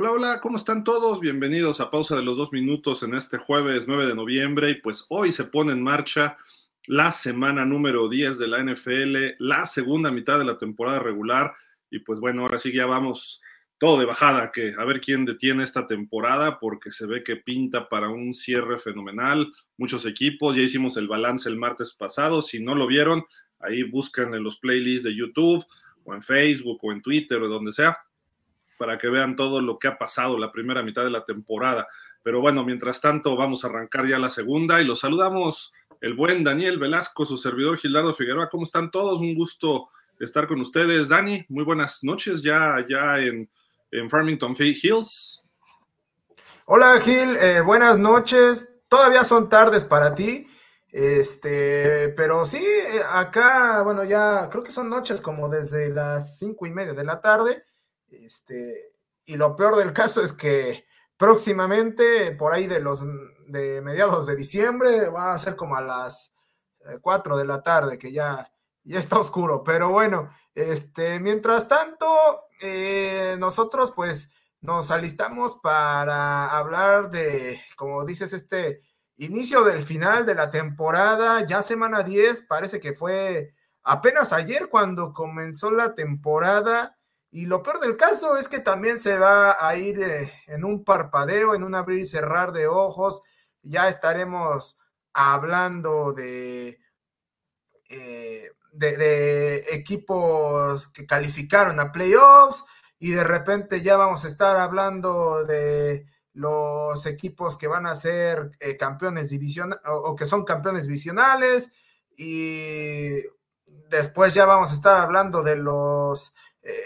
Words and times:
Hola, 0.00 0.12
hola, 0.12 0.40
¿cómo 0.40 0.56
están 0.58 0.84
todos? 0.84 1.18
Bienvenidos 1.18 1.80
a 1.80 1.90
Pausa 1.90 2.14
de 2.14 2.22
los 2.22 2.36
Dos 2.36 2.52
Minutos 2.52 3.02
en 3.02 3.14
este 3.14 3.36
jueves 3.36 3.88
9 3.88 4.06
de 4.06 4.14
noviembre 4.14 4.70
y 4.70 4.74
pues 4.76 5.04
hoy 5.08 5.32
se 5.32 5.42
pone 5.42 5.72
en 5.72 5.82
marcha 5.82 6.38
la 6.86 7.10
semana 7.10 7.64
número 7.64 8.08
10 8.08 8.38
de 8.38 8.46
la 8.46 8.62
NFL, 8.62 9.16
la 9.40 9.66
segunda 9.66 10.12
mitad 10.12 10.38
de 10.38 10.44
la 10.44 10.56
temporada 10.56 11.00
regular 11.00 11.52
y 11.90 11.98
pues 11.98 12.20
bueno, 12.20 12.42
ahora 12.42 12.60
sí 12.60 12.72
ya 12.72 12.86
vamos 12.86 13.42
todo 13.76 13.98
de 13.98 14.04
bajada, 14.04 14.52
que 14.52 14.72
a 14.78 14.84
ver 14.84 15.00
quién 15.00 15.24
detiene 15.24 15.64
esta 15.64 15.88
temporada 15.88 16.60
porque 16.60 16.92
se 16.92 17.08
ve 17.08 17.24
que 17.24 17.34
pinta 17.34 17.88
para 17.88 18.08
un 18.08 18.34
cierre 18.34 18.78
fenomenal, 18.78 19.52
muchos 19.76 20.06
equipos, 20.06 20.54
ya 20.54 20.62
hicimos 20.62 20.96
el 20.96 21.08
balance 21.08 21.48
el 21.48 21.56
martes 21.56 21.92
pasado, 21.92 22.40
si 22.40 22.62
no 22.62 22.76
lo 22.76 22.86
vieron, 22.86 23.24
ahí 23.58 23.82
buscan 23.82 24.32
en 24.32 24.44
los 24.44 24.58
playlists 24.58 25.02
de 25.02 25.16
YouTube 25.16 25.66
o 26.04 26.14
en 26.14 26.22
Facebook 26.22 26.78
o 26.82 26.92
en 26.92 27.02
Twitter 27.02 27.42
o 27.42 27.48
donde 27.48 27.72
sea 27.72 27.98
para 28.78 28.96
que 28.96 29.08
vean 29.08 29.36
todo 29.36 29.60
lo 29.60 29.78
que 29.78 29.88
ha 29.88 29.98
pasado 29.98 30.38
la 30.38 30.52
primera 30.52 30.82
mitad 30.82 31.04
de 31.04 31.10
la 31.10 31.24
temporada. 31.24 31.88
Pero 32.22 32.40
bueno, 32.40 32.64
mientras 32.64 33.00
tanto, 33.00 33.36
vamos 33.36 33.64
a 33.64 33.68
arrancar 33.68 34.06
ya 34.06 34.18
la 34.18 34.30
segunda 34.30 34.80
y 34.80 34.84
los 34.84 35.00
saludamos 35.00 35.72
el 36.00 36.14
buen 36.14 36.44
Daniel 36.44 36.78
Velasco, 36.78 37.26
su 37.26 37.36
servidor 37.36 37.76
Gildardo 37.78 38.14
Figueroa. 38.14 38.48
¿Cómo 38.48 38.64
están 38.64 38.90
todos? 38.90 39.18
Un 39.18 39.34
gusto 39.34 39.88
estar 40.20 40.46
con 40.46 40.60
ustedes. 40.60 41.08
Dani, 41.08 41.44
muy 41.48 41.64
buenas 41.64 42.02
noches 42.04 42.42
ya, 42.42 42.84
ya 42.88 43.18
en, 43.18 43.48
en 43.90 44.08
Farmington 44.08 44.54
Hills. 44.58 45.42
Hola 46.66 47.00
Gil, 47.00 47.36
eh, 47.40 47.60
buenas 47.60 47.98
noches. 47.98 48.68
Todavía 48.88 49.24
son 49.24 49.48
tardes 49.48 49.84
para 49.84 50.14
ti. 50.14 50.46
Este, 50.90 52.10
pero 52.16 52.46
sí, 52.46 52.62
eh, 52.62 53.00
acá, 53.12 53.82
bueno, 53.82 54.04
ya 54.04 54.48
creo 54.50 54.62
que 54.62 54.72
son 54.72 54.88
noches 54.88 55.20
como 55.20 55.48
desde 55.48 55.90
las 55.90 56.38
cinco 56.38 56.66
y 56.66 56.72
media 56.72 56.94
de 56.94 57.04
la 57.04 57.20
tarde. 57.20 57.64
Este, 58.10 58.92
y 59.24 59.36
lo 59.36 59.56
peor 59.56 59.76
del 59.76 59.92
caso 59.92 60.22
es 60.22 60.32
que 60.32 60.86
próximamente, 61.16 62.32
por 62.32 62.52
ahí 62.52 62.66
de 62.66 62.80
los 62.80 63.04
de 63.48 63.80
mediados 63.82 64.26
de 64.26 64.36
diciembre, 64.36 65.08
va 65.08 65.34
a 65.34 65.38
ser 65.38 65.56
como 65.56 65.76
a 65.76 65.82
las 65.82 66.32
4 67.00 67.34
eh, 67.34 67.38
de 67.38 67.44
la 67.44 67.62
tarde, 67.62 67.98
que 67.98 68.12
ya, 68.12 68.50
está 68.84 69.18
oscuro. 69.18 69.62
Pero 69.64 69.90
bueno, 69.90 70.30
este, 70.54 71.20
mientras 71.20 71.68
tanto, 71.68 72.06
eh, 72.62 73.36
nosotros 73.38 73.92
pues 73.92 74.30
nos 74.60 74.90
alistamos 74.90 75.56
para 75.62 76.56
hablar 76.56 77.10
de, 77.10 77.60
como 77.76 78.04
dices, 78.04 78.32
este 78.32 78.82
inicio 79.16 79.64
del 79.64 79.82
final 79.82 80.24
de 80.26 80.34
la 80.34 80.50
temporada, 80.50 81.46
ya 81.46 81.62
semana 81.62 82.02
10, 82.02 82.42
parece 82.42 82.80
que 82.80 82.92
fue 82.92 83.54
apenas 83.82 84.32
ayer 84.32 84.68
cuando 84.68 85.12
comenzó 85.12 85.70
la 85.70 85.94
temporada 85.94 86.97
y 87.30 87.46
lo 87.46 87.62
peor 87.62 87.80
del 87.80 87.96
caso 87.96 88.36
es 88.36 88.48
que 88.48 88.60
también 88.60 88.98
se 88.98 89.18
va 89.18 89.66
a 89.66 89.76
ir 89.76 90.00
eh, 90.00 90.32
en 90.46 90.64
un 90.64 90.84
parpadeo, 90.84 91.54
en 91.54 91.62
un 91.62 91.74
abrir 91.74 92.00
y 92.00 92.06
cerrar 92.06 92.52
de 92.52 92.66
ojos. 92.66 93.20
Ya 93.62 93.88
estaremos 93.88 94.78
hablando 95.12 96.12
de, 96.14 96.78
eh, 97.90 98.50
de, 98.72 99.56
equipos 99.72 100.88
que 100.88 101.06
calificaron 101.06 101.80
a 101.80 101.92
playoffs 101.92 102.64
y 102.98 103.10
de 103.12 103.24
repente 103.24 103.82
ya 103.82 103.96
vamos 103.96 104.24
a 104.24 104.28
estar 104.28 104.56
hablando 104.56 105.44
de 105.44 106.06
los 106.32 107.04
equipos 107.06 107.58
que 107.58 107.66
van 107.66 107.86
a 107.86 107.96
ser 107.96 108.52
eh, 108.60 108.76
campeones 108.76 109.30
divisionales 109.30 109.82
o 109.86 110.14
que 110.16 110.26
son 110.26 110.44
campeones 110.44 110.84
divisionales 110.84 111.70
y 112.16 113.22
después 113.88 114.34
ya 114.34 114.46
vamos 114.46 114.70
a 114.70 114.74
estar 114.74 115.00
hablando 115.00 115.42
de 115.42 115.56
los 115.56 116.34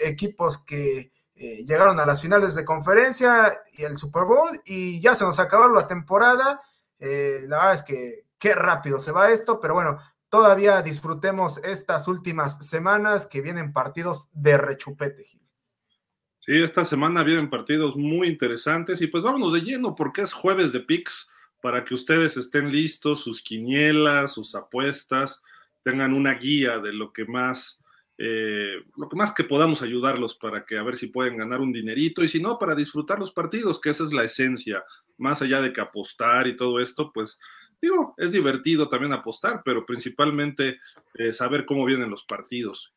equipos 0.03 0.57
que 0.57 1.11
eh, 1.35 1.65
llegaron 1.65 1.99
a 1.99 2.05
las 2.05 2.21
finales 2.21 2.53
de 2.55 2.63
conferencia 2.63 3.61
y 3.77 3.83
el 3.83 3.97
Super 3.97 4.23
Bowl 4.23 4.61
y 4.65 5.01
ya 5.01 5.15
se 5.15 5.25
nos 5.25 5.39
acabó 5.39 5.67
la 5.69 5.87
temporada. 5.87 6.61
Eh, 6.99 7.45
la 7.47 7.57
verdad 7.57 7.73
es 7.73 7.83
que 7.83 8.25
qué 8.37 8.53
rápido 8.53 8.99
se 8.99 9.11
va 9.11 9.31
esto, 9.31 9.59
pero 9.59 9.73
bueno, 9.73 9.97
todavía 10.29 10.81
disfrutemos 10.81 11.57
estas 11.59 12.07
últimas 12.07 12.65
semanas 12.65 13.25
que 13.25 13.41
vienen 13.41 13.73
partidos 13.73 14.29
de 14.31 14.57
rechupete, 14.57 15.25
Sí, 16.39 16.61
esta 16.61 16.83
semana 16.83 17.23
vienen 17.23 17.49
partidos 17.49 17.95
muy 17.95 18.27
interesantes 18.27 19.01
y 19.01 19.07
pues 19.07 19.23
vámonos 19.23 19.53
de 19.53 19.61
lleno 19.61 19.95
porque 19.95 20.21
es 20.21 20.33
jueves 20.33 20.73
de 20.73 20.81
picks 20.81 21.31
para 21.61 21.85
que 21.85 21.93
ustedes 21.93 22.35
estén 22.35 22.69
listos, 22.69 23.21
sus 23.21 23.41
quinielas, 23.41 24.33
sus 24.33 24.53
apuestas, 24.53 25.41
tengan 25.83 26.13
una 26.13 26.33
guía 26.33 26.79
de 26.79 26.91
lo 26.91 27.13
que 27.13 27.23
más 27.23 27.82
eh, 28.17 28.83
lo 28.95 29.09
que 29.09 29.15
más 29.15 29.33
que 29.33 29.43
podamos 29.43 29.81
ayudarlos 29.81 30.35
para 30.35 30.65
que 30.65 30.77
a 30.77 30.83
ver 30.83 30.97
si 30.97 31.07
pueden 31.07 31.37
ganar 31.37 31.61
un 31.61 31.73
dinerito 31.73 32.23
y 32.23 32.27
si 32.27 32.41
no, 32.41 32.59
para 32.59 32.75
disfrutar 32.75 33.19
los 33.19 33.31
partidos, 33.31 33.81
que 33.81 33.89
esa 33.89 34.03
es 34.03 34.13
la 34.13 34.23
esencia, 34.23 34.83
más 35.17 35.41
allá 35.41 35.61
de 35.61 35.73
que 35.73 35.81
apostar 35.81 36.47
y 36.47 36.55
todo 36.55 36.79
esto, 36.79 37.11
pues 37.13 37.39
digo, 37.81 38.13
es 38.17 38.31
divertido 38.31 38.87
también 38.87 39.13
apostar, 39.13 39.61
pero 39.65 39.85
principalmente 39.85 40.79
eh, 41.15 41.33
saber 41.33 41.65
cómo 41.65 41.85
vienen 41.85 42.09
los 42.09 42.23
partidos. 42.23 42.93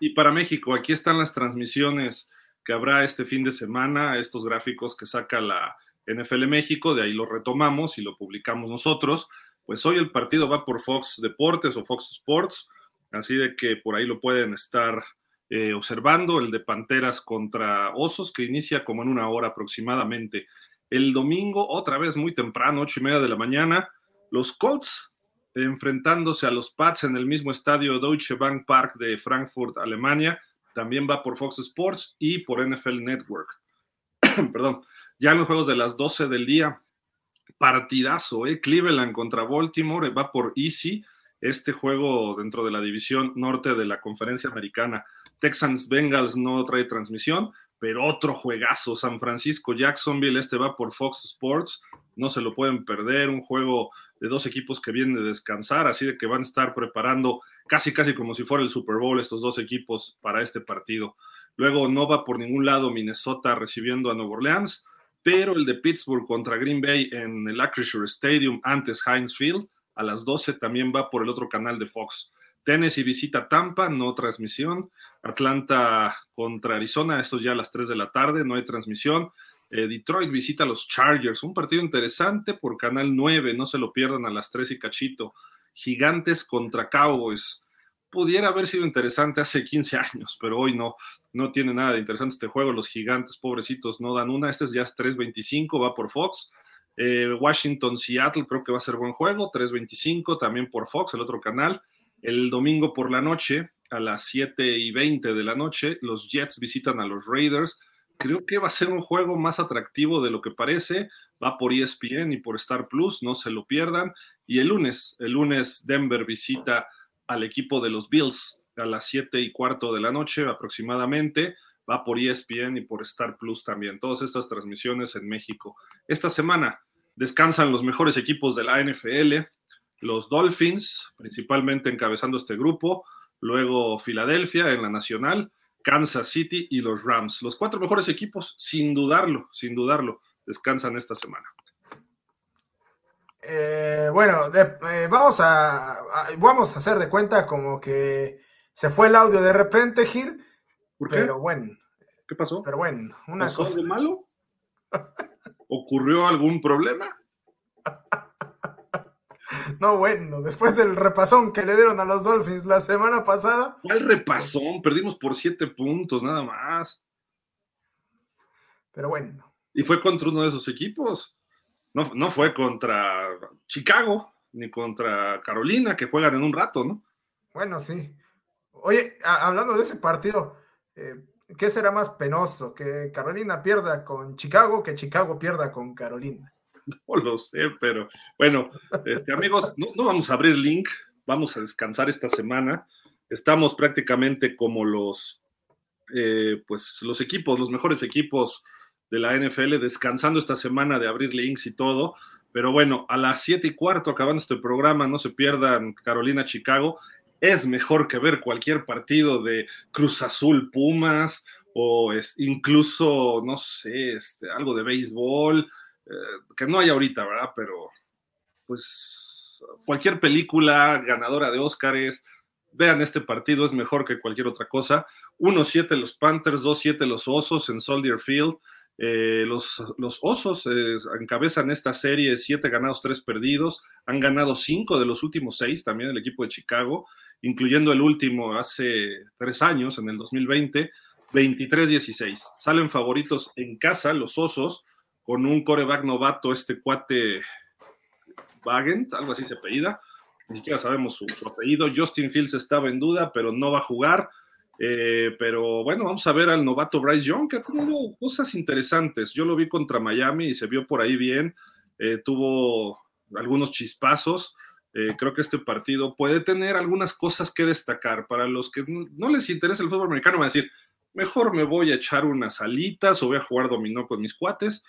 Y 0.00 0.10
para 0.10 0.32
México, 0.32 0.74
aquí 0.74 0.92
están 0.92 1.18
las 1.18 1.32
transmisiones 1.32 2.30
que 2.64 2.72
habrá 2.72 3.04
este 3.04 3.24
fin 3.24 3.44
de 3.44 3.52
semana, 3.52 4.18
estos 4.18 4.44
gráficos 4.44 4.96
que 4.96 5.06
saca 5.06 5.40
la 5.40 5.76
NFL 6.06 6.46
México, 6.46 6.94
de 6.94 7.04
ahí 7.04 7.12
lo 7.12 7.26
retomamos 7.26 7.98
y 7.98 8.02
lo 8.02 8.16
publicamos 8.16 8.70
nosotros. 8.70 9.28
Pues 9.64 9.84
hoy 9.86 9.96
el 9.96 10.10
partido 10.10 10.48
va 10.48 10.64
por 10.64 10.80
Fox 10.80 11.20
Deportes 11.20 11.76
o 11.76 11.84
Fox 11.84 12.12
Sports 12.12 12.68
Así 13.12 13.34
de 13.34 13.54
que 13.54 13.76
por 13.76 13.96
ahí 13.96 14.06
lo 14.06 14.20
pueden 14.20 14.54
estar 14.54 15.04
eh, 15.48 15.72
observando, 15.72 16.38
el 16.40 16.50
de 16.50 16.60
Panteras 16.60 17.20
contra 17.20 17.92
Osos, 17.94 18.32
que 18.32 18.44
inicia 18.44 18.84
como 18.84 19.02
en 19.02 19.08
una 19.08 19.28
hora 19.28 19.48
aproximadamente. 19.48 20.46
El 20.90 21.12
domingo, 21.12 21.68
otra 21.68 21.98
vez 21.98 22.16
muy 22.16 22.34
temprano, 22.34 22.82
ocho 22.82 23.00
y 23.00 23.04
media 23.04 23.20
de 23.20 23.28
la 23.28 23.36
mañana, 23.36 23.88
los 24.30 24.52
Colts 24.56 25.10
enfrentándose 25.54 26.46
a 26.46 26.50
los 26.50 26.70
Pats 26.70 27.04
en 27.04 27.16
el 27.16 27.24
mismo 27.24 27.50
estadio 27.50 27.98
Deutsche 27.98 28.34
Bank 28.34 28.64
Park 28.66 28.96
de 28.96 29.16
Frankfurt, 29.16 29.78
Alemania. 29.78 30.38
También 30.74 31.06
va 31.08 31.22
por 31.22 31.38
Fox 31.38 31.58
Sports 31.58 32.14
y 32.18 32.40
por 32.40 32.66
NFL 32.66 33.02
Network. 33.02 33.48
Perdón, 34.52 34.82
ya 35.18 35.32
en 35.32 35.38
los 35.38 35.46
juegos 35.46 35.66
de 35.66 35.76
las 35.76 35.96
12 35.96 36.28
del 36.28 36.44
día, 36.44 36.82
partidazo, 37.56 38.46
¿eh? 38.46 38.60
Cleveland 38.60 39.12
contra 39.12 39.44
Baltimore, 39.44 40.10
va 40.10 40.30
por 40.30 40.52
Easy 40.56 41.02
este 41.40 41.72
juego 41.72 42.34
dentro 42.36 42.64
de 42.64 42.70
la 42.70 42.80
división 42.80 43.32
norte 43.36 43.74
de 43.74 43.84
la 43.84 44.00
conferencia 44.00 44.50
americana. 44.50 45.04
Texans 45.38 45.88
Bengals 45.88 46.36
no 46.36 46.62
trae 46.62 46.84
transmisión, 46.84 47.52
pero 47.78 48.04
otro 48.04 48.34
juegazo, 48.34 48.96
San 48.96 49.20
Francisco 49.20 49.74
Jacksonville, 49.74 50.38
este 50.38 50.56
va 50.56 50.76
por 50.76 50.94
Fox 50.94 51.24
Sports, 51.24 51.82
no 52.16 52.30
se 52.30 52.40
lo 52.40 52.54
pueden 52.54 52.84
perder, 52.84 53.28
un 53.28 53.40
juego 53.40 53.90
de 54.20 54.28
dos 54.28 54.46
equipos 54.46 54.80
que 54.80 54.92
vienen 54.92 55.16
de 55.16 55.22
descansar, 55.24 55.86
así 55.86 56.06
de 56.06 56.16
que 56.16 56.26
van 56.26 56.40
a 56.40 56.42
estar 56.42 56.74
preparando 56.74 57.40
casi 57.66 57.92
casi 57.92 58.14
como 58.14 58.34
si 58.34 58.44
fuera 58.44 58.64
el 58.64 58.70
Super 58.70 58.96
Bowl 58.96 59.20
estos 59.20 59.42
dos 59.42 59.58
equipos 59.58 60.16
para 60.22 60.42
este 60.42 60.60
partido. 60.60 61.16
Luego 61.56 61.88
no 61.88 62.08
va 62.08 62.24
por 62.24 62.38
ningún 62.38 62.64
lado 62.64 62.90
Minnesota 62.90 63.54
recibiendo 63.54 64.10
a 64.10 64.14
Nueva 64.14 64.32
Orleans, 64.32 64.86
pero 65.22 65.54
el 65.54 65.66
de 65.66 65.74
Pittsburgh 65.74 66.26
contra 66.26 66.56
Green 66.56 66.80
Bay 66.80 67.10
en 67.12 67.48
el 67.48 67.60
Acrisure 67.60 68.04
Stadium 68.06 68.60
antes 68.62 69.02
Heinz 69.06 69.36
Field 69.36 69.66
a 69.96 70.04
las 70.04 70.24
12 70.24 70.54
también 70.54 70.92
va 70.94 71.10
por 71.10 71.22
el 71.22 71.28
otro 71.28 71.48
canal 71.48 71.78
de 71.78 71.86
Fox. 71.86 72.32
Tennessee 72.62 73.02
visita 73.02 73.48
Tampa, 73.48 73.88
no 73.88 74.14
transmisión. 74.14 74.90
Atlanta 75.22 76.16
contra 76.34 76.76
Arizona, 76.76 77.20
esto 77.20 77.38
ya 77.38 77.52
a 77.52 77.56
las 77.56 77.70
3 77.70 77.88
de 77.88 77.96
la 77.96 78.12
tarde, 78.12 78.44
no 78.44 78.54
hay 78.54 78.64
transmisión. 78.64 79.30
Eh, 79.70 79.88
Detroit 79.88 80.30
visita 80.30 80.62
a 80.62 80.66
los 80.66 80.86
Chargers, 80.86 81.42
un 81.42 81.52
partido 81.52 81.82
interesante 81.82 82.54
por 82.54 82.76
Canal 82.76 83.14
9, 83.14 83.54
no 83.54 83.66
se 83.66 83.78
lo 83.78 83.92
pierdan 83.92 84.24
a 84.26 84.30
las 84.30 84.50
3 84.50 84.70
y 84.72 84.78
cachito. 84.78 85.34
Gigantes 85.74 86.44
contra 86.44 86.88
Cowboys. 86.88 87.62
Pudiera 88.10 88.48
haber 88.48 88.66
sido 88.66 88.86
interesante 88.86 89.40
hace 89.40 89.64
15 89.64 89.96
años, 89.98 90.38
pero 90.40 90.58
hoy 90.58 90.76
no, 90.76 90.96
no 91.32 91.50
tiene 91.50 91.74
nada 91.74 91.92
de 91.92 91.98
interesante 91.98 92.34
este 92.34 92.46
juego. 92.46 92.72
Los 92.72 92.88
gigantes, 92.88 93.36
pobrecitos, 93.36 94.00
no 94.00 94.14
dan 94.14 94.30
una. 94.30 94.48
Este 94.48 94.64
es 94.64 94.72
ya 94.72 94.82
es 94.82 94.96
3.25, 94.96 95.82
va 95.82 95.94
por 95.94 96.10
Fox. 96.10 96.50
Eh, 96.96 97.32
Washington, 97.32 97.98
Seattle, 97.98 98.46
creo 98.46 98.64
que 98.64 98.72
va 98.72 98.78
a 98.78 98.82
ser 98.82 98.96
buen 98.96 99.12
juego. 99.12 99.50
3.25 99.52 100.38
también 100.38 100.70
por 100.70 100.88
Fox, 100.88 101.14
el 101.14 101.20
otro 101.20 101.40
canal. 101.40 101.82
El 102.22 102.48
domingo 102.48 102.92
por 102.92 103.10
la 103.10 103.20
noche, 103.20 103.70
a 103.90 104.00
las 104.00 104.24
7 104.24 104.78
y 104.78 104.90
20 104.90 105.34
de 105.34 105.44
la 105.44 105.54
noche, 105.54 105.98
los 106.00 106.30
Jets 106.30 106.58
visitan 106.58 107.00
a 107.00 107.06
los 107.06 107.26
Raiders. 107.26 107.78
Creo 108.18 108.46
que 108.46 108.58
va 108.58 108.68
a 108.68 108.70
ser 108.70 108.88
un 108.88 109.00
juego 109.00 109.36
más 109.36 109.60
atractivo 109.60 110.22
de 110.22 110.30
lo 110.30 110.40
que 110.40 110.50
parece. 110.50 111.10
Va 111.42 111.58
por 111.58 111.72
ESPN 111.72 112.32
y 112.32 112.38
por 112.38 112.56
Star 112.56 112.88
Plus, 112.88 113.22
no 113.22 113.34
se 113.34 113.50
lo 113.50 113.66
pierdan. 113.66 114.12
Y 114.46 114.60
el 114.60 114.68
lunes, 114.68 115.16
el 115.18 115.32
lunes 115.32 115.86
Denver 115.86 116.24
visita 116.24 116.86
al 117.26 117.42
equipo 117.42 117.80
de 117.80 117.90
los 117.90 118.08
Bills 118.08 118.62
a 118.76 118.86
las 118.86 119.06
7 119.06 119.40
y 119.40 119.52
cuarto 119.52 119.92
de 119.92 120.00
la 120.00 120.12
noche 120.12 120.46
aproximadamente. 120.46 121.56
Va 121.88 122.04
por 122.04 122.18
ESPN 122.18 122.78
y 122.78 122.80
por 122.80 123.02
Star 123.02 123.36
Plus 123.36 123.62
también. 123.62 123.98
Todas 123.98 124.22
estas 124.22 124.48
transmisiones 124.48 125.14
en 125.14 125.28
México. 125.28 125.76
Esta 126.08 126.30
semana 126.30 126.80
descansan 127.16 127.72
los 127.72 127.82
mejores 127.82 128.16
equipos 128.16 128.54
de 128.54 128.64
la 128.64 128.82
NFL, 128.82 129.48
los 130.00 130.28
Dolphins, 130.28 131.12
principalmente 131.16 131.88
encabezando 131.88 132.36
este 132.36 132.56
grupo, 132.56 133.04
luego 133.40 133.98
Filadelfia 133.98 134.70
en 134.70 134.82
la 134.82 134.90
Nacional, 134.90 135.50
Kansas 135.82 136.28
City 136.28 136.68
y 136.70 136.80
los 136.80 137.02
Rams. 137.02 137.42
Los 137.42 137.56
cuatro 137.56 137.80
mejores 137.80 138.08
equipos, 138.08 138.54
sin 138.58 138.94
dudarlo, 138.94 139.48
sin 139.52 139.74
dudarlo, 139.74 140.20
descansan 140.44 140.96
esta 140.96 141.14
semana. 141.14 141.46
Eh, 143.42 144.10
bueno, 144.12 144.46
eh, 144.54 145.08
vamos, 145.08 145.38
a, 145.40 145.98
vamos 146.38 146.74
a 146.74 146.78
hacer 146.78 146.98
de 146.98 147.08
cuenta 147.08 147.46
como 147.46 147.80
que 147.80 148.40
se 148.72 148.90
fue 148.90 149.06
el 149.06 149.14
audio 149.14 149.40
de 149.40 149.52
repente, 149.52 150.04
Gil. 150.06 150.44
¿Por 150.98 151.08
qué? 151.08 151.16
Pero 151.18 151.38
bueno. 151.38 151.76
¿Qué 152.26 152.34
pasó? 152.34 152.62
Pero 152.62 152.76
bueno, 152.78 153.16
una 153.28 153.44
¿Pasó 153.44 153.58
cosa. 153.58 153.76
algo 153.76 153.86
malo? 153.86 154.28
¿Ocurrió 155.68 156.26
algún 156.26 156.60
problema? 156.60 157.16
No, 159.80 159.96
bueno, 159.96 160.42
después 160.42 160.76
del 160.76 160.96
repasón 160.96 161.52
que 161.52 161.62
le 161.62 161.76
dieron 161.76 162.00
a 162.00 162.04
los 162.04 162.24
Dolphins 162.24 162.66
la 162.66 162.80
semana 162.80 163.24
pasada. 163.24 163.78
¿Cuál 163.82 164.08
repasón? 164.08 164.80
Perdimos 164.82 165.16
por 165.16 165.34
siete 165.34 165.66
puntos, 165.66 166.22
nada 166.22 166.42
más. 166.42 167.00
Pero 168.92 169.08
bueno. 169.08 169.52
¿Y 169.74 169.82
fue 169.82 170.00
contra 170.00 170.30
uno 170.30 170.42
de 170.42 170.48
esos 170.48 170.66
equipos? 170.68 171.36
No, 171.92 172.10
no 172.14 172.30
fue 172.30 172.54
contra 172.54 173.28
Chicago, 173.66 174.32
ni 174.52 174.70
contra 174.70 175.40
Carolina, 175.42 175.96
que 175.96 176.06
juegan 176.06 176.34
en 176.34 176.42
un 176.42 176.52
rato, 176.52 176.84
¿no? 176.84 177.02
Bueno, 177.52 177.78
sí. 177.78 178.14
Oye, 178.72 179.18
hablando 179.24 179.76
de 179.76 179.82
ese 179.82 179.96
partido, 179.96 180.56
eh, 180.94 181.14
¿qué 181.56 181.70
será 181.70 181.90
más 181.90 182.10
penoso? 182.10 182.74
¿Que 182.74 183.10
Carolina 183.12 183.62
pierda 183.62 184.04
con 184.04 184.36
Chicago 184.36 184.82
que 184.82 184.94
Chicago 184.94 185.38
pierda 185.38 185.70
con 185.72 185.94
Carolina? 185.94 186.52
No 187.06 187.16
lo 187.16 187.36
sé, 187.36 187.70
pero 187.80 188.08
bueno, 188.38 188.70
este, 189.04 189.32
amigos, 189.32 189.74
no, 189.76 190.04
vamos 190.04 190.30
a 190.30 190.34
abrir 190.34 190.56
link, 190.56 190.88
vamos 191.26 191.56
a 191.56 191.60
descansar 191.60 192.08
esta 192.08 192.28
semana. 192.28 192.86
Estamos 193.28 193.74
prácticamente 193.74 194.54
como 194.54 194.84
los, 194.84 195.42
eh, 196.14 196.62
pues, 196.66 196.98
los 197.02 197.20
equipos, 197.20 197.58
los 197.58 197.70
mejores 197.70 198.04
equipos 198.04 198.62
de 199.10 199.18
la 199.18 199.34
NFL, 199.34 199.80
descansando 199.80 200.38
esta 200.38 200.54
semana 200.54 201.00
de 201.00 201.08
abrir 201.08 201.34
links 201.34 201.66
y 201.66 201.72
todo. 201.72 202.14
Pero 202.52 202.72
bueno, 202.72 203.04
a 203.08 203.16
las 203.16 203.42
siete 203.42 203.66
y 203.66 203.74
cuarto, 203.74 204.10
acabando 204.10 204.40
este 204.40 204.56
programa, 204.56 205.08
no 205.08 205.18
se 205.18 205.30
pierdan 205.30 205.92
Carolina-Chicago 205.92 206.98
es 207.40 207.66
mejor 207.66 208.08
que 208.08 208.18
ver 208.18 208.40
cualquier 208.40 208.84
partido 208.84 209.42
de 209.42 209.66
Cruz 209.90 210.22
Azul 210.22 210.70
Pumas 210.70 211.44
o 211.74 212.12
es, 212.12 212.34
incluso, 212.38 213.42
no 213.44 213.56
sé, 213.58 214.12
este, 214.12 214.50
algo 214.50 214.74
de 214.74 214.82
béisbol, 214.82 215.68
eh, 216.06 216.10
que 216.56 216.66
no 216.66 216.78
hay 216.78 216.88
ahorita, 216.88 217.24
¿verdad? 217.26 217.50
Pero 217.54 217.90
pues 218.66 219.62
cualquier 219.84 220.18
película 220.18 221.02
ganadora 221.06 221.50
de 221.50 221.58
Óscares, 221.58 222.24
vean 222.72 223.00
este 223.00 223.20
partido, 223.20 223.64
es 223.64 223.72
mejor 223.72 224.04
que 224.04 224.20
cualquier 224.20 224.46
otra 224.46 224.66
cosa. 224.68 225.06
1-7 225.38 225.96
los 225.96 226.14
Panthers, 226.14 226.62
2-7 226.62 227.06
los 227.06 227.28
Osos 227.28 227.68
en 227.68 227.80
Soldier 227.80 228.18
Field. 228.18 228.56
Eh, 228.98 229.44
los, 229.46 229.84
los, 229.98 230.18
Osos 230.22 230.66
eh, 230.66 230.96
encabezan 231.20 231.70
esta 231.70 231.92
serie, 231.92 232.38
7 232.38 232.68
ganados, 232.68 233.02
3 233.02 233.20
perdidos. 233.22 233.82
Han 234.06 234.20
ganado 234.20 234.54
5 234.54 234.98
de 234.98 235.06
los 235.06 235.22
últimos 235.22 235.58
6 235.58 235.84
también 235.84 236.10
el 236.10 236.18
equipo 236.18 236.42
de 236.42 236.48
Chicago 236.48 237.06
incluyendo 237.42 237.92
el 237.92 238.00
último 238.00 238.56
hace 238.56 239.08
tres 239.38 239.62
años, 239.62 239.98
en 239.98 240.08
el 240.08 240.18
2020, 240.18 240.90
23-16. 241.32 242.38
Salen 242.58 242.90
favoritos 242.90 243.52
en 243.56 243.76
casa 243.76 244.12
los 244.12 244.38
Osos, 244.38 244.84
con 245.22 245.44
un 245.44 245.64
coreback 245.64 246.04
novato, 246.04 246.52
este 246.52 246.80
cuate 246.80 247.42
Wagent, 248.64 249.12
algo 249.14 249.32
así 249.32 249.44
se 249.44 249.54
apellida, 249.54 250.00
ni 250.48 250.56
siquiera 250.58 250.78
sabemos 250.78 251.16
su, 251.16 251.26
apellido. 251.44 251.88
Justin 251.94 252.30
Fields 252.30 252.54
estaba 252.54 252.88
en 252.88 253.00
duda, 253.00 253.32
pero 253.32 253.52
no 253.52 253.72
va 253.72 253.78
a 253.78 253.82
jugar. 253.82 254.28
Eh, 254.78 255.34
pero 255.38 255.82
bueno, 255.82 256.04
vamos 256.04 256.26
a 256.26 256.32
ver 256.32 256.50
al 256.50 256.64
novato 256.64 257.00
Bryce 257.00 257.26
Young, 257.26 257.48
que 257.48 257.56
ha 257.56 257.62
tenido 257.62 258.14
cosas 258.20 258.54
interesantes. 258.54 259.32
Yo 259.32 259.44
lo 259.44 259.56
vi 259.56 259.68
contra 259.68 259.98
Miami 259.98 260.48
y 260.48 260.54
se 260.54 260.66
vio 260.66 260.86
por 260.86 261.00
ahí 261.00 261.16
bien. 261.16 261.54
Eh, 261.98 262.18
tuvo 262.24 263.00
algunos 263.34 263.72
chispazos. 263.72 264.54
Eh, 264.98 265.14
creo 265.14 265.34
que 265.34 265.42
este 265.42 265.58
partido 265.58 266.16
puede 266.16 266.40
tener 266.40 266.74
algunas 266.74 267.12
cosas 267.12 267.52
que 267.52 267.66
destacar. 267.66 268.26
Para 268.26 268.48
los 268.48 268.70
que 268.70 268.82
no 268.86 269.28
les 269.28 269.50
interesa 269.50 269.82
el 269.82 269.90
fútbol 269.90 270.06
americano, 270.06 270.38
van 270.38 270.44
a 270.44 270.52
decir, 270.52 270.70
mejor 271.12 271.54
me 271.54 271.64
voy 271.64 271.92
a 271.92 271.96
echar 271.96 272.24
unas 272.24 272.62
alitas 272.62 273.22
o 273.22 273.26
voy 273.26 273.36
a 273.36 273.42
jugar 273.42 273.68
dominó 273.68 274.06
con 274.06 274.22
mis 274.22 274.32
cuates, 274.32 274.82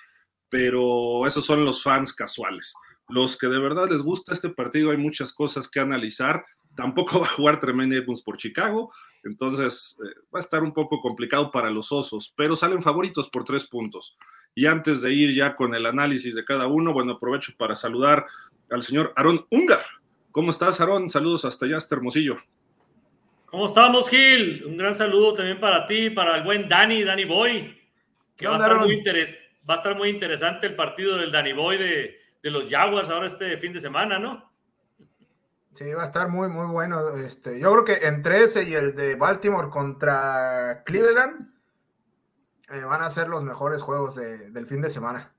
pero 0.47 1.27
esos 1.27 1.45
son 1.45 1.65
los 1.65 1.83
fans 1.83 2.13
casuales. 2.13 2.73
Los 3.09 3.37
que 3.37 3.47
de 3.47 3.59
verdad 3.59 3.89
les 3.89 4.01
gusta 4.01 4.31
este 4.31 4.47
partido, 4.47 4.91
hay 4.91 4.97
muchas 4.97 5.33
cosas 5.33 5.67
que 5.67 5.81
analizar. 5.81 6.45
Tampoco 6.73 7.19
va 7.19 7.25
a 7.25 7.31
jugar 7.31 7.59
Tremaine 7.59 7.97
Edmonds 7.97 8.21
por 8.21 8.37
Chicago, 8.37 8.93
entonces 9.25 9.97
eh, 10.01 10.21
va 10.33 10.39
a 10.39 10.41
estar 10.41 10.63
un 10.63 10.73
poco 10.73 11.01
complicado 11.01 11.51
para 11.51 11.69
los 11.69 11.91
osos, 11.91 12.33
pero 12.37 12.55
salen 12.55 12.81
favoritos 12.81 13.27
por 13.27 13.43
tres 13.43 13.65
puntos. 13.65 14.17
Y 14.55 14.67
antes 14.67 15.01
de 15.01 15.11
ir 15.13 15.35
ya 15.35 15.53
con 15.53 15.75
el 15.75 15.85
análisis 15.85 16.33
de 16.33 16.45
cada 16.45 16.67
uno, 16.67 16.93
bueno, 16.93 17.11
aprovecho 17.11 17.51
para 17.57 17.75
saludar 17.75 18.25
al 18.69 18.83
señor 18.83 19.11
Aarón 19.17 19.45
Ungar. 19.49 19.85
¿Cómo 20.37 20.51
estás, 20.51 20.79
Aarón? 20.79 21.09
Saludos 21.09 21.45
hasta 21.45 21.65
allá, 21.65 21.77
hasta 21.77 21.95
Hermosillo. 21.95 22.37
¿Cómo 23.47 23.65
estamos, 23.65 24.07
Gil? 24.07 24.63
Un 24.67 24.77
gran 24.77 24.93
saludo 24.93 25.33
también 25.33 25.59
para 25.59 25.87
ti, 25.87 26.11
para 26.11 26.37
el 26.37 26.43
buen 26.43 26.69
Dani, 26.69 27.03
Dani 27.03 27.25
Boy. 27.25 27.75
Que 28.35 28.45
va, 28.45 28.53
a 28.53 28.57
estar 28.57 28.77
muy 28.77 29.03
va 29.67 29.73
a 29.73 29.77
estar 29.77 29.97
muy 29.97 30.09
interesante 30.09 30.67
el 30.67 30.75
partido 30.75 31.17
del 31.17 31.31
Dani 31.31 31.53
Boy 31.53 31.79
de, 31.79 32.19
los 32.51 32.69
Jaguars 32.69 33.09
ahora 33.09 33.25
este 33.25 33.57
fin 33.57 33.73
de 33.73 33.81
semana, 33.81 34.19
¿no? 34.19 34.53
Sí, 35.73 35.91
va 35.91 36.03
a 36.03 36.05
estar 36.05 36.29
muy, 36.29 36.49
muy 36.49 36.67
bueno. 36.67 37.17
Este, 37.17 37.59
yo 37.59 37.71
creo 37.71 37.83
que 37.83 38.05
entre 38.05 38.43
ese 38.43 38.69
y 38.69 38.75
el 38.75 38.93
de 38.93 39.15
Baltimore 39.15 39.71
contra 39.71 40.83
Cleveland 40.85 41.51
eh, 42.69 42.83
van 42.83 43.01
a 43.01 43.09
ser 43.09 43.27
los 43.27 43.43
mejores 43.43 43.81
juegos 43.81 44.13
del 44.13 44.67
fin 44.67 44.83
de 44.83 44.91
semana. 44.91 45.33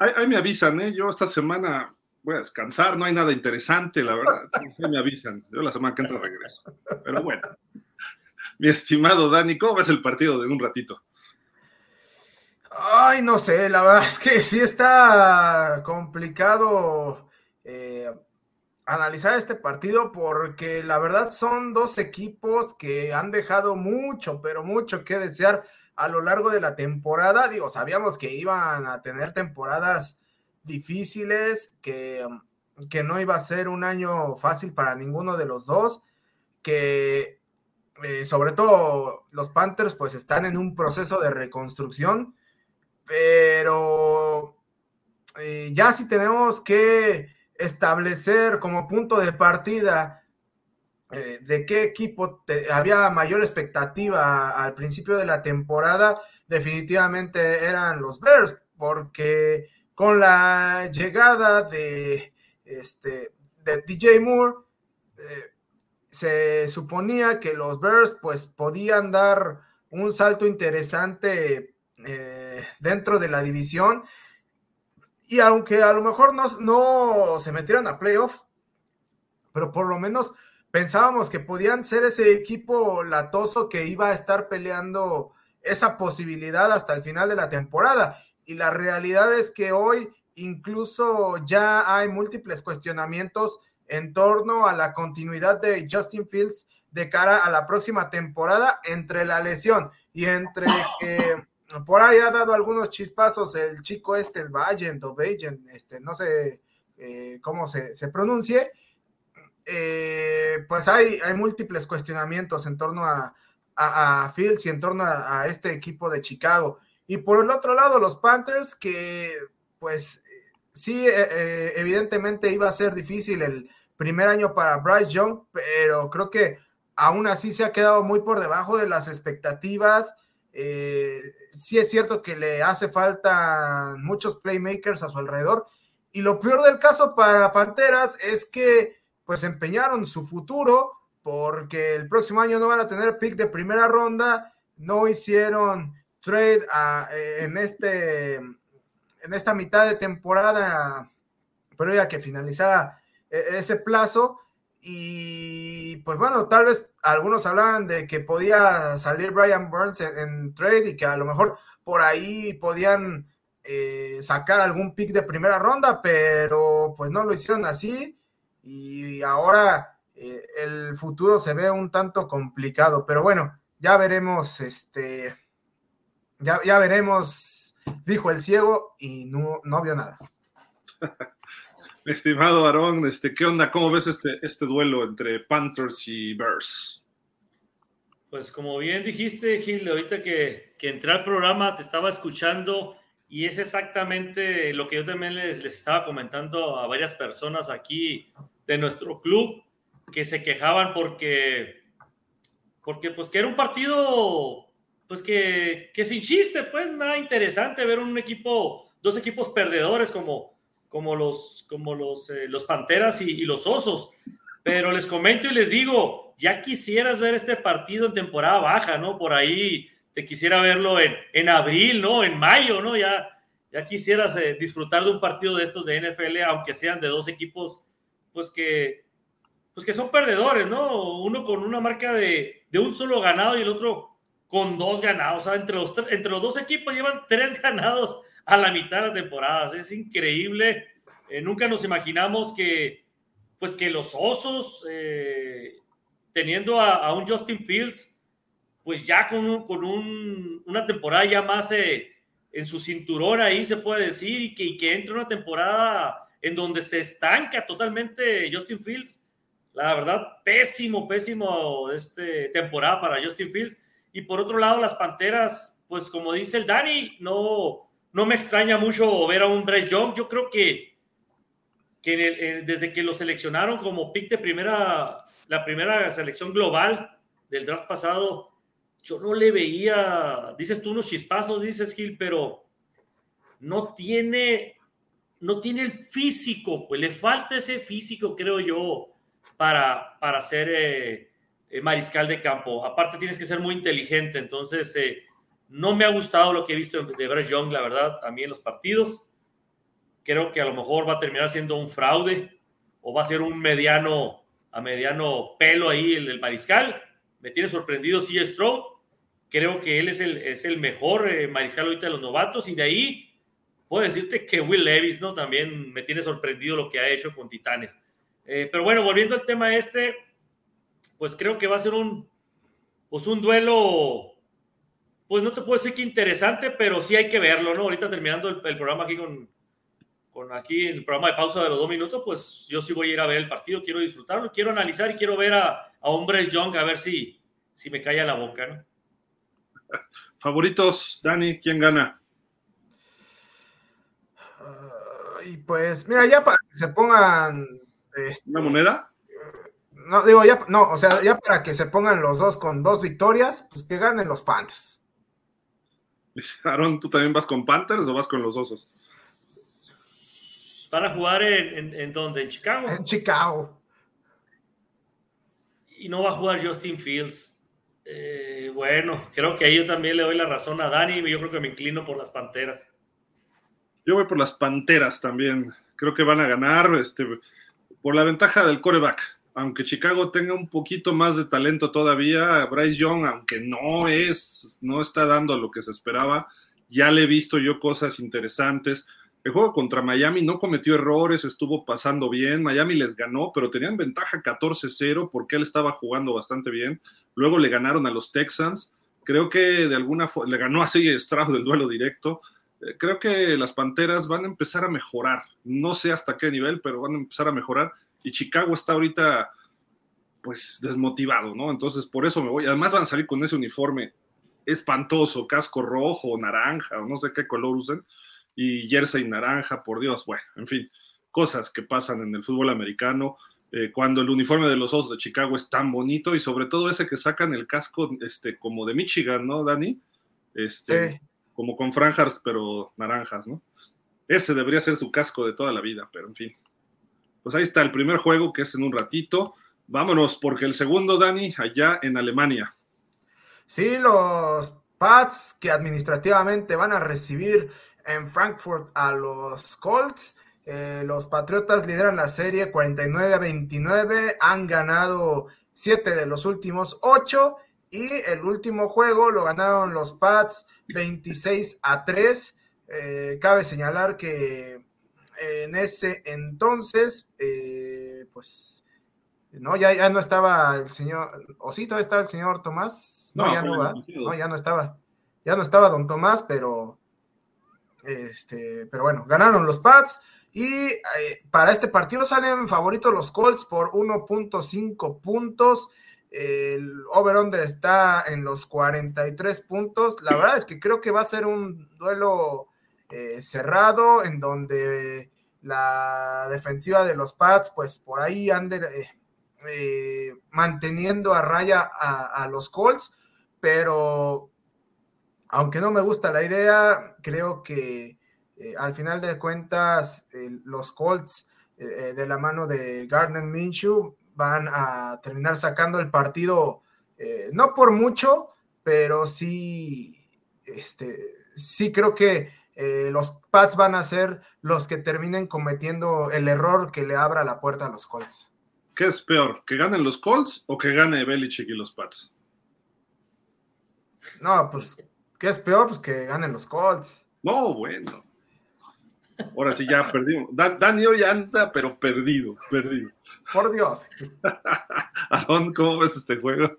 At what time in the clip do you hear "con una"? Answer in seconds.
231.42-231.80, 249.64-250.86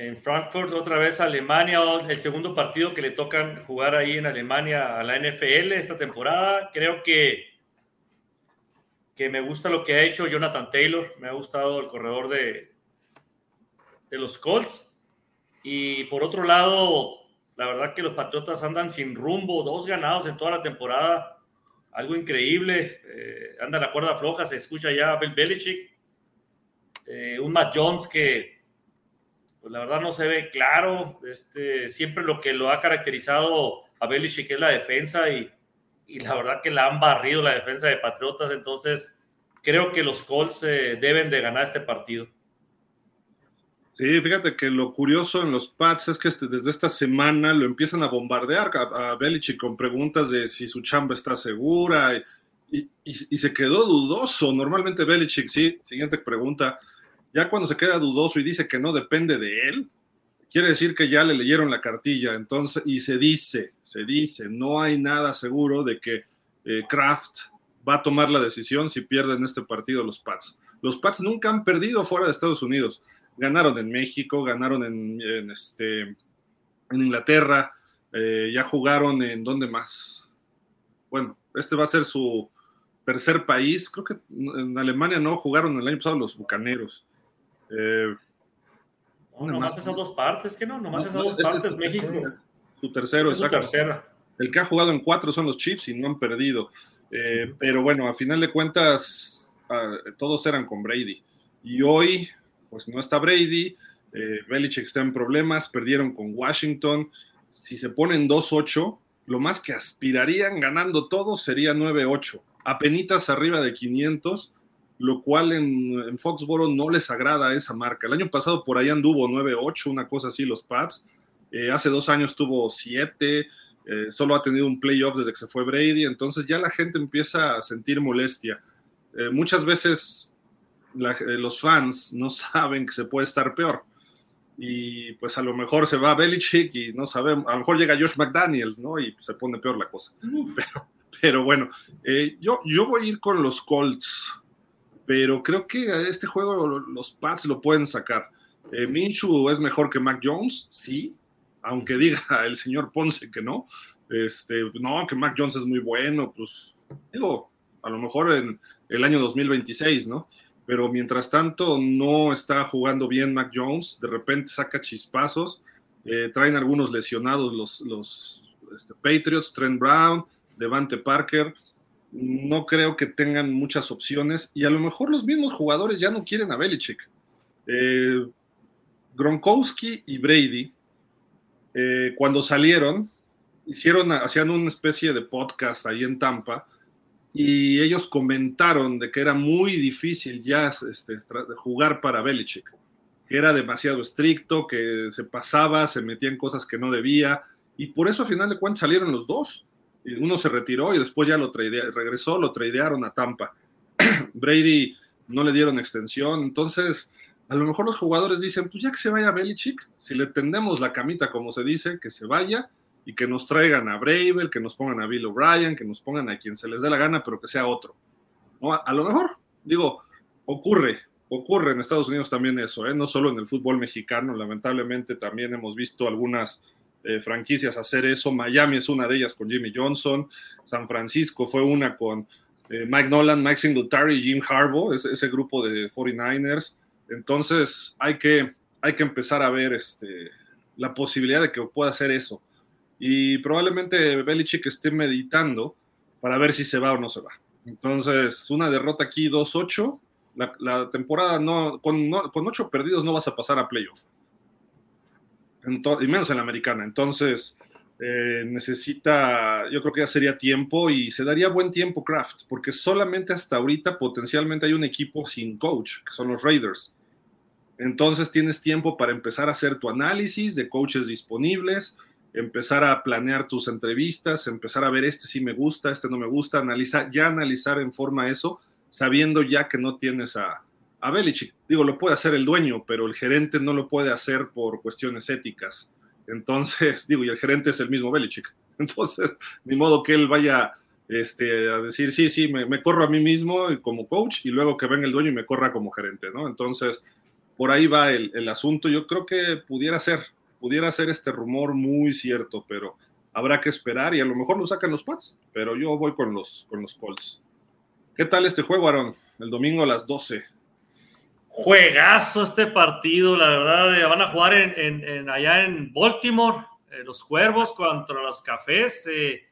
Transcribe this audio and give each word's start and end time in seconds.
En 0.00 0.16
Frankfurt, 0.16 0.72
otra 0.74 0.96
vez 0.96 1.20
Alemania, 1.20 1.80
el 2.08 2.16
segundo 2.18 2.54
partido 2.54 2.94
que 2.94 3.02
le 3.02 3.10
tocan 3.10 3.64
jugar 3.64 3.96
ahí 3.96 4.16
en 4.16 4.26
Alemania 4.26 4.96
a 4.96 5.02
la 5.02 5.18
NFL 5.18 5.72
esta 5.72 5.98
temporada. 5.98 6.70
Creo 6.72 7.02
que, 7.02 7.46
que 9.16 9.28
me 9.28 9.40
gusta 9.40 9.68
lo 9.68 9.82
que 9.82 9.94
ha 9.94 10.02
hecho 10.02 10.28
Jonathan 10.28 10.70
Taylor. 10.70 11.14
Me 11.18 11.26
ha 11.26 11.32
gustado 11.32 11.80
el 11.80 11.88
corredor 11.88 12.28
de, 12.28 12.72
de 14.08 14.18
los 14.18 14.38
Colts. 14.38 14.96
Y 15.64 16.04
por 16.04 16.22
otro 16.22 16.44
lado, 16.44 17.16
la 17.56 17.66
verdad 17.66 17.92
que 17.92 18.02
los 18.02 18.14
Patriotas 18.14 18.62
andan 18.62 18.90
sin 18.90 19.16
rumbo, 19.16 19.64
dos 19.64 19.84
ganados 19.84 20.28
en 20.28 20.36
toda 20.36 20.52
la 20.52 20.62
temporada, 20.62 21.40
algo 21.90 22.14
increíble. 22.14 23.00
Eh, 23.04 23.56
anda 23.60 23.80
la 23.80 23.90
cuerda 23.90 24.16
floja, 24.16 24.44
se 24.44 24.58
escucha 24.58 24.92
ya 24.92 25.16
Bill 25.16 25.34
Belichick. 25.34 25.90
Eh, 27.04 27.40
un 27.40 27.50
Matt 27.50 27.74
Jones 27.74 28.06
que, 28.06 28.57
pues 29.68 29.72
la 29.74 29.80
verdad 29.80 30.00
no 30.00 30.12
se 30.12 30.26
ve 30.26 30.48
claro. 30.48 31.20
Este, 31.30 31.88
siempre 31.88 32.24
lo 32.24 32.40
que 32.40 32.54
lo 32.54 32.70
ha 32.70 32.78
caracterizado 32.78 33.82
a 34.00 34.06
Belichick 34.06 34.50
es 34.50 34.58
la 34.58 34.68
defensa 34.68 35.28
y, 35.28 35.50
y 36.06 36.20
la 36.20 36.34
verdad 36.34 36.60
que 36.62 36.70
la 36.70 36.86
han 36.86 36.98
barrido 36.98 37.42
la 37.42 37.54
defensa 37.54 37.88
de 37.88 37.98
Patriotas. 37.98 38.50
Entonces, 38.50 39.18
creo 39.62 39.92
que 39.92 40.02
los 40.02 40.22
Colts 40.22 40.62
eh, 40.62 40.96
deben 40.98 41.28
de 41.28 41.42
ganar 41.42 41.64
este 41.64 41.80
partido. 41.80 42.26
Sí, 43.98 44.20
fíjate 44.22 44.56
que 44.56 44.70
lo 44.70 44.94
curioso 44.94 45.42
en 45.42 45.50
los 45.50 45.68
Pats 45.68 46.08
es 46.08 46.18
que 46.18 46.28
este, 46.28 46.46
desde 46.46 46.70
esta 46.70 46.88
semana 46.88 47.52
lo 47.52 47.66
empiezan 47.66 48.02
a 48.02 48.08
bombardear 48.08 48.70
a, 48.74 49.10
a 49.10 49.16
Belichick 49.16 49.58
con 49.58 49.76
preguntas 49.76 50.30
de 50.30 50.48
si 50.48 50.66
su 50.66 50.80
chamba 50.80 51.14
está 51.14 51.36
segura 51.36 52.24
y, 52.70 52.88
se 53.36 53.52
quedó 53.52 53.84
dudoso. 53.84 54.50
Normalmente 54.50 55.04
Belichick, 55.04 55.48
sí, 55.48 55.78
siguiente 55.82 56.16
pregunta, 56.16 56.78
ya 57.34 57.48
cuando 57.48 57.66
se 57.66 57.76
queda 57.76 57.98
dudoso 57.98 58.40
y 58.40 58.42
dice 58.44 58.68
que 58.68 58.78
no 58.78 58.92
depende 58.92 59.38
de 59.38 59.68
él, 59.68 59.88
quiere 60.50 60.68
decir 60.68 60.94
que 60.94 61.08
ya 61.08 61.24
le 61.24 61.34
leyeron 61.34 61.70
la 61.70 61.80
cartilla, 61.80 62.34
entonces, 62.34 62.82
y 62.86 63.00
se 63.00 63.18
dice, 63.18 63.72
se 63.82 64.04
dice, 64.04 64.48
no 64.48 64.80
hay 64.80 64.98
nada 64.98 65.34
seguro 65.34 65.82
de 65.82 66.00
que 66.00 66.24
eh, 66.64 66.82
Kraft 66.88 67.38
va 67.86 67.96
a 67.96 68.02
tomar 68.02 68.30
la 68.30 68.40
decisión 68.40 68.88
si 68.88 69.02
pierden 69.02 69.44
este 69.44 69.62
partido 69.62 70.04
los 70.04 70.18
Pats. 70.18 70.58
Los 70.80 70.98
Pats 70.98 71.20
nunca 71.20 71.50
han 71.50 71.64
perdido 71.64 72.04
fuera 72.04 72.26
de 72.26 72.32
Estados 72.32 72.62
Unidos 72.62 73.02
ganaron 73.38 73.78
en 73.78 73.90
México, 73.90 74.42
ganaron 74.42 74.84
en, 74.84 75.50
este, 75.50 76.02
en 76.02 76.16
Inglaterra, 76.90 77.72
eh, 78.12 78.50
ya 78.52 78.64
jugaron 78.64 79.22
en 79.22 79.44
dónde 79.44 79.68
más. 79.68 80.28
Bueno, 81.08 81.38
este 81.54 81.76
va 81.76 81.84
a 81.84 81.88
ser 81.88 82.04
su 82.04 82.50
tercer 83.06 83.46
país. 83.46 83.88
Creo 83.88 84.04
que 84.04 84.16
en 84.30 84.76
Alemania 84.76 85.18
no 85.18 85.36
jugaron 85.36 85.80
el 85.80 85.88
año 85.88 85.96
pasado 85.96 86.18
los 86.18 86.36
Bucaneros. 86.36 87.06
Eh, 87.70 88.14
no, 89.40 89.46
nomás 89.46 89.78
esas 89.78 89.94
dos 89.94 90.10
partes, 90.10 90.56
que 90.56 90.66
no, 90.66 90.80
nomás 90.80 91.06
esas 91.06 91.22
dos 91.22 91.36
partes, 91.36 91.76
México. 91.76 92.06
su 92.80 92.92
tercero, 92.92 93.30
es 93.30 93.38
tercera. 93.38 94.04
El 94.38 94.50
que 94.50 94.58
ha 94.60 94.64
jugado 94.64 94.90
en 94.92 95.00
cuatro 95.00 95.32
son 95.32 95.46
los 95.46 95.56
Chiefs 95.56 95.88
y 95.88 95.94
no 95.94 96.08
han 96.08 96.18
perdido. 96.18 96.70
Eh, 97.10 97.54
pero 97.58 97.82
bueno, 97.82 98.08
a 98.08 98.14
final 98.14 98.40
de 98.40 98.50
cuentas, 98.50 99.56
ah, 99.68 99.96
todos 100.16 100.44
eran 100.46 100.66
con 100.66 100.82
Brady. 100.82 101.22
Y 101.64 101.82
hoy 101.82 102.28
pues 102.70 102.88
no 102.88 103.00
está 103.00 103.18
Brady, 103.18 103.76
eh, 104.12 104.40
Belichick 104.48 104.86
está 104.86 105.00
en 105.00 105.12
problemas, 105.12 105.68
perdieron 105.68 106.14
con 106.14 106.32
Washington. 106.34 107.10
Si 107.50 107.78
se 107.78 107.90
ponen 107.90 108.28
2-8, 108.28 108.98
lo 109.26 109.40
más 109.40 109.60
que 109.60 109.72
aspirarían 109.72 110.60
ganando 110.60 111.08
todo 111.08 111.36
sería 111.36 111.74
9-8, 111.74 112.40
apenitas 112.64 113.28
arriba 113.30 113.60
de 113.60 113.72
500, 113.72 114.52
lo 114.98 115.22
cual 115.22 115.52
en, 115.52 116.00
en, 116.08 116.18
Foxboro 116.18 116.68
no 116.68 116.90
les 116.90 117.10
agrada 117.10 117.54
esa 117.54 117.74
marca. 117.74 118.06
El 118.06 118.14
año 118.14 118.30
pasado 118.30 118.64
por 118.64 118.78
ahí 118.78 118.88
anduvo 118.88 119.28
9-8, 119.28 119.90
una 119.90 120.08
cosa 120.08 120.28
así, 120.28 120.44
los 120.44 120.62
Pats. 120.62 121.06
Eh, 121.50 121.70
hace 121.70 121.88
dos 121.88 122.08
años 122.08 122.34
tuvo 122.34 122.68
7, 122.68 123.48
eh, 123.86 124.12
solo 124.12 124.34
ha 124.34 124.42
tenido 124.42 124.66
un 124.66 124.80
playoff 124.80 125.16
desde 125.16 125.32
que 125.32 125.38
se 125.38 125.46
fue 125.46 125.64
Brady, 125.64 126.04
entonces 126.04 126.46
ya 126.46 126.58
la 126.58 126.68
gente 126.68 126.98
empieza 126.98 127.56
a 127.56 127.62
sentir 127.62 128.00
molestia. 128.00 128.60
Eh, 129.16 129.30
muchas 129.30 129.64
veces 129.64 130.32
eh, 130.94 131.38
los 131.38 131.60
fans 131.60 132.12
no 132.12 132.30
saben 132.30 132.86
que 132.86 132.92
se 132.92 133.04
puede 133.04 133.26
estar 133.26 133.54
peor. 133.54 133.84
Y 134.60 135.12
pues 135.14 135.38
a 135.38 135.42
lo 135.42 135.54
mejor 135.54 135.86
se 135.86 135.96
va 135.96 136.16
Belichick 136.16 136.74
y 136.74 136.92
no 136.92 137.06
sabemos, 137.06 137.46
a 137.46 137.52
lo 137.52 137.58
mejor 137.60 137.78
llega 137.78 137.96
Josh 137.98 138.16
McDaniels, 138.16 138.80
¿no? 138.80 138.98
Y 138.98 139.16
se 139.20 139.34
pone 139.34 139.58
peor 139.58 139.78
la 139.78 139.88
cosa. 139.88 140.12
Pero, 140.20 140.88
pero 141.20 141.44
bueno, 141.44 141.70
eh, 142.02 142.36
yo, 142.40 142.60
yo 142.64 142.86
voy 142.86 143.02
a 143.02 143.08
ir 143.08 143.20
con 143.20 143.40
los 143.40 143.62
Colts, 143.62 144.32
pero 145.08 145.42
creo 145.42 145.66
que 145.66 145.90
a 145.90 146.02
este 146.02 146.26
juego 146.26 146.66
los 146.66 147.12
Pats 147.12 147.46
lo 147.46 147.62
pueden 147.62 147.86
sacar. 147.86 148.28
Eh, 148.70 148.86
Minshew 148.86 149.48
es 149.48 149.58
mejor 149.58 149.88
que 149.88 149.98
Mac 149.98 150.20
Jones, 150.22 150.66
sí, 150.68 151.16
aunque 151.62 151.96
diga 151.98 152.20
el 152.44 152.58
señor 152.58 152.92
Ponce 152.92 153.30
que 153.30 153.40
no. 153.40 153.66
Este, 154.10 154.62
no, 154.74 155.06
que 155.06 155.16
Mac 155.16 155.34
Jones 155.36 155.56
es 155.56 155.64
muy 155.64 155.78
bueno, 155.78 156.32
pues 156.36 156.76
digo, 157.10 157.50
a 157.82 157.88
lo 157.88 157.98
mejor 157.98 158.32
en 158.32 158.60
el 158.90 159.02
año 159.02 159.18
2026, 159.18 160.08
¿no? 160.08 160.28
pero 160.68 160.90
mientras 160.90 161.30
tanto 161.30 161.78
no 161.80 162.30
está 162.30 162.62
jugando 162.66 163.08
bien 163.08 163.32
Mac 163.32 163.50
Jones, 163.54 163.98
de 164.02 164.08
repente 164.08 164.52
saca 164.52 164.78
chispazos, 164.78 165.62
eh, 166.04 166.30
traen 166.34 166.56
algunos 166.56 166.92
lesionados 166.92 167.54
los, 167.54 167.80
los 167.80 168.42
este, 168.76 168.92
Patriots, 168.92 169.54
Trent 169.54 169.80
Brown, 169.80 170.26
Devante 170.58 170.98
Parker, 170.98 171.54
no 172.12 172.64
creo 172.64 172.96
que 172.96 173.06
tengan 173.06 173.52
muchas 173.52 173.90
opciones 173.90 174.50
y 174.54 174.64
a 174.64 174.70
lo 174.70 174.78
mejor 174.78 175.10
los 175.10 175.24
mismos 175.24 175.52
jugadores 175.52 176.00
ya 176.00 176.10
no 176.10 176.24
quieren 176.24 176.50
a 176.52 176.56
Belichick. 176.56 177.08
Eh, 177.66 178.26
Gronkowski 179.14 180.04
y 180.06 180.18
Brady, 180.18 180.72
eh, 181.74 182.14
cuando 182.16 182.40
salieron, 182.40 183.10
hicieron, 183.66 184.12
hacían 184.12 184.48
una 184.48 184.68
especie 184.68 185.12
de 185.12 185.22
podcast 185.22 185.86
ahí 185.86 186.04
en 186.04 186.18
Tampa 186.18 186.66
y 187.34 187.80
ellos 187.80 188.08
comentaron 188.08 188.98
de 188.98 189.10
que 189.10 189.20
era 189.20 189.34
muy 189.34 189.76
difícil 189.76 190.42
ya 190.42 190.68
este, 190.68 191.18
jugar 191.56 192.00
para 192.00 192.22
Belichick, 192.22 192.72
que 193.28 193.36
era 193.36 193.52
demasiado 193.52 194.00
estricto, 194.00 194.66
que 194.66 195.10
se 195.10 195.24
pasaba, 195.24 195.86
se 195.86 196.00
metía 196.00 196.30
en 196.30 196.38
cosas 196.38 196.64
que 196.64 196.78
no 196.78 196.90
debía 196.90 197.42
y 197.76 197.88
por 197.88 198.08
eso 198.08 198.22
a 198.22 198.26
final 198.26 198.48
de 198.48 198.58
cuentas 198.58 198.80
salieron 198.80 199.12
los 199.12 199.26
dos 199.26 199.66
uno 200.14 200.36
se 200.36 200.48
retiró 200.48 200.94
y 200.94 200.98
después 200.98 201.28
ya 201.28 201.36
lo 201.36 201.52
regresó, 201.52 202.38
lo 202.38 202.52
tradearon 202.52 203.04
a 203.04 203.10
Tampa. 203.10 203.54
Brady 204.34 204.96
no 205.28 205.44
le 205.44 205.52
dieron 205.52 205.78
extensión, 205.78 206.42
entonces 206.42 207.12
a 207.48 207.54
lo 207.54 207.64
mejor 207.64 207.86
los 207.86 207.96
jugadores 207.96 208.40
dicen, 208.40 208.68
pues 208.68 208.82
ya 208.82 208.90
que 208.90 208.98
se 208.98 209.10
vaya 209.10 209.30
Belichick, 209.30 209.88
si 209.98 210.14
le 210.14 210.26
tendemos 210.26 210.80
la 210.80 210.92
camita 210.92 211.30
como 211.30 211.50
se 211.52 211.64
dice, 211.64 211.98
que 212.00 212.10
se 212.10 212.26
vaya 212.26 212.70
y 213.06 213.14
que 213.14 213.26
nos 213.26 213.46
traigan 213.46 213.88
a 213.88 213.96
Bravel, 213.96 214.50
que 214.50 214.60
nos 214.60 214.76
pongan 214.76 215.00
a 215.00 215.06
Bill 215.06 215.26
O'Brien, 215.26 215.74
que 215.74 215.84
nos 215.84 216.00
pongan 216.02 216.28
a 216.28 216.38
quien 216.38 216.56
se 216.56 216.68
les 216.68 216.82
dé 216.82 216.90
la 216.90 216.98
gana, 216.98 217.24
pero 217.24 217.40
que 217.40 217.48
sea 217.48 217.66
otro. 217.66 217.96
¿No? 218.60 218.74
A, 218.74 218.92
lo 218.92 219.04
mejor, 219.04 219.38
digo, 219.64 220.02
ocurre, 220.44 220.98
ocurre 221.30 221.72
en 221.72 221.80
Estados 221.80 222.08
Unidos 222.08 222.28
también 222.28 222.58
eso, 222.58 222.86
¿eh? 222.86 222.94
no 222.94 223.06
solo 223.06 223.30
en 223.30 223.38
el 223.38 223.46
fútbol 223.46 223.78
mexicano, 223.78 224.36
lamentablemente 224.36 225.16
también 225.16 225.54
hemos 225.54 225.74
visto 225.74 226.06
algunas 226.06 226.62
eh, 227.04 227.20
franquicias 227.20 227.76
hacer 227.76 228.04
eso. 228.06 228.32
Miami 228.32 228.78
es 228.78 228.88
una 228.88 229.06
de 229.06 229.16
ellas 229.16 229.34
con 229.34 229.48
Jimmy 229.48 229.72
Johnson. 229.74 230.28
San 230.64 230.88
Francisco 230.88 231.46
fue 231.46 231.62
una 231.62 231.96
con 231.96 232.26
eh, 232.68 232.84
Mike 232.86 233.08
Nolan, 233.08 233.42
Mike 233.42 233.56
Singletary 233.56 234.16
y 234.16 234.22
Jim 234.22 234.42
Harbaugh, 234.46 234.92
ese, 234.92 235.12
ese 235.12 235.28
grupo 235.28 235.66
de 235.66 235.90
49ers. 235.90 236.76
Entonces 237.08 237.94
hay 237.98 238.18
que, 238.18 238.52
hay 238.80 238.94
que 238.94 239.02
empezar 239.02 239.42
a 239.42 239.50
ver 239.50 239.72
este, 239.72 240.30
la 240.76 240.92
posibilidad 240.92 241.40
de 241.40 241.52
que 241.52 241.62
pueda 241.62 241.90
hacer 241.90 242.10
eso. 242.10 242.42
Y 242.98 243.38
probablemente 243.38 244.22
Belichick 244.22 244.66
esté 244.66 244.90
meditando 244.90 245.76
para 246.20 246.36
ver 246.36 246.52
si 246.52 246.64
se 246.64 246.78
va 246.78 246.92
o 246.92 246.98
no 246.98 247.08
se 247.08 247.20
va. 247.20 247.30
Entonces, 247.64 248.50
una 248.50 248.70
derrota 248.70 249.04
aquí 249.04 249.28
2-8. 249.30 250.00
La, 250.58 250.88
temporada 250.90 251.38
con, 251.80 252.10
no, 252.10 252.30
con 252.30 252.46
8 252.46 252.70
perdidos 252.70 253.04
no 253.04 253.12
vas 253.12 253.26
a 253.26 253.34
pasar 253.34 253.58
a 253.58 253.68
playoff 253.68 254.02
y 255.66 256.08
menos 256.08 256.30
en 256.30 256.36
la 256.36 256.42
americana. 256.42 256.84
Entonces, 256.84 257.56
eh, 258.00 258.44
necesita, 258.46 259.68
yo 259.70 259.80
creo 259.80 259.92
que 259.92 260.00
ya 260.02 260.06
sería 260.06 260.38
tiempo 260.38 260.88
y 260.88 261.10
se 261.10 261.24
daría 261.24 261.48
buen 261.48 261.72
tiempo 261.72 262.04
Kraft, 262.04 262.42
porque 262.48 262.70
solamente 262.70 263.32
hasta 263.32 263.56
ahorita 263.56 263.98
potencialmente 263.98 264.66
hay 264.66 264.72
un 264.72 264.84
equipo 264.84 265.26
sin 265.26 265.58
coach, 265.58 266.04
que 266.06 266.12
son 266.12 266.28
los 266.28 266.42
Raiders. 266.42 266.94
Entonces 267.76 268.30
tienes 268.30 268.60
tiempo 268.60 268.96
para 268.96 269.12
empezar 269.12 269.48
a 269.48 269.52
hacer 269.52 269.76
tu 269.76 269.88
análisis 269.88 270.54
de 270.54 270.68
coaches 270.68 271.08
disponibles, 271.08 271.96
empezar 272.34 272.84
a 272.84 273.02
planear 273.02 273.48
tus 273.48 273.66
entrevistas, 273.66 274.46
empezar 274.46 274.84
a 274.84 274.90
ver 274.90 275.04
este 275.04 275.26
sí 275.26 275.40
me 275.40 275.52
gusta, 275.52 275.90
este 275.90 276.08
no 276.08 276.18
me 276.18 276.26
gusta, 276.26 276.60
analizar, 276.60 277.10
ya 277.10 277.26
analizar 277.26 277.80
en 277.80 277.92
forma 277.92 278.28
eso, 278.28 278.60
sabiendo 278.90 279.42
ya 279.42 279.68
que 279.68 279.78
no 279.78 279.96
tienes 279.96 280.36
a, 280.36 280.62
a 281.00 281.10
Belichick. 281.10 281.54
Digo, 281.68 281.84
lo 281.84 281.98
puede 281.98 282.14
hacer 282.14 282.34
el 282.34 282.44
dueño, 282.44 282.84
pero 282.86 283.06
el 283.06 283.14
gerente 283.14 283.60
no 283.60 283.72
lo 283.72 283.88
puede 283.88 284.12
hacer 284.12 284.48
por 284.48 284.82
cuestiones 284.82 285.28
éticas. 285.30 285.90
Entonces, 286.26 287.06
digo, 287.08 287.24
y 287.24 287.28
el 287.28 287.38
gerente 287.38 287.70
es 287.70 287.80
el 287.80 287.90
mismo 287.90 288.10
Belichick. 288.10 288.54
Entonces, 288.78 289.36
ni 289.64 289.76
modo 289.76 290.02
que 290.02 290.14
él 290.14 290.28
vaya 290.28 290.74
este, 291.08 291.70
a 291.70 291.78
decir, 291.78 292.12
sí, 292.12 292.28
sí, 292.30 292.48
me, 292.48 292.82
corro 292.82 293.04
a 293.04 293.10
mí 293.10 293.20
mismo 293.20 293.66
como 293.80 294.06
coach 294.06 294.44
y 294.44 294.50
luego 294.50 294.76
que 294.76 294.86
venga 294.86 295.06
el 295.06 295.12
dueño 295.12 295.30
y 295.30 295.34
me 295.34 295.46
corra 295.46 295.72
como 295.72 295.90
gerente, 295.90 296.28
¿no? 296.32 296.46
Entonces, 296.46 297.02
por 297.56 297.70
ahí 297.70 297.86
va 297.86 298.12
el, 298.12 298.30
el 298.34 298.48
asunto. 298.48 298.88
Yo 298.88 299.06
creo 299.06 299.24
que 299.24 299.56
pudiera 299.66 299.98
ser, 299.98 300.20
pudiera 300.60 300.92
ser 300.92 301.08
este 301.08 301.32
rumor 301.32 301.74
muy 301.74 302.12
cierto, 302.12 302.64
pero 302.68 302.96
habrá 303.32 303.60
que 303.60 303.68
esperar 303.68 304.14
y 304.14 304.20
a 304.20 304.24
lo 304.24 304.34
mejor 304.34 304.58
lo 304.58 304.66
sacan 304.66 304.90
los 304.90 305.04
Pats, 305.04 305.38
pero 305.52 305.76
yo 305.76 305.96
voy 305.96 306.12
con 306.12 306.34
los, 306.34 306.66
con 306.68 306.82
los 306.82 306.94
Colts. 306.94 307.40
¿Qué 308.16 308.24
tal 308.24 308.46
este 308.46 308.62
juego, 308.62 308.88
Aaron? 308.88 309.14
El 309.38 309.50
domingo 309.50 309.84
a 309.84 309.86
las 309.86 310.06
12. 310.06 310.42
Juegazo 311.48 312.42
este 312.42 312.66
partido, 312.66 313.36
la 313.36 313.48
verdad. 313.48 313.98
Eh, 313.98 314.04
van 314.04 314.20
a 314.20 314.28
jugar 314.28 314.52
en, 314.54 315.30
allá 315.30 315.64
en 315.64 315.92
Baltimore, 315.92 316.66
eh, 316.90 317.02
los 317.04 317.24
Cuervos 317.24 317.72
contra 317.72 318.22
los 318.22 318.42
Cafés. 318.42 319.08
Eh, 319.10 319.44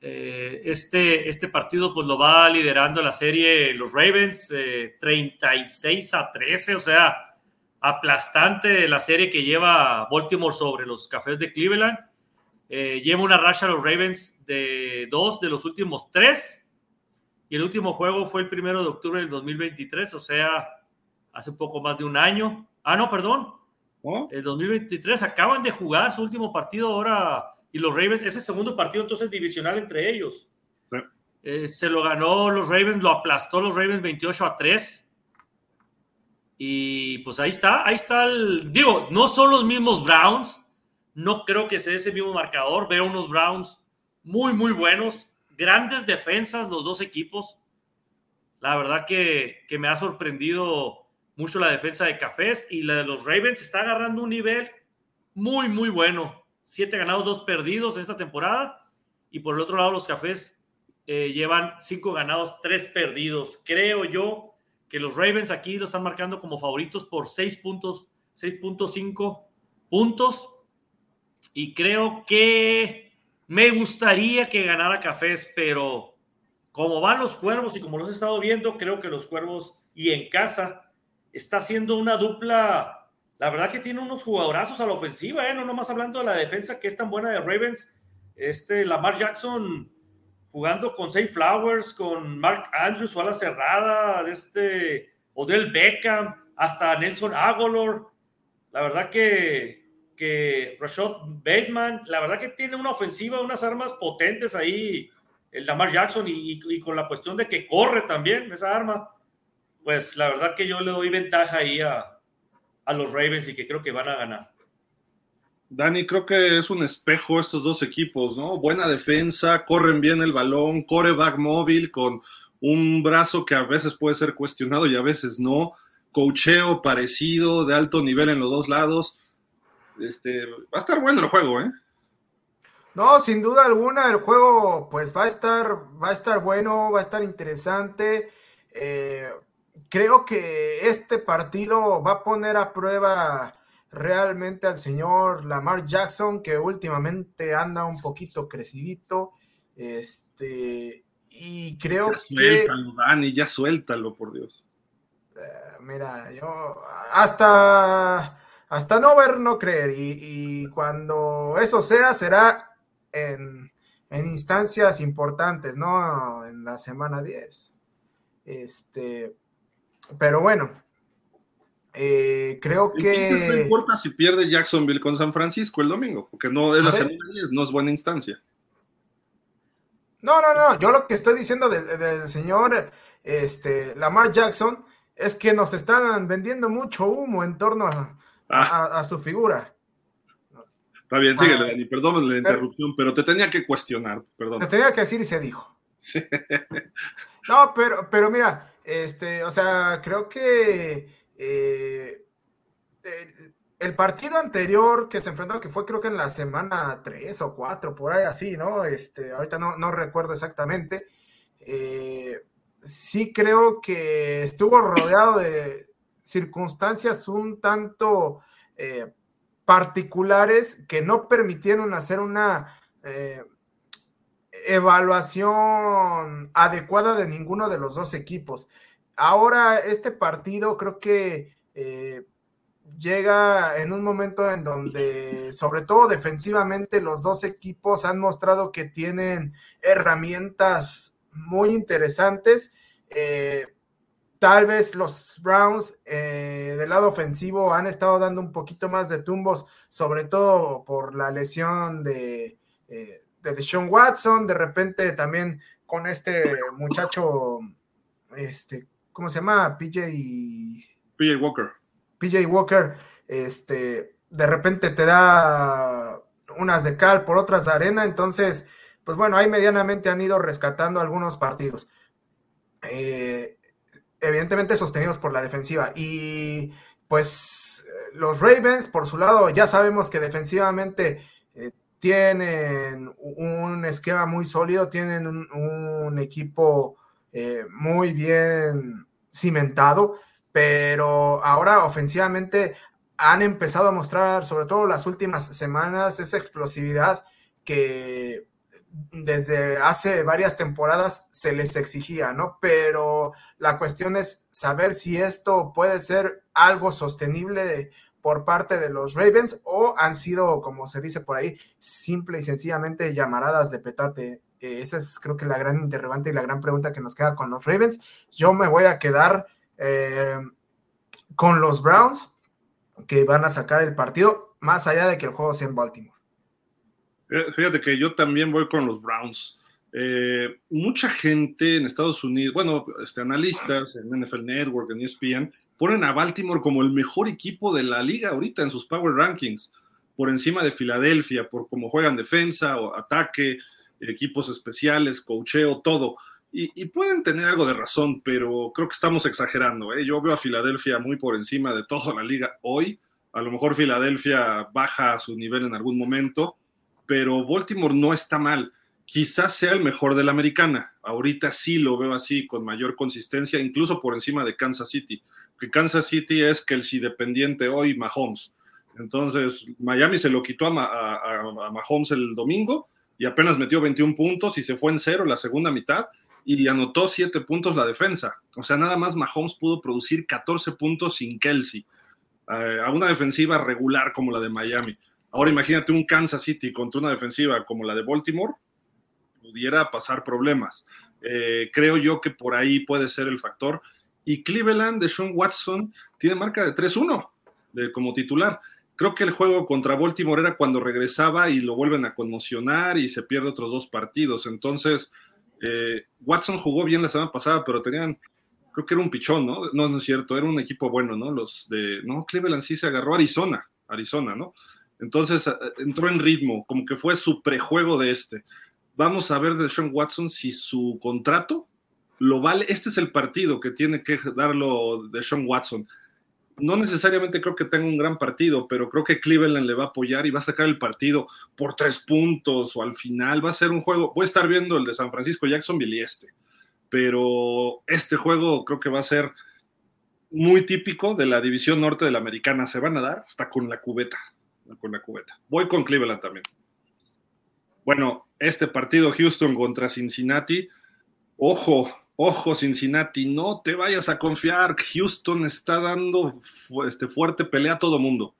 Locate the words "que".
9.28-9.42, 41.68-41.78, 49.06-49.64, 49.68-49.78, 64.88-64.98, 72.26-73.12, 74.48-74.64, 79.00-79.08, 83.70-83.80, 86.80-86.86, 99.10-99.84, 100.16-100.78, 102.38-102.48, 107.48-107.66, 110.56-110.66, 113.54-113.68, 113.82-113.92, 116.26-116.58, 123.44-123.54, 140.24-140.88, 146.42-146.58, 152.90-152.96, 172.92-173.48, 181.06-181.14, 185.36-185.54, 193.50-193.64, 194.92-195.00, 200.28-201.08, 205.08-205.20, 205.60-205.68, 206.00-206.06, 213.80-214.44, 220.86-221.02, 230.98-231.56, 238.72-238.84, 280.10-280.20, 297.62-298.48, 315.36-315.46, 316.90-317.00, 323.06-323.22, 325.18-325.26, 327.80-327.96, 348.88-348.94, 365.58-365.70, 392.20-392.30, 399.14-399.24, 408.86-408.94, 416.86-416.96, 423.60-423.70, 424.02-424.18, 427.54-427.66, 429.04-429.20, 438.80-438.88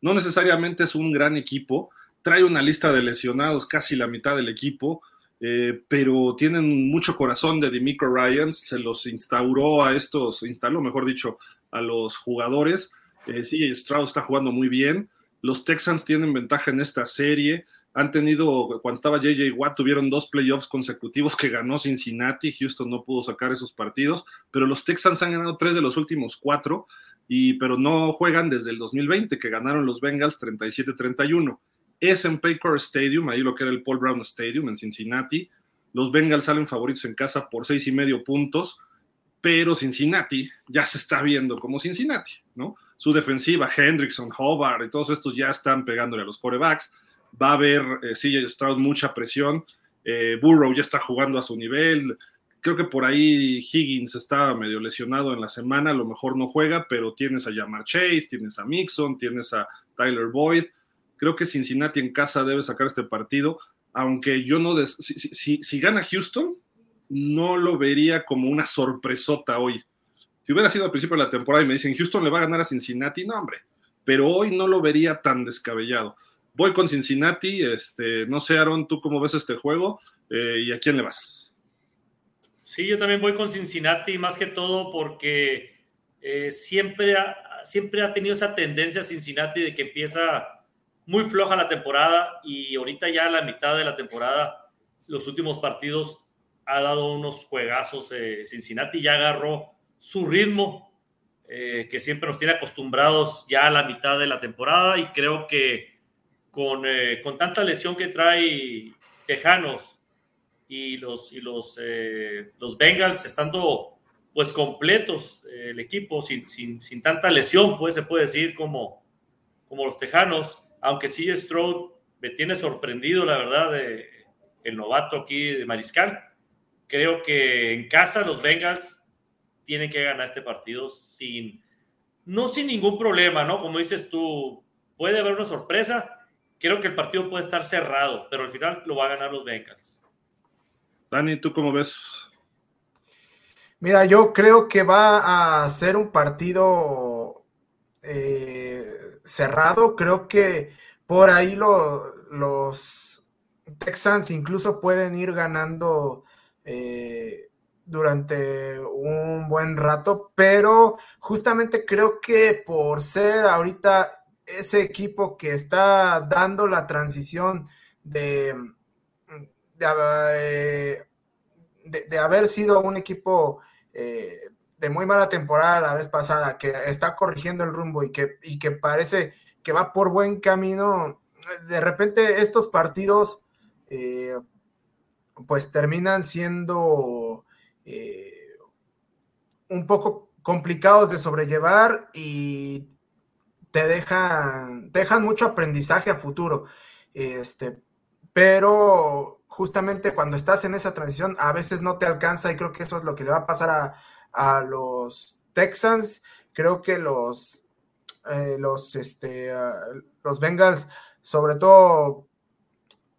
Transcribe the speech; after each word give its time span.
No 0.00 0.14
necesariamente 0.14 0.84
es 0.84 0.94
un 0.94 1.12
gran 1.12 1.36
equipo. 1.36 1.90
Trae 2.22 2.44
una 2.44 2.62
lista 2.62 2.92
de 2.92 3.02
lesionados, 3.02 3.66
casi 3.66 3.96
la 3.96 4.06
mitad 4.06 4.36
del 4.36 4.48
equipo. 4.48 5.02
Eh, 5.40 5.82
pero 5.86 6.34
tienen 6.36 6.90
mucho 6.90 7.16
corazón 7.16 7.60
de 7.60 7.70
Demico 7.70 8.06
Ryan, 8.06 8.52
se 8.52 8.76
los 8.78 9.06
instauró 9.06 9.84
a 9.84 9.94
estos, 9.94 10.42
instaló, 10.42 10.80
mejor 10.80 11.06
dicho, 11.06 11.38
a 11.70 11.80
los 11.80 12.16
jugadores. 12.16 12.90
Eh, 13.26 13.44
sí, 13.44 13.64
Strauss 13.70 14.10
está 14.10 14.22
jugando 14.22 14.50
muy 14.50 14.68
bien. 14.68 15.08
Los 15.42 15.64
Texans 15.64 16.04
tienen 16.04 16.32
ventaja 16.32 16.70
en 16.70 16.80
esta 16.80 17.06
serie. 17.06 17.64
Han 17.94 18.10
tenido, 18.10 18.80
cuando 18.82 18.98
estaba 18.98 19.20
JJ 19.20 19.52
Watt, 19.56 19.76
tuvieron 19.76 20.10
dos 20.10 20.28
playoffs 20.28 20.68
consecutivos 20.68 21.36
que 21.36 21.48
ganó 21.48 21.78
Cincinnati. 21.78 22.52
Houston 22.52 22.90
no 22.90 23.02
pudo 23.02 23.22
sacar 23.22 23.52
esos 23.52 23.72
partidos, 23.72 24.24
pero 24.50 24.66
los 24.66 24.84
Texans 24.84 25.22
han 25.22 25.32
ganado 25.32 25.56
tres 25.56 25.74
de 25.74 25.82
los 25.82 25.96
últimos 25.96 26.36
cuatro, 26.36 26.86
y, 27.26 27.54
pero 27.54 27.76
no 27.76 28.12
juegan 28.12 28.50
desde 28.50 28.70
el 28.70 28.78
2020, 28.78 29.38
que 29.38 29.50
ganaron 29.50 29.84
los 29.84 30.00
Bengals 30.00 30.40
37-31 30.40 31.58
es 32.00 32.24
en 32.24 32.38
Paycor 32.38 32.76
Stadium, 32.76 33.28
ahí 33.28 33.40
lo 33.40 33.54
que 33.54 33.64
era 33.64 33.72
el 33.72 33.82
Paul 33.82 33.98
Brown 33.98 34.20
Stadium 34.20 34.68
en 34.68 34.76
Cincinnati. 34.76 35.50
Los 35.92 36.12
Bengals 36.12 36.44
salen 36.44 36.66
favoritos 36.66 37.04
en 37.04 37.14
casa 37.14 37.48
por 37.48 37.66
seis 37.66 37.86
y 37.86 37.92
medio 37.92 38.22
puntos, 38.22 38.78
pero 39.40 39.74
Cincinnati 39.74 40.48
ya 40.68 40.84
se 40.84 40.98
está 40.98 41.22
viendo 41.22 41.58
como 41.58 41.78
Cincinnati, 41.78 42.32
¿no? 42.54 42.76
Su 42.96 43.12
defensiva, 43.12 43.70
Hendrickson, 43.74 44.30
Hobart 44.36 44.84
y 44.84 44.90
todos 44.90 45.10
estos 45.10 45.34
ya 45.34 45.50
están 45.50 45.84
pegándole 45.84 46.22
a 46.22 46.26
los 46.26 46.38
corebacks. 46.38 46.92
Va 47.40 47.50
a 47.50 47.52
haber, 47.54 47.82
eh, 48.02 48.14
CJ 48.14 48.48
Stroud, 48.48 48.78
mucha 48.78 49.14
presión. 49.14 49.64
Eh, 50.04 50.38
Burrow 50.40 50.72
ya 50.72 50.82
está 50.82 50.98
jugando 50.98 51.38
a 51.38 51.42
su 51.42 51.56
nivel. 51.56 52.16
Creo 52.60 52.76
que 52.76 52.84
por 52.84 53.04
ahí 53.04 53.58
Higgins 53.58 54.14
está 54.14 54.54
medio 54.54 54.80
lesionado 54.80 55.32
en 55.32 55.40
la 55.40 55.48
semana, 55.48 55.90
a 55.90 55.94
lo 55.94 56.04
mejor 56.04 56.36
no 56.36 56.46
juega, 56.46 56.86
pero 56.88 57.14
tienes 57.14 57.46
a 57.46 57.54
Jamar 57.54 57.84
Chase, 57.84 58.26
tienes 58.28 58.58
a 58.58 58.64
Mixon, 58.64 59.16
tienes 59.16 59.52
a 59.52 59.68
Tyler 59.96 60.26
Boyd. 60.26 60.64
Creo 61.16 61.36
que 61.36 61.46
Cincinnati 61.46 62.00
en 62.00 62.12
casa 62.12 62.44
debe 62.44 62.62
sacar 62.62 62.86
este 62.86 63.04
partido, 63.04 63.58
aunque 63.92 64.44
yo 64.44 64.58
no... 64.58 64.74
Si, 64.86 65.80
gana 65.80 66.02
Houston, 66.02 66.56
no 67.08 67.56
lo 67.56 67.78
vería 67.78 68.24
como 68.24 68.50
una 68.50 68.66
sorpresota 68.66 69.58
hoy. 69.58 69.82
Si 70.44 70.52
hubiera 70.52 70.70
sido 70.70 70.84
al 70.84 70.90
principio 70.90 71.16
de 71.16 71.24
la 71.24 71.30
temporada 71.30 71.64
y 71.64 71.68
me 71.68 71.74
dicen 71.74 71.94
Houston 71.94 72.24
le 72.24 72.30
va 72.30 72.38
a 72.38 72.42
ganar 72.42 72.60
a 72.60 72.64
Cincinnati, 72.64 73.24
no, 73.24 73.34
hombre. 73.34 73.58
Pero 74.04 74.28
hoy 74.28 74.56
no 74.56 74.66
lo 74.66 74.80
vería 74.80 75.20
tan 75.20 75.44
descabellado. 75.44 76.16
Voy 76.58 76.72
con 76.72 76.88
Cincinnati, 76.88 77.62
este, 77.62 78.26
no 78.26 78.40
sé, 78.40 78.58
Aaron, 78.58 78.88
tú 78.88 79.00
cómo 79.00 79.20
ves 79.20 79.32
este 79.34 79.54
juego 79.54 80.00
eh, 80.28 80.56
y 80.66 80.72
a 80.72 80.80
quién 80.80 80.96
le 80.96 81.04
vas. 81.04 81.54
Sí, 82.64 82.84
yo 82.84 82.98
también 82.98 83.20
voy 83.20 83.34
con 83.34 83.48
Cincinnati, 83.48 84.18
más 84.18 84.36
que 84.36 84.46
todo 84.46 84.90
porque 84.90 85.76
eh, 86.20 86.50
siempre, 86.50 87.14
siempre 87.62 88.02
ha 88.02 88.12
tenido 88.12 88.32
esa 88.32 88.56
tendencia 88.56 89.04
Cincinnati 89.04 89.62
de 89.62 89.72
que 89.72 89.82
empieza 89.82 90.64
muy 91.06 91.22
floja 91.26 91.54
la 91.54 91.68
temporada 91.68 92.40
y 92.42 92.74
ahorita 92.74 93.08
ya 93.08 93.26
a 93.26 93.30
la 93.30 93.42
mitad 93.42 93.76
de 93.76 93.84
la 93.84 93.94
temporada, 93.94 94.68
los 95.06 95.28
últimos 95.28 95.60
partidos 95.60 96.24
ha 96.66 96.80
dado 96.80 97.12
unos 97.12 97.44
juegazos. 97.44 98.10
Eh, 98.10 98.42
Cincinnati 98.44 99.00
ya 99.00 99.14
agarró 99.14 99.76
su 99.96 100.26
ritmo, 100.26 101.00
eh, 101.48 101.86
que 101.88 102.00
siempre 102.00 102.28
nos 102.28 102.36
tiene 102.36 102.54
acostumbrados 102.54 103.46
ya 103.48 103.68
a 103.68 103.70
la 103.70 103.84
mitad 103.84 104.18
de 104.18 104.26
la 104.26 104.40
temporada 104.40 104.98
y 104.98 105.06
creo 105.12 105.46
que 105.46 105.97
con, 106.58 106.84
eh, 106.84 107.20
con 107.22 107.38
tanta 107.38 107.62
lesión 107.62 107.94
que 107.94 108.08
trae 108.08 108.92
Tejanos 109.28 110.00
y 110.66 110.96
los, 110.96 111.32
y 111.32 111.40
los, 111.40 111.78
los 112.58 112.76
Bengals 112.76 113.24
estando 113.24 114.00
pues 114.34 114.50
completos 114.50 115.44
el 115.48 115.78
equipo 115.78 116.20
sin, 116.20 116.48
sin, 116.48 116.80
sin, 116.80 117.00
tanta 117.00 117.30
lesión, 117.30 117.78
pues 117.78 117.94
se 117.94 118.02
puede 118.02 118.24
decir 118.24 118.56
como, 118.56 119.04
como 119.68 119.84
los 119.84 119.98
Tejanos, 119.98 120.60
aunque 120.80 121.08
sí 121.08 121.32
Stroud 121.36 121.92
me 122.18 122.30
tiene 122.30 122.56
sorprendido, 122.56 123.24
la 123.24 123.38
verdad, 123.38 123.80
el 124.64 124.76
novato 124.76 125.18
aquí 125.18 125.52
de 125.52 125.64
Mariscal. 125.64 126.24
Creo 126.88 127.22
que 127.22 127.72
en 127.72 127.86
casa 127.86 128.22
los 128.22 128.42
Bengals 128.42 129.00
tienen 129.64 129.90
que 129.90 130.02
ganar 130.02 130.26
este 130.26 130.42
partido 130.42 130.88
sin, 130.88 131.62
no 132.24 132.48
sin 132.48 132.66
ningún 132.66 132.98
problema, 132.98 133.44
¿no? 133.44 133.60
Como 133.60 133.78
dices 133.78 134.10
tú, 134.10 134.64
puede 134.96 135.20
haber 135.20 135.34
una 135.34 135.44
sorpresa. 135.44 136.17
Creo 136.60 136.80
que 136.80 136.88
el 136.88 136.94
partido 136.94 137.30
puede 137.30 137.44
estar 137.44 137.64
cerrado, 137.64 138.26
pero 138.30 138.44
al 138.44 138.50
final 138.50 138.82
lo 138.86 138.96
va 138.96 139.06
a 139.06 139.08
ganar 139.08 139.32
los 139.32 139.44
Bengals. 139.44 140.02
Dani, 141.10 141.40
¿tú 141.40 141.52
cómo 141.52 141.72
ves? 141.72 142.28
Mira, 143.80 144.04
yo 144.04 144.32
creo 144.32 144.66
que 144.66 144.82
va 144.82 145.62
a 145.64 145.68
ser 145.70 145.96
un 145.96 146.10
partido 146.10 147.44
eh, 148.02 148.84
cerrado. 149.24 149.94
Creo 149.94 150.26
que 150.26 150.72
por 151.06 151.30
ahí 151.30 151.56
los 151.56 153.24
Texans 153.78 154.30
incluso 154.30 154.80
pueden 154.80 155.14
ir 155.14 155.32
ganando 155.32 156.24
eh, 156.64 157.50
durante 157.84 158.80
un 158.80 159.48
buen 159.48 159.76
rato, 159.76 160.32
pero 160.34 160.98
justamente 161.20 161.84
creo 161.84 162.20
que 162.20 162.62
por 162.66 163.00
ser 163.00 163.44
ahorita 163.44 164.17
ese 164.48 164.82
equipo 164.82 165.36
que 165.36 165.52
está 165.52 166.20
dando 166.20 166.66
la 166.66 166.86
transición 166.86 167.68
de, 168.02 168.54
de, 169.74 171.06
eh, 171.84 172.18
haber 172.18 172.48
sido 172.48 172.80
un 172.80 172.96
equipo 172.96 173.60
eh, 173.92 174.50
de 174.78 174.90
muy 174.90 175.06
mala 175.06 175.28
temporada 175.28 175.80
la 175.80 175.94
vez 175.94 176.08
pasada, 176.08 176.56
que 176.56 176.72
está 176.86 177.16
corrigiendo 177.16 177.64
el 177.64 177.72
rumbo 177.72 178.02
y 178.02 178.12
que, 178.12 178.38
y 178.42 178.58
que 178.58 178.70
parece 178.70 179.34
que 179.62 179.72
va 179.72 179.92
por 179.92 180.10
buen 180.10 180.40
camino, 180.40 181.20
de 181.66 181.80
repente 181.80 182.40
estos 182.40 182.68
partidos 182.68 183.42
eh, 183.88 184.38
pues 185.46 185.70
terminan 185.70 186.24
siendo 186.24 187.44
un 189.70 189.86
poco 189.86 190.30
complicados 190.42 191.10
de 191.10 191.18
sobrellevar 191.18 192.10
y 192.12 192.88
dejan, 193.86 194.90
dejan 194.92 195.22
mucho 195.22 195.46
aprendizaje 195.46 196.10
a 196.10 196.16
futuro. 196.16 196.64
Este, 197.14 197.82
pero 198.32 199.42
justamente 199.46 200.14
cuando 200.14 200.36
estás 200.36 200.64
en 200.64 200.74
esa 200.74 200.94
transición 200.94 201.36
a 201.38 201.52
veces 201.52 201.82
no 201.82 201.98
te 201.98 202.06
alcanza 202.06 202.52
y 202.52 202.56
creo 202.56 202.72
que 202.72 202.84
eso 202.84 202.96
es 202.96 203.04
lo 203.04 203.14
que 203.14 203.24
le 203.24 203.30
va 203.30 203.38
a 203.38 203.46
pasar 203.46 203.70
a, 203.70 203.94
a 204.32 204.60
los 204.62 205.38
Texans. 205.52 206.22
Creo 206.52 206.82
que 206.82 206.98
los, 206.98 207.64
eh, 208.30 208.56
los, 208.58 208.94
este, 208.96 209.52
ah, 209.52 209.72
los 210.22 210.40
Bengals, 210.40 210.88
sobre 211.20 211.56
todo 211.56 212.28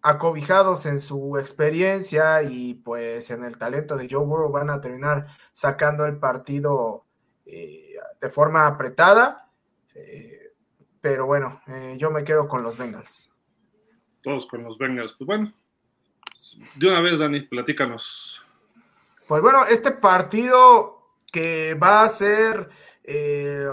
acobijados 0.02 0.86
en 0.86 1.00
su 1.00 1.38
experiencia 1.38 2.42
y 2.44 2.76
pues 2.76 3.32
en 3.32 3.44
el 3.44 3.58
talento 3.58 3.98
de 3.98 4.08
Joe 4.10 4.26
Burrow, 4.26 4.52
van 4.52 4.70
a 4.70 4.80
terminar 4.80 5.28
sacando 5.52 6.06
el 6.06 6.18
partido 6.18 7.06
eh, 7.46 7.96
de 8.22 8.30
forma 8.30 8.68
apretada. 8.68 9.50
Eh, 9.96 10.29
pero 11.02 11.26
bueno, 11.26 11.62
yo 11.98 12.12
me 12.12 12.24
quedo 12.24 12.48
con 12.48 12.64
los 12.64 12.78
Bengals. 12.78 13.30
Todos 14.22 14.48
con 14.48 14.64
los 14.64 14.78
Bengals. 14.78 15.14
Pues 15.14 15.28
bueno, 15.28 15.54
de 16.76 16.88
una 16.88 17.02
vez, 17.02 17.20
Dani, 17.20 17.42
platícanos. 17.42 18.44
Pues 19.28 19.42
bueno, 19.42 19.66
este 19.66 19.92
partido 19.92 21.16
que 21.32 21.76
va 21.76 22.04
a 22.04 22.10
ser 22.10 22.70
eh, 23.04 23.68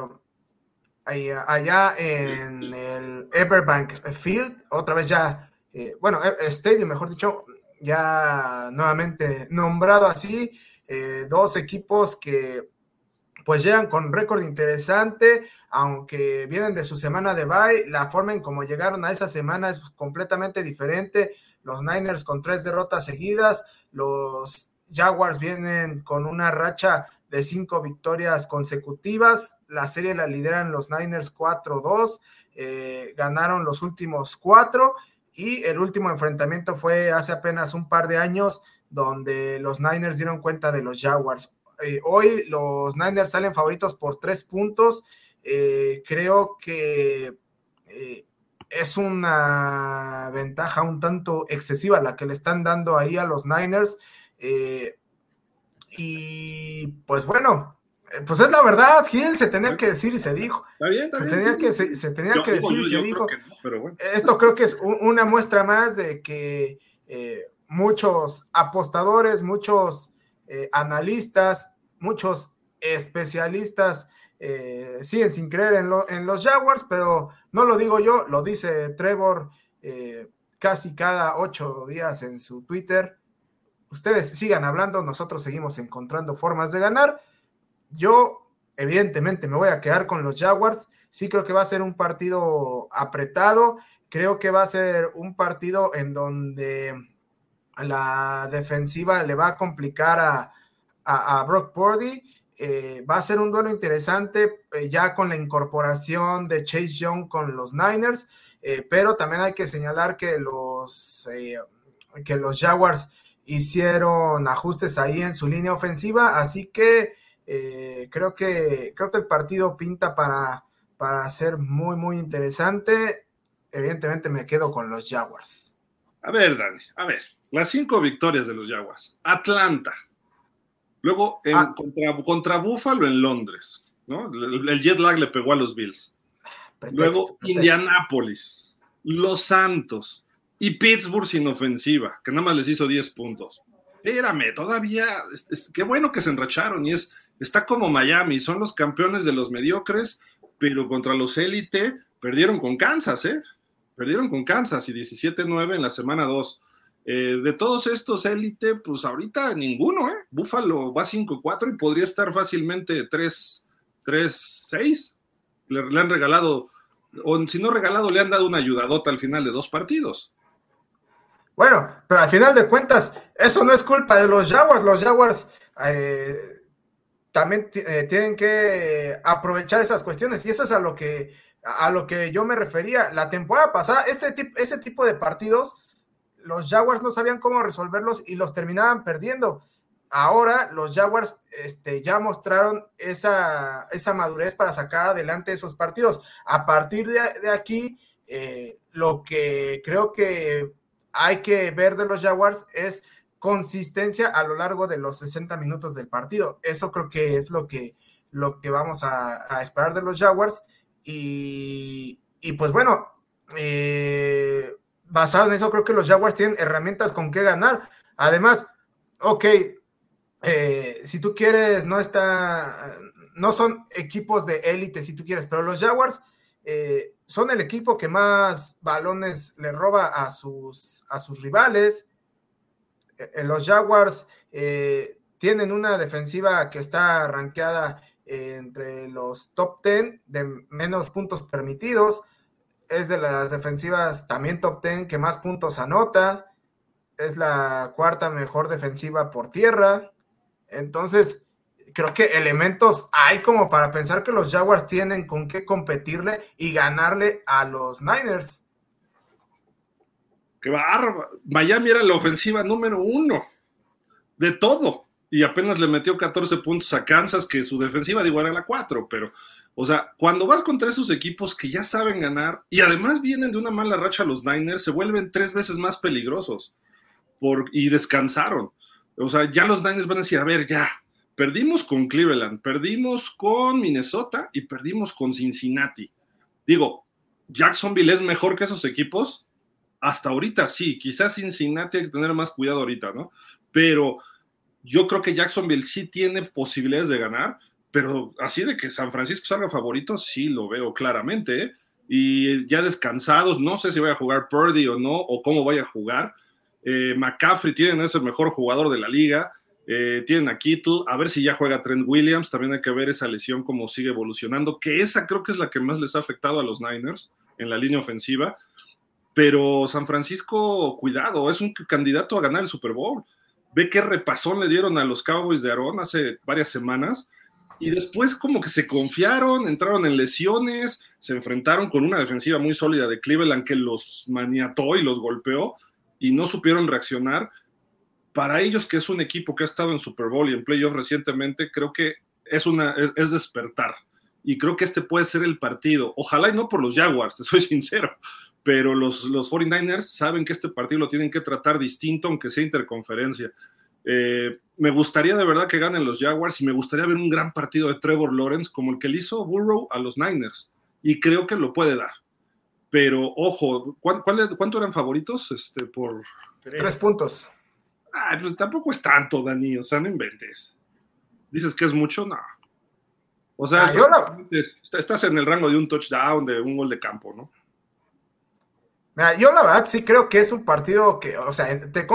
allá 1.05 1.95
en 1.97 2.63
el 2.63 3.29
Everbank 3.33 3.93
Field, 4.13 4.65
otra 4.71 4.95
vez 4.95 5.09
ya, 5.09 5.51
eh, 5.73 5.95
bueno, 6.01 6.21
e-, 6.23 6.47
Stadium, 6.49 6.89
mejor 6.89 7.09
dicho, 7.09 7.45
ya 7.81 8.69
nuevamente 8.73 9.49
nombrado 9.51 10.07
así, 10.07 10.51
eh, 10.87 11.27
dos 11.29 11.57
equipos 11.57 12.17
que 12.17 12.71
pues 13.47 13.63
llegan 13.63 13.87
con 13.87 14.13
récord 14.13 14.43
interesante, 14.43 15.49
aunque 15.71 16.47
vienen 16.47 16.75
de 16.75 16.83
su 16.83 16.97
semana 16.97 17.33
de 17.33 17.45
bye, 17.45 17.89
la 17.89 18.11
forma 18.11 18.33
en 18.33 18.41
cómo 18.41 18.65
llegaron 18.65 19.05
a 19.05 19.13
esa 19.13 19.29
semana 19.29 19.71
es 19.71 19.79
completamente 19.95 20.65
diferente. 20.65 21.37
Los 21.63 21.81
Niners 21.85 22.25
con 22.25 22.43
tres 22.43 22.65
derrotas 22.65 23.05
seguidas, 23.05 23.65
los 23.93 24.73
Jaguars 24.93 25.39
vienen 25.39 26.01
con 26.01 26.27
una 26.27 26.51
racha 26.51 27.07
de 27.31 27.45
cinco 27.45 27.81
victorias 27.81 28.49
consecutivas. 28.49 29.59
La 29.69 29.87
serie 29.87 30.17
la 30.17 30.27
lideran 30.27 30.73
los 30.73 30.91
Niners 30.91 31.33
4-2, 31.33 32.21
eh, 32.57 33.15
ganaron 33.17 33.65
los 33.65 33.81
últimos 33.81 34.37
cuatro 34.37 34.97
y 35.35 35.63
el 35.63 35.79
último 35.79 36.11
enfrentamiento 36.11 36.75
fue 36.75 37.13
hace 37.13 37.31
apenas 37.31 37.75
un 37.75 37.89
par 37.89 38.09
de 38.09 38.19
años 38.19 38.61
donde 38.91 39.61
los 39.61 39.79
Niners 39.79 40.17
dieron 40.17 40.41
cuenta 40.41 40.73
de 40.73 40.83
los 40.83 41.01
Jaguars. 41.01 41.53
Eh, 41.83 42.01
hoy 42.05 42.45
los 42.49 42.97
Niners 42.97 43.31
salen 43.31 43.55
favoritos 43.55 43.95
por 43.95 44.19
tres 44.19 44.45
puntos. 44.45 45.05
Eh, 45.43 46.03
creo 46.07 46.57
que 46.61 47.35
es 48.69 48.97
una 48.97 50.31
ventaja 50.35 50.83
un 50.83 51.01
tanto 51.01 51.47
excesiva 51.49 52.03
la 52.03 52.17
que 52.17 52.27
le 52.27 52.33
están 52.35 52.63
dando 52.65 52.99
ahí 52.99 53.17
a 53.17 53.25
los 53.25 53.47
Niners. 53.47 53.97
y 55.99 56.87
pues 57.07 57.25
bueno, 57.25 57.79
pues 58.27 58.41
es 58.41 58.51
la 58.51 58.63
verdad, 58.63 59.07
Gil, 59.07 59.37
se 59.37 59.47
tenía 59.49 59.77
que 59.77 59.89
decir 59.89 60.15
y 60.15 60.19
se 60.19 60.35
dijo. 60.35 60.65
Está 60.73 60.89
bien, 60.89 61.05
está 61.05 61.19
bien. 61.19 61.31
Se 61.31 61.37
tenía 61.37 61.59
que, 61.59 61.73
se, 61.73 62.11
tenía 62.11 62.35
que 62.43 62.53
decir 62.53 62.79
y 62.79 62.85
se 62.85 63.03
dijo. 63.03 63.27
Esto 64.15 64.37
creo 64.37 64.55
que 64.55 64.65
es 64.65 64.77
una 64.81 65.25
muestra 65.25 65.65
más 65.65 65.97
de 65.97 66.21
que 66.23 66.79
muchos 67.69 68.49
apostadores, 68.53 69.43
muchos 69.43 70.13
eh, 70.47 70.69
analistas, 70.73 71.73
muchos 71.99 72.53
especialistas 72.81 74.09
eh, 74.39 74.99
siguen 75.03 75.33
sin 75.33 75.49
creer 75.49 75.75
en, 75.75 76.27
los 76.27 76.45
Jaguars, 76.45 76.85
pero 76.89 77.31
no 77.53 77.65
lo 77.65 77.79
digo 77.79 78.01
yo, 78.01 78.27
lo 78.29 78.43
dice 78.43 78.91
Trevor 78.91 79.51
eh, 79.81 80.29
casi 80.59 80.95
cada 80.95 81.39
ocho 81.39 81.87
días 81.87 82.23
en 82.23 82.39
su 82.39 82.63
Twitter. 82.63 83.19
Ustedes 83.91 84.31
sigan 84.31 84.65
hablando, 84.65 85.03
nosotros 85.03 85.43
seguimos 85.43 85.79
encontrando 85.79 86.35
formas 86.35 86.73
de 86.73 86.81
ganar. 86.81 87.21
Yo, 87.91 88.51
evidentemente, 88.77 89.49
me 89.49 89.57
voy 89.57 89.69
a 89.69 89.81
quedar 89.81 90.07
con 90.07 90.23
los 90.23 90.39
Jaguars. 90.39 90.89
Sí 91.09 91.29
creo 91.29 91.45
que 91.45 91.53
va 91.53 91.63
a 91.63 91.67
ser 91.67 91.81
un 91.81 91.95
partido 91.95 92.89
apretado. 92.91 93.79
Creo 94.09 94.39
que 94.39 94.51
va 94.51 94.63
a 94.63 94.67
ser 94.67 95.11
un 95.15 95.35
partido 95.35 95.95
en 95.95 96.13
donde 96.13 96.95
la 97.85 98.49
defensiva 98.51 99.23
le 99.23 99.35
va 99.35 99.49
a 99.49 99.57
complicar 99.57 100.19
a, 100.19 100.53
a, 101.07 101.45
Brock 101.45 101.73
Purdy. 101.73 102.23
Eh, 102.59 103.05
va 103.09 103.17
a 103.17 103.23
ser 103.23 103.39
un 103.39 103.51
duelo 103.51 103.69
interesante 103.69 104.65
eh, 104.73 104.89
ya 104.89 105.15
con 105.15 105.29
la 105.29 105.37
incorporación 105.37 106.49
de 106.49 106.65
Chase 106.65 106.89
Young 106.89 107.29
con 107.29 107.55
los 107.55 107.75
Niners, 107.75 108.27
eh, 108.63 108.87
pero 108.89 109.15
también 109.15 109.43
hay 109.43 109.53
que 109.53 109.67
señalar 109.67 110.17
que 110.17 110.39
los, 110.39 111.29
que 112.25 112.37
los 112.37 112.59
Jaguars 112.59 113.11
hicieron 113.45 114.49
ajustes 114.49 114.97
ahí 114.97 115.21
en 115.21 115.35
su 115.35 115.49
línea 115.49 115.75
ofensiva, 115.75 116.39
así 116.39 116.67
que 116.67 117.15
creo 118.11 118.35
que 118.35 118.93
creo 118.97 119.11
que 119.13 119.19
el 119.19 119.27
partido 119.27 119.77
pinta 119.77 120.15
para, 120.15 120.65
para 120.97 121.29
ser 121.29 121.59
muy 121.59 121.97
muy 121.97 122.19
interesante. 122.19 123.27
Evidentemente 123.71 124.31
me 124.31 124.47
quedo 124.47 124.73
con 124.73 124.89
los 124.89 125.09
Jaguars. 125.11 125.77
A 126.23 126.31
ver, 126.31 126.57
Dani, 126.57 126.81
a 126.97 127.05
ver, 127.05 127.23
las 127.51 127.71
cinco 127.71 128.01
victorias 128.01 128.47
de 128.47 128.55
los 128.55 128.69
Jaguars. 128.69 129.17
Atlanta. 129.23 129.95
Luego 131.03 131.41
ah. 131.53 131.75
contra, 131.77 132.25
contra 132.25 132.57
Buffalo 132.59 133.07
en 133.07 133.21
Londres. 133.23 133.95
¿no? 134.07 134.31
El, 134.33 134.81
jet 134.81 134.99
lag 134.99 135.19
le 135.19 135.29
pegó 135.29 135.53
a 135.53 135.57
los 135.57 135.75
Bills. 135.75 136.15
Luego 136.93 137.39
Indianápolis, 137.43 138.67
Los 139.03 139.43
Santos 139.43 140.25
y 140.59 140.73
Pittsburgh 140.73 141.27
sin 141.27 141.47
ofensiva, 141.47 142.21
que 142.25 142.31
nada 142.31 142.43
más 142.43 142.57
les 142.57 142.69
hizo 142.69 142.87
10 142.87 143.11
puntos. 143.11 143.63
Espérame, 144.03 144.55
todavía, 144.55 145.07
qué 145.73 145.83
bueno 145.83 146.13
que 146.13 146.21
se 146.21 146.31
enracharon 146.31 146.87
y 146.87 146.93
es, 146.93 147.11
está 147.41 147.67
como 147.67 147.89
Miami, 147.89 148.41
son 148.41 148.61
los 148.61 148.73
campeones 148.73 149.25
de 149.25 149.33
los 149.33 149.51
mediocres, 149.51 150.21
pero 150.59 150.87
contra 150.89 151.15
los 151.15 151.37
élite 151.39 151.99
perdieron 152.21 152.61
con 152.61 152.77
Kansas, 152.77 153.25
¿eh? 153.25 153.43
Perdieron 153.97 154.29
con 154.29 154.45
Kansas 154.45 154.89
y 154.89 154.93
17-9 154.93 155.77
en 155.77 155.83
la 155.83 155.91
semana 155.91 156.25
2. 156.25 156.61
Eh, 157.09 157.41
de 157.41 157.53
todos 157.53 157.87
estos 157.87 158.27
élite, 158.27 158.75
pues 158.75 159.05
ahorita 159.05 159.55
ninguno, 159.55 160.09
¿eh? 160.09 160.27
Búfalo 160.29 160.93
va 160.93 161.05
5-4 161.05 161.73
y 161.73 161.77
podría 161.77 162.03
estar 162.03 162.33
fácilmente 162.33 163.09
3-6. 163.09 165.13
Le, 165.69 165.89
le, 165.89 166.01
han 166.01 166.11
regalado, 166.11 166.69
o 167.23 167.47
si 167.47 167.63
no 167.63 167.71
regalado, 167.71 168.11
le 168.11 168.19
han 168.19 168.31
dado 168.31 168.49
una 168.49 168.59
ayudadota 168.59 169.11
al 169.11 169.21
final 169.21 169.45
de 169.45 169.53
dos 169.53 169.69
partidos. 169.69 170.33
Bueno, 171.55 171.89
pero 172.09 172.21
al 172.21 172.29
final 172.29 172.57
de 172.57 172.67
cuentas, 172.67 173.13
eso 173.37 173.63
no 173.63 173.73
es 173.73 173.85
culpa 173.85 174.17
de 174.17 174.27
los 174.27 174.51
Jaguars. 174.51 174.83
Los 174.83 175.03
Jaguars 175.03 175.47
eh, 175.87 176.63
también 177.31 177.71
eh, 177.73 178.05
tienen 178.09 178.35
que 178.35 179.17
aprovechar 179.23 179.81
esas 179.81 180.03
cuestiones 180.03 180.45
y 180.45 180.51
eso 180.51 180.65
es 180.65 180.73
a 180.73 180.81
lo 180.81 180.97
que, 180.97 181.33
a 181.63 181.89
lo 181.93 182.05
que 182.05 182.33
yo 182.33 182.45
me 182.45 182.57
refería. 182.57 183.13
La 183.13 183.31
temporada 183.31 183.73
pasada, 183.73 184.03
este 184.03 184.35
ese 184.57 184.79
tipo 184.79 185.07
de 185.07 185.15
partidos 185.15 185.77
los 186.47 186.71
Jaguars 186.71 187.03
no 187.03 187.11
sabían 187.11 187.41
cómo 187.41 187.63
resolverlos 187.63 188.23
y 188.25 188.37
los 188.37 188.53
terminaban 188.53 189.03
perdiendo. 189.03 189.63
Ahora 190.11 190.71
los 190.73 190.95
Jaguars 190.95 191.41
este, 191.51 192.03
ya 192.03 192.21
mostraron 192.21 192.87
esa, 192.97 193.89
madurez 194.15 194.55
para 194.55 194.73
sacar 194.73 195.09
adelante 195.09 195.53
esos 195.53 195.75
partidos. 195.75 196.21
A 196.47 196.65
partir 196.65 197.09
de, 197.09 197.51
aquí, 197.51 197.99
eh, 198.29 198.79
lo 198.93 199.25
que 199.25 199.83
creo 199.85 200.13
que 200.13 200.73
hay 201.13 201.43
que 201.43 201.73
ver 201.73 201.97
de 201.97 202.07
los 202.07 202.23
Jaguars 202.23 202.65
es 202.73 203.03
consistencia 203.41 204.29
a 204.29 204.45
lo 204.45 204.55
largo 204.55 204.87
de 204.87 204.99
los 204.99 205.19
60 205.19 205.57
minutos 205.57 205.95
del 205.95 206.07
partido. 206.07 206.61
Eso 206.63 206.93
creo 206.93 207.11
que 207.11 207.37
es 207.37 207.51
lo 207.51 207.67
que, 207.67 207.97
lo 208.31 208.61
que 208.61 208.71
vamos 208.71 209.03
a, 209.03 209.61
esperar 209.61 209.95
de 209.95 210.03
los 210.03 210.19
Jaguars. 210.19 210.63
Y, 211.03 212.21
y 212.41 212.53
pues 212.53 212.71
bueno, 212.71 213.09
eh, 213.57 214.73
basado 215.09 215.49
en 215.49 215.55
eso, 215.55 215.71
creo 215.71 215.85
que 215.85 215.93
los 215.93 216.09
Jaguars 216.09 216.35
tienen 216.35 216.57
herramientas 216.59 217.13
con 217.13 217.31
qué 217.31 217.43
ganar. 217.43 217.89
Además, 218.17 218.67
ok, 219.21 219.45
eh, 220.43 221.03
si 221.05 221.21
tú 221.21 221.35
quieres, 221.35 221.85
no 221.85 221.99
está, 221.99 222.97
no 223.35 223.53
son 223.53 223.85
equipos 223.91 224.47
de 224.47 224.59
élite, 224.59 225.03
si 225.03 225.15
tú 225.15 225.25
quieres, 225.25 225.47
pero 225.47 225.63
los 225.63 225.81
Jaguars 225.81 226.21
eh, 226.65 227.15
son 227.27 227.51
el 227.51 227.61
equipo 227.61 227.97
que 227.97 228.09
más 228.09 228.77
balones 228.81 229.55
le 229.59 229.73
roba 229.73 230.07
a 230.07 230.31
sus, 230.31 231.05
a 231.09 231.19
sus 231.19 231.43
rivales. 231.43 232.07
Eh, 233.19 233.45
los 233.45 233.67
Jaguars 233.67 234.27
tienen 235.39 235.71
una 235.71 235.99
defensiva 235.99 236.71
que 236.71 236.79
está 236.79 237.29
rankeada 237.29 238.03
entre 238.25 239.09
los 239.09 239.51
top 239.53 239.83
10 239.85 240.21
de 240.27 240.45
menos 240.71 241.11
puntos 241.11 241.43
permitidos 241.43 242.23
es 242.89 243.09
de 243.09 243.19
las 243.19 243.51
defensivas 243.51 244.27
también 244.27 244.61
top 244.61 244.83
10 244.83 245.07
que 245.07 245.19
más 245.19 245.39
puntos 245.39 245.79
anota, 245.79 246.53
es 247.19 247.37
la 247.37 247.93
cuarta 247.97 248.31
mejor 248.31 248.69
defensiva 248.69 249.31
por 249.31 249.51
tierra. 249.51 250.13
Entonces, 250.69 251.45
creo 251.93 252.13
que 252.13 252.37
elementos 252.37 253.09
hay 253.13 253.39
como 253.39 253.69
para 253.69 253.91
pensar 253.91 254.23
que 254.23 254.33
los 254.33 254.53
Jaguars 254.53 254.87
tienen 254.87 255.27
con 255.27 255.49
qué 255.49 255.65
competirle 255.65 256.41
y 256.57 256.73
ganarle 256.73 257.43
a 257.47 257.65
los 257.65 258.03
Niners. 258.03 258.63
Qué 260.61 260.71
barba. 260.71 261.29
Miami 261.45 261.91
era 261.91 262.03
la 262.03 262.15
ofensiva 262.15 262.63
número 262.63 263.01
uno 263.01 263.43
de 264.37 264.53
todo 264.53 265.07
y 265.31 265.43
apenas 265.43 265.79
le 265.79 265.87
metió 265.87 266.17
14 266.17 266.59
puntos 266.59 266.93
a 266.93 267.05
Kansas, 267.05 267.47
que 267.47 267.65
su 267.65 267.79
defensiva, 267.79 268.23
digo, 268.23 268.41
era 268.41 268.53
la 268.53 268.65
4, 268.65 269.09
pero 269.09 269.33
o 269.79 269.85
sea, 269.85 270.15
cuando 270.17 270.47
vas 270.47 270.63
contra 270.63 270.89
esos 270.89 271.11
equipos 271.11 271.55
que 271.55 271.69
ya 271.69 271.83
saben 271.83 272.21
ganar 272.21 272.63
y 272.71 272.81
además 272.81 273.21
vienen 273.21 273.53
de 273.53 273.59
una 273.59 273.71
mala 273.71 273.99
racha 273.99 274.25
los 274.25 274.43
Niners, 274.43 274.83
se 274.83 274.91
vuelven 274.91 275.31
tres 275.31 275.53
veces 275.53 275.77
más 275.77 275.99
peligrosos 275.99 276.75
y 277.73 277.91
descansaron. 277.91 278.71
O 279.19 279.29
sea, 279.29 279.53
ya 279.53 279.67
los 279.67 279.83
Niners 279.83 280.07
van 280.07 280.17
a 280.17 280.23
decir, 280.23 280.39
a 280.39 280.45
ver, 280.45 280.67
ya, 280.67 280.89
perdimos 281.35 281.85
con 281.85 282.09
Cleveland, 282.09 282.63
perdimos 282.63 283.31
con 283.31 283.79
Minnesota 283.79 284.49
y 284.55 284.63
perdimos 284.63 285.13
con 285.13 285.35
Cincinnati. 285.35 286.11
Digo, 286.67 287.05
Jacksonville 287.47 288.15
es 288.15 288.23
mejor 288.23 288.57
que 288.57 288.65
esos 288.65 288.83
equipos. 288.87 289.47
Hasta 290.01 290.31
ahorita 290.31 290.69
sí, 290.69 290.99
quizás 290.99 291.35
Cincinnati 291.35 291.99
hay 291.99 292.05
que 292.05 292.11
tener 292.11 292.33
más 292.33 292.51
cuidado 292.51 292.79
ahorita, 292.79 293.13
¿no? 293.13 293.31
Pero 293.73 294.21
yo 294.83 295.07
creo 295.07 295.21
que 295.21 295.35
Jacksonville 295.35 295.83
sí 295.83 296.07
tiene 296.07 296.41
posibilidades 296.45 297.11
de 297.11 297.19
ganar 297.19 297.59
pero 297.97 298.35
así 298.41 298.63
de 298.63 298.77
que 298.77 298.91
San 298.91 299.11
Francisco 299.11 299.47
salga 299.47 299.71
favorito, 299.71 300.19
sí 300.19 300.51
lo 300.51 300.69
veo 300.69 300.93
claramente. 300.93 301.63
¿eh? 301.63 301.73
Y 302.07 302.69
ya 302.69 302.83
descansados, 302.83 303.59
no 303.59 303.79
sé 303.79 303.91
si 303.91 304.01
vaya 304.01 304.13
a 304.13 304.19
jugar 304.19 304.49
Purdy 304.51 304.87
o 304.87 304.99
no, 304.99 305.15
o 305.15 305.41
cómo 305.41 305.65
vaya 305.65 305.81
a 305.81 305.87
jugar. 305.87 306.35
Eh, 306.85 307.15
McCaffrey 307.17 307.73
tienen 307.73 308.03
ese 308.03 308.21
mejor 308.21 308.51
jugador 308.51 308.91
de 308.91 308.99
la 308.99 309.09
liga. 309.09 309.51
Eh, 309.87 310.23
tienen 310.27 310.51
a 310.51 310.59
Kittle, 310.59 311.05
a 311.07 311.17
ver 311.17 311.31
si 311.31 311.43
ya 311.43 311.55
juega 311.55 311.81
Trent 311.81 312.05
Williams. 312.07 312.51
También 312.51 312.75
hay 312.75 312.83
que 312.83 312.91
ver 312.91 313.09
esa 313.09 313.29
lesión, 313.29 313.63
cómo 313.63 313.89
sigue 313.89 314.11
evolucionando, 314.11 314.79
que 314.79 315.01
esa 315.01 315.27
creo 315.27 315.43
que 315.43 315.53
es 315.53 315.59
la 315.59 315.71
que 315.71 315.81
más 315.81 315.99
les 315.99 316.15
ha 316.17 316.19
afectado 316.19 316.61
a 316.61 316.65
los 316.65 316.83
Niners 316.83 317.33
en 317.57 317.71
la 317.71 317.79
línea 317.79 317.99
ofensiva. 317.99 318.59
Pero 319.33 319.87
San 319.89 320.07
Francisco, 320.07 320.99
cuidado, 320.99 321.49
es 321.49 321.63
un 321.63 321.73
candidato 321.73 322.37
a 322.37 322.43
ganar 322.43 322.61
el 322.61 322.69
Super 322.69 322.93
Bowl. 322.93 323.25
Ve 323.75 323.89
qué 323.89 324.03
repasón 324.03 324.61
le 324.61 324.69
dieron 324.69 324.99
a 324.99 325.05
los 325.07 325.23
Cowboys 325.23 325.63
de 325.63 325.73
Aaron 325.73 325.99
hace 325.99 326.41
varias 326.45 326.69
semanas 326.69 327.31
y 327.79 327.91
después 327.91 328.35
como 328.35 328.61
que 328.61 328.69
se 328.69 328.87
confiaron, 328.87 329.69
entraron 329.69 330.07
en 330.07 330.17
lesiones, 330.17 331.01
se 331.19 331.35
enfrentaron 331.35 331.91
con 331.91 332.05
una 332.05 332.19
defensiva 332.19 332.59
muy 332.59 332.75
sólida 332.75 333.07
de 333.07 333.21
Cleveland 333.21 333.65
que 333.65 333.75
los 333.75 334.25
maniató 334.29 334.97
y 334.97 335.03
los 335.03 335.21
golpeó 335.21 335.77
y 336.19 336.33
no 336.33 336.47
supieron 336.47 336.87
reaccionar. 336.87 337.51
para 338.33 338.61
ellos, 338.61 338.87
que 338.87 338.99
es 338.99 339.09
un 339.09 339.23
equipo 339.23 339.55
que 339.55 339.65
ha 339.65 339.67
estado 339.67 339.93
en 339.93 339.99
Super 339.99 340.27
Bowl 340.27 340.51
y 340.51 340.53
en 340.53 340.63
playoff 340.63 340.93
recientemente, 340.93 341.71
creo 341.71 341.91
que 341.91 342.17
es, 342.45 342.67
una, 342.67 342.95
es, 343.17 343.31
despertar. 343.31 343.95
Y 344.45 344.59
creo 344.59 344.77
que 344.77 344.85
este 344.85 345.01
puede 345.01 345.25
ser 345.25 345.43
el 345.43 345.59
partido. 345.59 346.13
Ojalá 346.19 346.51
y 346.51 346.53
no 346.53 346.69
por 346.69 346.83
los 346.83 346.95
Jaguars, 346.95 347.37
te 347.37 347.45
soy 347.45 347.61
sincero, 347.63 348.15
pero 348.63 348.95
los, 348.95 349.25
los 349.25 349.51
49ers 349.51 350.03
saben 350.03 350.45
que 350.45 350.53
este 350.53 350.69
partido 350.69 350.99
lo 350.99 351.09
tienen 351.09 351.31
que 351.31 351.41
tratar 351.41 351.79
distinto, 351.79 352.29
aunque 352.29 352.51
sea 352.51 352.63
interconferencia. 352.63 353.51
Eh, 354.07 354.59
me 354.79 354.91
gustaría 354.91 355.37
de 355.37 355.45
verdad 355.45 355.67
que 355.67 355.79
ganen 355.79 356.05
los 356.05 356.21
Jaguars 356.21 356.61
y 356.61 356.67
me 356.67 356.73
gustaría 356.73 357.07
ver 357.07 357.17
un 357.17 357.29
gran 357.29 357.53
partido 357.53 357.89
de 357.89 357.99
Trevor 357.99 358.33
Lawrence 358.33 358.71
como 358.73 358.93
el 358.93 358.99
que 358.99 359.09
le 359.09 359.19
hizo 359.19 359.45
Burrow 359.45 359.89
a 359.91 359.99
los 359.99 360.17
Niners. 360.17 360.71
Y 361.03 361.21
creo 361.21 361.47
que 361.47 361.57
lo 361.57 361.73
puede 361.73 361.97
dar. 361.97 362.13
Pero 362.89 363.33
ojo, 363.37 363.97
¿cuánto 364.01 364.79
eran 364.79 364.93
favoritos? 364.93 365.51
Este, 365.51 365.87
por 365.87 366.23
tres 366.63 366.97
puntos. 366.97 367.51
Ah, 368.13 368.39
pues 368.41 368.57
tampoco 368.57 368.91
es 368.91 369.03
tanto, 369.03 369.43
Dani, 369.43 369.77
o 369.77 369.85
sea, 369.85 370.01
no 370.01 370.09
inventes. 370.09 370.75
Dices 371.51 371.75
que 371.75 371.85
es 371.85 371.93
mucho, 371.93 372.25
no. 372.25 372.39
O 373.57 373.67
sea, 373.67 373.87
ah, 373.87 374.39
estás 374.93 375.25
en 375.25 375.39
el 375.39 375.47
rango 375.47 375.69
de 375.69 375.77
un 375.77 375.89
touchdown, 375.89 376.45
de 376.47 376.61
un 376.61 376.77
gol 376.77 376.89
de 376.89 377.01
campo, 377.01 377.35
¿no? 377.35 377.51
yo 379.39 379.51
la 379.51 379.63
verdad 379.63 379.87
sí 379.87 380.05
creo 380.05 380.29
que 380.29 380.41
es 380.41 380.53
un 380.53 380.63
partido 380.63 381.19
que, 381.19 381.39
o 381.39 381.51
sea, 381.51 381.79
te, 381.79 381.87
te, 381.89 382.07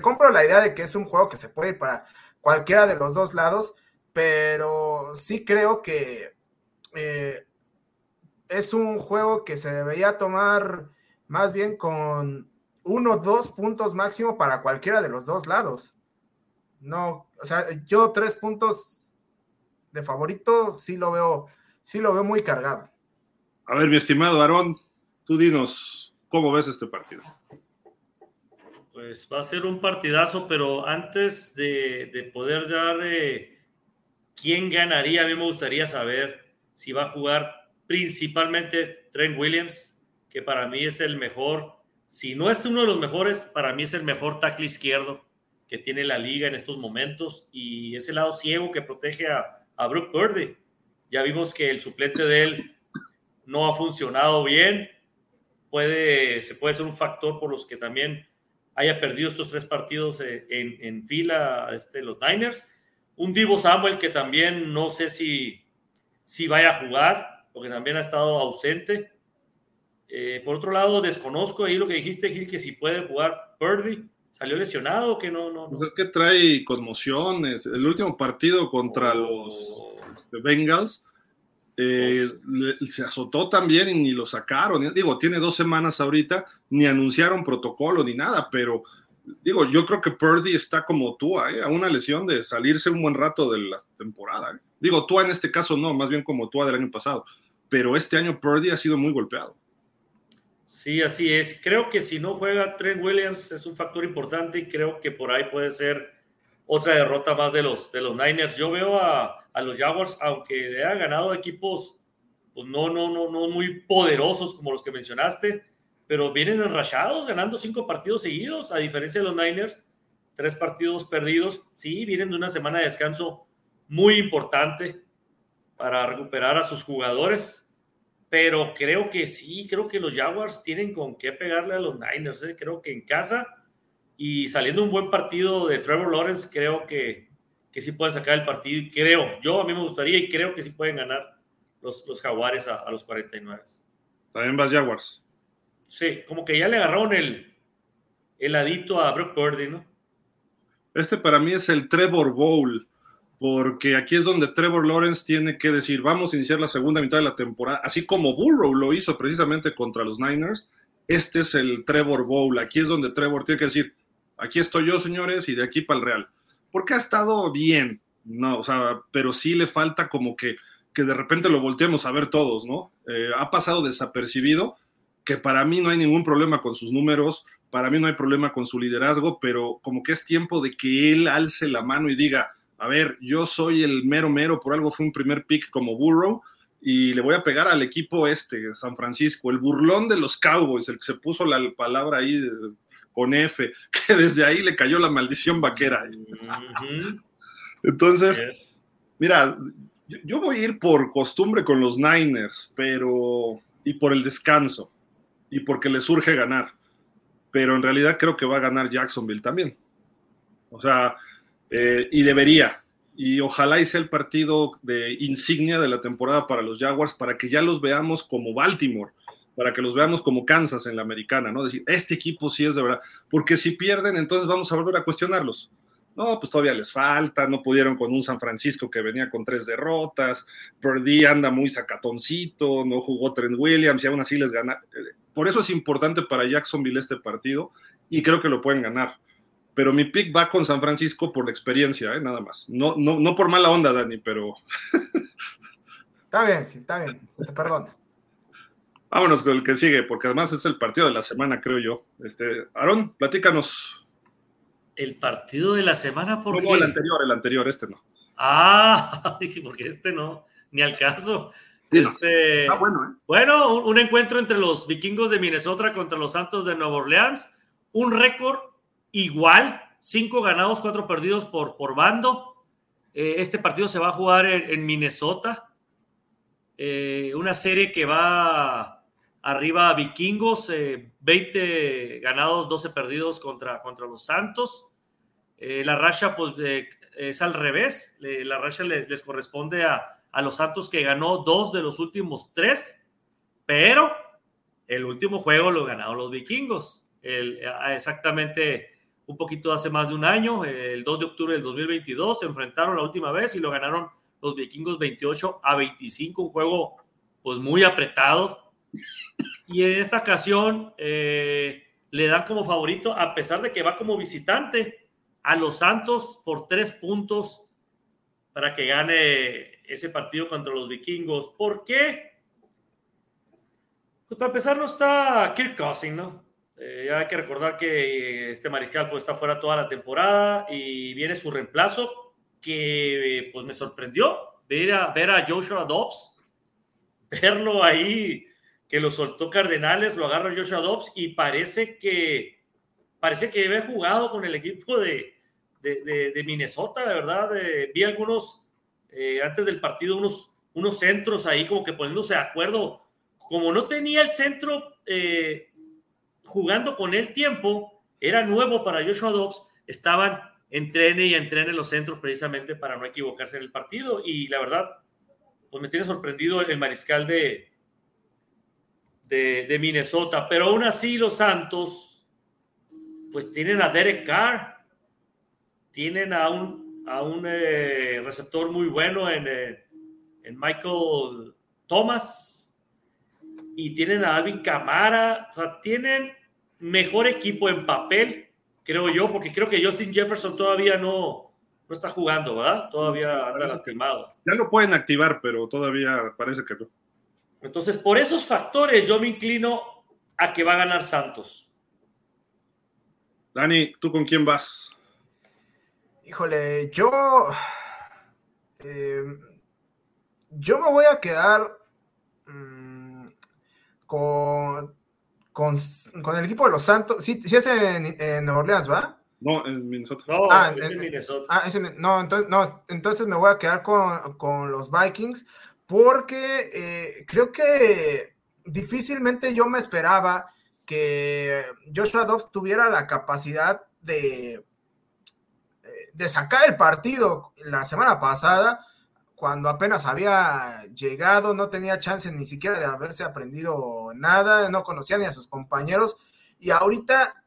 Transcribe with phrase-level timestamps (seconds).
[0.00, 2.04] compro la idea de que es un juego que se puede ir para
[2.40, 3.74] cualquiera de los dos lados,
[4.12, 6.34] pero sí creo que
[6.94, 7.46] eh,
[8.48, 10.90] es un juego que se debería tomar
[11.28, 12.50] más bien con
[12.84, 15.94] uno, dos puntos máximo para cualquiera de los dos lados.
[16.80, 19.12] No, o sea, yo tres puntos
[19.92, 21.46] de favorito sí lo veo,
[21.82, 22.88] sí lo veo muy cargado.
[23.66, 24.76] A ver, mi estimado Aarón,
[25.24, 27.22] tú dinos, ¿cómo ves este partido?
[28.96, 33.58] Pues va a ser un partidazo, pero antes de, poder dar eh,
[34.34, 40.40] quién ganaría, a mí me gustaría saber si va a jugar principalmente Trent Williams, que
[40.40, 41.74] para mí es el mejor
[42.06, 45.26] si no es uno de los mejores, para mí es el mejor tackle izquierdo
[45.68, 49.88] que tiene la liga en estos momentos y ese lado ciego que protege a, a
[49.88, 50.56] Brooke Purdy.
[51.10, 52.76] Ya vimos que el suplente de él
[53.44, 54.88] no ha funcionado bien.
[55.68, 58.26] Puede, se puede ser un factor por los que también
[58.76, 62.64] haya perdido estos tres partidos eh, en, en fila este, los Niners.
[63.16, 65.64] Un Divo Samuel que también no sé si,
[66.22, 69.10] si vaya a jugar, porque también ha estado ausente.
[70.08, 74.08] Eh, por otro lado, desconozco ahí lo que dijiste, Gil, que si puede jugar Purdy.
[74.30, 75.50] ¿Salió lesionado o que no?
[75.50, 77.64] no, Pues es que trae conmociones.
[77.64, 79.46] El último partido contra oh.
[79.46, 81.06] los este, Bengals
[81.74, 82.28] eh,
[82.86, 84.92] se azotó también y ni lo sacaron.
[84.92, 88.82] Digo, tiene dos semanas ahorita, ni anunciaron protocolo ni nada, pero
[89.42, 91.62] digo, yo creo que Purdy está como tú, ¿eh?
[91.62, 94.60] a una lesión de salirse un buen rato de la temporada.
[94.80, 97.24] Digo, tú en este caso no, más bien como tú del año pasado,
[97.68, 99.56] pero este año Purdy ha sido muy golpeado.
[100.66, 101.60] Sí, así es.
[101.62, 105.30] Creo que si no juega Trent Williams es un factor importante y creo que por
[105.30, 106.12] ahí puede ser
[106.66, 108.56] otra derrota más de los, de los Niners.
[108.56, 111.96] Yo veo a, los Jaguars, aunque le hayan ganado equipos
[112.52, 115.62] pues no, no, no, no muy poderosos como los que mencionaste,
[116.06, 119.82] pero vienen enrachados, ganando cinco partidos seguidos, a diferencia de los Niners,
[120.34, 121.62] tres partidos perdidos.
[121.74, 123.46] Sí, vienen de una semana de descanso
[123.88, 125.02] muy importante
[125.76, 127.66] para recuperar a sus jugadores
[128.28, 132.42] pero creo que sí, creo que los Jaguars tienen con qué pegarle a los Niners.
[132.42, 132.56] ¿eh?
[132.58, 133.46] Creo que en casa
[134.16, 137.28] y saliendo un buen partido de Trevor Lawrence, creo que,
[137.70, 138.78] que sí pueden sacar el partido.
[138.78, 141.38] Y creo, yo a mí me gustaría y creo que sí pueden ganar
[141.80, 143.62] los, los Jaguares a, los 49.
[144.32, 145.22] También vas Jaguars.
[145.88, 147.54] Sí, como que ya le agarraron el,
[148.38, 149.84] el adito a Brock Purdy, ¿no?
[150.94, 152.88] Este para mí es el Trevor Bowl
[153.38, 157.18] porque aquí es donde Trevor Lawrence tiene que decir, vamos a iniciar la segunda mitad
[157.18, 160.70] de la temporada, así como Burrow lo hizo precisamente contra los Niners,
[161.06, 163.94] este es el Trevor Bowl, aquí es donde Trevor tiene que decir,
[164.38, 166.28] aquí estoy yo, señores, y de aquí para el Real,
[166.72, 170.56] porque ha estado bien, no, o sea, pero sí le falta como que,
[170.94, 172.90] que de repente lo volteemos a ver todos, ¿no?
[173.06, 174.76] Eh, ha pasado desapercibido,
[175.26, 178.52] que para mí no hay ningún problema con sus números, para mí no hay problema
[178.52, 182.14] con su liderazgo, pero como que es tiempo de que él alce la mano y
[182.14, 185.96] diga, a ver, yo soy el mero mero, por algo fue un primer pick como
[185.96, 186.42] Burrow
[186.80, 190.88] y le voy a pegar al equipo este, San Francisco, el burlón de los Cowboys,
[190.88, 192.40] el que se puso la palabra ahí
[193.12, 193.72] con F,
[194.06, 196.04] que desde ahí le cayó la maldición vaquera.
[197.82, 198.78] Entonces,
[199.18, 199.58] mira,
[200.06, 204.92] yo voy a ir por costumbre con los Niners, pero y por el descanso
[205.56, 206.72] y porque le surge ganar,
[207.50, 209.74] pero en realidad creo que va a ganar Jacksonville también.
[210.68, 211.16] O sea,
[211.70, 212.84] eh, y debería.
[213.16, 217.48] Y ojalá hice el partido de insignia de la temporada para los Jaguars para que
[217.48, 219.12] ya los veamos como Baltimore,
[219.54, 221.64] para que los veamos como Kansas en la americana, ¿no?
[221.64, 223.00] Decir, este equipo sí es de verdad.
[223.30, 225.70] Porque si pierden, entonces vamos a volver a cuestionarlos.
[226.14, 229.64] No, pues todavía les falta, no pudieron con un San Francisco que venía con tres
[229.64, 230.46] derrotas,
[230.82, 234.82] Purdy anda muy sacatoncito, no jugó Trent Williams y aún así les gana.
[235.36, 237.70] Por eso es importante para Jacksonville este partido
[238.10, 239.20] y creo que lo pueden ganar
[239.76, 242.20] pero mi pick va con San Francisco por la experiencia, ¿eh?
[242.22, 242.66] nada más.
[242.70, 244.54] No, no, no por mala onda, Dani, pero.
[246.24, 247.94] está bien, está bien, se te perdona.
[249.10, 252.06] Vámonos con el que sigue, porque además es el partido de la semana, creo yo.
[252.24, 254.06] Este, Aarón, platícanos.
[254.96, 258.02] El partido de la semana, ¿por no, el anterior, el anterior, este no.
[258.38, 261.52] Ah, porque este no, ni al caso.
[261.90, 263.16] Este, Está bueno, ¿eh?
[263.26, 267.52] Bueno, un, encuentro entre los vikingos de Minnesota contra los Santos de Nueva Orleans.
[267.92, 268.58] Un récord
[269.12, 272.56] igual, cinco ganados, cuatro perdidos por, por bando.
[273.14, 275.70] Eh, este partido se va a jugar en, Minnesota.
[276.76, 279.04] Eh, una serie que va
[279.40, 280.68] Arriba Vikingos,
[281.20, 284.86] 20 eh, ganados, 12 perdidos contra, contra los Santos.
[285.58, 286.52] La racha pues,
[287.16, 288.18] es al revés.
[288.20, 292.52] la racha les, les corresponde a, a, los Santos que ganó dos de los últimos
[292.52, 293.02] tres,
[293.64, 294.12] pero
[294.86, 297.06] el último juego lo ganaron los Vikingos.
[297.22, 297.60] El,
[297.90, 298.90] exactamente
[299.26, 302.96] un poquito hace más de un año, el 2 de octubre del 2022, se enfrentaron
[302.96, 304.08] la última vez y lo ganaron
[304.40, 306.96] los Vikingos 28 a 25, un juego
[307.42, 308.66] pues muy apretado
[309.66, 314.16] y en esta ocasión eh, le dan como favorito, a pesar de que va como
[314.16, 315.08] visitante,
[315.42, 317.62] a los Santos por tres puntos
[318.52, 321.54] para que gane ese partido contra los vikingos.
[321.56, 322.36] ¿Por qué?
[324.28, 326.44] Pues para empezar no está Kirk Cousins, ¿no?
[326.78, 331.34] Eh, hay que recordar que este mariscal pues, está fuera toda la temporada y viene
[331.34, 334.36] su reemplazo que pues me sorprendió
[334.68, 336.36] ver a, ver a Joshua Dobbs,
[337.30, 338.46] verlo ahí
[338.88, 342.58] que lo soltó Cardenales, lo agarra Joshua Dobbs y parece que
[343.20, 345.34] parece que había jugado con el equipo de,
[345.80, 347.50] de, Minnesota, la verdad.
[347.94, 348.65] vi algunos
[349.18, 353.02] eh, antes del partido, unos, unos centros ahí como que poniéndose de acuerdo.
[353.38, 355.70] Como no tenía el centro eh,
[356.44, 360.38] jugando con el tiempo, era nuevo para Joshua Dobbs, estaban
[360.68, 364.20] entrene y entrene los centros precisamente para no equivocarse en el partido.
[364.22, 364.90] Y la verdad,
[365.70, 367.70] pues me tiene sorprendido el mariscal de,
[369.24, 372.26] de, Minnesota, pero aún así los Santos,
[373.32, 374.76] pues tienen a Derek Carr,
[375.90, 379.84] tienen a un, a un eh, receptor muy bueno en, eh,
[380.42, 381.54] en, Michael
[381.86, 382.74] Thomas
[383.76, 386.32] y tienen a Alvin Camara, o sea, tienen
[386.78, 388.48] mejor equipo en papel,
[388.84, 391.54] creo yo, porque creo que Justin Jefferson todavía no,
[391.88, 392.88] no está jugando, ¿verdad?
[392.90, 394.34] Todavía anda lastimado.
[394.44, 396.88] Ya lo pueden activar, pero todavía parece que no.
[397.60, 399.82] Entonces, por esos factores, yo me inclino
[400.36, 401.68] a que va a ganar Santos.
[403.54, 404.90] Dani, ¿tú con quién vas?
[406.26, 407.48] Híjole, yo.
[408.80, 409.24] Eh,
[410.50, 411.70] yo me voy a quedar
[412.46, 413.26] mm,
[414.06, 414.92] con,
[415.52, 415.76] con,
[416.36, 417.24] el equipo de los Santos.
[417.24, 419.20] Sí, es en, en Orleans, ¿va?
[419.38, 420.24] No, en Minnesota.
[420.26, 421.46] No, ah, es en, Minnesota.
[421.48, 425.46] Ah, no, entonces, no, entonces me voy a quedar con, con los Vikings
[425.86, 430.46] porque eh, creo que difícilmente yo me esperaba
[430.84, 431.64] que
[431.94, 434.64] Joshua Dobbs tuviera la capacidad de,
[436.16, 438.80] de sacar el partido la semana pasada,
[439.34, 445.18] cuando apenas había llegado, no tenía chance ni siquiera de haberse aprendido nada, no conocía
[445.18, 446.16] ni a sus compañeros,
[446.58, 447.44] y ahorita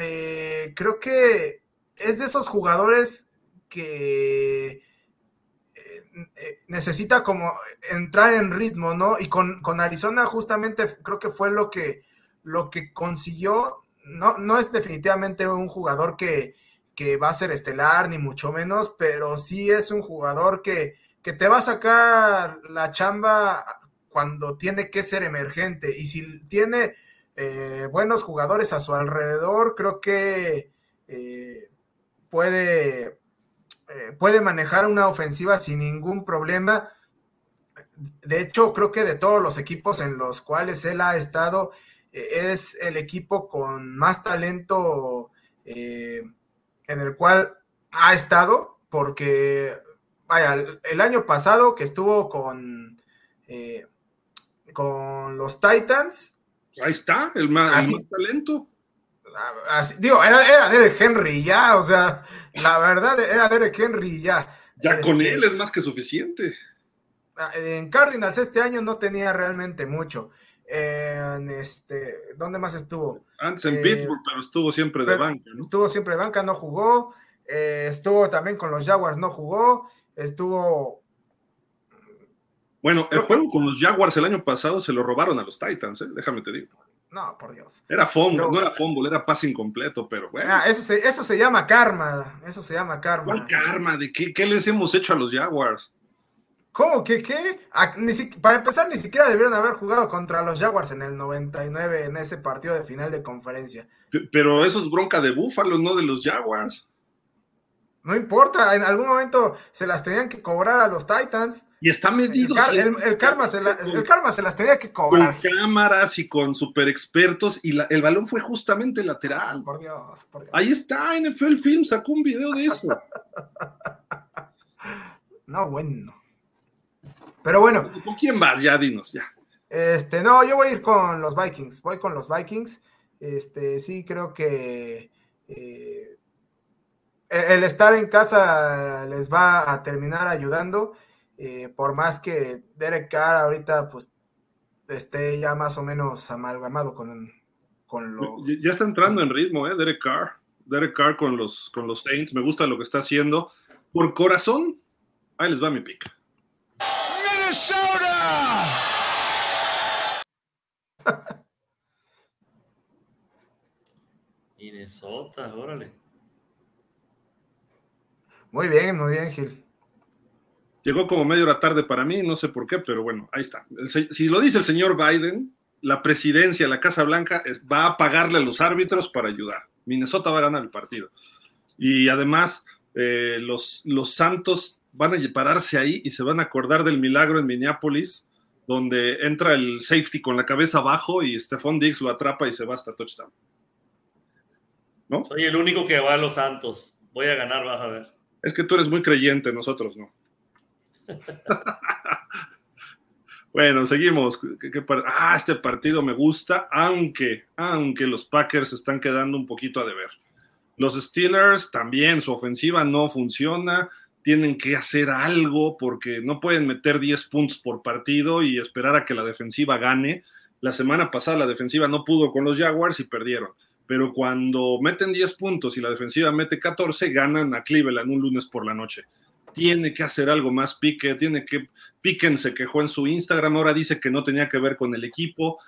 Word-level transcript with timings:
eh, 0.00 0.72
creo 0.74 0.98
que 0.98 1.62
es 1.94 2.18
de 2.18 2.24
esos 2.24 2.48
jugadores 2.48 3.28
que 3.68 4.82
eh, 5.74 6.58
necesita 6.66 7.22
como 7.22 7.52
entrar 7.92 8.34
en 8.34 8.50
ritmo, 8.50 8.94
¿no? 8.94 9.16
Y 9.20 9.28
con, 9.28 9.62
Arizona 9.80 10.26
justamente 10.26 10.98
creo 11.04 11.20
que 11.20 11.30
fue 11.30 11.52
lo 11.52 11.70
que, 11.70 12.02
lo 12.42 12.70
que 12.70 12.92
consiguió. 12.92 13.84
No, 14.04 14.38
no 14.38 14.58
es 14.58 14.72
definitivamente 14.72 15.46
un 15.46 15.68
jugador 15.68 16.16
que, 16.16 16.56
va 17.20 17.30
a 17.30 17.34
ser 17.34 17.50
estelar, 17.50 18.08
ni 18.08 18.18
mucho 18.18 18.52
menos, 18.52 18.94
pero 18.98 19.36
sí 19.36 19.70
es 19.70 19.90
un 19.90 20.02
jugador 20.02 20.62
que, 20.62 20.96
que 21.22 21.32
te 21.32 21.48
va 21.48 21.58
a 21.58 21.62
sacar 21.62 22.60
la 22.68 22.92
chamba 22.92 23.64
cuando 24.08 24.56
tiene 24.56 24.90
que 24.90 25.02
ser 25.02 25.22
emergente. 25.22 25.96
Y 25.96 26.06
si 26.06 26.40
tiene 26.46 26.96
eh, 27.36 27.88
buenos 27.90 28.22
jugadores 28.22 28.72
a 28.72 28.80
su 28.80 28.94
alrededor, 28.94 29.74
creo 29.74 30.00
que 30.00 30.72
eh, 31.08 31.70
puede 32.28 33.18
eh, 33.88 34.12
puede 34.18 34.40
manejar 34.40 34.86
una 34.86 35.08
ofensiva 35.08 35.58
sin 35.58 35.78
ningún 35.78 36.24
problema. 36.24 36.92
De 37.96 38.40
hecho, 38.40 38.72
creo 38.72 38.92
que 38.92 39.04
de 39.04 39.14
todos 39.14 39.42
los 39.42 39.58
equipos 39.58 40.00
en 40.00 40.16
los 40.16 40.42
cuales 40.42 40.84
él 40.84 41.00
ha 41.00 41.16
estado, 41.16 41.72
es 42.12 42.74
el 42.82 42.96
equipo 42.96 43.48
con 43.48 43.96
más 43.96 44.22
talento 44.22 45.30
en 46.90 47.00
el 47.00 47.16
cual 47.16 47.56
ha 47.92 48.14
estado, 48.14 48.78
porque, 48.88 49.74
vaya, 50.26 50.64
el, 50.82 51.00
año 51.00 51.24
pasado 51.24 51.74
que 51.74 51.84
estuvo 51.84 52.28
con, 52.28 53.00
con 54.72 55.36
los 55.38 55.60
Titans. 55.60 56.36
Ahí 56.82 56.92
está, 56.92 57.32
el 57.34 57.48
más, 57.48 57.86
el 57.86 57.92
más 57.94 58.08
talento 58.08 58.70
digo, 59.98 60.22
era, 60.22 60.46
era, 60.46 60.68
Derek 60.68 61.00
Henry 61.00 61.42
ya, 61.42 61.76
o 61.76 61.82
sea, 61.82 62.22
la 62.54 62.78
verdad 62.78 63.18
era 63.20 63.48
Derek 63.48 63.78
Henry 63.78 64.20
ya. 64.20 64.56
Ya 64.82 65.00
con 65.00 65.20
este, 65.20 65.34
él 65.34 65.44
es 65.44 65.54
más 65.54 65.70
que 65.70 65.80
suficiente. 65.80 66.56
Ah, 67.36 67.50
en 67.54 67.90
Cardinals 67.90 68.38
este 68.38 68.60
año 68.60 68.80
no 68.82 68.98
tenía 68.98 69.32
realmente 69.32 69.86
mucho. 69.86 70.30
En 70.64 71.50
este, 71.50 72.34
¿dónde 72.36 72.58
más 72.58 72.74
estuvo? 72.74 73.24
Antes 73.40 73.64
en 73.64 73.82
Pittsburgh, 73.82 74.20
pero 74.24 74.40
estuvo 74.40 74.70
siempre 74.70 75.04
de 75.06 75.16
banca, 75.16 75.50
¿no? 75.54 75.62
Estuvo 75.62 75.88
siempre 75.88 76.12
de 76.14 76.20
banca, 76.20 76.42
no 76.42 76.54
jugó. 76.54 77.14
Eh, 77.46 77.88
estuvo 77.90 78.28
también 78.28 78.56
con 78.56 78.70
los 78.70 78.86
Jaguars, 78.86 79.16
no 79.16 79.30
jugó. 79.30 79.90
Estuvo. 80.14 81.02
Bueno, 82.82 83.08
el 83.10 83.20
juego 83.20 83.50
con 83.50 83.66
los 83.66 83.78
Jaguars 83.80 84.16
el 84.18 84.26
año 84.26 84.44
pasado 84.44 84.80
se 84.80 84.92
lo 84.92 85.02
robaron 85.02 85.38
a 85.38 85.42
los 85.42 85.58
Titans, 85.58 86.02
¿eh? 86.02 86.08
déjame 86.14 86.42
te 86.42 86.52
digo. 86.52 86.68
No, 87.10 87.36
por 87.38 87.54
Dios. 87.54 87.82
Era 87.88 88.06
fumble, 88.06 88.46
no 88.50 88.60
era 88.60 88.70
fumble, 88.70 89.08
era 89.08 89.24
pase 89.26 89.48
incompleto, 89.48 90.08
pero 90.08 90.30
bueno. 90.30 90.48
Ah, 90.52 90.64
eso, 90.66 90.80
se, 90.82 90.98
eso 90.98 91.24
se 91.24 91.36
llama 91.36 91.66
karma, 91.66 92.40
eso 92.46 92.62
se 92.62 92.74
llama 92.74 93.00
karma. 93.00 93.24
¿Cuál 93.24 93.46
karma? 93.48 93.96
¿De 93.96 94.12
qué, 94.12 94.32
qué 94.32 94.46
les 94.46 94.66
hemos 94.68 94.94
hecho 94.94 95.14
a 95.14 95.16
los 95.16 95.32
Jaguars? 95.32 95.90
¿Cómo 96.80 97.04
que 97.04 97.22
qué? 97.22 97.60
para 98.40 98.56
empezar, 98.56 98.88
ni 98.88 98.96
siquiera 98.96 99.28
debieron 99.28 99.52
haber 99.52 99.72
jugado 99.72 100.08
contra 100.08 100.42
los 100.42 100.58
Jaguars 100.58 100.92
en 100.92 101.02
el 101.02 101.14
99 101.14 102.06
en 102.06 102.16
ese 102.16 102.38
partido 102.38 102.72
de 102.72 102.84
final 102.84 103.10
de 103.10 103.22
conferencia. 103.22 103.86
Pero 104.32 104.64
eso 104.64 104.80
es 104.80 104.90
bronca 104.90 105.20
de 105.20 105.30
Búfalo, 105.30 105.76
no 105.76 105.94
de 105.94 106.04
los 106.04 106.22
Jaguars. 106.24 106.88
No 108.02 108.16
importa, 108.16 108.74
en 108.74 108.82
algún 108.82 109.08
momento 109.08 109.54
se 109.72 109.86
las 109.86 110.02
tenían 110.02 110.30
que 110.30 110.40
cobrar 110.40 110.80
a 110.80 110.88
los 110.88 111.06
Titans. 111.06 111.66
Y 111.82 111.90
está 111.90 112.10
medido. 112.10 112.56
El, 112.72 113.18
karma, 113.18 113.46
se 113.46 113.60
las 114.40 114.56
tenía 114.56 114.78
que 114.78 114.90
cobrar. 114.90 115.36
Con 115.38 115.50
cámaras 115.50 116.18
y 116.18 116.28
con 116.28 116.54
super 116.54 116.88
expertos, 116.88 117.60
y 117.62 117.78
el 117.90 118.00
balón 118.00 118.26
fue 118.26 118.40
justamente 118.40 119.04
lateral. 119.04 119.62
Por 119.62 119.80
Dios, 119.80 120.24
por 120.30 120.44
Dios. 120.44 120.54
Ahí 120.54 120.70
está, 120.70 121.10
NFL 121.20 121.58
Film 121.58 121.84
sacó 121.84 122.12
un 122.12 122.22
video 122.22 122.52
de 122.52 122.64
eso. 122.64 122.88
no, 125.46 125.68
bueno. 125.68 126.19
Pero 127.42 127.60
bueno. 127.60 127.90
¿Con 128.04 128.14
quién 128.14 128.38
vas? 128.38 128.62
Ya 128.62 128.76
dinos, 128.78 129.12
ya. 129.12 129.24
Este, 129.68 130.22
no, 130.22 130.44
yo 130.44 130.56
voy 130.56 130.68
a 130.68 130.72
ir 130.72 130.82
con 130.82 131.20
los 131.20 131.34
Vikings. 131.36 131.80
Voy 131.82 131.98
con 131.98 132.12
los 132.12 132.28
Vikings. 132.28 132.82
Este, 133.20 133.80
sí, 133.80 134.04
creo 134.04 134.34
que 134.34 135.10
eh, 135.48 136.18
el 137.28 137.62
estar 137.64 137.94
en 137.94 138.08
casa 138.08 139.06
les 139.06 139.30
va 139.30 139.72
a 139.72 139.82
terminar 139.82 140.26
ayudando. 140.26 140.94
Eh, 141.38 141.72
por 141.74 141.94
más 141.94 142.20
que 142.20 142.64
Derek 142.76 143.10
Carr 143.10 143.44
ahorita, 143.44 143.88
pues, 143.88 144.10
esté 144.88 145.38
ya 145.38 145.54
más 145.54 145.78
o 145.78 145.82
menos 145.82 146.30
amalgamado 146.30 146.94
con, 146.94 147.32
con 147.86 148.16
los. 148.16 148.42
Ya 148.60 148.72
está 148.72 148.84
entrando 148.84 149.22
en 149.22 149.30
ritmo, 149.30 149.68
¿eh? 149.68 149.74
Derek 149.76 150.02
Carr. 150.02 150.32
Derek 150.66 150.94
Carr 150.94 151.16
con 151.16 151.36
los, 151.36 151.70
con 151.70 151.86
los 151.86 152.02
Saints. 152.02 152.34
Me 152.34 152.42
gusta 152.42 152.66
lo 152.66 152.76
que 152.76 152.82
está 152.82 152.98
haciendo. 152.98 153.52
Por 153.92 154.14
corazón, 154.14 154.80
ahí 155.38 155.50
les 155.50 155.62
va 155.62 155.70
mi 155.70 155.80
pick. 155.80 156.19
Minnesota, 164.56 165.52
órale. 165.56 165.90
Muy 168.52 168.68
bien, 168.68 168.96
muy 168.96 169.12
bien, 169.12 169.32
Gil. 169.32 169.64
Llegó 170.84 171.08
como 171.08 171.24
medio 171.24 171.42
hora 171.42 171.58
tarde 171.58 171.82
para 171.82 172.04
mí, 172.04 172.22
no 172.22 172.36
sé 172.36 172.48
por 172.48 172.66
qué, 172.68 172.78
pero 172.78 173.02
bueno, 173.02 173.28
ahí 173.32 173.42
está. 173.42 173.66
Si 174.10 174.28
lo 174.28 174.40
dice 174.40 174.58
el 174.58 174.64
señor 174.64 174.96
Biden, 174.96 175.52
la 175.82 176.02
presidencia, 176.02 176.68
la 176.68 176.80
Casa 176.80 177.02
Blanca, 177.02 177.42
va 177.70 177.86
a 177.86 177.96
pagarle 177.96 178.38
a 178.38 178.42
los 178.42 178.60
árbitros 178.60 179.08
para 179.08 179.28
ayudar. 179.28 179.64
Minnesota 179.84 180.30
va 180.30 180.38
a 180.38 180.42
ganar 180.42 180.62
el 180.62 180.70
partido. 180.70 181.10
Y 181.76 182.08
además, 182.08 182.64
eh, 182.94 183.38
los, 183.40 183.82
los 183.84 184.14
Santos 184.14 184.79
van 184.92 185.14
a 185.14 185.32
pararse 185.32 185.78
ahí 185.78 186.00
y 186.04 186.10
se 186.10 186.22
van 186.22 186.40
a 186.40 186.44
acordar 186.44 186.84
del 186.84 186.98
milagro 186.98 187.38
en 187.38 187.46
Minneapolis, 187.46 188.28
donde 188.66 189.14
entra 189.22 189.54
el 189.54 189.80
safety 189.80 190.20
con 190.20 190.36
la 190.36 190.46
cabeza 190.46 190.78
abajo 190.78 191.22
y 191.22 191.38
Stephon 191.38 191.78
Diggs 191.78 192.00
lo 192.00 192.10
atrapa 192.10 192.48
y 192.48 192.52
se 192.52 192.64
va 192.64 192.74
hasta 192.74 192.94
touchdown. 192.94 193.32
¿No? 195.08 195.24
Soy 195.24 195.44
el 195.44 195.56
único 195.56 195.86
que 195.86 195.98
va 195.98 196.14
a 196.14 196.16
los 196.16 196.34
Santos. 196.34 196.94
Voy 197.12 197.26
a 197.26 197.34
ganar, 197.34 197.64
vas 197.64 197.80
a 197.80 197.88
ver. 197.88 198.06
Es 198.42 198.54
que 198.54 198.64
tú 198.64 198.76
eres 198.76 198.88
muy 198.88 199.02
creyente, 199.02 199.52
nosotros 199.52 199.96
no. 199.96 200.12
bueno, 203.52 203.86
seguimos. 203.86 204.38
ah, 205.06 205.34
este 205.36 205.56
partido 205.56 206.02
me 206.02 206.12
gusta, 206.12 206.68
aunque, 206.70 207.44
aunque 207.56 208.06
los 208.06 208.24
Packers 208.24 208.72
están 208.72 209.00
quedando 209.00 209.36
un 209.36 209.46
poquito 209.46 209.80
a 209.80 209.86
deber. 209.86 210.10
Los 210.76 210.94
Steelers 210.94 211.70
también, 211.70 212.20
su 212.22 212.32
ofensiva 212.32 212.84
no 212.84 213.10
funciona 213.10 213.90
tienen 214.22 214.58
que 214.58 214.76
hacer 214.76 215.10
algo 215.10 215.76
porque 215.78 216.20
no 216.20 216.40
pueden 216.40 216.66
meter 216.66 217.00
10 217.00 217.24
puntos 217.26 217.58
por 217.58 217.82
partido 217.82 218.42
y 218.42 218.58
esperar 218.58 218.94
a 218.96 219.04
que 219.04 219.14
la 219.14 219.24
defensiva 219.24 219.78
gane. 219.78 220.24
La 220.60 220.72
semana 220.72 221.10
pasada 221.10 221.38
la 221.38 221.46
defensiva 221.46 221.88
no 221.88 222.04
pudo 222.04 222.30
con 222.30 222.44
los 222.44 222.58
Jaguars 222.58 223.00
y 223.00 223.04
perdieron. 223.04 223.50
Pero 223.86 224.12
cuando 224.12 224.78
meten 224.80 225.12
10 225.12 225.34
puntos 225.34 225.76
y 225.76 225.80
la 225.80 225.90
defensiva 225.90 226.30
mete 226.32 226.60
14, 226.60 227.10
ganan 227.12 227.54
a 227.54 227.62
Cleveland 227.62 228.10
un 228.10 228.20
lunes 228.20 228.46
por 228.46 228.64
la 228.66 228.74
noche. 228.74 229.04
Tiene 229.54 229.92
que 229.94 230.04
hacer 230.04 230.30
algo 230.30 230.52
más 230.52 230.74
Pique, 230.74 231.14
tiene 231.14 231.44
que... 231.44 231.68
Piquen 232.00 232.38
se 232.38 232.54
quejó 232.54 232.82
en 232.82 232.88
su 232.88 233.06
Instagram, 233.06 233.56
ahora 233.56 233.74
dice 233.74 233.98
que 233.98 234.10
no 234.10 234.22
tenía 234.22 234.48
que 234.48 234.58
ver 234.58 234.76
con 234.76 234.94
el 234.94 235.04
equipo. 235.04 235.58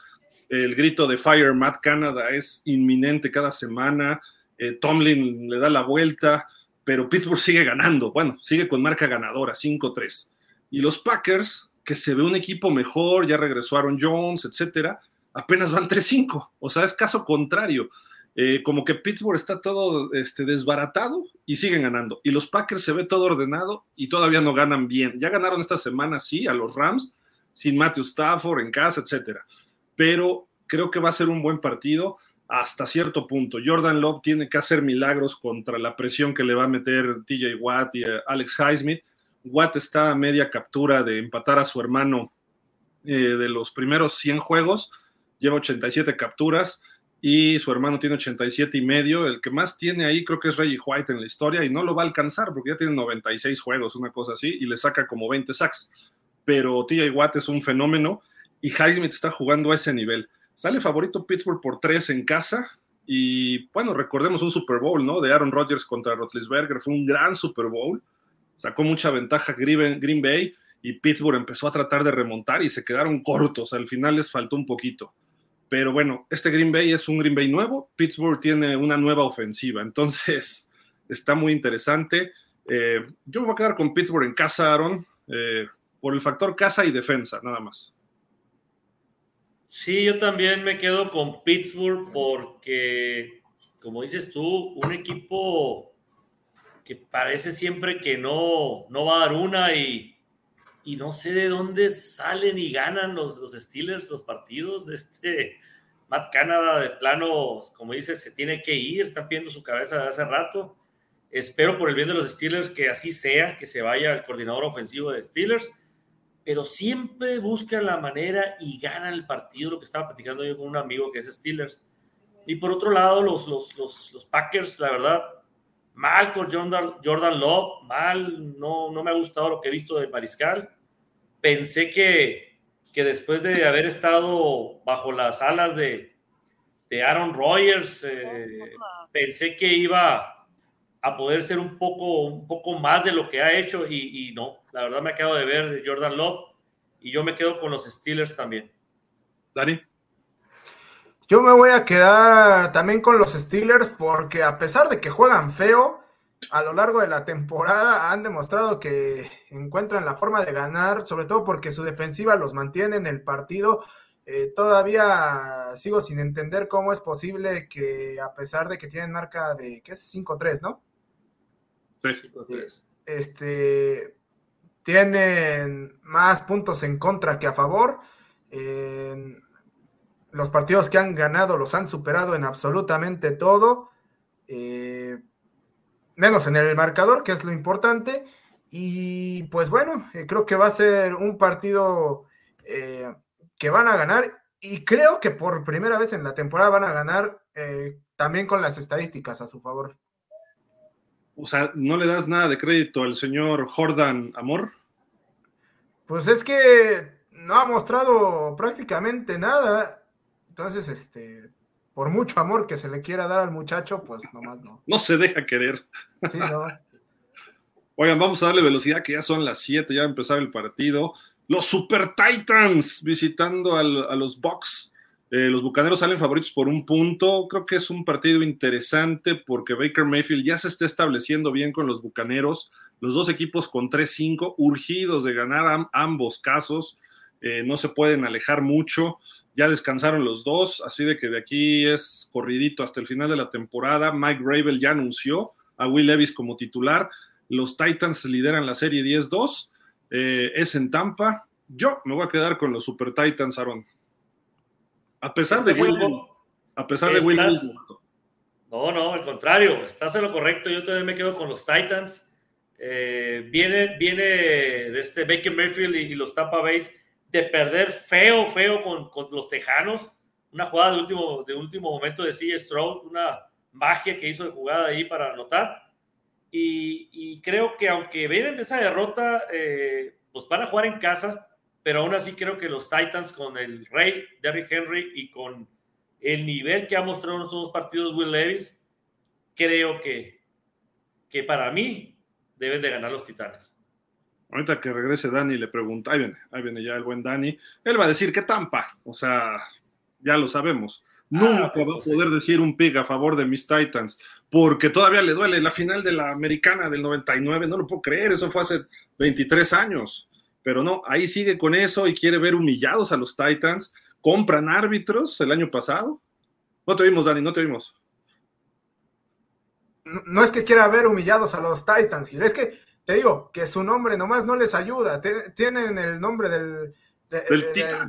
El 0.49 0.75
grito 0.75 1.07
de 1.07 1.17
Fire 1.19 1.53
Matt 1.55 1.79
Canada 1.83 2.31
es 2.31 2.63
inminente 2.65 3.31
cada 3.31 3.51
semana. 3.51 4.21
Eh, 4.57 4.73
Tomlin 4.73 5.51
le 5.51 5.59
da 5.59 5.69
la 5.69 5.83
vuelta 5.83 6.47
pero 6.85 7.09
Pittsburgh 7.09 7.39
sigue 7.39 7.65
ganando, 7.65 8.13
bueno, 8.13 8.39
sigue 8.41 8.69
con 8.69 8.83
marca 8.83 9.07
ganadora, 9.07 9.55
5-3. 9.55 10.31
Y 10.71 10.81
los 10.81 10.99
Packers, 10.99 11.71
que 11.85 11.95
se 11.95 12.15
ve 12.15 12.23
un 12.23 12.35
equipo 12.35 12.71
mejor, 12.71 13.27
ya 13.27 13.37
regresó 13.37 13.77
Aaron 13.77 13.99
Jones, 14.01 14.45
etcétera, 14.45 15.01
apenas 15.33 15.71
van 15.71 15.89
3-5, 15.89 16.51
o 16.59 16.71
sea, 16.71 16.85
es 16.85 16.95
caso 16.95 17.25
contrario. 17.25 17.91
Eh, 18.35 18.63
como 18.63 18.83
que 18.83 18.95
Pittsburgh 18.95 19.37
está 19.37 19.61
todo 19.61 20.11
este, 20.15 20.47
desbaratado 20.47 21.25
y 21.45 21.57
siguen 21.57 21.83
ganando. 21.83 22.21
Y 22.25 22.31
los 22.31 22.47
Packers 22.47 22.83
se 22.83 22.93
ve 22.93 23.05
todo 23.05 23.25
ordenado 23.25 23.85
y 23.95 24.09
todavía 24.09 24.41
no 24.41 24.55
ganan 24.55 24.89
bien. 24.89 25.21
Ya 25.21 25.29
ganaron 25.29 25.61
esta 25.61 25.77
semana, 25.77 26.19
sí, 26.19 26.47
a 26.47 26.55
los 26.55 26.75
Rams, 26.75 27.15
sin 27.53 27.77
Matthew 27.77 28.05
Stafford 28.05 28.61
en 28.61 28.71
casa, 28.71 29.03
etcétera. 29.03 29.45
Pero 29.97 30.49
creo 30.67 30.91
que 30.91 31.01
va 31.01 31.11
a 31.11 31.13
ser 31.13 31.29
un 31.29 31.43
buen 31.43 31.61
partido 31.61 32.17
hasta 32.53 32.85
cierto 32.85 33.27
punto. 33.27 33.57
Jordan 33.65 34.03
Love 34.03 34.21
tiene 34.23 34.47
que 34.47 34.59
hacer 34.59 34.83
milagros 34.83 35.37
contra 35.37 35.79
la 35.79 35.97
presión 35.97 36.35
que 36.35 36.45
le 36.45 36.55
va 36.55 36.65
a 36.65 36.69
meter 36.69 37.25
TJ 37.25 37.55
Watt 37.59 37.95
y 37.95 38.03
eh, 38.03 38.21
Alex 38.27 38.59
Highsmith. 38.59 39.03
Watt 39.45 39.77
está 39.77 40.11
a 40.11 40.15
media 40.15 40.51
captura 40.51 41.03
de 41.03 41.17
empatar 41.17 41.59
a 41.59 41.65
su 41.65 41.81
hermano 41.81 42.31
eh, 43.07 43.15
de 43.15 43.49
los 43.49 43.71
primeros 43.71 44.19
100 44.19 44.41
juegos, 44.41 44.91
lleva 45.39 45.57
87 45.57 46.15
capturas 46.15 46.83
y 47.23 47.59
su 47.59 47.73
hermano 47.73 47.99
tiene 47.99 48.17
87 48.17 48.77
y 48.77 48.83
medio. 48.83 49.27
El 49.27 49.41
que 49.41 49.51
más 49.51 49.79
tiene 49.79 50.05
ahí 50.05 50.23
creo 50.23 50.39
que 50.39 50.49
es 50.49 50.57
Reggie 50.59 50.79
White 50.85 51.11
en 51.11 51.21
la 51.21 51.27
historia 51.27 51.65
y 51.65 51.71
no 51.71 51.83
lo 51.83 51.95
va 51.95 52.03
a 52.03 52.07
alcanzar 52.07 52.53
porque 52.53 52.73
ya 52.73 52.77
tiene 52.77 52.93
96 52.93 53.63
juegos, 53.63 53.97
una 53.97 54.13
cosa 54.13 54.35
así, 54.35 54.59
y 54.61 54.67
le 54.67 54.77
saca 54.77 55.07
como 55.07 55.27
20 55.27 55.55
sacks. 55.55 55.91
Pero 56.45 56.85
TJ 56.85 57.13
Watt 57.13 57.37
es 57.37 57.49
un 57.49 57.63
fenómeno 57.63 58.21
y 58.61 58.69
Highsmith 58.69 59.15
está 59.15 59.31
jugando 59.31 59.73
a 59.73 59.77
ese 59.77 59.95
nivel. 59.95 60.29
Sale 60.55 60.81
favorito 60.81 61.27
Pittsburgh 61.27 61.61
por 61.61 61.81
tres 61.81 62.11
en 62.11 62.25
casa. 62.25 62.71
Y 63.07 63.69
bueno, 63.71 63.95
recordemos 63.95 64.43
un 64.43 64.51
Super 64.51 64.79
Bowl, 64.79 65.05
¿no? 65.05 65.21
De 65.21 65.33
Aaron 65.33 65.53
Rodgers 65.53 65.85
contra 65.85 66.15
Rotlisberger. 66.15 66.81
Fue 66.81 66.95
un 66.95 67.07
gran 67.07 67.35
Super 67.35 67.67
Bowl. 67.67 68.03
Sacó 68.55 68.85
mucha 68.85 69.11
ventaja 69.11 69.55
Green 69.55 70.23
Bay 70.23 70.55
y 70.83 70.95
Pittsburgh 70.95 71.37
empezó 71.37 71.69
a 71.69 71.73
tratar 71.73 72.05
de 72.05 72.11
remontar 72.11 72.63
y 72.63 72.71
se 72.71 72.85
quedaron 72.85 73.23
cortos. 73.23 73.73
Al 73.73 73.89
final 73.89 74.17
les 74.17 74.31
faltó 74.31 74.57
un 74.57 74.67
poquito. 74.67 75.15
Pero 75.69 75.93
bueno, 75.93 76.27
este 76.29 76.51
Green 76.51 76.71
Bay 76.71 76.93
es 76.93 77.09
un 77.09 77.19
Green 77.19 77.35
Bay 77.35 77.49
nuevo. 77.49 77.91
Pittsburgh 77.97 78.41
tiene 78.41 78.77
una 78.77 78.97
nueva 78.97 79.25
ofensiva. 79.25 79.81
Entonces, 79.81 80.69
está 81.09 81.35
muy 81.35 81.53
interesante. 81.53 82.33
Eh, 82.69 83.07
yo 83.25 83.41
me 83.41 83.47
voy 83.47 83.55
a 83.55 83.57
quedar 83.57 83.75
con 83.75 83.95
Pittsburgh 83.95 84.27
en 84.27 84.35
casa, 84.35 84.75
Aaron, 84.75 85.07
eh, 85.29 85.67
por 86.01 86.15
el 86.15 86.21
factor 86.21 86.55
casa 86.57 86.85
y 86.85 86.91
defensa, 86.91 87.41
nada 87.43 87.61
más. 87.61 87.93
Sí, 89.75 90.05
yo 90.05 90.19
también 90.19 90.65
me 90.65 90.77
quedo 90.77 91.09
con 91.09 91.43
Pittsburgh 91.45 92.13
porque, 92.13 93.41
como 93.81 94.03
dices 94.03 94.31
tú, 94.31 94.75
un 94.75 94.93
equipo 94.93 95.95
que 96.85 96.95
parece 96.95 97.53
siempre 97.53 97.99
que 97.99 98.19
no, 98.19 98.87
no 98.91 99.07
va 99.07 99.17
a 99.17 99.21
dar 99.21 99.33
una 99.33 99.75
y, 99.75 100.15
y 100.85 100.97
no 100.97 101.15
sé 101.15 101.33
de 101.33 101.49
dónde 101.49 101.89
salen 101.89 102.59
y 102.59 102.71
ganan 102.71 103.15
los, 103.15 103.39
los 103.39 103.53
Steelers 103.53 104.11
los 104.11 104.21
partidos 104.21 104.85
de 104.85 104.95
este 104.95 105.57
Matt 106.07 106.31
Canada 106.31 106.79
de 106.79 106.91
plano, 106.91 107.61
como 107.75 107.95
dices, 107.95 108.23
se 108.23 108.33
tiene 108.33 108.61
que 108.61 108.75
ir, 108.75 109.07
está 109.07 109.27
pidiendo 109.27 109.51
su 109.51 109.63
cabeza 109.63 110.03
de 110.03 110.09
hace 110.09 110.27
rato. 110.27 110.77
Espero 111.31 111.79
por 111.79 111.89
el 111.89 111.95
bien 111.95 112.09
de 112.09 112.15
los 112.15 112.31
Steelers 112.31 112.69
que 112.69 112.91
así 112.91 113.11
sea, 113.11 113.57
que 113.57 113.65
se 113.65 113.81
vaya 113.81 114.13
el 114.13 114.23
coordinador 114.23 114.65
ofensivo 114.65 115.13
de 115.13 115.23
Steelers 115.23 115.73
pero 116.45 116.65
siempre 116.65 117.39
buscan 117.39 117.87
la 117.87 117.99
manera 117.99 118.57
y 118.59 118.79
ganan 118.79 119.15
el 119.15 119.27
partido, 119.27 119.71
lo 119.71 119.79
que 119.79 119.85
estaba 119.85 120.09
platicando 120.09 120.45
yo 120.45 120.57
con 120.57 120.69
un 120.69 120.77
amigo 120.77 121.13
que 121.13 121.21
es 121.21 121.33
Steelers. 121.33 121.85
Y 122.47 122.57
por 122.57 122.73
otro 122.73 122.91
lado, 122.91 123.23
los, 123.23 123.47
los, 123.47 123.77
los, 123.79 124.13
los 124.13 124.27
Packers, 124.27 124.81
la 124.81 124.91
verdad, 124.91 125.23
mal 125.95 126.33
con 126.33 126.51
Jordan, 126.51 126.95
Jordan 127.05 127.39
Love, 127.39 127.85
mal, 127.85 128.59
no, 128.59 128.91
no 128.91 129.05
me 129.05 129.13
ha 129.13 129.15
gustado 129.15 129.51
lo 129.51 129.61
que 129.61 129.69
he 129.69 129.73
visto 129.73 129.99
de 129.99 130.09
Mariscal. 130.09 130.69
Pensé 131.41 131.91
que, 131.91 132.59
que 132.93 133.05
después 133.05 133.43
de 133.43 133.65
haber 133.65 133.87
estado 133.87 134.83
bajo 134.85 135.13
las 135.13 135.41
alas 135.43 135.77
de, 135.77 136.17
de 136.91 137.03
Aaron 137.05 137.35
Rodgers, 137.35 138.03
eh, 138.03 138.75
pensé 139.13 139.55
que 139.55 139.67
iba 139.67 140.49
a 141.01 141.17
poder 141.17 141.43
ser 141.43 141.61
un 141.61 141.79
poco, 141.79 142.23
un 142.23 142.49
poco 142.49 142.79
más 142.81 143.05
de 143.05 143.13
lo 143.13 143.29
que 143.29 143.41
ha 143.41 143.57
hecho 143.57 143.87
y 143.89 144.33
no, 144.35 144.62
la 144.73 144.83
verdad 144.85 145.03
me 145.03 145.15
quedado 145.15 145.35
de 145.35 145.45
ver 145.45 145.83
Jordan 145.85 146.17
Love 146.17 146.51
y 147.01 147.13
yo 147.13 147.23
me 147.23 147.35
quedo 147.35 147.59
con 147.59 147.71
los 147.71 147.85
Steelers 147.85 148.37
también. 148.37 148.73
Dani. 149.55 149.81
Yo 151.29 151.41
me 151.41 151.53
voy 151.53 151.71
a 151.71 151.85
quedar 151.85 152.73
también 152.73 153.01
con 153.01 153.19
los 153.19 153.33
Steelers 153.33 153.89
porque 153.89 154.43
a 154.43 154.59
pesar 154.59 154.89
de 154.89 155.01
que 155.01 155.11
juegan 155.11 155.53
feo, 155.53 156.03
a 156.51 156.63
lo 156.63 156.73
largo 156.73 157.01
de 157.01 157.09
la 157.09 157.25
temporada 157.25 158.11
han 158.13 158.23
demostrado 158.23 158.81
que 158.81 159.31
encuentran 159.51 160.05
la 160.05 160.17
forma 160.17 160.45
de 160.45 160.53
ganar, 160.53 161.07
sobre 161.07 161.27
todo 161.27 161.45
porque 161.45 161.73
su 161.73 161.83
defensiva 161.85 162.37
los 162.37 162.55
mantiene 162.55 162.97
en 162.97 163.07
el 163.07 163.23
partido. 163.23 163.85
Eh, 164.25 164.53
todavía 164.55 165.71
sigo 165.77 166.01
sin 166.01 166.19
entender 166.19 166.69
cómo 166.69 166.93
es 166.93 167.01
posible 167.01 167.69
que 167.69 168.21
a 168.21 168.35
pesar 168.35 168.69
de 168.69 168.79
que 168.79 168.89
tienen 168.89 169.13
marca 169.13 169.55
de, 169.55 169.83
¿qué 169.83 169.93
es? 169.93 170.15
5-3, 170.15 170.61
¿no? 170.61 170.83
Sí. 172.03 172.31
Este, 173.05 174.17
tienen 174.83 175.99
más 176.03 176.43
puntos 176.43 176.83
en 176.83 176.99
contra 176.99 177.39
que 177.39 177.47
a 177.47 177.53
favor. 177.53 178.01
los 180.31 180.51
partidos 180.51 180.89
que 180.89 180.99
han 180.99 181.15
ganado 181.15 181.59
los 181.59 181.75
han 181.75 181.87
superado 181.87 182.35
en 182.35 182.45
absolutamente 182.45 183.33
todo. 183.33 183.91
Eh, 184.55 185.19
menos 186.17 186.47
en 186.47 186.57
el 186.57 186.77
marcador, 186.77 187.23
que 187.23 187.33
es 187.33 187.45
lo 187.45 187.53
importante. 187.53 188.25
Y 188.71 189.45
pues 189.45 189.71
bueno, 189.71 190.11
eh, 190.15 190.27
creo 190.27 190.47
que 190.47 190.57
va 190.57 190.67
a 190.67 190.71
ser 190.71 191.15
un 191.15 191.39
partido 191.39 192.27
eh, 192.65 193.15
que 193.59 193.71
van 193.71 193.89
a 193.89 193.97
ganar 193.97 194.43
y 194.61 194.85
creo 194.85 195.21
que 195.21 195.31
por 195.31 195.65
primera 195.65 195.99
vez 195.99 196.13
en 196.13 196.23
la 196.23 196.35
temporada 196.35 196.71
van 196.71 196.85
a 196.85 196.93
ganar 196.93 197.43
también 198.17 198.47
con 198.47 198.63
las 198.63 198.79
estadísticas 198.79 199.41
a 199.41 199.49
su 199.49 199.61
favor. 199.61 199.99
O 201.37 201.47
sea, 201.47 201.73
¿no 201.75 201.97
le 201.97 202.07
das 202.07 202.29
nada 202.29 202.49
de 202.49 202.59
crédito 202.59 203.03
al 203.03 203.17
señor 203.17 203.67
Jordan 203.67 204.33
Amor? 204.37 204.73
Pues 206.07 206.29
es 206.29 206.45
que 206.45 207.11
no 207.31 207.55
ha 207.55 207.65
mostrado 207.65 208.55
prácticamente 208.57 209.39
nada. 209.39 210.03
Entonces, 210.49 210.89
este, 210.89 211.51
por 211.95 212.11
mucho 212.11 212.39
amor 212.39 212.67
que 212.67 212.77
se 212.77 212.89
le 212.89 213.01
quiera 213.01 213.29
dar 213.29 213.41
al 213.41 213.51
muchacho, 213.51 214.03
pues 214.05 214.23
nomás 214.33 214.61
no. 214.61 214.83
No 214.87 214.99
se 214.99 215.17
deja 215.17 215.47
querer. 215.47 215.85
Sí, 216.31 216.39
no. 216.39 216.67
Oigan, 217.97 218.19
vamos 218.19 218.43
a 218.43 218.47
darle 218.47 218.63
velocidad, 218.63 219.03
que 219.03 219.13
ya 219.13 219.23
son 219.23 219.45
las 219.45 219.61
7, 219.61 219.95
ya 219.95 220.01
va 220.01 220.07
a 220.07 220.11
empezar 220.11 220.39
el 220.39 220.51
partido. 220.51 221.15
Los 221.49 221.67
Super 221.67 222.15
Titans 222.15 223.03
visitando 223.03 223.77
a 223.77 223.83
los 223.83 224.41
Bucks. 224.41 224.92
Eh, 225.33 225.49
los 225.49 225.63
Bucaneros 225.63 225.99
salen 225.99 226.21
favoritos 226.21 226.53
por 226.53 226.69
un 226.69 226.87
punto. 226.87 227.49
Creo 227.49 227.67
que 227.67 227.77
es 227.77 227.91
un 227.91 228.05
partido 228.05 228.45
interesante 228.45 229.35
porque 229.35 229.75
Baker 229.75 230.05
Mayfield 230.05 230.45
ya 230.45 230.59
se 230.59 230.69
está 230.69 230.87
estableciendo 230.87 231.51
bien 231.51 231.73
con 231.73 231.89
los 231.89 232.03
Bucaneros. 232.03 232.71
Los 233.01 233.15
dos 233.15 233.29
equipos 233.29 233.67
con 233.67 233.91
3-5, 233.91 234.55
urgidos 234.59 235.25
de 235.25 235.35
ganar 235.35 235.89
ambos 235.93 236.39
casos. 236.39 236.97
Eh, 237.41 237.65
no 237.67 237.77
se 237.77 237.89
pueden 237.89 238.25
alejar 238.25 238.63
mucho 238.63 239.19
ya 239.55 239.69
descansaron 239.69 240.25
los 240.25 240.45
dos, 240.45 240.83
así 240.87 241.05
de 241.05 241.19
que 241.19 241.29
de 241.29 241.39
aquí 241.39 241.87
es 241.87 242.31
corridito 242.33 242.83
hasta 242.83 243.01
el 243.01 243.07
final 243.07 243.29
de 243.29 243.37
la 243.37 243.51
temporada. 243.51 244.13
Mike 244.13 244.43
Rabel 244.43 244.81
ya 244.81 244.91
anunció 244.91 245.53
a 245.77 245.89
Will 245.89 246.07
Levis 246.07 246.33
como 246.33 246.57
titular. 246.57 247.11
Los 247.49 247.77
Titans 247.77 248.25
lideran 248.25 248.65
la 248.65 248.75
serie 248.75 249.03
10-2. 249.03 249.69
Eh, 250.11 250.53
es 250.55 250.75
en 250.75 250.91
Tampa. 250.91 251.47
Yo 251.69 252.01
me 252.07 252.15
voy 252.15 252.25
a 252.25 252.31
quedar 252.31 252.57
con 252.57 252.73
los 252.73 252.85
Super 252.85 253.13
Titans, 253.13 253.59
Aaron. 253.59 253.85
A 255.23 255.33
pesar 255.33 255.63
de 255.63 255.73
Will, 255.73 255.97
a 256.75 256.87
pesar 256.87 257.13
de 257.13 257.21
Will 257.21 257.39
No, 258.69 258.91
no, 258.91 259.13
al 259.13 259.25
contrario, 259.25 259.85
estás 259.85 260.17
en 260.17 260.23
lo 260.23 260.33
correcto. 260.33 260.69
Yo 260.69 260.83
también 260.83 261.07
me 261.07 261.15
quedo 261.15 261.33
con 261.37 261.49
los 261.49 261.65
Titans. 261.65 262.29
Eh, 262.77 263.47
viene, 263.49 263.97
viene 263.99 264.25
de 264.25 264.99
este 264.99 265.23
Baker 265.23 265.55
Mayfield 265.55 265.95
y, 265.95 266.17
los 266.17 266.35
Tampa 266.35 266.61
Bay 266.61 266.81
de 267.29 267.45
perder 267.45 267.93
feo, 267.93 268.47
feo 268.47 268.83
con, 268.83 269.11
con, 269.11 269.29
los 269.31 269.49
Tejanos. 269.49 270.11
Una 270.51 270.67
jugada 270.67 270.95
de 270.95 271.01
último, 271.01 271.45
de 271.47 271.55
último 271.55 271.93
momento 271.93 272.25
de 272.25 272.33
C. 272.33 272.59
Stroud, 272.59 273.07
una 273.07 273.47
magia 273.71 274.17
que 274.17 274.29
hizo 274.29 274.45
de 274.45 274.51
jugada 274.51 274.89
ahí 274.89 275.05
para 275.05 275.33
anotar. 275.33 275.85
Y, 276.51 277.09
y 277.13 277.41
creo 277.41 277.77
que 277.77 277.89
aunque 277.89 278.27
vienen 278.27 278.57
de 278.57 278.63
esa 278.63 278.79
derrota, 278.79 279.45
eh, 279.53 280.17
pues 280.33 280.49
van 280.49 280.63
a 280.63 280.67
jugar 280.67 280.87
en 280.87 280.99
casa, 280.99 281.49
pero 281.83 282.01
aún 282.01 282.15
así 282.15 282.33
creo 282.33 282.57
que 282.59 282.69
los 282.69 282.89
Titans 282.89 283.33
con 283.33 283.57
el 283.57 283.87
Rey, 283.87 284.25
Derrick 284.43 284.71
Henry 284.71 285.13
y 285.15 285.31
con 285.31 285.69
el 286.21 286.47
nivel 286.47 286.87
que 286.87 286.97
ha 286.97 287.03
mostrado 287.03 287.37
en 287.37 287.43
estos 287.43 287.65
dos 287.65 287.73
partidos 287.73 288.15
Will 288.15 288.31
Levis, 288.31 288.83
creo 289.55 290.01
que, 290.01 290.41
que 291.29 291.43
para 291.43 291.71
mí 291.73 292.17
deben 292.57 292.81
de 292.81 292.91
ganar 292.91 293.11
los 293.11 293.25
Titanes. 293.25 293.77
Ahorita 294.51 294.81
que 294.81 294.93
regrese 294.93 295.31
Dani 295.31 295.57
le 295.57 295.69
pregunta, 295.69 296.13
ahí 296.13 296.19
viene, 296.19 296.37
ahí 296.51 296.63
viene 296.63 296.85
ya 296.85 296.95
el 296.95 297.03
buen 297.03 297.23
Dani, 297.23 297.59
él 297.85 297.99
va 297.99 298.05
a 298.05 298.09
decir 298.09 298.33
que 298.33 298.43
Tampa, 298.43 298.99
o 299.03 299.13
sea, 299.13 299.59
ya 300.21 300.37
lo 300.37 300.47
sabemos. 300.47 301.03
Ah, 301.07 301.09
Nunca 301.31 301.61
va 301.61 301.67
a 301.67 301.73
pues 301.73 302.05
poder 302.05 302.29
decir 302.29 302.61
un 302.61 302.77
pick 302.77 302.97
a 302.97 303.05
favor 303.05 303.35
de 303.35 303.47
mis 303.47 303.67
Titans, 303.67 304.19
porque 304.51 304.91
todavía 304.91 305.23
le 305.23 305.33
duele 305.33 305.61
la 305.61 305.71
final 305.71 306.03
de 306.03 306.13
la 306.13 306.31
americana 306.31 306.91
del 306.91 307.01
99, 307.01 307.67
no 307.67 307.79
lo 307.79 307.87
puedo 307.87 308.03
creer, 308.03 308.33
eso 308.33 308.51
fue 308.51 308.61
hace 308.61 308.85
23 309.19 309.73
años, 309.73 310.29
pero 310.63 310.83
no, 310.83 311.03
ahí 311.07 311.29
sigue 311.29 311.59
con 311.59 311.75
eso 311.75 312.07
y 312.07 312.15
quiere 312.15 312.39
ver 312.39 312.55
humillados 312.55 313.13
a 313.13 313.17
los 313.17 313.37
Titans, 313.37 313.93
compran 314.21 314.69
árbitros 314.69 315.41
el 315.41 315.53
año 315.53 315.71
pasado. 315.71 316.23
No 316.87 316.97
te 316.97 317.05
vimos, 317.05 317.25
Dani, 317.25 317.41
no 317.41 317.53
te 317.53 317.65
vimos. 317.65 317.95
No, 320.05 320.23
no 320.27 320.45
es 320.45 320.51
que 320.51 320.65
quiera 320.65 320.89
ver 320.89 321.07
humillados 321.07 321.55
a 321.55 321.61
los 321.61 321.85
Titans, 321.85 322.33
es 322.33 322.55
que 322.55 322.73
te 323.05 323.15
digo 323.15 323.51
que 323.53 323.67
su 323.67 323.83
nombre 323.83 324.17
nomás 324.17 324.45
no 324.45 324.57
les 324.57 324.75
ayuda. 324.75 325.21
tienen 325.55 325.99
el 325.99 326.21
nombre 326.21 326.49
del, 326.49 326.95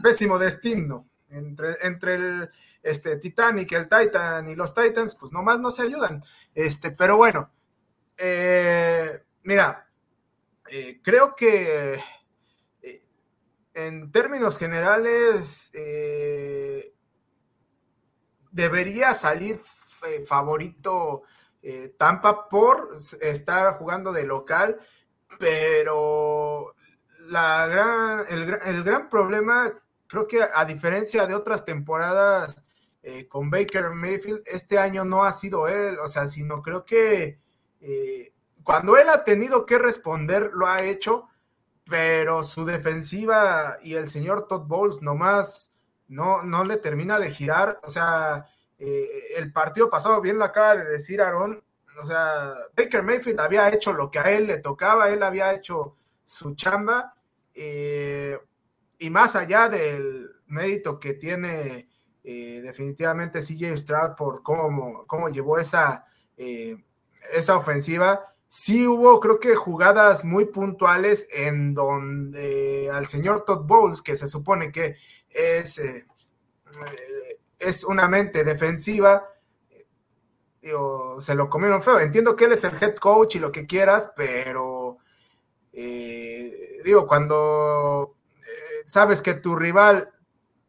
pésimo 0.01 0.37
destino. 0.37 1.09
Entre, 1.29 1.77
entre 1.81 2.13
el 2.13 2.51
este, 2.83 3.15
Titanic, 3.15 3.71
el 3.71 3.89
Titan 3.89 4.47
y 4.47 4.55
los 4.55 4.71
Titans, 4.75 5.15
pues 5.15 5.31
nomás 5.31 5.59
no 5.59 5.71
se 5.71 5.81
ayudan. 5.81 6.23
Este, 6.53 6.91
pero 6.91 7.17
bueno, 7.17 7.49
eh, 8.15 9.23
mira, 9.41 9.89
eh, 10.69 10.99
creo 11.01 11.33
que 11.33 11.99
en 13.73 14.11
términos 14.11 14.57
generales 14.57 15.71
debería 18.51 19.13
salir 19.13 19.59
favorito 20.25 21.23
eh, 21.61 21.95
Tampa 21.97 22.49
por 22.49 22.97
estar 23.21 23.73
jugando 23.75 24.11
de 24.11 24.25
local, 24.25 24.77
pero 25.39 26.75
la 27.27 27.67
gran, 27.67 28.25
el, 28.29 28.83
gran 28.83 29.09
problema, 29.09 29.73
creo 30.07 30.27
que 30.27 30.43
a 30.43 30.65
diferencia 30.65 31.25
de 31.25 31.35
otras 31.35 31.63
temporadas 31.63 32.57
eh, 33.01 33.27
con 33.27 33.49
Baker 33.49 33.91
Mayfield, 33.91 34.41
este 34.45 34.77
año 34.77 35.05
no 35.05 35.23
ha 35.23 35.31
sido 35.31 35.67
él, 35.67 35.99
o 35.99 36.07
sea, 36.09 36.27
sino 36.27 36.61
creo 36.61 36.85
que 36.85 37.39
eh, 37.79 38.33
cuando 38.63 38.97
él 38.97 39.07
ha 39.09 39.23
tenido 39.23 39.65
que 39.65 39.79
responder, 39.79 40.51
lo 40.53 40.67
ha 40.67 40.83
hecho, 40.83 41.29
pero 41.89 42.43
su 42.43 42.65
defensiva 42.65 43.77
y 43.81 43.95
el 43.95 44.07
señor 44.07 44.47
Todd 44.47 44.67
Bowles 44.67 45.01
nomás 45.01 45.71
no, 46.07 46.43
no 46.43 46.63
le 46.63 46.77
termina 46.77 47.19
de 47.19 47.31
girar, 47.31 47.79
o 47.83 47.89
sea, 47.89 48.45
eh, 48.77 49.35
el 49.37 49.51
partido 49.51 49.89
pasado, 49.89 50.21
bien 50.21 50.37
lo 50.37 50.45
acaba 50.45 50.75
de 50.75 50.85
decir 50.85 51.21
Aaron, 51.21 51.63
o 51.99 52.03
sea, 52.03 52.53
Baker 52.75 53.03
Mayfield 53.03 53.39
había 53.39 53.69
hecho 53.69 53.93
lo 53.93 54.09
que 54.09 54.19
a 54.19 54.31
él 54.31 54.47
le 54.47 54.57
tocaba, 54.57 55.09
él 55.09 55.23
había 55.23 55.53
hecho 55.53 55.95
su 56.25 56.55
chamba, 56.55 57.15
eh, 57.53 58.39
y 58.97 59.09
más 59.09 59.35
allá 59.35 59.69
del 59.69 60.29
mérito 60.47 60.99
que 60.99 61.13
tiene 61.13 61.89
eh, 62.23 62.61
definitivamente 62.63 63.41
CJ 63.41 63.77
Stroud 63.77 64.15
por 64.15 64.43
cómo, 64.43 65.05
cómo 65.07 65.29
llevó 65.29 65.57
esa, 65.57 66.05
esa 66.37 67.57
ofensiva, 67.57 68.32
sí 68.55 68.87
hubo, 68.87 69.19
creo 69.19 69.39
que 69.39 69.55
jugadas 69.55 70.23
muy 70.23 70.45
puntuales 70.45 71.27
en 71.33 71.73
donde 71.73 72.91
al 72.93 73.07
señor 73.07 73.45
Todd 73.45 73.65
Bowles, 73.65 74.03
que 74.03 74.15
se 74.15 74.27
supone 74.27 74.71
que 74.71 74.95
es 75.27 75.81
es 77.57 77.83
una 77.83 78.07
mente 78.07 78.43
defensiva. 78.43 79.27
se 80.61 81.35
lo 81.35 81.49
comieron 81.49 81.81
feo. 81.81 81.99
Entiendo 81.99 82.35
que 82.35 82.45
él 82.45 82.53
es 82.53 82.63
el 82.63 82.81
head 82.81 82.95
coach 82.95 83.35
y 83.35 83.39
lo 83.39 83.51
que 83.51 83.65
quieras, 83.65 84.11
pero 84.15 84.97
eh, 85.73 86.81
digo, 86.85 87.07
cuando 87.07 88.15
eh, 88.39 88.83
sabes 88.85 89.23
que 89.23 89.33
tu 89.33 89.55
rival 89.55 90.13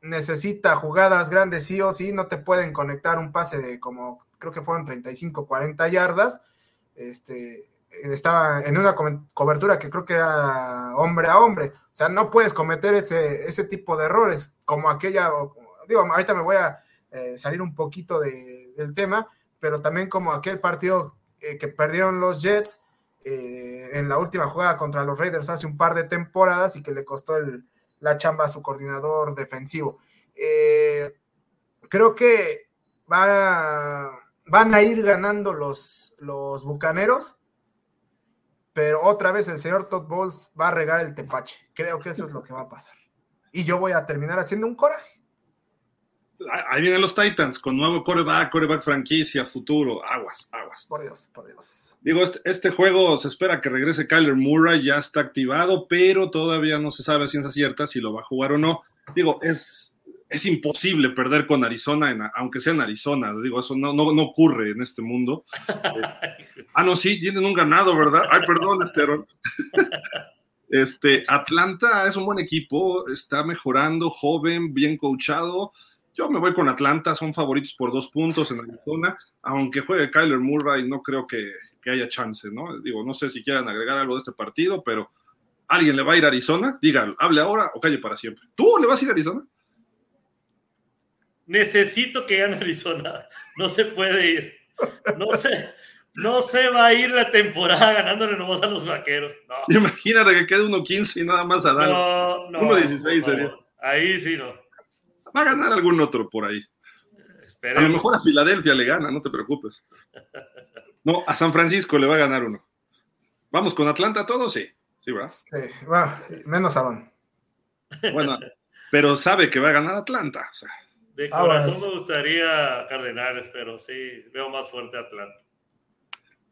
necesita 0.01 0.77
jugadas 0.77 1.29
grandes 1.31 1.65
sí 1.65 1.81
o 1.83 1.93
sí, 1.93 2.13
no 2.13 2.29
te 2.29 2.39
pueden 2.39 2.73
conectar 2.73 3.19
un 3.19 3.31
pase 3.31 3.59
de 3.59 3.79
como 3.79 4.25
creo 4.39 4.53
que 4.53 4.63
fueron 4.63 4.87
35, 4.87 5.47
40 5.47 5.89
yardas. 5.89 6.41
Este, 6.95 7.69
estaba 8.03 8.63
en 8.63 8.77
una 8.77 8.95
cobertura 8.95 9.79
que 9.79 9.91
creo 9.91 10.05
que 10.05 10.15
era 10.15 10.97
hombre 10.97 11.29
a 11.29 11.39
hombre. 11.39 11.73
O 11.75 11.95
sea, 11.95 12.09
no 12.09 12.31
puedes 12.31 12.53
cometer 12.53 12.95
ese, 12.95 13.49
ese 13.49 13.65
tipo 13.65 13.97
de 13.97 14.07
errores 14.07 14.55
como 14.65 14.89
aquella, 14.89 15.31
digo, 15.87 16.01
ahorita 16.01 16.35
me 16.35 16.43
voy 16.43 16.57
a 16.57 16.83
eh, 17.15 17.39
salir 17.39 17.63
un 17.63 17.77
poquito 17.77 18.19
del 18.19 18.93
tema, 18.93 19.29
pero 19.61 19.81
también 19.81 20.09
como 20.09 20.33
aquel 20.33 20.59
partido 20.59 21.15
eh, 21.41 21.57
que 21.59 21.69
perdieron 21.69 22.19
los 22.19 22.43
Jets 22.43 22.81
eh, 23.25 23.91
en 23.93 24.09
la 24.09 24.19
última 24.19 24.49
jugada 24.49 24.77
contra 24.77 25.05
los 25.05 25.17
Raiders 25.17 25.49
hace 25.49 25.69
un 25.69 25.77
par 25.77 25.95
de 25.95 26.03
temporadas 26.05 26.75
y 26.75 26.83
que 26.83 26.91
le 26.91 27.05
costó 27.05 27.35
la 28.01 28.19
chamba 28.19 28.47
a 28.47 28.49
su 28.49 28.63
coordinador 28.63 29.37
defensivo. 29.37 29.99
creo 31.89 32.17
que 32.17 32.69
van 33.07 34.75
a 34.75 34.83
ir 34.83 35.03
ganando 35.05 35.53
los, 35.53 36.17
los 36.19 36.65
Bucaneros, 36.65 37.39
pero 38.75 39.01
otra 39.03 39.33
vez 39.33 39.49
el 39.49 39.59
señor 39.59 39.89
Todd 39.89 40.07
Bowles 40.07 40.51
va 40.61 40.69
a 40.69 40.73
regar 40.73 41.01
el 41.01 41.15
tepache. 41.15 41.57
Creo 41.73 42.01
que 42.01 42.11
eso 42.11 42.27
es 42.27 42.33
lo 42.33 42.43
que 42.43 42.53
va 42.53 42.63
a 42.63 42.69
pasar. 42.69 42.97
Y 43.53 43.65
yo 43.65 43.79
voy 43.79 43.93
a 43.93 44.05
terminar 44.05 44.39
haciendo 44.41 44.67
un 44.67 44.75
coraje. 44.75 45.23
Ahí 46.69 46.83
vienen 46.83 47.01
los 47.01 47.15
Titans 47.15 47.61
con 47.61 47.77
nuevo 47.77 48.03
coreback, 48.03 48.51
coreback 48.51 48.83
franquicia, 48.83 49.47
futuro. 49.47 50.05
Aguas, 50.05 50.49
aguas. 50.51 50.85
Por 50.87 51.03
Dios, 51.03 51.31
por 51.33 51.47
Dios. 51.47 51.97
Digo, 52.01 52.25
este, 52.25 52.41
este, 52.45 52.71
juego 52.71 53.17
se 53.19 53.29
espera 53.29 53.61
que 53.61 53.69
regrese 53.69 54.09
Kyler 54.09 54.35
Murray, 54.35 54.83
ya 54.83 54.97
está 54.97 55.21
activado, 55.21 55.87
pero 55.87 56.31
todavía 56.31 56.81
no 56.81 56.91
se 56.91 57.05
sabe 57.05 57.25
a 57.25 57.29
ciencia 57.29 57.53
cierta 57.53 57.87
si 57.87 58.01
lo 58.01 58.13
va 58.13 58.23
a 58.23 58.25
jugar 58.25 58.53
o 58.53 58.59
no. 58.59 58.83
Digo, 59.15 59.39
es, 59.41 59.94
es 60.35 60.47
imposible 60.47 61.11
perder 61.11 61.47
con 61.47 61.65
Arizona, 61.65 62.31
aunque 62.35 62.61
sea 62.61 62.73
en 62.73 62.81
Arizona. 62.81 63.33
Digo, 63.43 63.61
eso 63.61 63.75
no, 63.77 63.93
no, 63.93 64.13
no 64.13 64.23
ocurre 64.23 64.71
en 64.71 64.83
este 64.83 65.03
mundo. 65.03 65.45
ah, 66.75 66.83
no, 66.83 66.97
sí, 66.97 67.19
tienen 67.21 67.45
un 67.45 67.55
ganado, 67.55 67.97
¿verdad? 67.97 68.25
Ay, 68.31 68.43
perdón, 68.47 68.83
Esteron. 68.83 69.27
este, 70.69 71.25
Atlanta 71.29 72.07
es 72.07 72.17
un 72.17 72.27
buen 72.27 72.39
equipo, 72.39 73.09
está 73.09 73.45
mejorando, 73.45 74.11
joven, 74.11 74.75
bien 74.75 74.97
coachado 74.97 75.73
yo 76.15 76.31
me 76.31 76.39
voy 76.39 76.55
con 76.55 76.69
Atlanta, 76.69 77.15
son 77.15 77.35
favoritos 77.35 77.75
por 77.75 77.93
dos 77.93 78.09
puntos 78.09 78.51
en 78.51 78.61
Arizona, 78.61 79.19
aunque 79.43 79.81
juegue 79.81 80.11
Kyler 80.11 80.39
Murray, 80.39 80.89
no 80.89 81.03
creo 81.03 81.27
que, 81.27 81.53
haya 81.87 82.09
chance, 82.09 82.51
¿no? 82.51 82.81
Digo, 82.81 83.05
no 83.05 83.13
sé 83.13 83.29
si 83.29 83.45
quieran 83.45 83.69
agregar 83.69 83.99
algo 83.99 84.15
de 84.15 84.21
este 84.21 84.33
partido, 84.33 84.83
pero 84.83 85.11
¿alguien 85.69 85.97
le 85.97 86.03
va 86.03 86.15
a 86.15 86.17
ir 86.17 86.25
a 86.25 86.29
Arizona? 86.29 86.79
Dígalo, 86.81 87.15
hable 87.19 87.43
ahora 87.43 87.73
o 87.75 87.81
calle 87.81 87.99
para 87.99 88.17
siempre. 88.17 88.43
¿Tú 88.55 88.79
le 88.81 88.87
vas 88.87 89.03
a 89.03 89.05
ir 89.05 89.11
a 89.11 89.13
Arizona? 89.13 89.45
Necesito 91.47 92.27
que 92.27 92.39
gane 92.39 92.57
Arizona. 92.57 93.29
No 93.57 93.69
se 93.69 93.87
puede 93.87 94.31
ir. 94.31 94.55
No 95.17 95.33
se, 95.37 95.73
no 96.15 96.41
se 96.41 96.69
va 96.69 96.87
a 96.87 96.95
ir 96.95 97.11
la 97.11 97.31
temporada 97.31 97.93
ganándole 97.93 98.37
nomás 98.37 98.63
a 98.63 98.67
los 98.67 98.87
vaqueros. 98.87 99.33
Imagínate 99.69 100.33
que 100.33 100.47
quede 100.47 100.65
1-15 100.65 101.23
y 101.23 101.25
nada 101.25 101.45
más 101.45 101.65
a 101.67 101.75
dar. 101.75 101.89
No, 101.89 102.51
no. 102.51 102.61
1-16 102.61 103.23
sería. 103.23 103.55
Ahí 103.81 104.19
sí 104.19 104.37
no. 104.37 104.55
Va 105.37 105.43
a 105.43 105.45
ganar 105.45 105.73
algún 105.73 106.01
otro 106.01 106.29
por 106.29 106.45
ahí. 106.45 106.63
A 107.77 107.81
lo 107.81 107.89
mejor 107.89 108.15
a 108.15 108.21
Filadelfia 108.21 108.75
le 108.75 108.85
gana, 108.85 109.11
no 109.11 109.23
te 109.23 109.31
preocupes. 109.31 109.85
No, 111.03 111.25
a 111.27 111.35
San 111.35 111.53
Francisco 111.53 111.99
le 111.99 112.07
va 112.07 112.17
a 112.17 112.19
ganar 112.19 112.45
uno. 112.45 112.65
¿Vamos 113.51 113.75
con 113.75 113.89
Atlanta 113.89 114.27
todos? 114.27 114.53
Sí. 114.53 114.69
Sí, 115.01 115.13
¿verdad? 115.13 115.29
Sí, 115.29 115.87
va, 115.87 116.19
menos 116.47 116.75
Don. 116.75 117.13
Bueno, 118.13 118.39
pero 118.91 119.17
sabe 119.17 119.51
que 119.51 119.61
va 119.61 119.69
a 119.69 119.73
ganar 119.73 119.95
Atlanta. 119.97 120.51
De 121.15 121.31
corazón 121.31 121.81
me 121.81 121.95
gustaría 121.95 122.87
Cardenales, 122.89 123.49
pero 123.53 123.79
sí, 123.79 124.25
veo 124.33 124.51
más 124.51 124.69
fuerte 124.69 124.99
Atlanta. 124.99 125.45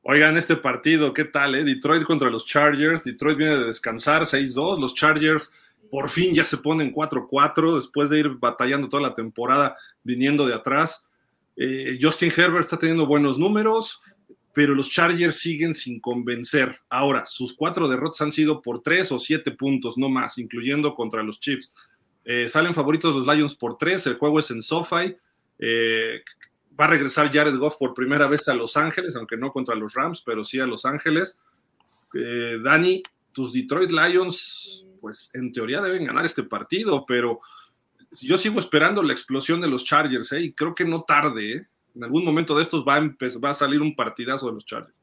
Oigan, 0.03 0.37
este 0.37 0.57
partido, 0.57 1.13
¿qué 1.15 1.25
tal? 1.25 1.55
Eh? 1.55 1.65
Detroit 1.65 2.05
contra 2.05 2.31
los 2.31 2.47
Chargers. 2.47 3.05
Detroit 3.05 3.39
viene 3.39 3.57
de 3.57 3.67
descansar 3.67 4.23
6-2. 4.23 4.81
Los 4.81 4.95
Chargers 4.95 5.53
por 5.91 6.09
fin 6.09 6.33
ya 6.33 6.45
se 6.45 6.57
ponen 6.57 6.93
4-4 6.93 7.77
después 7.77 8.11
de 8.11 8.21
ir 8.21 8.29
batallando 8.31 8.89
toda 8.89 9.03
la 9.03 9.15
temporada 9.15 9.77
viniendo 10.03 10.47
de 10.47 10.55
atrás. 10.55 11.07
Eh, 11.57 11.99
Justin 12.01 12.33
Herbert 12.35 12.61
está 12.61 12.79
teniendo 12.79 13.07
buenos 13.07 13.39
números, 13.39 14.03
pero 14.55 14.75
los 14.75 14.91
Chargers 14.91 15.37
siguen 15.37 15.75
sin 15.75 16.01
convencer. 16.01 16.81
Ahora, 16.89 17.27
sus 17.27 17.53
cuatro 17.53 17.89
derrotas 17.89 18.23
han 18.23 18.33
sido 18.33 18.63
por 18.63 18.83
tres 18.83 19.13
o 19.13 19.19
siete 19.19 19.51
puntos, 19.51 19.99
no 19.99 20.09
más, 20.09 20.39
incluyendo 20.39 20.95
contra 20.95 21.23
los 21.23 21.39
Chiefs. 21.39 21.75
Eh, 22.25 22.49
salen 22.49 22.75
favoritos 22.75 23.15
los 23.15 23.27
Lions 23.27 23.55
por 23.55 23.77
tres, 23.77 24.07
el 24.07 24.17
juego 24.17 24.39
es 24.39 24.51
en 24.51 24.63
SoFi. 24.63 25.17
Eh, 25.59 26.23
va 26.79 26.85
a 26.85 26.89
regresar 26.89 27.33
Jared 27.33 27.57
Goff 27.57 27.77
por 27.77 27.95
primera 27.95 28.27
vez 28.27 28.49
a 28.49 28.55
Los 28.55 28.77
Ángeles, 28.77 29.17
aunque 29.17 29.37
no 29.37 29.53
contra 29.53 29.75
los 29.75 29.95
Rams, 29.95 30.23
pero 30.25 30.45
sí 30.45 30.59
a 30.61 30.67
Los 30.67 30.85
Ángeles. 30.85 31.41
Dani, 32.13 33.03
tus 33.33 33.55
Detroit 33.55 33.91
Lions 33.91 34.85
pues 35.03 35.31
en 35.35 35.53
teoría 35.53 35.83
deben 35.83 36.07
ganar 36.07 36.25
este 36.25 36.45
partido, 36.45 37.05
pero 37.05 37.41
yo 38.21 38.39
sigo 38.39 38.61
esperando 38.61 39.03
la 39.03 39.13
explosión 39.13 39.61
de 39.61 39.67
los 39.67 39.85
Chargers, 39.85 40.31
¿eh? 40.33 40.43
y 40.43 40.53
creo 40.53 40.75
que 40.75 40.85
no 40.85 41.03
tarde, 41.03 41.53
¿eh? 41.53 41.67
En 41.95 42.05
algún 42.05 42.25
momento 42.25 42.57
de 42.57 42.63
estos 42.63 42.87
va 42.87 42.97
a, 42.97 43.01
va 43.01 43.51
a 43.51 43.55
salir 43.55 43.83
un 43.83 43.95
partidazo 43.95 44.47
de 44.47 44.53
los 44.55 44.65
Chargers. 44.65 44.95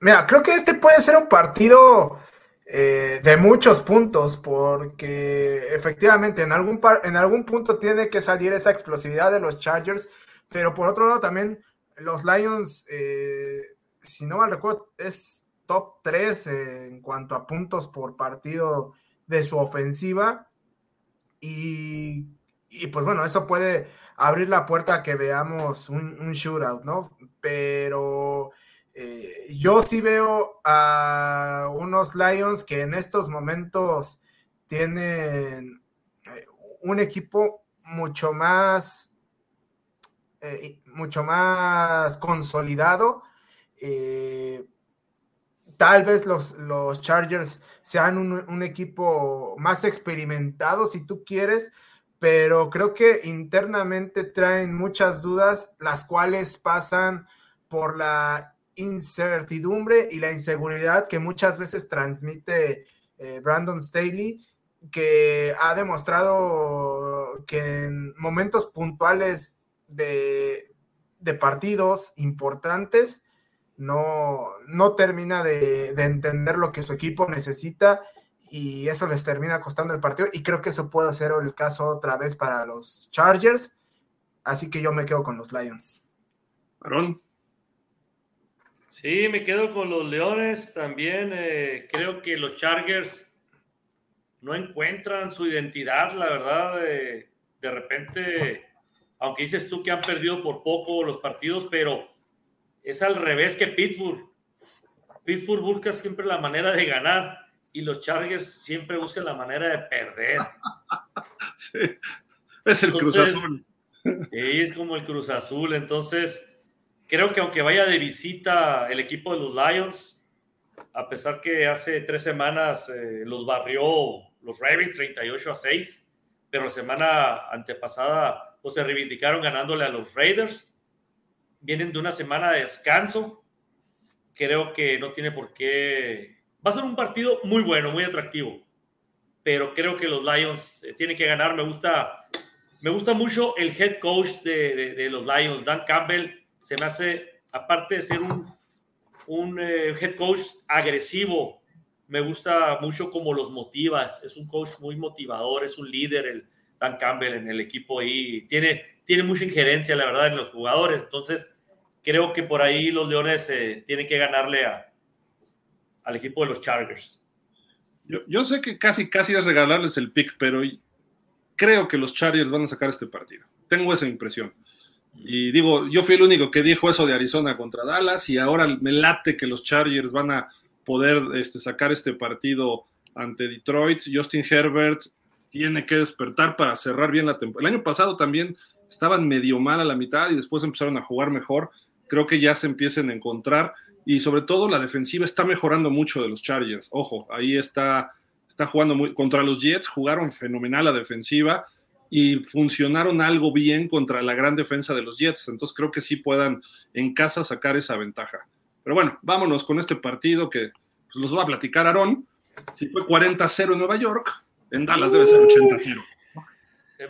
Mira, 0.00 0.24
creo 0.24 0.42
que 0.42 0.54
este 0.54 0.74
puede 0.74 1.00
ser 1.00 1.16
un 1.16 1.28
partido 1.28 2.18
eh, 2.66 3.20
de 3.22 3.36
muchos 3.36 3.82
puntos, 3.82 4.36
porque 4.36 5.74
efectivamente 5.74 6.42
en 6.42 6.52
algún, 6.52 6.80
en 7.02 7.16
algún 7.16 7.44
punto 7.44 7.78
tiene 7.78 8.08
que 8.08 8.22
salir 8.22 8.52
esa 8.52 8.70
explosividad 8.70 9.30
de 9.30 9.40
los 9.40 9.58
Chargers, 9.58 10.08
pero 10.48 10.72
por 10.72 10.88
otro 10.88 11.06
lado 11.06 11.20
también 11.20 11.62
los 11.96 12.24
Lions, 12.24 12.86
eh, 12.90 13.62
si 14.02 14.26
no 14.26 14.38
mal 14.38 14.50
recuerdo, 14.50 14.92
es 14.96 15.44
top 15.66 15.96
3 16.02 16.46
en 16.46 17.00
cuanto 17.00 17.34
a 17.34 17.46
puntos 17.46 17.88
por 17.88 18.16
partido 18.16 18.94
de 19.26 19.42
su 19.42 19.58
ofensiva 19.58 20.48
y, 21.40 22.22
pues 22.92 23.04
bueno, 23.04 23.24
eso 23.24 23.46
puede 23.46 23.88
abrir 24.16 24.48
la 24.48 24.64
puerta 24.64 24.94
a 24.94 25.02
que 25.02 25.14
veamos 25.14 25.90
un, 25.90 26.32
shootout, 26.32 26.84
¿no? 26.84 27.10
Pero 27.40 28.52
eh, 28.96 29.46
yo 29.50 29.82
sí 29.82 30.00
veo 30.00 30.60
a 30.62 31.68
unos 31.72 32.14
Lions 32.14 32.62
que 32.62 32.82
en 32.82 32.94
estos 32.94 33.28
momentos 33.28 34.20
tienen 34.68 35.82
eh, 36.30 36.46
un 36.82 37.00
equipo 37.00 37.64
mucho 37.82 38.32
más, 38.32 39.12
eh, 40.40 40.80
mucho 40.86 41.24
más 41.24 42.16
consolidado. 42.18 43.22
tal 45.76 46.04
vez 46.04 46.24
los, 46.24 46.52
los 46.52 47.00
Chargers 47.00 47.60
sean 47.82 48.16
un, 48.16 48.62
equipo 48.62 49.56
más 49.58 49.82
experimentado, 49.84 50.86
si 50.86 51.04
tú 51.04 51.24
quieres, 51.24 51.72
pero 52.20 52.70
creo 52.70 52.94
que 52.94 53.22
internamente 53.24 54.22
traen 54.22 54.72
muchas 54.74 55.20
dudas, 55.20 55.72
las 55.80 56.04
cuales 56.04 56.58
pasan 56.58 57.26
por 57.68 57.96
la 57.96 58.53
incertidumbre 58.76 60.08
y 60.10 60.18
la 60.18 60.32
inseguridad 60.32 61.08
que 61.08 61.18
muchas 61.18 61.58
veces 61.58 61.88
transmite 61.88 62.86
eh, 63.18 63.40
Brandon 63.40 63.80
Staley, 63.80 64.44
que 64.90 65.54
ha 65.60 65.74
demostrado 65.74 67.44
que 67.46 67.84
en 67.84 68.14
momentos 68.16 68.66
puntuales 68.66 69.54
de, 69.88 70.72
de 71.20 71.34
partidos 71.34 72.12
importantes, 72.16 73.22
no, 73.76 74.50
no 74.66 74.94
termina 74.94 75.42
de, 75.42 75.90
entender 75.90 76.58
lo 76.58 76.72
que 76.72 76.82
su 76.82 76.92
equipo 76.92 77.28
necesita 77.28 78.00
y 78.50 78.88
eso 78.88 79.06
les 79.06 79.24
termina 79.24 79.60
costando 79.60 79.94
el 79.94 80.00
partido 80.00 80.28
y 80.32 80.42
creo 80.42 80.60
que 80.60 80.70
eso 80.70 80.90
puede 80.90 81.12
ser 81.12 81.32
el 81.42 81.54
caso 81.54 81.88
otra 81.88 82.16
vez 82.16 82.36
para 82.36 82.64
los 82.66 83.08
Chargers, 83.10 83.74
así 84.44 84.70
que 84.70 84.80
yo 84.80 84.92
me 84.92 85.06
quedo 85.06 85.22
con 85.22 85.36
los 85.36 85.52
Lions. 85.52 86.06
Aaron. 86.80 87.23
Sí, 89.04 89.28
me 89.28 89.44
quedo 89.44 89.70
con 89.70 89.90
los 89.90 90.06
Leones 90.06 90.72
también. 90.72 91.30
Eh, 91.34 91.86
creo 91.92 92.22
que 92.22 92.38
los 92.38 92.56
Chargers 92.56 93.30
no 94.40 94.54
encuentran 94.54 95.30
su 95.30 95.46
identidad, 95.46 96.12
la 96.14 96.30
verdad. 96.30 96.80
de 96.80 97.70
repente, 97.70 98.64
aunque 99.18 99.42
dices 99.42 99.68
tú 99.68 99.82
que 99.82 99.90
han 99.90 100.00
perdido 100.00 100.42
por 100.42 100.62
poco 100.62 101.04
los 101.04 101.18
partidos, 101.18 101.68
pero 101.70 102.08
es 102.82 103.02
al 103.02 103.16
revés 103.16 103.58
que 103.58 103.66
Pittsburgh. 103.66 104.26
Pittsburgh 105.22 105.60
busca 105.60 105.92
siempre 105.92 106.24
la 106.24 106.38
manera 106.38 106.72
de 106.72 106.86
ganar 106.86 107.40
y 107.74 107.82
los 107.82 108.00
Chargers 108.00 108.62
siempre 108.62 108.96
buscan 108.96 109.26
la 109.26 109.34
manera 109.34 109.68
de 109.68 109.78
perder. 109.80 110.38
Sí, 111.56 111.78
es 112.64 112.82
el 112.82 112.92
Cruz 112.92 113.18
Azul. 113.18 113.66
es 114.32 114.72
como 114.72 114.96
el 114.96 115.04
Cruz 115.04 115.28
Azul. 115.28 115.74
Entonces, 115.74 116.53
creo 117.06 117.32
que 117.32 117.40
aunque 117.40 117.62
vaya 117.62 117.84
de 117.84 117.98
visita 117.98 118.88
el 118.88 119.00
equipo 119.00 119.34
de 119.34 119.40
los 119.40 119.54
Lions, 119.54 120.28
a 120.92 121.08
pesar 121.08 121.40
que 121.40 121.66
hace 121.66 122.00
tres 122.00 122.22
semanas 122.22 122.88
eh, 122.88 123.22
los 123.24 123.46
barrió 123.46 123.84
los 124.42 124.58
Ravens 124.60 124.96
38 124.96 125.50
a 125.50 125.54
6, 125.54 126.08
pero 126.50 126.64
la 126.64 126.70
semana 126.70 127.48
antepasada 127.50 128.58
pues, 128.60 128.74
se 128.74 128.84
reivindicaron 128.84 129.42
ganándole 129.42 129.84
a 129.84 129.88
los 129.88 130.14
Raiders 130.14 130.74
vienen 131.64 131.92
de 131.92 131.98
una 131.98 132.12
semana 132.12 132.52
de 132.52 132.60
descanso. 132.60 133.42
Creo 134.34 134.72
que 134.72 134.98
no 134.98 135.12
tiene 135.12 135.32
por 135.32 135.52
qué. 135.52 136.36
Va 136.64 136.70
a 136.70 136.74
ser 136.74 136.84
un 136.84 136.94
partido 136.94 137.40
muy 137.44 137.62
bueno, 137.62 137.90
muy 137.90 138.04
atractivo. 138.04 138.62
Pero 139.42 139.74
creo 139.74 139.96
que 139.96 140.08
los 140.08 140.24
Lions 140.24 140.84
eh, 140.84 140.94
tienen 140.94 141.16
que 141.16 141.26
ganar. 141.26 141.54
Me 141.54 141.64
gusta, 141.64 142.26
me 142.80 142.90
gusta 142.90 143.14
mucho 143.14 143.56
el 143.56 143.70
head 143.70 143.98
coach 143.98 144.42
de, 144.42 145.08
los 145.10 145.26
Lions, 145.26 145.64
Dan 145.64 145.82
Campbell. 145.86 146.43
Se 146.64 146.76
me 146.78 146.86
hace, 146.86 147.42
aparte 147.52 147.96
de 147.96 148.00
ser 148.00 148.22
un, 148.22 148.46
un 149.26 149.60
eh, 149.60 149.92
head 150.00 150.16
coach 150.16 150.40
agresivo, 150.66 151.60
me 152.08 152.22
gusta 152.22 152.78
mucho 152.80 153.10
cómo 153.10 153.34
los 153.34 153.50
motivas. 153.50 154.22
Es 154.24 154.34
un 154.38 154.46
coach 154.46 154.70
muy 154.80 154.96
motivador, 154.96 155.62
es 155.62 155.76
un 155.76 155.90
líder, 155.90 156.24
el 156.24 156.48
Dan 156.80 156.96
Campbell 156.96 157.34
en 157.34 157.50
el 157.50 157.60
equipo 157.60 158.00
ahí. 158.00 158.46
Tiene, 158.48 158.80
tiene 159.04 159.24
mucha 159.24 159.44
injerencia, 159.44 159.94
la 159.94 160.06
verdad, 160.06 160.28
en 160.28 160.36
los 160.38 160.48
jugadores. 160.48 161.02
Entonces, 161.02 161.54
creo 162.02 162.32
que 162.32 162.42
por 162.42 162.62
ahí 162.62 162.90
los 162.90 163.10
Leones 163.10 163.50
eh, 163.50 163.84
tienen 163.86 164.06
que 164.06 164.16
ganarle 164.16 164.64
a, 164.64 164.90
al 166.04 166.16
equipo 166.16 166.44
de 166.44 166.48
los 166.48 166.62
Chargers. 166.62 167.22
Yo, 168.04 168.20
yo, 168.26 168.42
sé 168.46 168.62
que 168.62 168.78
casi, 168.78 169.10
casi 169.10 169.34
es 169.34 169.44
regalarles 169.44 169.98
el 169.98 170.12
pick, 170.12 170.36
pero 170.38 170.62
creo 171.56 171.88
que 171.88 171.98
los 171.98 172.14
Chargers 172.14 172.50
van 172.50 172.62
a 172.62 172.68
sacar 172.68 172.88
este 172.88 173.06
partido. 173.06 173.44
Tengo 173.68 173.92
esa 173.92 174.06
impresión. 174.06 174.54
Y 175.16 175.52
digo, 175.52 175.88
yo 175.88 176.02
fui 176.02 176.16
el 176.16 176.22
único 176.22 176.50
que 176.50 176.62
dijo 176.62 176.90
eso 176.90 177.06
de 177.06 177.14
Arizona 177.14 177.56
contra 177.56 177.84
Dallas 177.84 178.28
y 178.28 178.38
ahora 178.38 178.66
me 178.80 178.92
late 178.92 179.36
que 179.36 179.46
los 179.46 179.62
Chargers 179.62 180.12
van 180.12 180.30
a 180.30 180.48
poder 180.84 181.22
este, 181.34 181.58
sacar 181.58 181.92
este 181.92 182.12
partido 182.12 182.84
ante 183.14 183.48
Detroit. 183.48 184.02
Justin 184.12 184.44
Herbert 184.48 185.02
tiene 185.50 185.86
que 185.86 185.96
despertar 185.96 186.56
para 186.56 186.76
cerrar 186.76 187.10
bien 187.10 187.26
la 187.26 187.38
temporada. 187.38 187.68
El 187.68 187.74
año 187.76 187.84
pasado 187.84 188.16
también 188.16 188.56
estaban 188.90 189.26
medio 189.26 189.58
mal 189.58 189.80
a 189.80 189.84
la 189.84 189.94
mitad 189.94 190.30
y 190.30 190.36
después 190.36 190.62
empezaron 190.64 190.96
a 190.98 191.02
jugar 191.02 191.30
mejor. 191.30 191.70
Creo 192.08 192.26
que 192.26 192.40
ya 192.40 192.54
se 192.54 192.66
empiecen 192.66 193.10
a 193.10 193.14
encontrar 193.14 193.72
y 194.04 194.20
sobre 194.20 194.42
todo 194.42 194.68
la 194.68 194.78
defensiva 194.78 195.24
está 195.24 195.44
mejorando 195.44 195.90
mucho 195.90 196.22
de 196.22 196.28
los 196.28 196.42
Chargers. 196.42 196.88
Ojo, 196.90 197.26
ahí 197.30 197.56
está, 197.56 198.12
está 198.48 198.66
jugando 198.66 198.94
muy 198.94 199.14
contra 199.14 199.42
los 199.42 199.60
Jets, 199.60 199.88
jugaron 199.88 200.32
fenomenal 200.32 200.84
la 200.84 200.92
defensiva 200.92 201.66
y 202.16 202.36
funcionaron 202.44 203.20
algo 203.20 203.52
bien 203.52 203.88
contra 203.88 204.22
la 204.22 204.34
gran 204.34 204.54
defensa 204.54 204.94
de 204.94 205.02
los 205.02 205.18
Jets. 205.18 205.48
Entonces 205.48 205.74
creo 205.74 205.90
que 205.90 206.00
sí 206.00 206.14
puedan 206.14 206.62
en 206.92 207.12
casa 207.12 207.42
sacar 207.42 207.76
esa 207.76 207.96
ventaja. 207.96 208.46
Pero 208.84 208.94
bueno, 208.94 209.18
vámonos 209.20 209.64
con 209.64 209.80
este 209.80 209.96
partido 209.96 210.48
que 210.48 210.70
pues, 211.12 211.16
los 211.16 211.36
va 211.36 211.42
a 211.42 211.46
platicar 211.46 211.88
Aarón. 211.88 212.24
Si 212.72 212.86
fue 212.90 213.02
40-0 213.02 213.72
en 213.72 213.78
Nueva 213.78 213.96
York, 213.96 214.30
en 214.70 214.86
Dallas 214.86 215.10
debe 215.10 215.26
ser 215.26 215.40
80-0. 215.40 216.04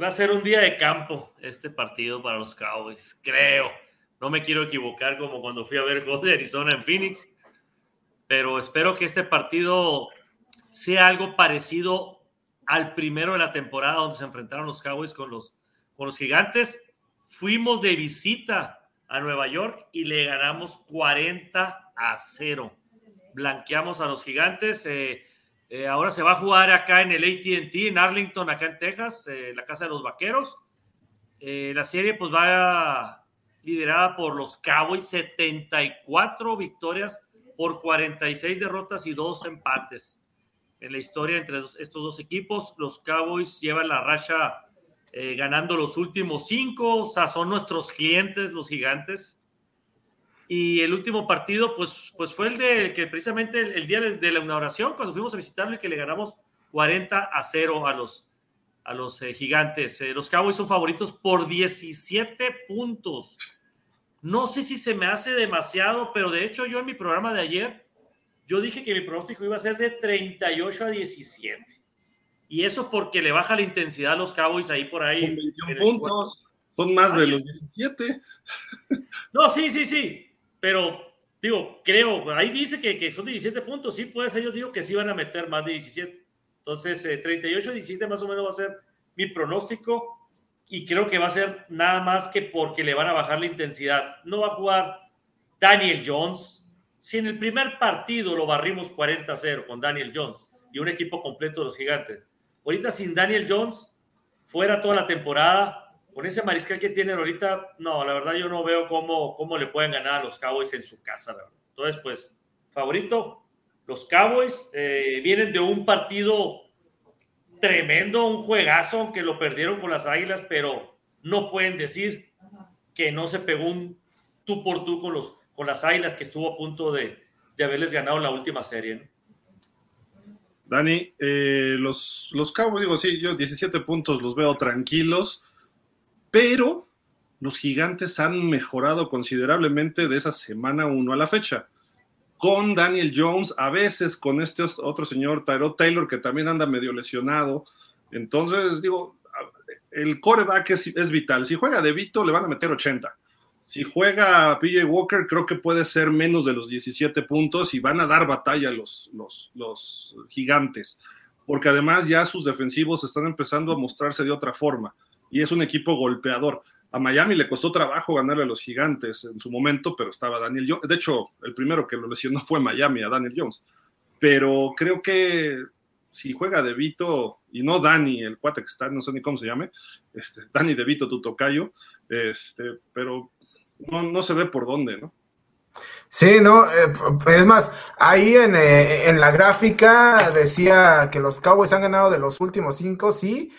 Va 0.00 0.06
a 0.06 0.10
ser 0.10 0.30
un 0.30 0.42
día 0.42 0.60
de 0.60 0.78
campo 0.78 1.34
este 1.42 1.68
partido 1.68 2.22
para 2.22 2.38
los 2.38 2.54
Cowboys, 2.54 3.20
creo. 3.22 3.70
No 4.22 4.30
me 4.30 4.40
quiero 4.40 4.62
equivocar 4.62 5.18
como 5.18 5.42
cuando 5.42 5.66
fui 5.66 5.76
a 5.76 5.82
ver 5.82 5.98
el 5.98 6.20
de 6.22 6.32
Arizona 6.32 6.76
en 6.76 6.82
Phoenix, 6.82 7.30
pero 8.26 8.58
espero 8.58 8.94
que 8.94 9.04
este 9.04 9.22
partido 9.22 10.08
sea 10.70 11.08
algo 11.08 11.36
parecido 11.36 12.23
al 12.66 12.94
primero 12.94 13.32
de 13.32 13.38
la 13.38 13.52
temporada 13.52 13.94
donde 13.94 14.16
se 14.16 14.24
enfrentaron 14.24 14.66
los 14.66 14.82
Cowboys 14.82 15.14
con 15.14 15.30
los, 15.30 15.54
con 15.96 16.06
los 16.06 16.18
gigantes. 16.18 16.82
Fuimos 17.28 17.80
de 17.80 17.96
visita 17.96 18.80
a 19.08 19.20
Nueva 19.20 19.46
York 19.46 19.88
y 19.92 20.04
le 20.04 20.24
ganamos 20.24 20.76
40 20.88 21.92
a 21.96 22.16
0. 22.16 22.72
Blanqueamos 23.34 24.00
a 24.00 24.06
los 24.06 24.24
gigantes. 24.24 24.86
Eh, 24.86 25.24
eh, 25.68 25.86
ahora 25.86 26.10
se 26.10 26.22
va 26.22 26.32
a 26.32 26.40
jugar 26.40 26.70
acá 26.70 27.02
en 27.02 27.12
el 27.12 27.24
ATT, 27.24 27.74
en 27.74 27.98
Arlington, 27.98 28.50
acá 28.50 28.66
en 28.66 28.78
Texas, 28.78 29.26
eh, 29.28 29.52
la 29.54 29.64
casa 29.64 29.84
de 29.84 29.90
los 29.90 30.02
vaqueros. 30.02 30.58
la 31.40 31.84
serie 31.84 32.14
pues 32.14 32.32
va 32.32 33.26
liderada 33.62 34.16
por 34.16 34.34
los 34.34 34.56
Cowboys, 34.58 35.06
74 35.08 36.56
victorias 36.56 37.20
por 37.56 37.80
46 37.80 38.60
derrotas 38.60 39.06
y 39.06 39.14
dos 39.14 39.44
empates 39.44 40.23
en 40.84 40.92
la 40.92 40.98
historia 40.98 41.38
entre 41.38 41.60
estos 41.78 42.02
dos 42.02 42.20
equipos. 42.20 42.74
Los 42.76 42.98
Cowboys 42.98 43.60
llevan 43.60 43.88
la 43.88 44.02
racha 44.02 44.66
eh, 45.12 45.34
ganando 45.34 45.76
los 45.76 45.96
últimos 45.96 46.46
cinco, 46.46 47.02
o 47.02 47.06
sea, 47.06 47.26
son 47.26 47.48
nuestros 47.48 47.90
clientes, 47.90 48.52
los 48.52 48.68
gigantes. 48.68 49.40
Y 50.46 50.80
el 50.80 50.92
último 50.92 51.26
partido, 51.26 51.74
pues, 51.74 52.12
pues 52.18 52.34
fue 52.34 52.48
el 52.48 52.58
de 52.58 52.92
que 52.92 53.06
precisamente 53.06 53.60
el, 53.60 53.86
día 53.86 54.00
de, 54.00 54.30
la 54.30 54.40
inauguración, 54.40 54.92
cuando 54.94 55.14
fuimos 55.14 55.32
a 55.32 55.38
visitarlo 55.38 55.74
y 55.74 55.78
que 55.78 55.88
le 55.88 55.96
ganamos 55.96 56.34
40 56.70 57.18
a 57.18 57.42
0 57.42 57.86
a 57.86 57.94
los, 57.94 58.28
a 58.84 58.92
los 58.92 59.22
eh, 59.22 59.32
gigantes. 59.32 59.98
Eh, 60.02 60.12
los 60.12 60.28
Cowboys 60.28 60.56
son 60.56 60.68
favoritos 60.68 61.12
por 61.12 61.48
17 61.48 62.66
puntos. 62.68 63.38
No 64.20 64.46
sé 64.46 64.62
si 64.62 64.76
se 64.76 64.94
me 64.94 65.06
hace 65.06 65.30
demasiado, 65.30 66.12
pero 66.12 66.30
de 66.30 66.44
hecho 66.44 66.66
yo 66.66 66.80
en 66.80 66.86
mi 66.86 66.94
programa 66.94 67.32
de 67.32 67.40
ayer 67.40 67.83
yo 68.46 68.60
dije 68.60 68.82
que 68.82 68.94
mi 68.94 69.00
pronóstico 69.00 69.44
iba 69.44 69.56
a 69.56 69.60
ser 69.60 69.76
de 69.76 69.90
38 69.90 70.84
a 70.84 70.88
17. 70.90 71.64
Y 72.48 72.64
eso 72.64 72.90
porque 72.90 73.22
le 73.22 73.32
baja 73.32 73.56
la 73.56 73.62
intensidad 73.62 74.12
a 74.12 74.16
los 74.16 74.34
Cowboys 74.34 74.70
ahí 74.70 74.84
por 74.84 75.02
ahí. 75.02 75.22
Con 75.22 75.36
21 75.36 75.80
puntos, 75.80 76.44
son 76.76 76.94
más 76.94 77.16
de 77.16 77.26
los 77.26 77.44
17. 77.44 78.20
No, 79.32 79.48
sí, 79.48 79.70
sí, 79.70 79.86
sí. 79.86 80.30
Pero 80.60 81.14
digo, 81.40 81.80
creo, 81.82 82.30
ahí 82.32 82.50
dice 82.50 82.80
que, 82.80 82.96
que, 82.96 83.10
son 83.10 83.24
17 83.24 83.62
puntos. 83.62 83.96
Sí, 83.96 84.06
puede 84.06 84.30
ser, 84.30 84.42
yo 84.42 84.52
digo 84.52 84.70
que 84.72 84.82
sí 84.82 84.94
van 84.94 85.08
a 85.08 85.14
meter 85.14 85.48
más 85.48 85.64
de 85.64 85.72
17. 85.72 86.24
Entonces, 86.58 87.04
eh, 87.04 87.18
38 87.18 87.70
a 87.70 87.72
17 87.72 88.06
más 88.06 88.22
o 88.22 88.28
menos 88.28 88.44
va 88.44 88.50
a 88.50 88.52
ser 88.52 88.78
mi 89.16 89.26
pronóstico. 89.26 90.30
Y 90.68 90.86
creo 90.86 91.06
que 91.06 91.18
va 91.18 91.26
a 91.26 91.30
ser 91.30 91.66
nada 91.68 92.02
más 92.02 92.28
que 92.28 92.42
porque 92.42 92.84
le 92.84 92.94
van 92.94 93.08
a 93.08 93.12
bajar 93.12 93.40
la 93.40 93.46
intensidad. 93.46 94.16
No 94.24 94.40
va 94.40 94.48
a 94.48 94.54
jugar 94.54 95.00
Daniel 95.60 96.02
Jones, 96.04 96.63
si 97.04 97.18
en 97.18 97.26
el 97.26 97.38
primer 97.38 97.78
partido 97.78 98.34
lo 98.34 98.46
barrimos 98.46 98.90
40-0 98.96 99.66
con 99.66 99.78
Daniel 99.78 100.10
Jones 100.14 100.50
y 100.72 100.78
un 100.78 100.88
equipo 100.88 101.20
completo 101.20 101.60
de 101.60 101.66
los 101.66 101.76
gigantes, 101.76 102.24
ahorita 102.64 102.90
sin 102.90 103.14
Daniel 103.14 103.44
Jones, 103.46 104.02
fuera 104.42 104.80
toda 104.80 104.94
la 104.94 105.06
temporada, 105.06 106.00
con 106.14 106.24
ese 106.24 106.42
mariscal 106.42 106.78
que 106.78 106.88
tienen 106.88 107.18
ahorita, 107.18 107.74
no, 107.78 108.06
la 108.06 108.14
verdad 108.14 108.32
yo 108.32 108.48
no 108.48 108.64
veo 108.64 108.88
cómo, 108.88 109.36
cómo 109.36 109.58
le 109.58 109.66
pueden 109.66 109.90
ganar 109.90 110.22
a 110.22 110.24
los 110.24 110.38
Cowboys 110.38 110.72
en 110.72 110.82
su 110.82 111.02
casa. 111.02 111.36
Entonces, 111.76 112.00
pues, 112.02 112.40
favorito, 112.70 113.42
los 113.86 114.06
Cowboys 114.08 114.70
eh, 114.72 115.20
vienen 115.22 115.52
de 115.52 115.60
un 115.60 115.84
partido 115.84 116.62
tremendo, 117.60 118.24
un 118.28 118.40
juegazo, 118.40 119.00
aunque 119.00 119.20
lo 119.20 119.38
perdieron 119.38 119.78
con 119.78 119.90
las 119.90 120.06
Águilas, 120.06 120.46
pero 120.48 120.96
no 121.22 121.50
pueden 121.50 121.76
decir 121.76 122.32
que 122.94 123.12
no 123.12 123.26
se 123.26 123.40
pegó 123.40 123.66
un 123.66 124.00
tú 124.44 124.64
por 124.64 124.86
tú 124.86 125.02
con 125.02 125.12
los 125.12 125.43
con 125.54 125.66
las 125.66 125.84
Águilas 125.84 126.14
que 126.14 126.24
estuvo 126.24 126.52
a 126.52 126.56
punto 126.56 126.92
de, 126.92 127.22
haberles 127.58 127.92
ganado 127.92 128.18
la 128.18 128.30
última 128.30 128.62
serie. 128.62 129.08
Dani, 130.66 131.14
eh, 131.18 131.76
los, 131.78 132.30
los 132.32 132.52
Cowboys, 132.52 132.82
digo, 132.82 132.96
sí, 132.96 133.20
yo 133.20 133.34
17 133.34 133.80
puntos 133.80 134.22
los 134.22 134.34
veo 134.34 134.56
tranquilos, 134.56 135.42
pero 136.30 136.88
los 137.40 137.58
gigantes 137.58 138.18
han 138.18 138.48
mejorado 138.48 139.08
considerablemente 139.08 140.08
de 140.08 140.16
esa 140.16 140.32
semana 140.32 140.86
1 140.86 141.12
a 141.12 141.16
la 141.16 141.26
fecha. 141.26 141.68
Con 142.38 142.74
Daniel 142.74 143.12
Jones, 143.14 143.54
a 143.56 143.70
veces 143.70 144.16
con 144.16 144.40
este 144.40 144.64
otro 144.78 145.04
señor, 145.04 145.44
Tyrod 145.44 145.74
Taylor, 145.74 146.08
que 146.08 146.18
también 146.18 146.48
anda 146.48 146.66
medio 146.66 146.92
lesionado. 146.92 147.64
Entonces, 148.10 148.82
digo, 148.82 149.16
el 149.90 150.20
coreback 150.20 150.70
es, 150.70 150.88
es 150.88 151.10
vital. 151.10 151.46
Si 151.46 151.54
juega 151.54 151.80
de 151.80 151.92
Vito, 151.92 152.24
le 152.24 152.32
van 152.32 152.44
a 152.44 152.48
meter 152.48 152.70
80 152.70 153.16
si 153.66 153.82
juega 153.82 154.58
PJ 154.58 154.84
Walker, 154.84 155.26
creo 155.26 155.46
que 155.46 155.56
puede 155.56 155.84
ser 155.84 156.10
menos 156.10 156.44
de 156.44 156.52
los 156.52 156.68
17 156.68 157.22
puntos 157.22 157.74
y 157.74 157.80
van 157.80 157.98
a 158.00 158.06
dar 158.06 158.26
batalla 158.26 158.70
los, 158.70 159.10
los, 159.14 159.50
los 159.54 160.14
gigantes, 160.28 161.00
porque 161.46 161.70
además 161.70 162.06
ya 162.06 162.26
sus 162.26 162.44
defensivos 162.44 163.02
están 163.04 163.26
empezando 163.26 163.72
a 163.72 163.78
mostrarse 163.78 164.22
de 164.22 164.30
otra 164.30 164.52
forma 164.52 164.94
y 165.30 165.42
es 165.42 165.50
un 165.50 165.62
equipo 165.62 165.96
golpeador. 165.96 166.62
A 166.92 167.00
Miami 167.00 167.34
le 167.34 167.48
costó 167.48 167.72
trabajo 167.72 168.14
ganarle 168.14 168.44
a 168.44 168.46
los 168.46 168.60
gigantes 168.60 169.24
en 169.24 169.40
su 169.40 169.50
momento, 169.50 169.96
pero 169.96 170.10
estaba 170.10 170.38
Daniel 170.38 170.66
Jones. 170.68 170.88
De 170.88 170.94
hecho, 170.94 171.30
el 171.42 171.54
primero 171.54 171.88
que 171.88 171.96
lo 171.96 172.06
lesionó 172.06 172.40
fue 172.46 172.60
Miami, 172.60 173.02
a 173.02 173.08
Daniel 173.08 173.34
Jones. 173.36 173.64
Pero 174.20 174.72
creo 174.76 175.02
que 175.02 175.58
si 176.10 176.32
juega 176.32 176.62
De 176.62 176.74
Vito, 176.74 177.40
y 177.50 177.64
no 177.64 177.80
Dani, 177.80 178.22
el 178.22 178.38
cuate 178.38 178.60
que 178.60 178.66
está, 178.66 178.88
no 178.90 179.02
sé 179.02 179.12
ni 179.12 179.20
cómo 179.20 179.36
se 179.36 179.46
llame, 179.46 179.72
este, 180.12 180.42
Dani 180.52 180.74
De 180.74 180.84
Vito, 180.84 181.08
tu 181.08 181.20
tocayo, 181.20 181.72
este, 182.08 182.78
pero 182.92 183.32
no, 183.78 184.22
se 184.22 184.34
ve 184.34 184.46
por 184.46 184.66
dónde, 184.66 184.98
¿no? 184.98 185.12
Sí, 186.08 186.38
no, 186.40 186.64
eh, 186.66 186.92
es 187.26 187.46
más, 187.46 187.72
ahí 187.98 188.36
eh, 188.36 189.08
en, 189.08 189.18
la 189.18 189.32
gráfica 189.32 190.30
decía 190.30 191.08
que 191.10 191.18
los 191.18 191.40
Cowboys 191.40 191.72
han 191.72 191.82
ganado 191.82 192.10
de 192.10 192.20
los 192.20 192.40
últimos 192.40 192.76
cinco, 192.76 193.10
sí, 193.10 193.52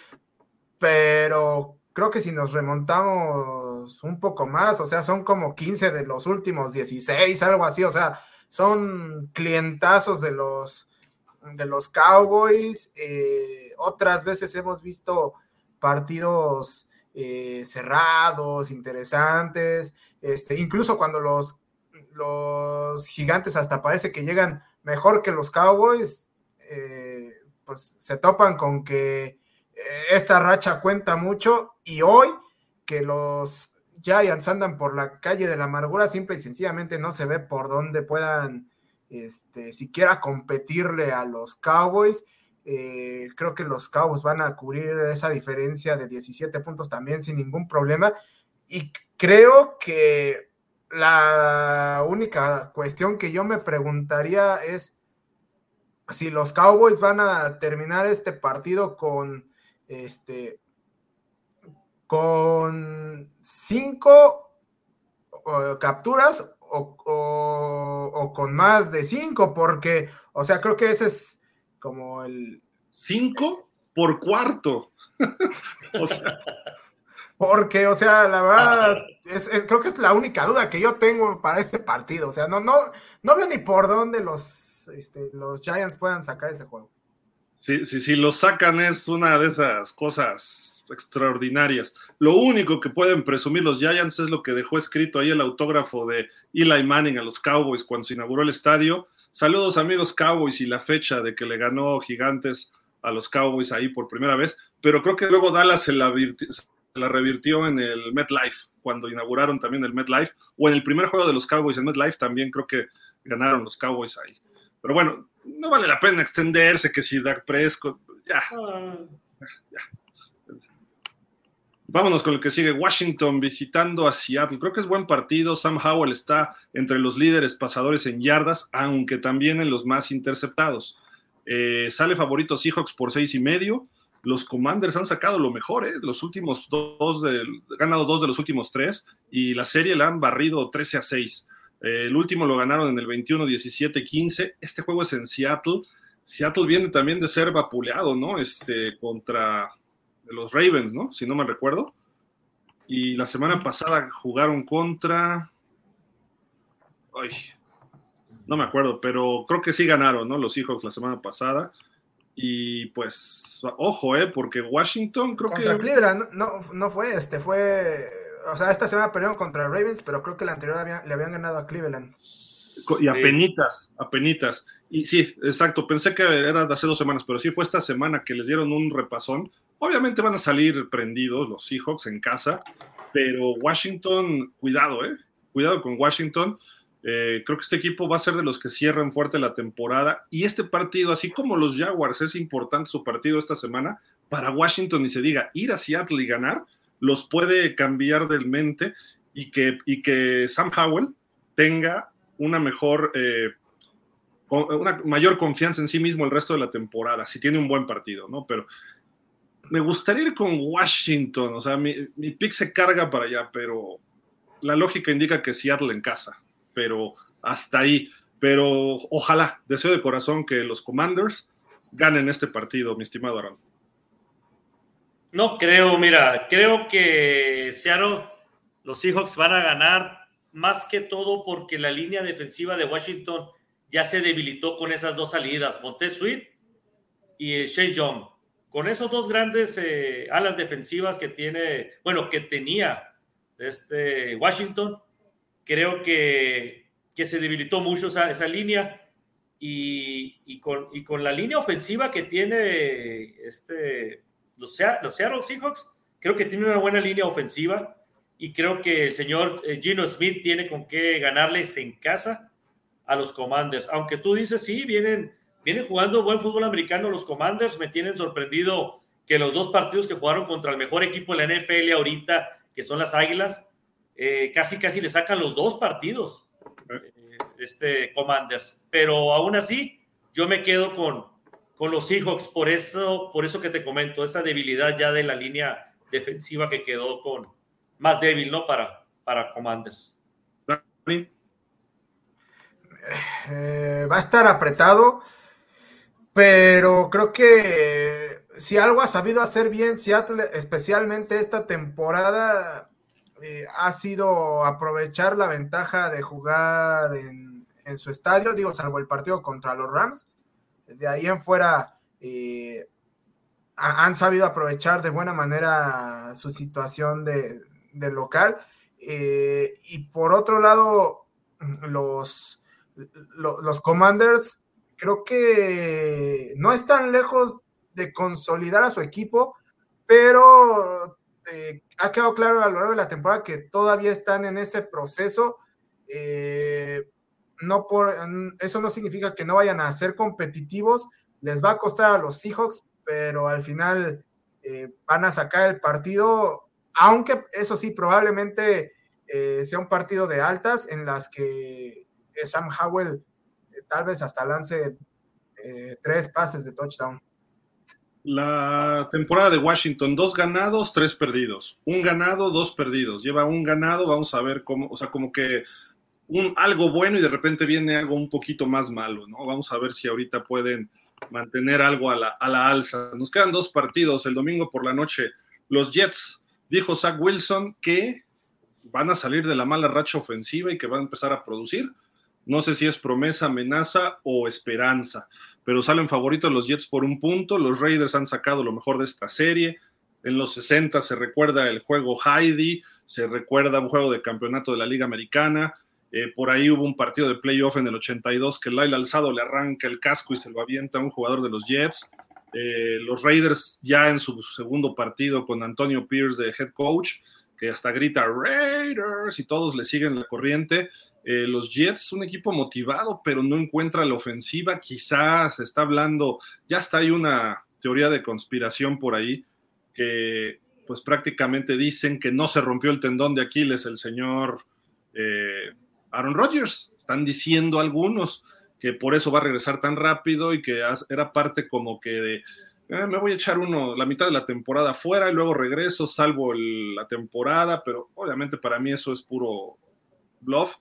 pero 0.79 1.77
creo 1.91 2.09
que 2.09 2.21
si 2.21 2.31
nos 2.31 2.53
remontamos 2.53 4.03
un 4.03 4.19
poco 4.19 4.47
más, 4.47 4.79
o 4.79 4.87
sea, 4.87 5.03
son 5.03 5.23
como 5.25 5.55
15 5.55 5.91
de 5.91 6.05
los 6.05 6.27
últimos 6.27 6.71
16, 6.71 7.41
algo 7.43 7.65
así, 7.65 7.83
o 7.83 7.91
sea, 7.91 8.21
son 8.49 9.31
clientazos 9.33 10.21
de 10.21 10.31
los, 10.31 10.89
de 11.41 11.65
los 11.65 11.89
Cowboys. 11.89 12.91
Eh, 12.95 13.73
otras 13.77 14.23
veces 14.23 14.55
hemos 14.55 14.81
visto 14.81 15.33
partidos 15.79 16.89
eh, 17.17 17.63
cerrados, 17.65 18.71
interesantes, 18.71 19.93
este, 20.21 20.59
incluso 20.59 20.97
cuando 20.97 21.21
los, 21.21 21.61
los 22.11 23.07
gigantes 23.07 23.55
hasta 23.55 23.81
parece 23.81 24.11
que 24.11 24.25
llegan 24.25 24.61
mejor 24.83 25.21
que 25.21 25.31
los 25.31 25.49
Cowboys, 25.49 26.29
eh, 26.59 27.31
pues 27.63 27.95
se 27.97 28.17
topan 28.17 28.57
con 28.57 28.83
que 28.83 29.23
eh, 29.23 29.39
esta 30.11 30.41
racha 30.41 30.81
cuenta 30.81 31.15
mucho 31.15 31.75
y 31.85 32.01
hoy 32.01 32.27
que 32.85 33.01
los 33.01 33.71
Giants 34.01 34.49
andan 34.49 34.75
por 34.75 34.93
la 34.93 35.21
calle 35.21 35.47
de 35.47 35.55
la 35.55 35.63
amargura, 35.63 36.09
simple 36.09 36.35
y 36.35 36.41
sencillamente 36.41 36.99
no 36.99 37.13
se 37.13 37.23
ve 37.23 37.39
por 37.39 37.69
dónde 37.69 38.01
puedan 38.03 38.69
este, 39.09 39.71
siquiera 39.71 40.19
competirle 40.19 41.13
a 41.13 41.23
los 41.23 41.55
Cowboys. 41.55 42.25
Eh, 42.65 43.29
creo 43.35 43.53
que 43.53 43.63
los 43.63 43.89
Cowboys 43.89 44.23
van 44.23 44.41
a 44.41 44.55
cubrir 44.55 44.89
esa 45.11 45.29
diferencia 45.29 45.97
de 45.97 46.07
17 46.07 46.59
puntos 46.61 46.89
también 46.89 47.21
sin 47.21 47.37
ningún 47.37 47.67
problema. 47.67 48.13
Y 48.67 48.91
creo 49.17 49.77
que 49.79 50.49
la 50.89 52.03
única 52.07 52.71
cuestión 52.73 53.17
que 53.17 53.31
yo 53.31 53.43
me 53.43 53.59
preguntaría 53.59 54.63
es 54.63 54.97
si 56.09 56.29
los 56.29 56.53
Cowboys 56.53 56.99
van 56.99 57.19
a 57.19 57.59
terminar 57.59 58.05
este 58.05 58.33
partido 58.33 58.97
con 58.97 59.51
este 59.87 60.59
con 62.07 63.31
cinco 63.41 64.45
capturas 65.79 66.51
o, 66.59 68.31
con 68.35 68.53
más 68.53 68.91
de 68.91 69.03
cinco, 69.03 69.53
porque, 69.53 70.09
o 70.33 70.43
sea, 70.43 70.59
creo 70.61 70.75
que 70.75 70.91
ese 70.91 71.05
es 71.05 71.39
como 71.85 72.25
el... 72.25 72.61
Cinco 72.89 73.69
por 73.93 74.19
cuarto. 74.19 74.91
Porque, 77.37 77.85
o 77.85 77.95
sea, 77.95 78.27
la 78.27 78.41
verdad, 78.41 78.97
creo 79.67 79.81
que 79.81 79.89
es 79.89 79.97
la 79.99 80.13
única 80.13 80.47
duda 80.47 80.69
que 80.69 80.79
yo 80.79 80.95
tengo 80.95 81.43
para 81.43 81.59
este 81.59 81.77
partido. 81.77 82.29
O 82.29 82.33
sea, 82.33 82.47
no, 82.47 82.59
no, 82.59 82.73
no 83.21 83.35
veo 83.35 83.47
ni 83.47 83.59
por 83.59 83.87
dónde 83.87 84.23
los, 84.23 84.87
este, 84.87 85.29
los 85.33 85.61
Giants 85.61 85.97
puedan 85.97 86.23
sacar 86.23 86.51
ese 86.51 86.65
juego. 86.65 86.89
Si 87.55 87.85
sí, 87.85 88.01
sí, 88.01 88.15
lo 88.15 88.31
sacan 88.31 88.79
es 88.79 89.07
una 89.07 89.37
de 89.37 89.47
esas 89.47 89.93
cosas 89.93 90.83
extraordinarias. 90.89 91.93
Lo 92.17 92.35
único 92.35 92.79
que 92.79 92.89
pueden 92.89 93.23
presumir 93.23 93.63
los 93.63 93.77
Giants 93.77 94.19
es 94.19 94.31
lo 94.31 94.41
que 94.41 94.53
dejó 94.53 94.79
escrito 94.79 95.19
ahí 95.19 95.29
el 95.29 95.41
autógrafo 95.41 96.07
de 96.07 96.29
Eli 96.53 96.83
Manning 96.83 97.19
a 97.19 97.23
los 97.23 97.39
Cowboys 97.39 97.83
cuando 97.83 98.05
se 98.05 98.15
inauguró 98.15 98.41
el 98.41 98.49
estadio. 98.49 99.07
Saludos 99.37 99.75
amigos 99.75 100.13
Cowboys 100.13 100.61
y 100.61 100.65
la 100.65 100.79
fecha 100.79 101.19
de 101.19 101.35
que 101.35 101.45
le 101.45 101.57
ganó 101.57 101.99
Gigantes 101.99 102.71
a 103.01 103.11
los 103.11 103.27
Cowboys 103.27 103.73
ahí 103.73 103.89
por 103.89 104.07
primera 104.07 104.37
vez, 104.37 104.57
pero 104.79 105.03
creo 105.03 105.17
que 105.17 105.27
luego 105.27 105.51
Dallas 105.51 105.83
se 105.83 105.91
la, 105.91 106.13
la 106.93 107.09
revirtió 107.09 107.67
en 107.67 107.77
el 107.77 108.13
MetLife, 108.13 108.69
cuando 108.81 109.09
inauguraron 109.09 109.59
también 109.59 109.83
el 109.83 109.93
MetLife, 109.93 110.31
o 110.55 110.69
en 110.69 110.75
el 110.75 110.83
primer 110.83 111.07
juego 111.07 111.27
de 111.27 111.33
los 111.33 111.47
Cowboys 111.47 111.77
en 111.77 111.83
MetLife 111.83 112.17
también 112.17 112.49
creo 112.49 112.65
que 112.65 112.85
ganaron 113.25 113.65
los 113.65 113.75
Cowboys 113.75 114.17
ahí. 114.19 114.37
Pero 114.81 114.93
bueno, 114.93 115.29
no 115.43 115.69
vale 115.69 115.85
la 115.85 115.99
pena 115.99 116.21
extenderse 116.21 116.89
que 116.89 117.01
si 117.01 117.21
Dak 117.21 117.43
Prescott, 117.43 117.99
ya, 118.25 118.41
ah. 118.53 118.97
ya. 119.69 119.81
Vámonos 121.87 122.23
con 122.23 122.33
el 122.33 122.39
que 122.39 122.51
sigue. 122.51 122.73
Washington 122.73 123.39
visitando 123.39 124.07
a 124.07 124.11
Seattle. 124.11 124.59
Creo 124.59 124.73
que 124.73 124.81
es 124.81 124.85
buen 124.85 125.07
partido. 125.07 125.55
Sam 125.55 125.77
Howell 125.81 126.11
está 126.11 126.55
entre 126.75 126.99
los 126.99 127.17
líderes 127.17 127.55
pasadores 127.55 128.05
en 128.05 128.21
yardas, 128.21 128.69
aunque 128.71 129.17
también 129.17 129.61
en 129.61 129.71
los 129.71 129.85
más 129.85 130.11
interceptados. 130.11 130.97
Eh, 131.45 131.89
sale 131.89 132.15
favorito 132.15 132.57
Seahawks 132.57 132.93
por 132.93 133.11
seis 133.11 133.33
y 133.33 133.39
medio. 133.39 133.87
Los 134.23 134.43
Commanders 134.43 134.95
han 134.95 135.05
sacado 135.05 135.39
lo 135.39 135.51
mejor, 135.51 135.85
¿eh? 135.85 135.93
Los 136.01 136.21
últimos 136.21 136.67
dos, 136.69 137.23
ganado 137.79 138.05
dos 138.05 138.21
de 138.21 138.27
los 138.27 138.39
últimos 138.39 138.71
tres 138.71 139.05
y 139.31 139.53
la 139.53 139.65
serie 139.65 139.95
la 139.95 140.07
han 140.07 140.19
barrido 140.19 140.69
13 140.69 140.97
a 140.97 141.01
6. 141.01 141.47
Eh, 141.81 142.05
el 142.07 142.15
último 142.15 142.45
lo 142.45 142.57
ganaron 142.57 142.89
en 142.89 142.99
el 142.99 143.05
21, 143.05 143.45
17, 143.45 144.03
15. 144.03 144.55
Este 144.59 144.81
juego 144.81 145.03
es 145.03 145.13
en 145.13 145.27
Seattle. 145.27 145.83
Seattle 146.23 146.65
viene 146.65 146.89
también 146.89 147.19
de 147.19 147.27
ser 147.27 147.51
vapuleado, 147.51 148.15
¿no? 148.15 148.39
Este, 148.39 148.97
contra 148.97 149.71
de 150.23 150.33
los 150.33 150.51
Ravens, 150.51 150.93
¿no? 150.93 151.13
Si 151.13 151.27
no 151.27 151.35
me 151.35 151.45
recuerdo. 151.45 151.93
Y 152.87 153.15
la 153.15 153.27
semana 153.27 153.61
pasada 153.61 154.09
jugaron 154.11 154.63
contra. 154.63 155.51
Ay, 157.21 157.31
no 158.47 158.57
me 158.57 158.63
acuerdo, 158.63 159.01
pero 159.01 159.45
creo 159.47 159.61
que 159.61 159.73
sí 159.73 159.85
ganaron, 159.85 160.27
¿no? 160.27 160.37
Los 160.37 160.53
Seahawks 160.53 160.83
la 160.83 160.91
semana 160.91 161.21
pasada. 161.21 161.71
Y 162.35 162.87
pues, 162.87 163.61
ojo, 163.77 164.15
¿eh? 164.15 164.27
Porque 164.27 164.61
Washington 164.61 165.35
creo 165.35 165.51
contra 165.51 165.73
que. 165.73 165.79
Cleveland, 165.79 166.29
no, 166.33 166.59
no 166.73 166.89
fue, 166.89 167.13
este, 167.15 167.39
fue. 167.39 168.09
O 168.53 168.57
sea, 168.57 168.71
esta 168.71 168.87
semana 168.87 169.11
perdieron 169.11 169.37
contra 169.37 169.67
Ravens, 169.67 170.01
pero 170.01 170.21
creo 170.21 170.37
que 170.37 170.45
la 170.45 170.53
anterior 170.53 170.85
le 171.05 171.13
habían 171.13 171.31
ganado 171.31 171.57
a 171.57 171.65
Cleveland. 171.65 172.13
Y 172.99 173.07
apenitas, 173.07 173.89
apenitas. 173.97 174.65
Y 174.89 175.05
sí, 175.05 175.33
exacto, 175.41 175.87
pensé 175.87 176.13
que 176.13 176.23
era 176.23 176.67
de 176.67 176.73
hace 176.73 176.85
dos 176.85 176.97
semanas, 176.97 177.23
pero 177.25 177.39
sí 177.39 177.49
fue 177.51 177.63
esta 177.63 177.81
semana 177.81 178.23
que 178.23 178.35
les 178.35 178.47
dieron 178.47 178.71
un 178.71 178.91
repasón 178.91 179.49
Obviamente 179.79 180.21
van 180.21 180.35
a 180.35 180.39
salir 180.39 180.89
prendidos 180.89 181.49
los 181.49 181.65
Seahawks 181.65 182.07
en 182.07 182.19
casa, 182.19 182.63
pero 183.13 183.51
Washington, 183.51 184.53
cuidado, 184.59 185.03
¿eh? 185.05 185.17
Cuidado 185.51 185.81
con 185.81 185.95
Washington. 185.99 186.57
Eh, 187.07 187.43
creo 187.45 187.59
que 187.59 187.61
este 187.61 187.75
equipo 187.75 188.09
va 188.09 188.15
a 188.15 188.19
ser 188.19 188.33
de 188.33 188.43
los 188.43 188.57
que 188.57 188.67
cierran 188.67 189.13
fuerte 189.13 189.37
la 189.37 189.53
temporada. 189.53 190.25
Y 190.31 190.43
este 190.43 190.63
partido, 190.63 191.11
así 191.11 191.29
como 191.29 191.55
los 191.55 191.77
Jaguars, 191.77 192.19
es 192.21 192.33
importante 192.33 192.89
su 192.89 193.03
partido 193.03 193.37
esta 193.37 193.55
semana, 193.55 194.01
para 194.27 194.49
Washington, 194.49 195.05
y 195.05 195.09
se 195.09 195.21
diga, 195.21 195.51
ir 195.53 195.71
a 195.71 195.77
Seattle 195.77 196.23
y 196.23 196.25
ganar, 196.25 196.63
los 196.99 197.27
puede 197.27 197.75
cambiar 197.75 198.27
del 198.27 198.47
mente 198.47 198.95
y 199.35 199.51
que, 199.51 199.77
y 199.85 200.01
que 200.01 200.47
Sam 200.47 200.71
Howell 200.75 201.09
tenga 201.53 202.09
una 202.39 202.59
mejor, 202.59 203.11
eh, 203.13 203.49
una 204.49 204.99
mayor 205.05 205.37
confianza 205.37 205.81
en 205.81 205.87
sí 205.87 205.99
mismo 205.99 206.25
el 206.25 206.31
resto 206.31 206.53
de 206.53 206.59
la 206.59 206.71
temporada, 206.71 207.27
si 207.27 207.39
tiene 207.39 207.59
un 207.59 207.67
buen 207.67 207.85
partido, 207.85 208.27
¿no? 208.27 208.47
Pero 208.47 208.65
me 209.69 209.79
gustaría 209.79 210.23
ir 210.23 210.33
con 210.33 210.57
Washington, 210.59 211.53
o 211.53 211.61
sea, 211.61 211.77
mi, 211.77 211.95
mi 212.15 212.31
pick 212.31 212.51
se 212.51 212.73
carga 212.73 213.11
para 213.11 213.25
allá, 213.25 213.49
pero 213.53 213.99
la 214.61 214.75
lógica 214.75 215.11
indica 215.11 215.43
que 215.43 215.53
Seattle 215.53 215.93
en 215.93 216.01
casa, 216.01 216.41
pero 216.75 217.13
hasta 217.41 217.79
ahí. 217.79 218.11
Pero 218.39 218.95
ojalá, 219.09 219.63
deseo 219.67 219.91
de 219.91 220.01
corazón 220.01 220.45
que 220.45 220.57
los 220.57 220.83
Commanders 220.83 221.49
ganen 221.91 222.29
este 222.29 222.45
partido, 222.45 222.95
mi 222.95 223.01
estimado 223.01 223.39
Aaron. 223.39 223.57
No 225.31 225.57
creo, 225.57 225.97
mira, 225.97 226.45
creo 226.47 226.87
que 226.87 227.71
Seattle, 227.71 228.25
los 228.83 228.99
Seahawks 228.99 229.35
van 229.35 229.53
a 229.53 229.63
ganar 229.63 230.19
más 230.51 230.85
que 230.85 231.01
todo 231.01 231.43
porque 231.43 231.79
la 231.79 231.91
línea 231.91 232.21
defensiva 232.21 232.77
de 232.77 232.85
Washington 232.85 233.49
ya 233.89 234.03
se 234.03 234.21
debilitó 234.21 234.77
con 234.77 234.91
esas 234.91 235.15
dos 235.15 235.31
salidas, 235.31 235.81
Montez 235.81 236.17
Sweet 236.17 236.43
y 237.39 237.65
Chase 237.65 237.93
Young 237.93 238.35
con 238.75 238.89
esos 238.89 239.09
dos 239.09 239.29
grandes 239.29 239.77
eh, 239.77 240.27
alas 240.29 240.57
defensivas 240.57 241.17
que 241.17 241.29
tiene, 241.29 241.91
bueno, 242.03 242.29
que 242.29 242.41
tenía 242.41 243.13
este 243.57 244.35
Washington, 244.35 245.01
creo 245.65 246.01
que, 246.01 246.85
que 247.13 247.25
se 247.25 247.39
debilitó 247.39 247.81
mucho 247.81 248.07
esa, 248.07 248.29
esa 248.29 248.47
línea 248.47 249.09
y, 249.59 250.41
y, 250.45 250.59
con, 250.59 250.87
y, 250.93 251.03
con, 251.03 251.23
la 251.23 251.31
línea 251.31 251.57
ofensiva 251.57 252.11
que 252.11 252.23
tiene 252.23 253.35
este, 253.45 254.23
los, 254.57 254.79
los 255.01 255.15
Seattle 255.15 255.41
Seahawks, 255.41 255.93
creo 256.19 256.35
que 256.35 256.45
tiene 256.45 256.65
una 256.65 256.77
buena 256.77 257.01
línea 257.01 257.25
ofensiva 257.25 257.97
y 258.37 258.53
creo 258.53 258.81
que 258.81 259.07
el 259.07 259.11
señor 259.11 259.61
eh, 259.65 259.79
Gino 259.81 260.05
Smith 260.05 260.41
tiene 260.41 260.67
con 260.67 260.87
qué 260.87 261.19
ganarles 261.19 261.75
en 261.77 261.93
casa 261.93 262.51
a 263.05 263.15
los 263.15 263.33
Commanders, 263.33 263.89
aunque 263.89 264.17
tú 264.17 264.35
dices, 264.35 264.63
sí, 264.63 264.83
vienen 264.85 265.33
vienen 265.65 265.87
jugando 265.87 266.23
buen 266.23 266.39
fútbol 266.39 266.63
americano 266.63 267.09
los 267.09 267.25
Commanders. 267.25 267.79
Me 267.79 267.87
tienen 267.87 268.15
sorprendido 268.15 269.01
que 269.25 269.39
los 269.39 269.51
dos 269.51 269.69
partidos 269.69 270.07
que 270.07 270.13
jugaron 270.13 270.45
contra 270.45 270.71
el 270.71 270.77
mejor 270.77 271.03
equipo 271.03 271.35
de 271.35 271.47
la 271.47 271.59
NFL 271.59 271.91
ahorita, 271.91 272.59
que 272.73 272.83
son 272.83 272.99
las 272.99 273.15
Águilas, 273.15 273.67
eh, 274.15 274.51
casi 274.53 274.79
casi 274.79 275.01
le 275.01 275.09
sacan 275.09 275.39
los 275.39 275.55
dos 275.55 275.75
partidos 275.75 276.49
eh, 276.89 277.11
este 277.59 278.13
Commanders. 278.13 278.87
Pero 278.89 279.33
aún 279.33 279.55
así, 279.55 280.01
yo 280.33 280.47
me 280.47 280.63
quedo 280.63 280.93
con, 280.93 281.25
con 281.75 281.91
los 281.91 282.07
Seahawks 282.07 282.47
por 282.47 282.69
eso, 282.69 283.29
por 283.31 283.45
eso 283.45 283.61
que 283.61 283.69
te 283.69 283.83
comento, 283.83 284.23
esa 284.23 284.41
debilidad 284.41 284.97
ya 284.97 285.11
de 285.11 285.23
la 285.23 285.35
línea 285.35 285.93
defensiva 286.11 286.69
que 286.69 286.83
quedó 286.83 287.21
con 287.21 287.47
más 287.97 288.19
débil, 288.19 288.51
¿no? 288.51 288.65
Para, 288.65 289.05
para 289.23 289.49
Commanders. 289.51 290.17
Eh, 293.49 294.07
va 294.09 294.15
a 294.17 294.19
estar 294.19 294.47
apretado. 294.47 295.21
Pero 296.33 297.09
creo 297.09 297.31
que 297.31 298.43
si 298.57 298.77
algo 298.77 299.01
ha 299.01 299.07
sabido 299.07 299.41
hacer 299.41 299.69
bien 299.69 299.97
Seattle, 299.97 300.43
especialmente 300.53 301.39
esta 301.39 301.65
temporada, 301.65 302.89
eh, 303.47 303.67
ha 303.75 303.91
sido 303.91 304.65
aprovechar 304.65 305.37
la 305.37 305.47
ventaja 305.47 306.09
de 306.09 306.23
jugar 306.23 307.15
en, 307.15 307.67
su 307.97 308.09
estadio, 308.09 308.53
digo, 308.53 308.73
salvo 308.73 308.97
el 308.97 309.05
partido 309.05 309.43
contra 309.43 309.75
los 309.75 309.91
Rams. 309.91 310.25
De 310.87 311.07
ahí 311.07 311.27
en 311.27 311.39
fuera 311.39 311.99
eh, 312.19 312.89
han 313.75 314.15
sabido 314.15 314.47
aprovechar 314.47 315.03
de 315.03 315.11
buena 315.11 315.31
manera 315.31 316.33
su 316.33 316.49
situación 316.49 317.23
de, 317.23 317.61
local. 317.93 318.57
Eh, 318.99 319.75
y 319.83 319.99
por 320.07 320.33
otro 320.33 320.59
lado, 320.59 321.27
los, 321.83 322.63
los 323.35 323.81
Commanders 323.81 324.63
creo 324.97 325.23
que 325.23 326.55
no 326.57 326.71
están 326.71 327.11
lejos 327.11 327.59
de 327.93 328.11
consolidar 328.11 328.81
a 328.81 328.89
su 328.89 329.01
equipo, 329.01 329.55
pero 330.07 331.19
eh, 331.51 331.83
ha 331.97 332.11
quedado 332.11 332.33
claro 332.33 332.61
a 332.61 332.69
lo 332.69 332.75
largo 332.75 332.91
de 332.91 332.97
la 332.97 333.07
temporada 333.07 333.43
que 333.43 333.57
todavía 333.57 334.11
están 334.11 334.45
en 334.45 334.57
ese 334.57 334.81
proceso. 334.81 335.57
Eh, 336.07 337.09
no 337.61 337.87
por, 337.87 338.13
eso 338.59 338.81
no 338.81 338.89
significa 338.89 339.33
que 339.33 339.45
no 339.45 339.55
vayan 339.55 339.79
a 339.79 339.93
ser 339.93 340.15
competitivos, 340.15 341.07
les 341.41 341.63
va 341.63 341.71
a 341.71 341.77
costar 341.77 342.11
a 342.11 342.17
los 342.17 342.39
Seahawks, 342.39 342.83
pero 343.05 343.47
al 343.47 343.63
final 343.63 344.25
eh, 344.61 344.93
van 345.05 345.25
a 345.25 345.31
sacar 345.31 345.69
el 345.69 345.79
partido, 345.79 346.69
aunque 346.93 347.45
eso 347.53 347.77
sí, 347.77 347.91
probablemente 347.91 348.91
sea 349.63 349.79
un 349.79 349.89
partido 349.89 350.27
de 350.27 350.39
altas 350.39 350.87
en 350.87 351.05
las 351.05 351.27
que 351.27 352.07
Sam 352.45 352.69
Howell 352.69 353.21
tal 353.87 354.03
vez 354.05 354.21
hasta 354.21 354.45
lance 354.45 354.97
eh, 355.63 355.97
tres 356.03 356.29
pases 356.29 356.65
de 356.65 356.73
touchdown. 356.73 357.21
La 358.27 359.07
temporada 359.11 359.51
de 359.51 359.59
Washington, 359.59 360.15
dos 360.15 360.33
ganados, 360.33 360.91
tres 360.91 361.15
perdidos. 361.15 361.77
Un 361.85 362.01
ganado, 362.01 362.49
dos 362.49 362.71
perdidos. 362.71 363.21
Lleva 363.23 363.45
un 363.45 363.61
ganado, 363.61 364.07
vamos 364.07 364.33
a 364.33 364.41
ver 364.41 364.63
cómo, 364.63 364.87
o 364.89 364.97
sea, 364.97 365.11
como 365.11 365.31
que 365.31 365.63
un, 366.27 366.51
algo 366.57 366.89
bueno 366.89 367.19
y 367.19 367.21
de 367.21 367.27
repente 367.27 367.67
viene 367.67 367.95
algo 367.95 368.15
un 368.15 368.27
poquito 368.27 368.65
más 368.65 368.89
malo, 368.89 369.27
¿no? 369.27 369.45
Vamos 369.45 369.71
a 369.71 369.77
ver 369.77 369.93
si 369.93 370.07
ahorita 370.07 370.43
pueden 370.43 370.89
mantener 371.29 371.83
algo 371.83 372.09
a 372.09 372.15
la, 372.15 372.29
a 372.29 372.49
la 372.49 372.67
alza. 372.67 373.11
Nos 373.13 373.29
quedan 373.29 373.51
dos 373.51 373.69
partidos. 373.69 374.25
El 374.25 374.33
domingo 374.33 374.71
por 374.71 374.83
la 374.83 374.93
noche, 374.95 375.29
los 375.69 375.91
Jets, 375.91 376.43
dijo 376.67 376.95
Zach 376.95 377.21
Wilson 377.21 377.75
que 377.79 378.23
van 378.85 379.11
a 379.11 379.15
salir 379.15 379.45
de 379.45 379.55
la 379.55 379.65
mala 379.65 379.87
racha 379.87 380.17
ofensiva 380.17 380.71
y 380.71 380.79
que 380.79 380.87
van 380.87 381.01
a 381.01 381.03
empezar 381.03 381.31
a 381.31 381.43
producir. 381.43 381.91
No 382.43 382.63
sé 382.63 382.73
si 382.73 382.87
es 382.87 382.97
promesa, 382.97 383.45
amenaza 383.45 384.17
o 384.23 384.47
esperanza, 384.47 385.27
pero 385.65 385.81
salen 385.81 386.07
favoritos 386.07 386.51
los 386.51 386.67
Jets 386.67 386.87
por 386.87 387.03
un 387.03 387.19
punto. 387.19 387.57
Los 387.57 387.81
Raiders 387.81 388.15
han 388.15 388.27
sacado 388.27 388.63
lo 388.63 388.71
mejor 388.71 388.99
de 388.99 389.05
esta 389.05 389.27
serie. 389.27 389.79
En 390.23 390.37
los 390.37 390.53
60 390.53 391.01
se 391.01 391.15
recuerda 391.15 391.69
el 391.69 391.79
juego 391.79 392.17
Heidi, 392.23 392.81
se 393.05 393.27
recuerda 393.27 393.79
un 393.79 393.89
juego 393.89 394.11
de 394.11 394.21
campeonato 394.21 394.71
de 394.71 394.77
la 394.77 394.85
Liga 394.85 395.05
Americana. 395.05 395.73
Eh, 396.11 396.31
por 396.35 396.49
ahí 396.49 396.69
hubo 396.69 396.83
un 396.83 396.95
partido 396.95 397.27
de 397.27 397.35
playoff 397.35 397.77
en 397.77 397.87
el 397.87 397.95
82 397.95 398.59
que 398.59 398.69
Lyle 398.69 398.95
Alzado 398.95 399.31
le 399.31 399.41
arranca 399.41 399.87
el 399.87 399.99
casco 399.99 400.33
y 400.33 400.37
se 400.37 400.49
lo 400.49 400.61
avienta 400.61 400.99
a 400.99 401.01
un 401.01 401.09
jugador 401.09 401.41
de 401.41 401.49
los 401.49 401.65
Jets. 401.65 402.09
Eh, 402.53 402.99
los 403.01 403.23
Raiders 403.23 403.79
ya 403.81 404.09
en 404.09 404.19
su 404.19 404.41
segundo 404.41 404.95
partido 404.95 405.45
con 405.45 405.61
Antonio 405.61 406.07
Pierce 406.07 406.41
de 406.41 406.53
head 406.57 406.71
coach, 406.73 407.15
que 407.57 407.69
hasta 407.69 407.91
grita 407.91 408.25
Raiders 408.25 409.39
y 409.39 409.45
todos 409.45 409.75
le 409.75 409.83
siguen 409.83 410.15
la 410.15 410.25
corriente. 410.25 410.89
Eh, 411.25 411.47
los 411.47 411.73
Jets, 411.73 412.13
un 412.13 412.23
equipo 412.23 412.53
motivado, 412.53 413.21
pero 413.23 413.41
no 413.43 413.57
encuentra 413.57 414.05
la 414.05 414.13
ofensiva. 414.13 414.79
Quizás 414.79 415.59
está 415.59 415.81
hablando, 415.81 416.39
ya 416.69 416.77
está 416.77 416.97
hay 416.99 417.09
una 417.11 417.65
teoría 417.81 418.09
de 418.09 418.23
conspiración 418.23 418.99
por 418.99 419.15
ahí, 419.15 419.43
que 419.93 420.59
pues 420.87 421.01
prácticamente 421.01 421.77
dicen 421.77 422.19
que 422.19 422.31
no 422.31 422.47
se 422.47 422.61
rompió 422.61 422.91
el 422.91 422.99
tendón 422.99 423.33
de 423.33 423.41
Aquiles 423.41 423.85
el 423.87 423.97
señor 423.97 424.65
Aaron 426.11 426.35
Rodgers. 426.35 426.93
Están 426.97 427.25
diciendo 427.25 427.79
algunos 427.79 428.43
que 428.79 428.93
por 428.93 429.15
eso 429.15 429.31
va 429.31 429.39
a 429.39 429.43
regresar 429.43 429.79
tan 429.79 429.95
rápido 429.95 430.53
y 430.53 430.61
que 430.61 430.81
era 431.09 431.33
parte 431.33 431.67
como 431.67 431.99
que 431.99 432.09
de, 432.09 432.43
eh, 432.89 433.07
me 433.07 433.17
voy 433.17 433.31
a 433.31 433.35
echar 433.35 433.57
uno, 433.57 433.95
la 433.95 434.05
mitad 434.05 434.27
de 434.27 434.31
la 434.31 434.45
temporada 434.45 434.93
fuera 434.93 435.29
y 435.29 435.33
luego 435.33 435.53
regreso, 435.53 436.05
salvo 436.05 436.53
la 436.53 437.07
temporada, 437.07 437.83
pero 437.83 438.09
obviamente 438.13 438.57
para 438.57 438.79
mí 438.79 438.91
eso 438.91 439.11
es 439.11 439.23
puro 439.23 439.77
bluff, 440.41 440.75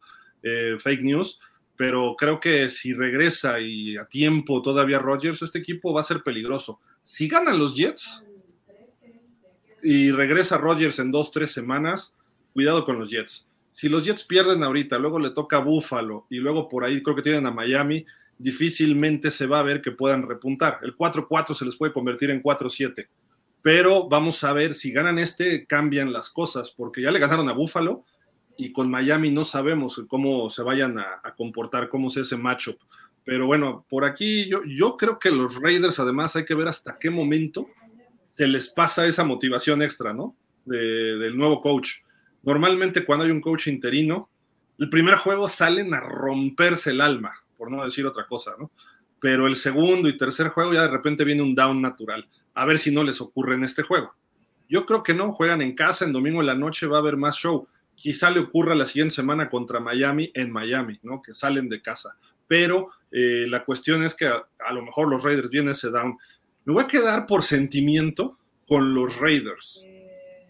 eh, 0.45 0.77
fake 0.79 1.03
news, 1.03 1.41
pero 1.77 2.15
creo 2.17 2.39
que 2.39 2.71
si 2.71 2.93
regresa 2.93 3.59
y 3.59 3.97
a 3.97 4.05
tiempo 4.05 4.63
todavía 4.63 5.01
Rodgers, 5.01 5.43
este 5.43 5.59
equipo 5.59 5.93
va 5.93 6.03
a 6.03 6.05
ser 6.05 6.23
peligroso. 6.23 6.81
Si 7.03 7.27
ganan 7.27 7.59
los 7.59 7.75
Jets 7.75 8.23
y 9.83 10.13
regresa 10.13 10.59
Rodgers 10.59 11.01
en 11.01 11.11
dos, 11.11 11.33
tres 11.33 11.51
semanas, 11.51 12.15
cuidado 12.53 12.85
con 12.85 13.01
los 13.01 13.11
Jets 13.11 13.49
si 13.75 13.89
los 13.89 14.05
Jets 14.05 14.23
pierden 14.23 14.63
ahorita, 14.63 15.01
luego 15.01 15.19
le 15.19 15.31
toca 15.31 15.57
a 15.57 15.61
Buffalo 15.61 16.27
y 16.31 16.37
luego 16.37 16.69
por 16.69 16.85
ahí 16.85 17.03
creo 17.03 17.17
que 17.17 17.23
tienen 17.23 17.45
a 17.45 17.51
Miami, 17.51 18.07
difícilmente 18.39 19.33
se 19.33 19.47
va 19.47 19.59
a 19.59 19.65
ver 19.65 19.83
que 19.83 19.91
puedan 19.91 20.29
repuntar. 20.29 20.79
El 20.83 20.97
4-4 20.97 21.55
se 21.55 21.65
les 21.65 21.75
puede 21.75 21.93
convertir 21.93 22.31
en 22.31 22.41
4-7. 22.41 23.09
Pero 23.63 24.09
vamos 24.09 24.45
a 24.45 24.53
ver 24.53 24.75
si 24.75 24.93
ganan 24.93 25.19
este, 25.19 25.67
cambian 25.67 26.13
las 26.13 26.31
cosas, 26.31 26.71
porque 26.71 27.03
ya 27.03 27.11
le 27.11 27.19
ganaron 27.19 27.49
a 27.49 27.53
Buffalo 27.53 28.05
y 28.57 28.73
con 28.73 28.91
Miami 28.91 29.31
no 29.31 29.45
sabemos 29.45 30.03
cómo 30.09 30.51
se 30.51 30.63
vayan 30.63 30.99
a, 30.99 31.35
comportar, 31.37 31.89
cómo 31.89 32.09
es 32.09 32.17
ese 32.19 32.37
matchup. 32.37 32.79
Pero 33.25 33.47
bueno, 33.47 33.85
por 33.89 34.05
aquí 34.05 34.49
yo, 34.49 34.63
yo 34.65 34.97
creo 34.97 35.19
que 35.19 35.31
los 35.31 35.61
Raiders 35.61 35.99
además 35.99 36.37
hay 36.37 36.45
que 36.45 36.55
ver 36.55 36.69
hasta 36.69 36.99
qué 36.99 37.11
momento 37.11 37.69
se 38.37 38.47
les 38.47 38.69
pasa 38.69 39.07
esa 39.07 39.25
motivación 39.25 39.83
extra, 39.83 40.13
¿no? 40.13 40.37
del 40.67 41.37
nuevo 41.37 41.61
coach 41.61 41.99
Normalmente 42.45 43.05
cuando 43.05 43.25
hay 43.25 43.31
un 43.31 43.41
coach 43.41 43.69
interino, 43.69 44.29
el 44.79 44.91
primer 44.91 45.17
juego 45.17 45.49
salen 45.49 45.95
a 45.95 46.01
romperse 46.01 46.91
el 46.91 47.01
alma, 47.01 47.33
por 47.57 47.71
no 47.71 47.85
decir 47.85 48.05
otra 48.07 48.27
cosa, 48.27 48.53
¿no? 48.59 48.71
Pero 49.19 49.47
el 49.47 49.57
segundo 49.57 50.09
y 50.09 50.19
tercer 50.19 50.49
juego 50.49 50.75
ya 50.75 50.83
de 50.83 50.91
repente 50.91 51.25
viene 51.25 51.41
un 51.41 51.55
down 51.55 51.81
natural. 51.81 52.29
A 52.53 52.67
ver 52.67 52.77
si 52.77 52.91
no 52.91 53.03
les 53.03 53.21
ocurre 53.23 53.55
en 53.55 53.65
este 53.65 53.83
juego. 53.83 54.15
Yo 54.69 54.85
creo 54.85 55.03
que 55.03 55.15
no, 55.15 55.33
juegan 55.33 55.63
en 55.63 55.75
casa, 55.75 56.05
en 56.05 56.13
domingo 56.13 56.41
en 56.41 56.47
la 56.47 56.55
noche 56.55 56.87
va 56.87 56.99
a 56.99 57.01
haber 57.01 57.17
más 57.17 57.37
show. 57.37 57.67
Quizá 57.97 58.31
le 58.31 58.41
ocurra 58.41 58.75
la 58.75 58.87
siguiente 58.87 59.15
semana 59.15 59.49
contra 59.49 59.81
Miami 59.81 60.31
en 60.35 60.53
Miami, 60.53 60.99
¿no? 61.03 61.23
Que 61.23 61.33
salen 61.33 61.69
de 61.69 61.81
casa. 61.81 62.17
Pero 62.47 62.91
eh, 63.11 63.47
la 63.49 63.65
cuestión 63.65 64.05
es 64.05 64.15
que 64.15 64.27
a, 64.27 64.73
lo 64.73 64.83
mejor 64.83 65.09
los 65.09 65.23
Raiders 65.23 65.51
vienen 65.51 65.73
ese 65.73 65.91
down. 65.91 66.17
Me 66.65 66.75
voy 66.75 66.85
a 66.85 66.89
quedar 66.89 67.27
por 67.27 67.43
sentimiento 67.43 68.39
con 68.67 68.95
los 68.95 69.19
Raiders 69.19 69.85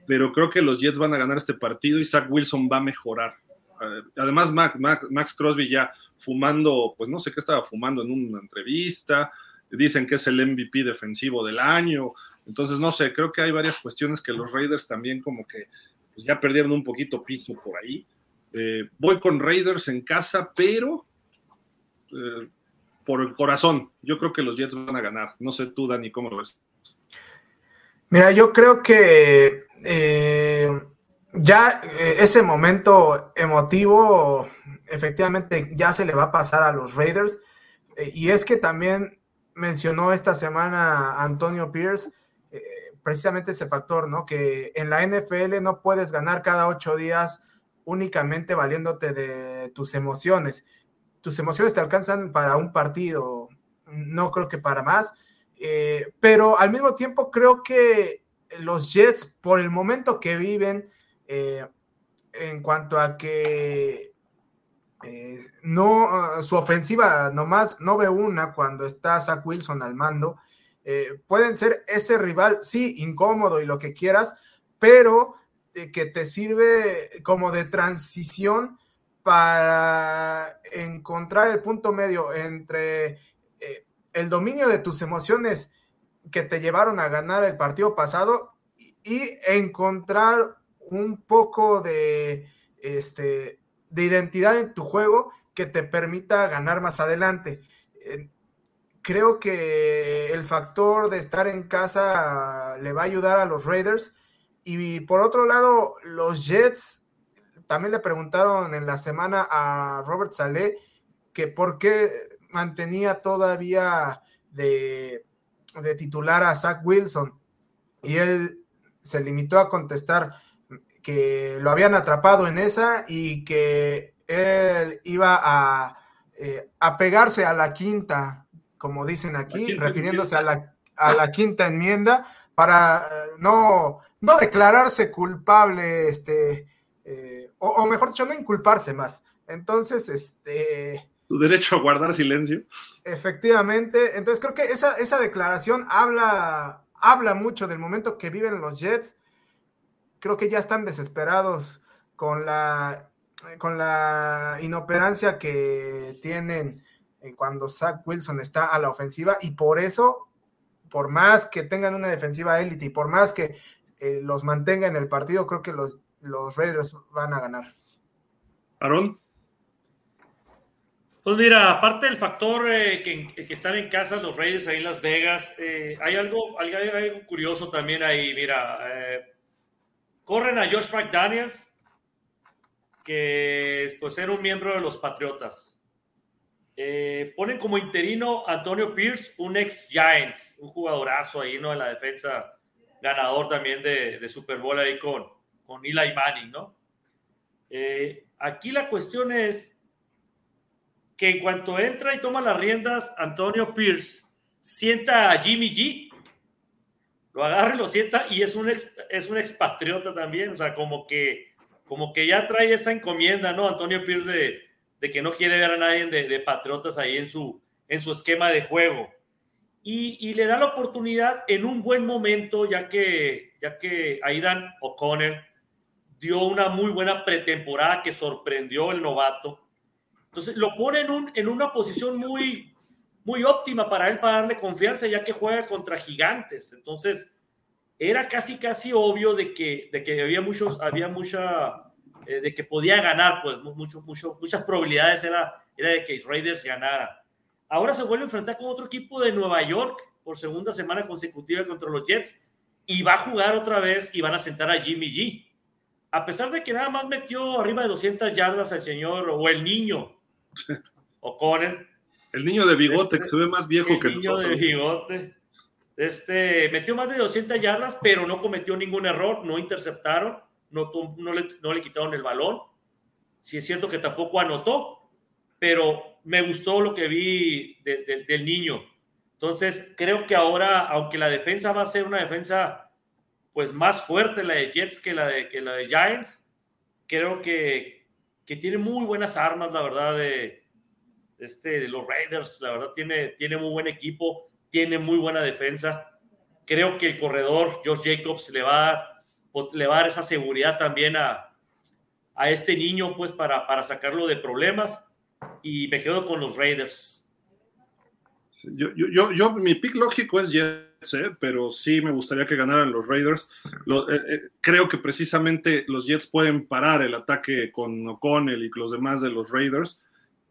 pero 0.06 0.32
creo 0.32 0.50
que 0.50 0.62
los 0.62 0.80
Jets 0.80 0.98
van 0.98 1.14
a 1.14 1.18
ganar 1.18 1.36
este 1.36 1.54
partido 1.54 1.98
y 1.98 2.04
Zach 2.04 2.26
Wilson 2.28 2.68
va 2.70 2.78
a 2.78 2.82
mejorar. 2.82 3.36
Eh, 3.80 4.02
además, 4.16 4.52
Max, 4.52 5.34
Crosby 5.34 5.68
ya 5.68 5.92
fumando, 6.18 6.94
pues 6.96 7.08
no 7.08 7.18
sé 7.18 7.32
qué 7.32 7.40
estaba 7.40 7.64
fumando 7.64 8.02
en 8.02 8.10
una 8.10 8.40
entrevista, 8.40 9.32
dicen 9.70 10.06
que 10.06 10.14
es 10.14 10.26
el 10.26 10.44
MVP 10.46 10.84
defensivo 10.84 11.44
del 11.44 11.58
año, 11.58 12.12
entonces 12.46 12.78
no 12.78 12.92
sé, 12.92 13.12
creo 13.12 13.32
que 13.32 13.42
hay 13.42 13.50
varias 13.50 13.78
cuestiones 13.78 14.22
que 14.22 14.32
los 14.32 14.50
Raiders 14.52 14.86
también 14.86 15.20
como 15.20 15.46
que 15.46 15.68
pues, 16.14 16.26
ya 16.26 16.40
perdieron 16.40 16.72
un 16.72 16.84
poquito 16.84 17.22
piso 17.22 17.54
por 17.54 17.78
ahí. 17.78 18.06
Eh, 18.52 18.88
voy 18.98 19.18
con 19.18 19.40
Raiders 19.40 19.88
en 19.88 20.02
casa, 20.02 20.52
pero 20.54 21.06
eh, 22.12 22.48
por 23.04 23.20
el 23.20 23.34
corazón, 23.34 23.90
yo 24.00 24.18
creo 24.18 24.32
que 24.32 24.42
los 24.42 24.56
Jets 24.56 24.74
van 24.74 24.96
a 24.96 25.00
ganar. 25.00 25.34
No 25.40 25.52
sé 25.52 25.66
tú, 25.66 25.88
Dani, 25.88 26.10
¿cómo 26.10 26.30
lo 26.30 26.38
ves? 26.38 26.58
Mira, 28.10 28.30
yo 28.30 28.52
creo 28.52 28.82
que 28.82 29.64
eh, 29.84 30.70
ya 31.32 31.82
ese 32.18 32.42
momento 32.42 33.32
emotivo 33.34 34.48
efectivamente 34.86 35.72
ya 35.74 35.92
se 35.92 36.04
le 36.04 36.14
va 36.14 36.24
a 36.24 36.32
pasar 36.32 36.62
a 36.62 36.72
los 36.72 36.94
Raiders. 36.94 37.40
Y 38.12 38.30
es 38.30 38.44
que 38.44 38.56
también 38.56 39.18
mencionó 39.54 40.12
esta 40.12 40.34
semana 40.34 41.22
Antonio 41.22 41.72
Pierce 41.72 42.10
precisamente 43.04 43.52
ese 43.52 43.68
factor, 43.68 44.08
¿no? 44.08 44.26
Que 44.26 44.72
en 44.74 44.90
la 44.90 45.06
NFL 45.06 45.62
no 45.62 45.80
puedes 45.82 46.10
ganar 46.10 46.42
cada 46.42 46.66
ocho 46.66 46.96
días 46.96 47.40
únicamente 47.84 48.56
valiéndote 48.56 49.12
de 49.12 49.68
tus 49.68 49.94
emociones. 49.94 50.64
Tus 51.20 51.38
emociones 51.38 51.74
te 51.74 51.80
alcanzan 51.80 52.32
para 52.32 52.56
un 52.56 52.72
partido, 52.72 53.48
no 53.86 54.32
creo 54.32 54.48
que 54.48 54.58
para 54.58 54.82
más. 54.82 55.14
pero 56.18 56.58
al 56.58 56.70
mismo 56.70 56.96
tiempo 56.96 57.30
creo 57.30 57.62
que 57.62 58.24
los 58.58 58.92
Jets, 58.92 59.26
por 59.40 59.60
el 59.60 59.70
momento 59.70 60.18
que 60.18 60.36
viven, 60.36 60.90
eh, 61.26 61.66
en 62.32 62.62
cuanto 62.62 62.98
a 62.98 63.16
que 63.16 64.12
eh, 65.02 65.40
no, 65.62 66.42
su 66.42 66.56
ofensiva 66.56 67.30
nomás 67.32 67.80
no 67.80 67.96
ve 67.96 68.08
una 68.08 68.52
cuando 68.52 68.86
está 68.86 69.20
Zach 69.20 69.44
Wilson 69.46 69.82
al 69.82 69.94
mando, 69.94 70.36
eh, 70.84 71.20
pueden 71.26 71.56
ser 71.56 71.84
ese 71.88 72.18
rival, 72.18 72.58
sí, 72.62 72.94
incómodo 72.98 73.60
y 73.60 73.66
lo 73.66 73.78
que 73.78 73.94
quieras, 73.94 74.34
pero 74.78 75.34
que 75.92 76.06
te 76.06 76.24
sirve 76.24 77.10
como 77.24 77.50
de 77.50 77.64
transición 77.64 78.78
para 79.24 80.60
encontrar 80.70 81.50
el 81.50 81.62
punto 81.62 81.92
medio 81.92 82.32
entre 82.32 83.18
el 84.14 84.28
dominio 84.28 84.68
de 84.68 84.78
tus 84.78 85.02
emociones 85.02 85.70
que 86.30 86.42
te 86.42 86.60
llevaron 86.60 87.00
a 87.00 87.08
ganar 87.08 87.44
el 87.44 87.56
partido 87.56 87.94
pasado 87.94 88.54
y 89.02 89.22
encontrar 89.46 90.56
un 90.80 91.20
poco 91.20 91.80
de, 91.80 92.48
este, 92.78 93.60
de 93.90 94.02
identidad 94.02 94.58
en 94.58 94.72
tu 94.74 94.84
juego 94.84 95.32
que 95.52 95.66
te 95.66 95.82
permita 95.82 96.46
ganar 96.48 96.80
más 96.80 97.00
adelante. 97.00 97.60
Eh, 98.04 98.30
creo 99.04 99.38
que 99.38 100.32
el 100.32 100.44
factor 100.44 101.10
de 101.10 101.18
estar 101.18 101.46
en 101.46 101.64
casa 101.64 102.78
le 102.78 102.92
va 102.92 103.02
a 103.02 103.04
ayudar 103.04 103.38
a 103.38 103.44
los 103.44 103.66
Raiders. 103.66 104.14
Y 104.64 105.00
por 105.00 105.20
otro 105.20 105.44
lado, 105.44 105.94
los 106.02 106.46
Jets 106.46 107.04
también 107.66 107.92
le 107.92 108.00
preguntaron 108.00 108.74
en 108.74 108.86
la 108.86 108.96
semana 108.96 109.46
a 109.48 110.02
Robert 110.06 110.32
Saleh 110.32 110.78
que 111.34 111.48
por 111.48 111.78
qué 111.78 112.38
mantenía 112.48 113.20
todavía 113.20 114.22
de 114.50 115.24
titular 115.98 116.42
a 116.42 116.54
Zach 116.54 116.80
Wilson 116.82 117.38
y 118.02 118.16
él 118.16 118.60
se 119.02 119.20
limitó 119.20 119.58
a 119.58 119.68
contestar 119.68 120.34
que 121.02 121.58
lo 121.60 121.70
habían 121.70 121.94
atrapado 121.94 122.46
en 122.46 122.58
esa 122.58 123.04
y 123.06 123.44
que 123.44 124.14
él 124.26 125.00
iba 125.04 125.38
a, 125.42 125.98
eh, 126.38 126.70
a 126.80 126.96
pegarse 126.96 127.44
a 127.44 127.52
la 127.52 127.74
quinta, 127.74 128.43
como 128.84 129.06
dicen 129.06 129.34
aquí, 129.34 129.72
refiriéndose 129.76 130.36
a 130.36 130.42
la, 130.42 130.74
a 130.94 131.14
la 131.14 131.32
quinta 131.32 131.68
enmienda 131.68 132.26
para 132.54 133.08
eh, 133.10 133.30
no, 133.38 134.00
no 134.20 134.36
declararse 134.36 135.10
culpable, 135.10 136.10
este, 136.10 136.66
eh, 137.02 137.50
o, 137.56 137.68
o, 137.70 137.86
mejor 137.86 138.08
dicho, 138.10 138.26
no 138.26 138.34
inculparse 138.34 138.92
más. 138.92 139.22
Entonces, 139.48 140.10
este, 140.10 141.08
su 141.28 141.38
derecho 141.38 141.76
a 141.76 141.80
guardar 141.80 142.12
silencio. 142.12 142.64
Efectivamente, 143.04 144.18
entonces 144.18 144.38
creo 144.38 144.52
que 144.52 144.70
esa, 144.70 144.98
esa 144.98 145.18
declaración 145.18 145.86
habla, 145.88 146.84
habla 146.92 147.32
mucho 147.32 147.66
del 147.66 147.78
momento 147.78 148.18
que 148.18 148.28
viven 148.28 148.60
los 148.60 148.80
Jets. 148.80 149.16
Creo 150.20 150.36
que 150.36 150.50
ya 150.50 150.58
están 150.58 150.84
desesperados 150.84 151.82
con 152.16 152.44
la, 152.44 153.08
con 153.56 153.78
la 153.78 154.58
inoperancia 154.60 155.38
que 155.38 156.18
tienen 156.20 156.83
cuando 157.32 157.68
Zach 157.68 158.02
Wilson 158.06 158.40
está 158.40 158.66
a 158.66 158.78
la 158.78 158.90
ofensiva 158.90 159.38
y 159.40 159.52
por 159.52 159.78
eso, 159.78 160.28
por 160.90 161.08
más 161.08 161.46
que 161.46 161.62
tengan 161.62 161.94
una 161.94 162.08
defensiva 162.08 162.60
élite 162.60 162.86
y 162.86 162.90
por 162.90 163.08
más 163.08 163.32
que 163.32 163.56
eh, 163.98 164.20
los 164.22 164.44
mantenga 164.44 164.86
en 164.86 164.96
el 164.96 165.08
partido, 165.08 165.46
creo 165.46 165.62
que 165.62 165.72
los, 165.72 166.00
los 166.20 166.56
Raiders 166.56 166.94
van 167.12 167.32
a 167.32 167.40
ganar. 167.40 167.74
Aaron. 168.80 169.18
Pues 171.22 171.38
mira, 171.38 171.70
aparte 171.70 172.06
del 172.06 172.16
factor 172.16 172.70
eh, 172.70 173.02
que, 173.02 173.34
están 173.50 173.76
en 173.76 173.88
casa 173.88 174.16
los 174.16 174.36
Raiders 174.36 174.66
ahí 174.66 174.76
en 174.76 174.84
Las 174.84 175.00
Vegas, 175.00 175.54
eh, 175.58 175.96
hay, 176.02 176.16
algo, 176.16 176.60
hay, 176.60 176.74
algo 176.74 177.24
curioso 177.24 177.70
también 177.70 178.02
ahí. 178.02 178.34
Mira, 178.34 178.78
corren 180.24 180.58
a 180.58 180.70
Josh 180.70 180.92
McDaniels, 180.92 181.72
que 183.02 183.96
pues 184.00 184.18
era 184.18 184.32
un 184.32 184.42
miembro 184.42 184.74
de 184.74 184.80
los 184.80 184.98
Patriotas. 184.98 185.73
Ponen 187.36 187.58
como 187.58 187.78
interino 187.78 188.46
Antonio 188.46 188.94
Pierce, 188.94 189.32
un 189.38 189.56
ex 189.56 189.88
Giants, 189.88 190.58
un 190.60 190.68
jugadorazo 190.68 191.40
ahí, 191.40 191.58
¿no? 191.58 191.72
En 191.72 191.78
la 191.78 191.88
defensa 191.88 192.54
ganador 193.04 193.48
también 193.48 193.82
de, 193.82 194.26
Super 194.28 194.58
Bowl 194.58 194.78
ahí 194.78 194.98
con, 194.98 195.26
con 195.66 195.84
Eli 195.84 196.14
Manning, 196.14 196.50
¿no? 196.50 196.74
Eh, 197.68 198.24
aquí 198.38 198.70
la 198.70 198.88
cuestión 198.88 199.30
es 199.30 199.78
que 201.16 201.28
en 201.28 201.40
cuanto 201.40 201.78
entra 201.78 202.14
y 202.14 202.20
toma 202.20 202.40
las 202.40 202.56
riendas, 202.56 203.14
Antonio 203.18 203.74
Pierce 203.74 204.24
sienta 204.60 205.30
a 205.30 205.42
Jimmy 205.42 205.70
G, 205.70 206.10
lo 207.34 207.44
agarra 207.44 207.74
y 207.74 207.78
lo 207.78 207.86
sienta 207.86 208.26
y 208.30 208.42
es 208.42 208.54
un, 208.56 208.70
es 208.70 209.28
un 209.28 209.36
expatriota 209.36 210.14
también, 210.14 210.50
o 210.50 210.56
sea, 210.56 210.74
como 210.74 211.06
que, 211.06 211.52
como 211.84 212.12
que 212.14 212.26
ya 212.26 212.46
trae 212.46 212.72
esa 212.72 212.90
encomienda, 212.90 213.52
¿no? 213.52 213.68
Antonio 213.68 214.02
Pierce 214.02 214.32
de, 214.32 214.62
de 215.04 215.10
que 215.10 215.20
no 215.20 215.32
quiere 215.32 215.58
ver 215.58 215.72
a 215.72 215.76
nadie 215.76 216.06
de, 216.06 216.28
de, 216.28 216.40
patriotas 216.40 216.96
ahí 216.96 217.18
en 217.18 217.28
su, 217.28 217.60
en 217.88 218.00
su 218.00 218.10
esquema 218.10 218.50
de 218.50 218.62
juego 218.62 219.10
y, 219.86 220.32
le 220.32 220.46
da 220.46 220.58
la 220.58 220.64
oportunidad 220.68 221.44
en 221.46 221.66
un 221.66 221.82
buen 221.82 222.06
momento, 222.06 222.64
ya 222.64 222.88
que, 222.88 223.52
ya 223.60 223.78
que 223.78 224.18
Aidan 224.22 224.74
O'Connor 224.80 225.42
dio 226.18 226.42
una 226.42 226.70
muy 226.70 226.90
buena 226.90 227.22
pretemporada 227.22 228.00
que 228.00 228.10
sorprendió 228.10 228.92
el 228.92 229.02
novato. 229.02 229.60
Entonces 230.30 230.56
lo 230.56 230.74
pone 230.74 231.00
en, 231.00 231.10
un, 231.10 231.32
en 231.34 231.48
una 231.48 231.70
posición 231.70 232.16
muy, 232.16 232.74
muy 233.24 233.44
óptima 233.44 233.90
para 233.90 234.08
él, 234.08 234.20
para 234.20 234.40
darle 234.40 234.56
confianza, 234.56 235.06
ya 235.06 235.22
que 235.22 235.32
juega 235.32 235.66
contra 235.66 235.98
gigantes. 235.98 236.72
Entonces 236.72 237.38
era 237.98 238.26
casi, 238.26 238.56
casi 238.56 238.90
obvio 238.94 239.34
de 239.34 239.52
que, 239.52 239.90
de 239.92 240.02
que 240.02 240.22
había 240.22 240.40
muchos, 240.40 240.80
había 240.80 241.08
mucha, 241.08 241.83
eh, 242.26 242.40
de 242.40 242.54
que 242.54 242.64
podía 242.64 243.00
ganar, 243.00 243.40
pues 243.42 243.58
mucho, 243.62 244.00
mucho, 244.02 244.38
muchas 244.40 244.64
probabilidades 244.64 245.24
era, 245.24 245.64
era 245.76 245.90
de 245.90 246.04
que 246.04 246.22
Raiders 246.26 246.64
ganara. 246.64 247.24
Ahora 247.68 247.94
se 247.94 248.02
vuelve 248.02 248.24
a 248.24 248.26
enfrentar 248.26 248.56
con 248.56 248.68
otro 248.68 248.86
equipo 248.86 249.20
de 249.20 249.32
Nueva 249.32 249.62
York 249.62 249.98
por 250.22 250.36
segunda 250.36 250.72
semana 250.72 251.02
consecutiva 251.02 251.64
contra 251.64 251.90
los 251.90 252.04
Jets 252.06 252.40
y 252.86 253.02
va 253.02 253.14
a 253.14 253.18
jugar 253.18 253.54
otra 253.54 253.80
vez 253.80 254.14
y 254.14 254.20
van 254.20 254.34
a 254.34 254.38
sentar 254.38 254.70
a 254.70 254.80
Jimmy 254.80 255.10
G. 255.10 255.46
A 256.10 256.24
pesar 256.24 256.50
de 256.50 256.62
que 256.62 256.72
nada 256.72 256.90
más 256.90 257.08
metió 257.08 257.60
arriba 257.60 257.82
de 257.82 257.88
200 257.88 258.34
yardas 258.34 258.72
al 258.72 258.80
señor 258.80 259.28
o 259.30 259.48
el 259.48 259.64
niño 259.64 260.12
o 261.20 261.36
Conan. 261.36 261.88
El 262.32 262.44
niño 262.44 262.66
de 262.66 262.76
bigote 262.76 263.16
este, 263.16 263.20
que 263.20 263.28
se 263.28 263.36
ve 263.36 263.46
más 263.46 263.66
viejo 263.66 263.98
que 263.98 264.08
el 264.08 264.18
niño 264.18 264.36
de 264.38 264.54
bigote. 264.54 265.34
Este, 265.96 266.68
metió 266.70 266.94
más 266.96 267.08
de 267.08 267.18
200 267.18 267.60
yardas, 267.60 267.98
pero 268.02 268.26
no 268.26 268.40
cometió 268.40 268.76
ningún 268.76 269.06
error, 269.06 269.44
no 269.44 269.58
interceptaron, 269.58 270.38
no, 270.74 271.32
le, 271.32 271.48
no 271.62 271.72
le 271.72 271.80
quitaron 271.80 272.12
el 272.14 272.22
balón. 272.22 272.60
Si 273.40 273.56
es 273.56 273.66
cierto 273.66 273.88
que 273.88 273.98
tampoco 273.98 274.40
anotó, 274.40 275.10
pero 275.58 276.18
me 276.24 276.42
gustó 276.42 276.80
lo 276.80 276.94
que 276.94 277.08
vi 277.08 277.78
del 277.84 278.44
niño. 278.44 278.82
Entonces, 279.34 279.94
creo 279.96 280.26
que 280.26 280.34
ahora, 280.34 280.80
aunque 280.80 281.18
la 281.18 281.28
defensa 281.28 281.72
va 281.72 281.82
a 281.82 281.86
ser 281.86 282.04
una 282.04 282.20
defensa 282.20 282.90
pues 283.52 283.72
más 283.72 284.04
fuerte 284.04 284.42
la 284.42 284.54
de 284.54 284.72
Jets 284.72 285.00
que 285.00 285.14
la 285.14 285.28
de, 285.28 285.48
que 285.48 285.60
la 285.60 285.74
de 285.74 285.86
Giants, 285.86 286.52
creo 287.06 287.40
que, 287.40 288.06
que 288.44 288.56
tiene 288.56 288.78
muy 288.78 289.06
buenas 289.06 289.36
armas, 289.36 289.72
la 289.72 289.82
verdad, 289.82 290.16
de, 290.16 290.64
este, 291.38 291.80
de 291.80 291.88
los 291.88 292.06
Raiders, 292.06 292.60
la 292.60 292.72
verdad, 292.72 292.92
tiene, 292.94 293.28
tiene 293.28 293.56
muy 293.56 293.70
buen 293.70 293.86
equipo, 293.86 294.50
tiene 294.70 294.98
muy 294.98 295.18
buena 295.18 295.40
defensa. 295.40 296.18
Creo 296.66 296.98
que 296.98 297.06
el 297.06 297.20
corredor, 297.20 297.80
Josh 297.84 298.00
Jacobs, 298.02 298.50
le 298.50 298.62
va, 298.62 299.13
le 299.72 299.86
va 299.86 299.94
a 299.94 299.98
dar 299.98 300.06
esa 300.08 300.22
seguridad 300.22 300.78
también 300.78 301.16
a, 301.16 301.50
a 302.34 302.50
este 302.50 302.76
niño, 302.76 303.16
pues, 303.16 303.32
para, 303.32 303.66
para 303.66 303.82
sacarlo 303.82 304.26
de 304.26 304.36
problemas 304.36 305.06
y 305.62 305.88
me 305.88 306.02
quedo 306.02 306.24
con 306.26 306.40
los 306.40 306.56
Raiders. 306.56 307.28
Yo, 308.62 308.88
yo, 308.94 309.32
yo, 309.32 309.52
mi 309.54 309.74
pick 309.74 309.94
lógico 309.94 310.40
es 310.40 310.50
Jets, 310.50 311.14
¿eh? 311.14 311.30
pero 311.38 311.70
sí 311.70 312.00
me 312.00 312.12
gustaría 312.12 312.46
que 312.46 312.56
ganaran 312.56 312.92
los 312.92 313.06
Raiders. 313.06 313.48
Eh, 313.64 314.20
eh, 314.28 314.40
creo 314.60 314.88
que 314.88 314.96
precisamente 314.96 315.84
los 315.86 316.06
Jets 316.06 316.26
pueden 316.26 316.66
parar 316.66 317.02
el 317.02 317.14
ataque 317.14 317.70
con 317.70 318.08
O'Connell 318.08 318.64
y 318.64 318.70
los 318.74 318.90
demás 318.90 319.20
de 319.20 319.30
los 319.30 319.50
Raiders. 319.50 320.02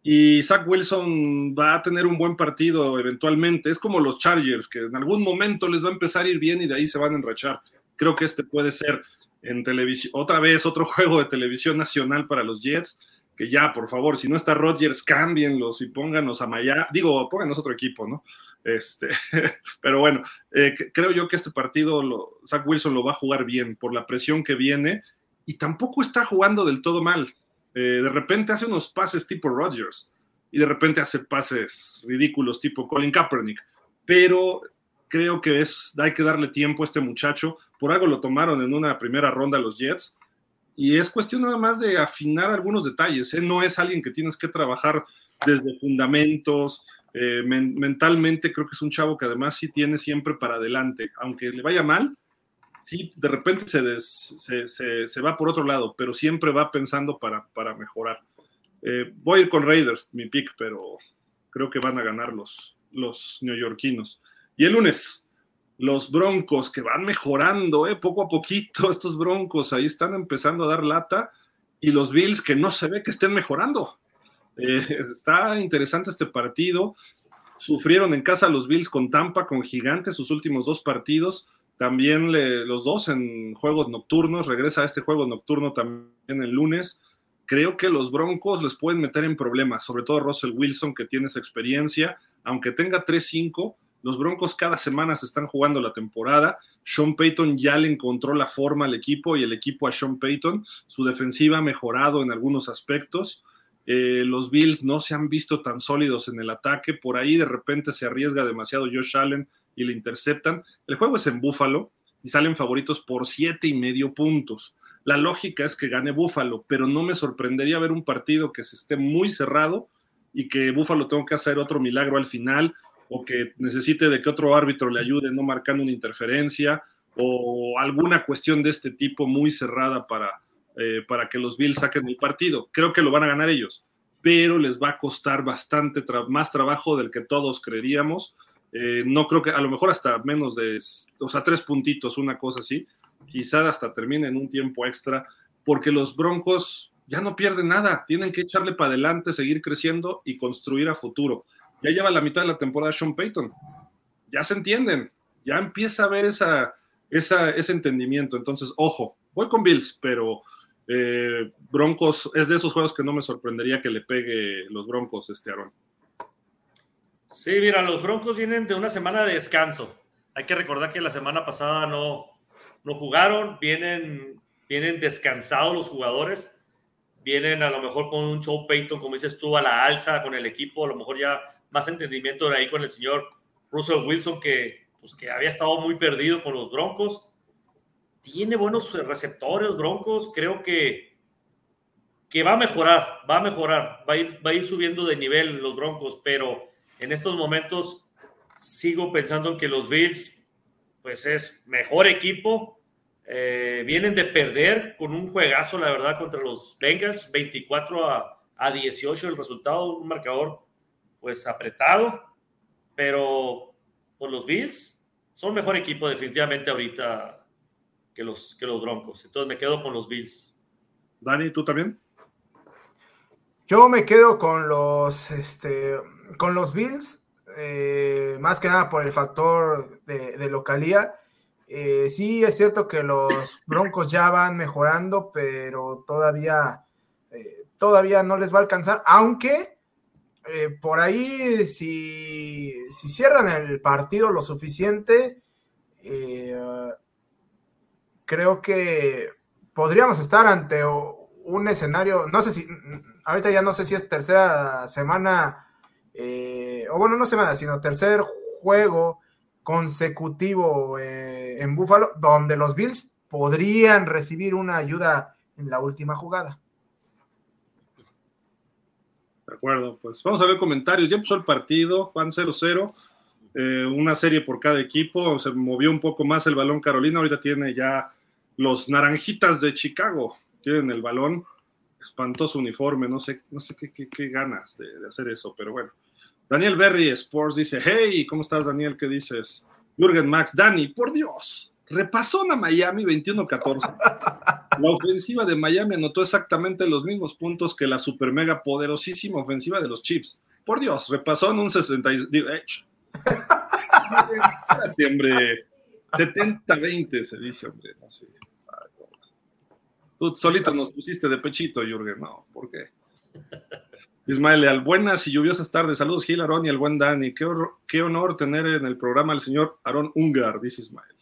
Y 0.04 0.44
Zach 0.44 0.68
Wilson 0.68 1.56
va 1.56 1.76
a 1.76 1.82
tener 1.82 2.06
un 2.06 2.18
buen 2.18 2.36
partido 2.36 3.00
eventualmente. 3.00 3.70
Es 3.70 3.80
como 3.80 4.00
los 4.00 4.20
Chargers, 4.20 4.68
que 4.68 4.80
en 4.80 4.96
algún 4.96 5.24
momento 5.24 5.68
les 5.68 5.84
va 5.84 5.90
a 5.90 5.94
empezar 5.94 6.26
a 6.26 6.30
ir 6.30 6.40
bien 6.40 6.62
y 6.62 6.68
de 6.68 6.76
ahí 6.76 6.86
se 6.86 7.00
van 7.00 7.14
a 7.14 7.16
enrachar. 7.16 7.62
Creo 7.96 8.16
que 8.16 8.26
este 8.26 8.44
puede 8.44 8.72
ser 8.72 9.04
en 9.42 9.64
televisión, 9.64 10.12
otra 10.16 10.40
vez 10.40 10.66
otro 10.66 10.86
juego 10.96 11.20
de 11.20 11.26
televisión 11.26 11.78
nacional 11.78 12.28
para 12.28 12.44
los 12.44 12.62
Jets 12.62 12.98
que 13.36 13.50
ya, 13.50 13.74
por 13.74 13.90
favor, 13.90 14.18
si 14.18 14.28
no 14.28 14.36
está 14.36 14.54
Rodgers, 14.54 15.04
cámbienlos 15.04 15.82
y 15.82 15.88
pónganos 15.88 16.42
a 16.42 16.48
Maya, 16.48 16.88
digo, 16.92 17.28
pónganos 17.30 17.58
otro 17.58 17.74
equipo, 17.74 18.08
¿no? 18.08 18.24
Este, 18.64 19.10
pero 19.82 20.00
bueno, 20.00 20.24
eh, 20.52 20.74
creo 20.94 21.12
yo 21.12 21.28
que 21.28 21.36
este 21.36 21.52
partido 21.52 22.40
Zach 22.48 22.66
Wilson 22.66 22.94
lo 22.94 23.04
va 23.04 23.12
a 23.12 23.16
jugar 23.16 23.44
bien 23.46 23.76
por 23.76 23.94
la 23.94 24.06
presión 24.06 24.44
que 24.44 24.56
viene 24.56 25.04
y 25.46 25.56
tampoco 25.56 26.02
está 26.02 26.26
jugando 26.26 26.64
del 26.64 26.82
todo 26.82 27.04
mal. 27.04 27.34
Eh, 27.74 28.02
de 28.02 28.10
repente 28.10 28.54
hace 28.54 28.68
unos 28.68 28.90
pases 28.90 29.28
tipo 29.28 29.50
Rodgers 29.50 30.12
y 30.52 30.60
de 30.60 30.66
repente 30.66 31.02
hace 31.02 31.20
pases 31.20 32.04
ridículos 32.08 32.60
tipo 32.60 32.88
Colin 32.88 33.12
Kaepernick, 33.12 33.60
pero 34.06 34.62
creo 35.08 35.42
que 35.42 35.60
es, 35.60 35.94
hay 35.98 36.14
que 36.14 36.24
darle 36.24 36.48
tiempo 36.48 36.84
a 36.84 36.86
este 36.86 37.02
muchacho. 37.02 37.58
Por 37.84 37.92
algo 37.92 38.08
lo 38.08 38.22
tomaron 38.22 38.62
en 38.62 38.74
una 38.74 38.98
primera 38.98 39.30
ronda 39.30 39.60
los 39.60 39.78
Jets 39.78 40.16
y 40.74 40.98
es 40.98 41.10
cuestión 41.10 41.42
nada 41.42 41.58
más 41.58 41.82
de 41.82 41.98
afinar 41.98 42.50
algunos 42.50 42.86
detalles. 42.86 43.34
¿eh? 43.34 43.42
No 43.42 43.62
es 43.62 43.78
alguien 43.78 44.02
que 44.02 44.12
tienes 44.12 44.38
que 44.38 44.48
trabajar 44.48 45.04
desde 45.46 45.78
fundamentos. 45.82 46.86
Eh, 47.14 47.44
mentalmente 47.46 48.54
creo 48.54 48.68
que 48.68 48.72
es 48.72 48.82
un 48.82 48.90
chavo 48.90 49.18
que 49.18 49.26
además 49.26 49.58
sí 49.58 49.68
tiene 49.68 49.98
siempre 49.98 50.36
para 50.36 50.56
adelante. 50.56 51.12
Aunque 51.18 51.50
le 51.50 51.62
vaya 51.62 51.84
mal, 51.84 52.16
sí, 52.86 53.12
de 53.18 53.28
repente 53.28 53.66
se, 53.68 54.68
se, 55.10 55.22
va 55.22 55.36
por 55.36 55.50
otro 55.50 55.66
lado, 55.66 55.94
pero 55.98 56.14
siempre 56.14 56.54
va 56.54 56.72
pensando 56.72 57.20
para, 57.20 57.50
para 57.54 57.76
mejorar. 57.76 58.22
Eh, 58.82 59.12
voy 59.14 59.42
a 59.42 59.44
ir 59.44 59.50
con 59.50 59.64
Raiders, 59.64 60.08
mi 60.14 60.30
pick, 60.30 60.56
pero 60.58 61.00
creo 61.50 61.70
que 61.70 61.80
van 61.80 62.00
a 62.00 62.04
ganar 62.04 62.32
los, 62.32 62.78
los 62.94 63.40
neoyorquinos. 63.42 64.22
Y 64.56 64.64
el 64.64 64.72
lunes, 64.72 65.23
los 65.78 66.12
Broncos 66.12 66.72
que 66.72 66.82
van 66.82 67.04
mejorando, 67.04 67.88
eh, 67.88 67.96
poco 67.96 68.24
a 68.24 68.28
poquito, 68.28 68.92
estos 68.92 69.18
Broncos 69.18 69.74
ahí 69.74 69.86
están 69.86 70.14
empezando 70.14 70.64
a 70.64 70.68
dar 70.68 70.84
lata 70.84 71.32
y 71.80 71.92
los 71.92 72.12
Bills 72.12 72.42
que 72.42 72.56
no 72.56 72.72
se 72.72 72.88
ve 72.88 73.04
que 73.04 73.12
estén 73.12 73.34
mejorando. 73.34 74.00
Eh, 74.58 74.86
está 75.12 75.60
interesante 75.60 76.10
este 76.10 76.26
partido. 76.26 76.96
Sufrieron 77.58 78.14
en 78.14 78.22
casa 78.22 78.50
los 78.50 78.68
Bills 78.68 78.90
con 78.90 79.10
Tampa, 79.10 79.48
con 79.48 79.64
Gigantes, 79.64 80.16
sus 80.16 80.32
últimos 80.32 80.66
dos 80.66 80.82
partidos. 80.82 81.48
También 81.78 82.32
los 82.68 82.86
dos 82.86 83.10
en 83.10 83.54
juegos 83.56 83.90
nocturnos. 83.90 84.48
Regresa 84.48 84.84
a 84.84 84.86
este 84.86 85.02
juego 85.02 85.26
nocturno 85.26 85.74
también 85.74 86.14
el 86.28 86.52
lunes. 86.52 87.02
Creo 87.46 87.76
que 87.76 87.90
los 87.90 88.12
Broncos 88.12 88.64
les 88.64 88.76
pueden 88.76 89.02
meter 89.02 89.26
en 89.26 89.36
problemas, 89.36 89.84
sobre 89.84 90.04
todo 90.04 90.22
Russell 90.22 90.54
Wilson, 90.56 90.94
que 90.94 91.06
tiene 91.06 91.28
esa 91.28 91.40
experiencia. 91.40 92.18
Aunque 92.44 92.72
tenga 92.72 93.04
3-5, 93.04 93.76
los 94.04 94.18
Broncos 94.18 94.54
cada 94.54 94.78
semana 94.78 95.16
se 95.16 95.26
están 95.26 95.48
jugando 95.48 95.80
la 95.80 95.94
temporada. 95.94 96.60
Sean 96.84 97.16
Payton 97.16 97.58
ya 97.58 97.78
le 97.78 97.90
encontró 97.90 98.34
la 98.36 98.48
forma 98.48 98.86
al 98.86 98.94
equipo 98.94 99.38
y 99.38 99.44
el 99.44 99.54
equipo 99.54 99.88
a 99.88 99.94
Sean 99.94 100.20
Payton. 100.20 100.66
Su 100.88 101.06
defensiva 101.06 101.60
ha 101.60 101.62
mejorado 101.62 102.22
en 102.22 102.30
algunos 102.30 102.68
aspectos. 102.68 103.44
Eh, 103.86 104.24
los 104.26 104.52
Bills 104.52 104.84
no 104.84 105.00
se 105.00 105.14
han 105.14 105.30
visto 105.30 105.62
tan 105.62 105.80
sólidos 105.80 106.28
en 106.28 106.42
el 106.42 106.50
ataque. 106.50 106.94
Por 106.94 107.16
ahí 107.18 107.38
de 107.38 107.46
repente 107.46 107.94
se 107.94 108.06
arriesga 108.06 108.44
demasiado 108.44 108.88
Josh 108.94 109.16
Allen 109.16 109.48
y 109.74 109.86
le 109.86 109.94
interceptan. 109.94 110.64
El 110.86 110.96
juego 110.96 111.16
es 111.16 111.26
en 111.28 111.40
Búfalo 111.40 111.92
y 112.22 112.28
salen 112.28 112.58
favoritos 112.58 113.00
por 113.00 113.26
siete 113.26 113.68
y 113.68 113.74
medio 113.74 114.14
puntos. 114.14 114.76
La 115.06 115.16
lógica 115.16 115.64
es 115.64 115.78
que 115.78 115.88
gane 115.88 116.12
Búfalo, 116.12 116.66
pero 116.68 116.88
no 116.88 117.04
me 117.04 117.16
sorprendería 117.16 117.80
ver 117.80 117.94
un 117.94 118.04
partido 118.04 118.52
que 118.52 118.66
se 118.66 118.76
esté 118.76 118.98
muy 118.98 119.30
cerrado 119.30 119.88
y 120.34 120.50
que 120.50 120.72
Buffalo 120.72 121.08
tenga 121.08 121.26
que 121.26 121.36
hacer 121.36 121.58
otro 121.58 121.80
milagro 121.80 122.18
al 122.18 122.26
final 122.26 122.74
o 123.10 123.24
que 123.24 123.54
necesite 123.58 124.10
de 124.10 124.22
que 124.22 124.30
otro 124.30 124.56
árbitro 124.56 124.90
le 124.90 125.00
ayude 125.00 125.32
no 125.32 125.44
marcando 125.44 125.84
una 125.84 125.92
interferencia 125.92 126.84
o 127.16 127.78
alguna 127.78 128.24
cuestión 128.24 128.64
de 128.64 128.70
este 128.70 128.92
tipo 128.92 129.28
muy 129.28 129.52
cerrada 129.52 130.08
para, 130.08 130.42
eh, 130.78 131.04
para 131.08 131.30
que 131.30 131.38
los 131.38 131.58
Bills 131.58 131.80
saquen 131.80 132.08
el 132.08 132.16
partido. 132.16 132.70
Creo 132.72 132.92
que 132.92 133.02
lo 133.02 133.12
van 133.12 133.24
a 133.24 133.28
ganar 133.28 133.50
ellos, 133.50 133.86
pero 134.22 134.58
les 134.58 134.82
va 134.82 134.90
a 134.90 134.98
costar 134.98 135.44
bastante 135.44 136.04
más 136.30 136.52
trabajo 136.52 136.98
del 136.98 137.12
que 137.12 137.22
todos 137.22 137.62
creeríamos. 137.62 138.36
Eh, 138.72 139.04
no 139.06 139.28
creo 139.28 139.42
que, 139.42 139.52
a 139.52 139.62
lo 139.62 139.70
mejor 139.70 139.92
hasta 139.92 140.18
menos 140.20 140.56
de, 140.56 140.80
o 141.20 141.30
sea, 141.30 141.44
tres 141.44 141.62
puntitos, 141.62 142.18
una 142.18 142.40
cosa 142.40 142.62
así, 142.62 142.88
quizá 143.28 143.68
hasta 143.68 143.94
termine 143.94 144.28
en 144.28 144.38
un 144.38 144.50
tiempo 144.50 144.86
extra, 144.86 145.28
porque 145.64 145.92
los 145.92 146.16
Broncos 146.16 146.92
ya 147.06 147.22
no 147.22 147.36
pierden 147.36 147.68
nada, 147.68 148.06
tienen 148.08 148.32
que 148.32 148.42
echarle 148.42 148.74
para 148.74 148.90
adelante, 148.90 149.34
seguir 149.34 149.62
creciendo 149.62 150.22
y 150.26 150.38
construir 150.38 150.90
a 150.90 150.96
futuro. 150.96 151.46
Ya 151.84 151.92
lleva 151.92 152.10
la 152.10 152.22
mitad 152.22 152.42
de 152.42 152.48
la 152.48 152.58
temporada 152.58 152.92
Sean 152.92 153.16
Payton, 153.16 153.52
ya 154.32 154.44
se 154.44 154.56
entienden, 154.56 155.12
ya 155.46 155.58
empieza 155.58 156.04
a 156.04 156.06
haber 156.08 156.26
esa, 156.26 156.74
ese 157.10 157.72
entendimiento. 157.72 158.38
Entonces, 158.38 158.72
ojo, 158.78 159.18
voy 159.34 159.48
con 159.50 159.64
Bills, 159.64 159.98
pero 160.02 160.42
eh, 160.88 161.52
Broncos 161.70 162.32
es 162.34 162.48
de 162.48 162.56
esos 162.56 162.74
juegos 162.74 162.94
que 162.94 163.04
no 163.04 163.14
me 163.14 163.22
sorprendería 163.22 163.82
que 163.82 163.90
le 163.90 164.02
pegue 164.02 164.66
los 164.70 164.88
Broncos 164.88 165.30
este 165.30 165.52
Aaron. 165.52 165.72
Sí, 167.28 167.52
mira, 167.60 167.82
los 167.82 168.02
Broncos 168.02 168.38
vienen 168.38 168.68
de 168.68 168.76
una 168.76 168.90
semana 168.90 169.24
de 169.24 169.34
descanso. 169.34 170.00
Hay 170.36 170.46
que 170.46 170.56
recordar 170.56 170.92
que 170.92 171.02
la 171.02 171.10
semana 171.10 171.46
pasada 171.46 171.88
no, 171.88 172.26
no 172.84 172.96
jugaron, 172.96 173.58
vienen, 173.60 174.40
vienen 174.68 175.00
descansados 175.00 175.74
los 175.74 175.90
jugadores, 175.90 176.60
vienen 177.24 177.64
a 177.64 177.70
lo 177.70 177.82
mejor 177.82 178.10
con 178.10 178.24
un 178.24 178.42
show 178.42 178.68
Payton, 178.68 179.00
como 179.00 179.14
dices 179.16 179.38
tú, 179.38 179.58
a 179.58 179.62
la 179.62 179.86
alza 179.86 180.22
con 180.22 180.36
el 180.36 180.46
equipo, 180.46 180.86
a 180.86 180.90
lo 180.90 180.96
mejor 180.96 181.20
ya 181.20 181.40
más 181.74 181.88
entendimiento 181.88 182.48
de 182.50 182.58
ahí 182.58 182.70
con 182.70 182.84
el 182.84 182.90
señor 182.90 183.28
Russell 183.72 184.06
Wilson, 184.06 184.40
que, 184.40 184.86
pues, 185.00 185.16
que 185.16 185.32
había 185.32 185.50
estado 185.50 185.82
muy 185.82 185.96
perdido 185.96 186.44
con 186.44 186.54
los 186.54 186.72
Broncos. 186.72 187.28
Tiene 188.22 188.56
buenos 188.56 188.94
receptores, 188.94 189.76
Broncos, 189.76 190.32
creo 190.34 190.62
que, 190.62 191.18
que 192.30 192.44
va 192.44 192.54
a 192.54 192.58
mejorar, 192.58 193.22
va 193.30 193.38
a 193.38 193.42
mejorar, 193.42 194.06
va 194.08 194.14
a, 194.14 194.18
ir, 194.18 194.40
va 194.46 194.52
a 194.52 194.54
ir 194.54 194.64
subiendo 194.64 195.06
de 195.06 195.16
nivel 195.16 195.58
los 195.58 195.76
Broncos, 195.76 196.22
pero 196.24 196.70
en 197.00 197.12
estos 197.12 197.36
momentos 197.36 198.08
sigo 198.56 199.12
pensando 199.12 199.52
en 199.52 199.58
que 199.58 199.68
los 199.68 199.90
Bills 199.90 200.48
pues 201.02 201.26
es 201.26 201.64
mejor 201.68 202.08
equipo. 202.08 202.80
Eh, 203.26 203.84
vienen 203.86 204.16
de 204.16 204.26
perder 204.26 204.96
con 204.98 205.14
un 205.14 205.28
juegazo, 205.28 205.78
la 205.78 205.90
verdad, 205.90 206.18
contra 206.18 206.42
los 206.42 206.78
Bengals, 206.80 207.32
24 207.32 208.10
a, 208.10 208.40
18 208.72 209.28
el 209.28 209.36
resultado, 209.36 209.98
un 209.98 210.08
marcador 210.08 210.62
pues 211.24 211.48
apretado, 211.48 212.22
pero 212.96 213.74
por 214.18 214.30
los 214.30 214.46
Bills 214.46 215.02
son 215.34 215.54
mejor 215.54 215.78
equipo 215.78 216.10
definitivamente 216.10 216.70
ahorita 216.70 217.48
que 218.14 218.26
los, 218.26 218.58
que 218.60 218.66
los 218.68 218.82
Broncos. 218.82 219.24
Entonces 219.24 219.48
me 219.48 219.58
quedo 219.58 219.82
con 219.82 219.94
los 219.94 220.10
Bills. 220.10 220.54
Dani, 221.22 221.54
¿tú 221.54 221.64
también? 221.64 221.98
Yo 223.68 223.88
me 223.88 224.04
quedo 224.04 224.38
con 224.38 224.68
los, 224.68 225.32
este, 225.32 225.96
con 226.38 226.54
los 226.56 226.74
Bills 226.74 227.24
eh, 227.56 228.36
más 228.42 228.60
que 228.60 228.68
nada 228.68 228.90
por 228.90 229.06
el 229.06 229.14
factor 229.14 230.02
de, 230.02 230.50
localía. 230.50 231.16
Eh, 231.68 232.10
sí, 232.10 232.44
es 232.44 232.58
cierto 232.58 232.86
que 232.86 233.02
los 233.02 233.62
Broncos 233.66 234.12
ya 234.12 234.30
van 234.30 234.58
mejorando, 234.58 235.32
pero 235.32 236.04
todavía, 236.06 236.84
eh, 237.32 237.66
todavía 237.78 238.24
no 238.24 238.36
les 238.36 238.54
va 238.54 238.58
a 238.58 238.64
alcanzar, 238.64 239.02
aunque 239.06 239.73
por 240.82 241.00
ahí 241.00 241.66
si, 241.66 242.74
si, 242.90 243.10
cierran 243.10 243.48
el 243.48 243.80
partido 243.80 244.30
lo 244.30 244.42
suficiente, 244.42 245.38
creo 248.26 248.62
que 248.62 249.30
podríamos 249.74 250.20
estar 250.20 250.46
ante 250.48 250.84
un 250.86 251.68
escenario, 251.68 252.28
no 252.28 252.42
sé 252.42 252.52
si, 252.52 252.68
ahorita 253.26 253.52
ya 253.52 253.62
no 253.62 253.74
sé 253.74 253.86
si 253.86 253.96
es 253.96 254.08
tercera 254.10 254.88
semana 254.88 255.68
eh, 256.14 256.86
o 256.92 256.98
bueno, 256.98 257.18
no 257.18 257.26
semana, 257.26 257.56
sino 257.56 257.82
tercer 257.82 258.22
juego 258.62 259.20
consecutivo 259.64 261.00
eh, 261.00 261.62
en 261.62 261.76
Buffalo, 261.76 262.12
donde 262.18 262.56
los 262.56 262.76
Bills 262.76 263.12
podrían 263.28 264.06
recibir 264.06 264.54
una 264.54 264.78
ayuda 264.78 265.38
en 265.58 265.70
la 265.70 265.80
última 265.80 266.16
jugada. 266.16 266.60
De 269.48 269.56
acuerdo, 269.56 270.00
pues 270.02 270.24
vamos 270.24 270.42
a 270.42 270.46
ver 270.46 270.58
comentarios. 270.58 271.10
Ya 271.10 271.16
empezó 271.16 271.36
el 271.36 271.44
partido, 271.44 272.12
van 272.16 272.32
0-0, 272.32 272.94
eh, 273.56 273.86
una 273.86 274.16
serie 274.16 274.42
por 274.42 274.60
cada 274.60 274.80
equipo. 274.80 275.38
Se 275.40 275.52
movió 275.52 275.92
un 275.92 276.00
poco 276.00 276.24
más 276.24 276.48
el 276.48 276.56
balón 276.56 276.80
Carolina, 276.80 277.20
ahorita 277.20 277.40
tiene 277.40 277.74
ya 277.74 278.12
los 278.58 278.90
naranjitas 278.90 279.62
de 279.62 279.74
Chicago, 279.74 280.38
tienen 280.62 280.92
el 280.92 281.02
balón 281.02 281.46
espantoso 282.02 282.60
uniforme, 282.60 283.08
no 283.08 283.20
sé, 283.20 283.42
no 283.50 283.60
sé 283.60 283.76
qué, 283.76 284.28
ganas 284.30 284.78
de, 284.78 284.88
hacer 285.08 285.30
eso, 285.30 285.56
pero 285.58 285.72
bueno. 285.72 285.92
Daniel 286.50 286.76
Berry 286.76 287.10
Sports 287.10 287.56
dice, 287.56 287.80
hey, 287.84 288.26
¿cómo 288.26 288.42
estás 288.42 288.66
Daniel? 288.66 288.98
¿Qué 288.98 289.08
dices? 289.08 289.66
Jürgen 289.98 290.28
Max, 290.28 290.52
Dani, 290.56 290.90
por 290.90 291.14
Dios, 291.14 291.72
repasó 291.90 292.44
a 292.52 292.56
Miami 292.56 293.06
21-14. 293.06 294.63
La 294.80 294.92
ofensiva 294.92 295.46
de 295.46 295.56
Miami 295.56 295.96
anotó 295.96 296.22
exactamente 296.22 296.88
los 296.88 297.04
mismos 297.04 297.36
puntos 297.36 297.76
que 297.76 297.88
la 297.88 298.00
super 298.00 298.32
mega 298.32 298.64
poderosísima 298.64 299.40
ofensiva 299.40 299.82
de 299.82 299.88
los 299.88 300.02
Chiefs. 300.02 300.42
Por 300.66 300.80
Dios, 300.80 301.10
repasó 301.10 301.52
en 301.52 301.60
un 301.60 301.70
60. 301.70 302.10
hombre. 305.08 305.68
70-20 306.12 307.24
se 307.24 307.40
dice, 307.40 307.68
hombre. 307.68 307.96
Sé. 308.08 308.28
Tú 310.20 310.34
solito 310.36 310.74
nos 310.74 310.92
pusiste 310.92 311.28
de 311.28 311.38
pechito, 311.38 311.82
Jürgen, 311.82 312.20
no, 312.20 312.46
¿por 312.54 312.70
qué? 312.70 312.92
Ismael 314.26 314.62
Leal, 314.62 314.82
buenas 314.82 315.28
y 315.28 315.34
lluviosas 315.34 315.70
tardes. 315.70 315.98
Saludos, 315.98 316.24
Gil, 316.24 316.40
Aarón 316.40 316.66
y 316.66 316.70
el 316.70 316.78
buen 316.78 316.98
Dani. 316.98 317.34
Qué, 317.34 318.02
honor 318.02 318.38
tener 318.38 318.66
en 318.68 318.86
el 318.86 318.98
programa 318.98 319.34
al 319.34 319.42
señor 319.42 319.80
Aarón 319.84 320.12
Ungar, 320.16 320.62
dice 320.62 320.82
Ismael. 320.82 321.13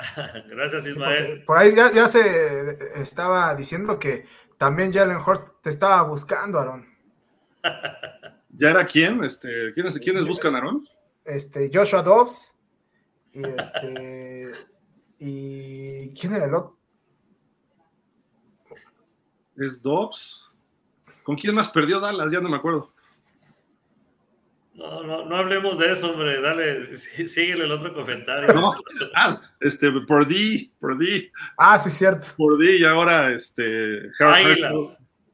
Gracias, 0.48 0.86
Ismael. 0.86 1.44
por 1.44 1.58
ahí 1.58 1.74
ya, 1.74 2.06
se 2.08 3.00
estaba 3.00 3.54
diciendo 3.54 3.98
que 3.98 4.26
también 4.58 4.92
Jalen 4.92 5.18
Horst 5.24 5.48
te 5.62 5.70
estaba 5.70 6.02
buscando, 6.02 6.58
Aarón. 6.58 6.86
¿Ya 8.50 8.70
era 8.70 8.86
quién? 8.86 9.22
Este, 9.24 9.72
¿quiénes, 9.74 9.98
¿Quiénes 9.98 10.26
buscan, 10.26 10.54
Aarón? 10.54 10.86
Este, 11.24 11.70
Joshua 11.72 12.02
Dobbs. 12.02 12.54
Y 13.32 13.44
este. 13.44 14.52
¿Y 15.18 16.14
quién 16.14 16.34
era 16.34 16.46
el 16.46 16.54
otro? 16.54 16.80
es 19.66 19.82
Dobbs. 19.82 20.48
¿Con 21.22 21.36
quién 21.36 21.54
más 21.54 21.68
perdió 21.68 22.00
Dallas? 22.00 22.30
Ya 22.32 22.40
no 22.40 22.48
me 22.48 22.56
acuerdo. 22.56 22.92
No, 24.80 25.02
no, 25.02 25.26
no 25.26 25.36
hablemos 25.36 25.78
de 25.78 25.92
eso, 25.92 26.10
hombre. 26.10 26.40
Dale, 26.40 26.96
síguele 26.96 27.64
el 27.64 27.72
otro 27.72 27.92
comentario. 27.92 28.54
No, 28.54 28.72
ah, 29.14 29.38
este, 29.60 29.92
por 29.92 30.26
D, 30.26 30.70
por 30.80 30.96
D. 30.96 31.30
Ah, 31.58 31.78
sí, 31.78 31.90
cierto. 31.90 32.28
Por 32.38 32.56
D 32.56 32.78
y 32.78 32.84
ahora, 32.84 33.30
este, 33.30 34.10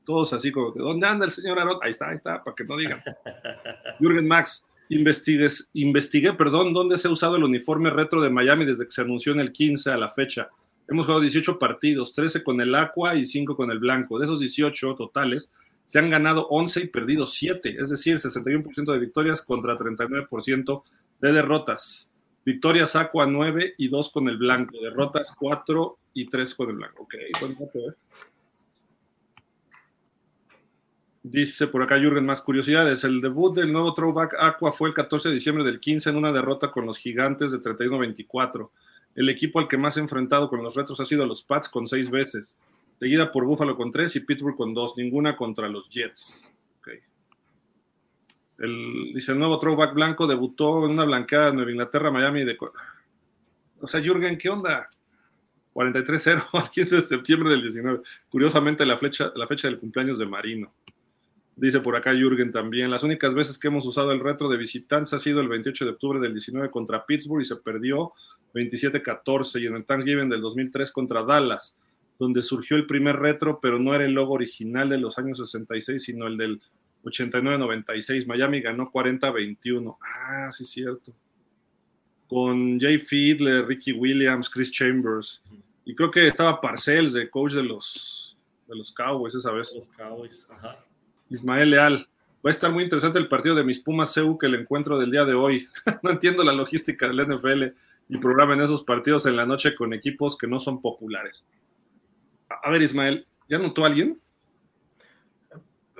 todos 0.04 0.32
así 0.32 0.50
como, 0.50 0.72
¿dónde 0.72 1.06
anda 1.06 1.26
el 1.26 1.30
señor 1.30 1.60
Aaron? 1.60 1.78
Ahí 1.80 1.92
está, 1.92 2.08
ahí 2.08 2.16
está, 2.16 2.42
para 2.42 2.56
que 2.56 2.64
no 2.64 2.76
digan. 2.76 2.98
Jürgen 4.00 4.26
Max, 4.26 4.66
investigues, 4.88 5.70
investigué, 5.74 6.32
perdón, 6.32 6.74
dónde 6.74 6.98
se 6.98 7.06
ha 7.06 7.12
usado 7.12 7.36
el 7.36 7.44
uniforme 7.44 7.90
retro 7.90 8.20
de 8.20 8.30
Miami 8.30 8.64
desde 8.64 8.84
que 8.84 8.90
se 8.90 9.02
anunció 9.02 9.32
en 9.32 9.38
el 9.38 9.52
15 9.52 9.90
a 9.90 9.96
la 9.96 10.08
fecha. 10.08 10.48
Hemos 10.88 11.06
jugado 11.06 11.20
18 11.20 11.56
partidos, 11.60 12.12
13 12.14 12.42
con 12.42 12.60
el 12.60 12.74
Aqua 12.74 13.14
y 13.14 13.24
5 13.24 13.54
con 13.56 13.70
el 13.70 13.78
Blanco. 13.78 14.18
De 14.18 14.24
esos 14.24 14.40
18 14.40 14.96
totales, 14.96 15.52
se 15.86 16.00
han 16.00 16.10
ganado 16.10 16.48
11 16.48 16.80
y 16.80 16.86
perdido 16.88 17.26
7, 17.26 17.76
es 17.78 17.88
decir, 17.90 18.16
61% 18.16 18.92
de 18.92 18.98
victorias 18.98 19.40
contra 19.40 19.78
39% 19.78 20.82
de 21.20 21.32
derrotas. 21.32 22.10
Victorias 22.44 22.94
Aqua 22.96 23.26
9 23.26 23.74
y 23.78 23.88
2 23.88 24.10
con 24.10 24.28
el 24.28 24.36
Blanco, 24.36 24.78
derrotas 24.82 25.32
4 25.38 25.98
y 26.14 26.26
3 26.26 26.54
con 26.54 26.70
el 26.70 26.76
Blanco. 26.76 27.04
Ok, 27.04 27.14
bueno, 27.40 27.56
¿eh? 27.74 27.94
Dice 31.22 31.66
por 31.68 31.82
acá 31.82 31.98
Jürgen, 31.98 32.26
más 32.26 32.42
curiosidades. 32.42 33.02
El 33.04 33.20
debut 33.20 33.54
del 33.56 33.72
nuevo 33.72 33.94
Throwback 33.94 34.34
Aqua 34.38 34.72
fue 34.72 34.88
el 34.88 34.94
14 34.94 35.28
de 35.28 35.34
diciembre 35.34 35.64
del 35.64 35.80
15 35.80 36.10
en 36.10 36.16
una 36.16 36.30
derrota 36.30 36.70
con 36.70 36.86
los 36.86 36.98
gigantes 36.98 37.50
de 37.50 37.58
31-24. 37.58 38.70
El 39.16 39.28
equipo 39.28 39.58
al 39.58 39.66
que 39.66 39.78
más 39.78 39.96
ha 39.96 40.00
enfrentado 40.00 40.48
con 40.48 40.62
los 40.62 40.74
retos 40.74 41.00
ha 41.00 41.04
sido 41.04 41.26
los 41.26 41.42
Pats 41.42 41.68
con 41.68 41.86
seis 41.88 42.10
veces, 42.10 42.58
seguida 42.98 43.30
por 43.30 43.44
Buffalo 43.44 43.76
con 43.76 43.90
tres 43.90 44.16
y 44.16 44.20
Pittsburgh 44.20 44.56
con 44.56 44.74
dos, 44.74 44.94
ninguna 44.96 45.36
contra 45.36 45.68
los 45.68 45.88
Jets. 45.88 46.52
El, 48.58 49.12
dice 49.14 49.32
el 49.32 49.38
nuevo 49.38 49.58
throwback 49.58 49.92
blanco 49.92 50.26
debutó 50.26 50.86
en 50.86 50.92
una 50.92 51.04
blanqueada 51.04 51.50
en 51.50 51.56
Nueva 51.56 51.70
Inglaterra, 51.70 52.10
Miami. 52.10 52.44
De, 52.44 52.56
o 53.80 53.86
sea, 53.86 54.00
Jürgen, 54.00 54.38
¿qué 54.38 54.48
onda? 54.48 54.88
43-0 55.74 56.44
al 56.54 56.70
15 56.70 56.96
de 56.96 57.02
septiembre 57.02 57.50
del 57.50 57.62
19. 57.62 58.00
Curiosamente, 58.30 58.86
la, 58.86 58.96
flecha, 58.96 59.30
la 59.34 59.46
fecha 59.46 59.68
del 59.68 59.78
cumpleaños 59.78 60.18
de 60.18 60.26
Marino. 60.26 60.72
Dice 61.54 61.80
por 61.80 61.96
acá 61.96 62.14
Jürgen 62.14 62.52
también. 62.52 62.90
Las 62.90 63.02
únicas 63.02 63.34
veces 63.34 63.58
que 63.58 63.68
hemos 63.68 63.86
usado 63.86 64.12
el 64.12 64.20
retro 64.20 64.48
de 64.48 64.56
visitantes 64.56 65.12
ha 65.12 65.18
sido 65.18 65.40
el 65.40 65.48
28 65.48 65.84
de 65.84 65.90
octubre 65.90 66.20
del 66.20 66.32
19 66.32 66.70
contra 66.70 67.04
Pittsburgh 67.04 67.42
y 67.42 67.46
se 67.46 67.56
perdió 67.56 68.12
27-14 68.54 69.62
y 69.62 69.66
en 69.66 69.76
el 69.76 69.84
Thanksgiving 69.84 70.28
del 70.28 70.40
2003 70.40 70.92
contra 70.92 71.24
Dallas, 71.24 71.78
donde 72.18 72.42
surgió 72.42 72.76
el 72.76 72.86
primer 72.86 73.16
retro, 73.16 73.58
pero 73.60 73.78
no 73.78 73.94
era 73.94 74.04
el 74.04 74.12
logo 74.12 74.34
original 74.34 74.88
de 74.88 74.98
los 74.98 75.18
años 75.18 75.38
66, 75.38 76.02
sino 76.02 76.26
el 76.26 76.36
del 76.36 76.60
89-96. 77.04 78.26
Miami 78.26 78.60
ganó 78.60 78.90
40-21. 78.90 79.96
Ah, 80.00 80.50
sí, 80.52 80.64
cierto. 80.64 81.12
Con 82.28 82.80
Jay 82.80 82.98
Fiedler, 82.98 83.66
Ricky 83.66 83.92
Williams, 83.92 84.50
Chris 84.50 84.72
Chambers. 84.72 85.42
Y 85.84 85.94
creo 85.94 86.10
que 86.10 86.26
estaba 86.26 86.60
Parcells, 86.60 87.12
de 87.12 87.30
coach 87.30 87.52
de 87.52 87.62
los, 87.62 88.36
de 88.66 88.76
los 88.76 88.90
Cowboys 88.92 89.34
esa 89.34 89.52
vez. 89.52 89.72
Los 89.74 89.88
Cowboys, 89.88 90.48
ajá. 90.50 90.84
Ismael 91.30 91.70
Leal. 91.70 92.08
Va 92.44 92.50
a 92.50 92.52
estar 92.52 92.72
muy 92.72 92.84
interesante 92.84 93.18
el 93.18 93.28
partido 93.28 93.54
de 93.54 93.64
mis 93.64 93.80
Pumas 93.80 94.12
CEU 94.12 94.38
que 94.38 94.46
el 94.46 94.54
encuentro 94.54 94.98
del 94.98 95.10
día 95.10 95.24
de 95.24 95.34
hoy. 95.34 95.68
no 96.02 96.10
entiendo 96.10 96.44
la 96.44 96.52
logística 96.52 97.08
del 97.08 97.26
NFL 97.26 97.64
y 98.08 98.18
programen 98.18 98.60
esos 98.60 98.84
partidos 98.84 99.26
en 99.26 99.36
la 99.36 99.46
noche 99.46 99.74
con 99.74 99.92
equipos 99.92 100.36
que 100.36 100.46
no 100.46 100.60
son 100.60 100.80
populares. 100.80 101.46
A 102.66 102.70
ver, 102.70 102.82
Ismael, 102.82 103.24
¿ya 103.48 103.60
notó 103.60 103.84
alguien? 103.84 104.20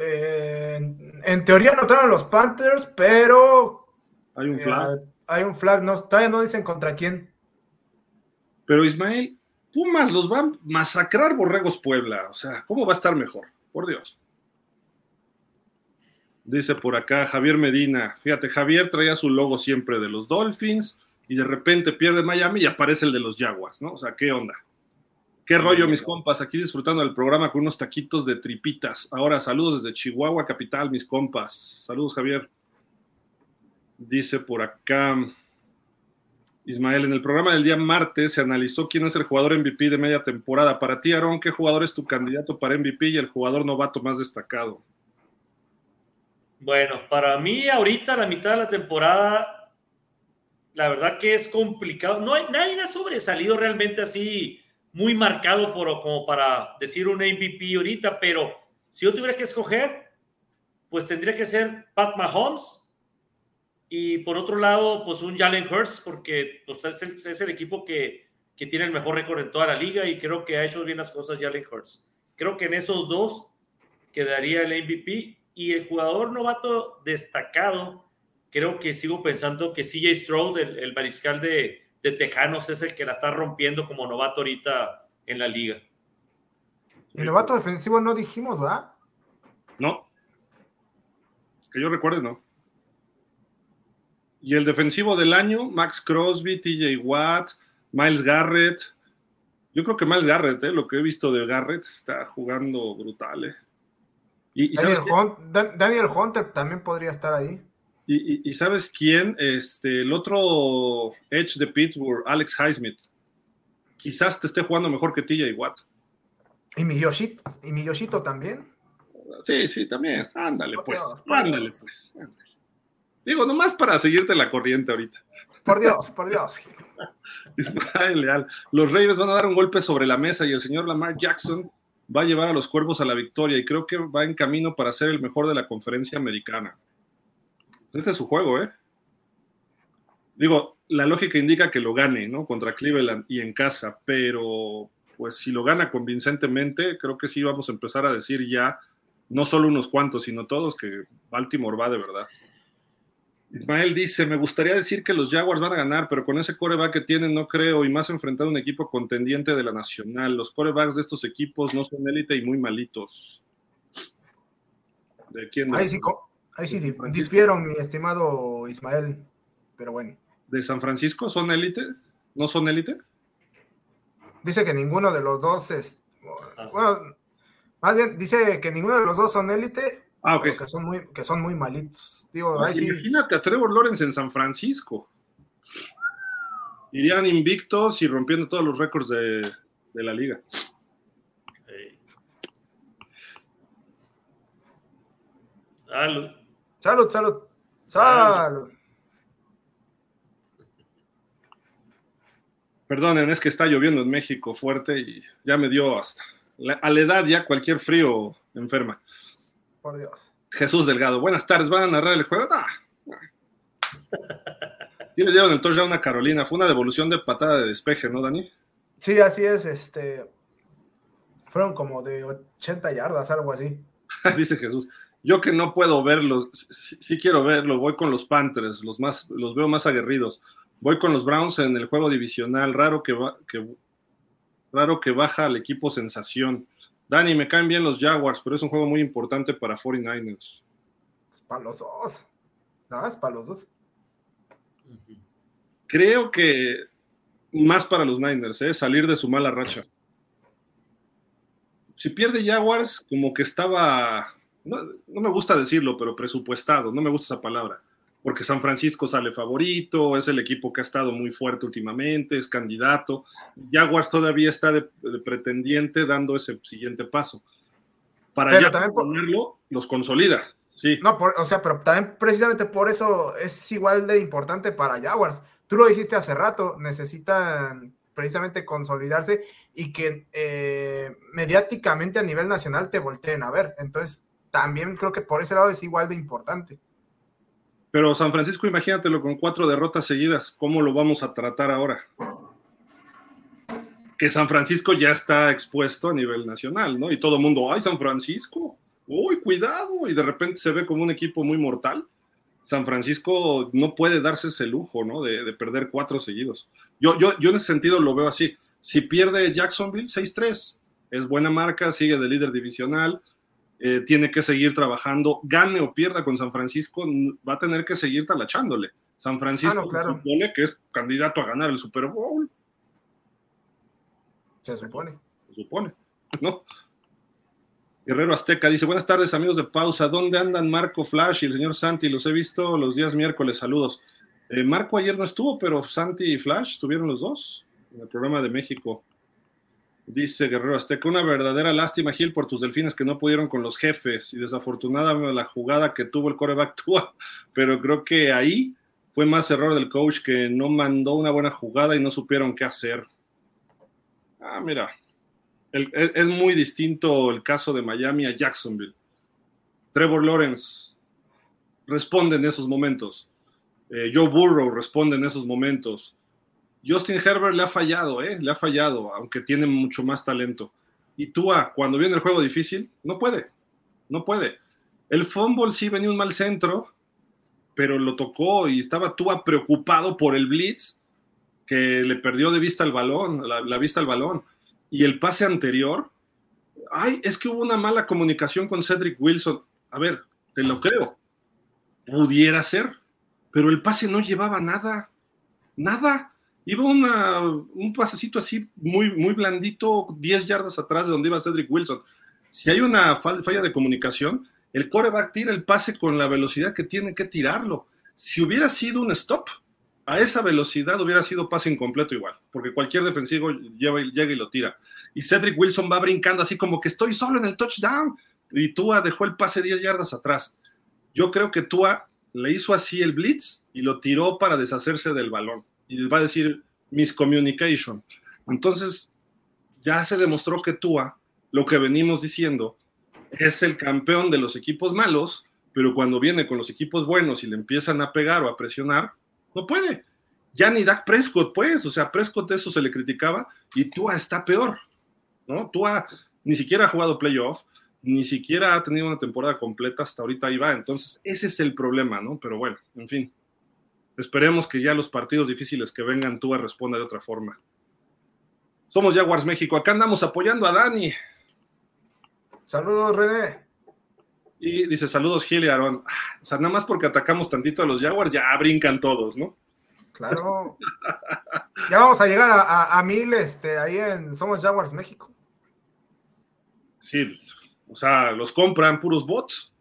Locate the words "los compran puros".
478.32-479.26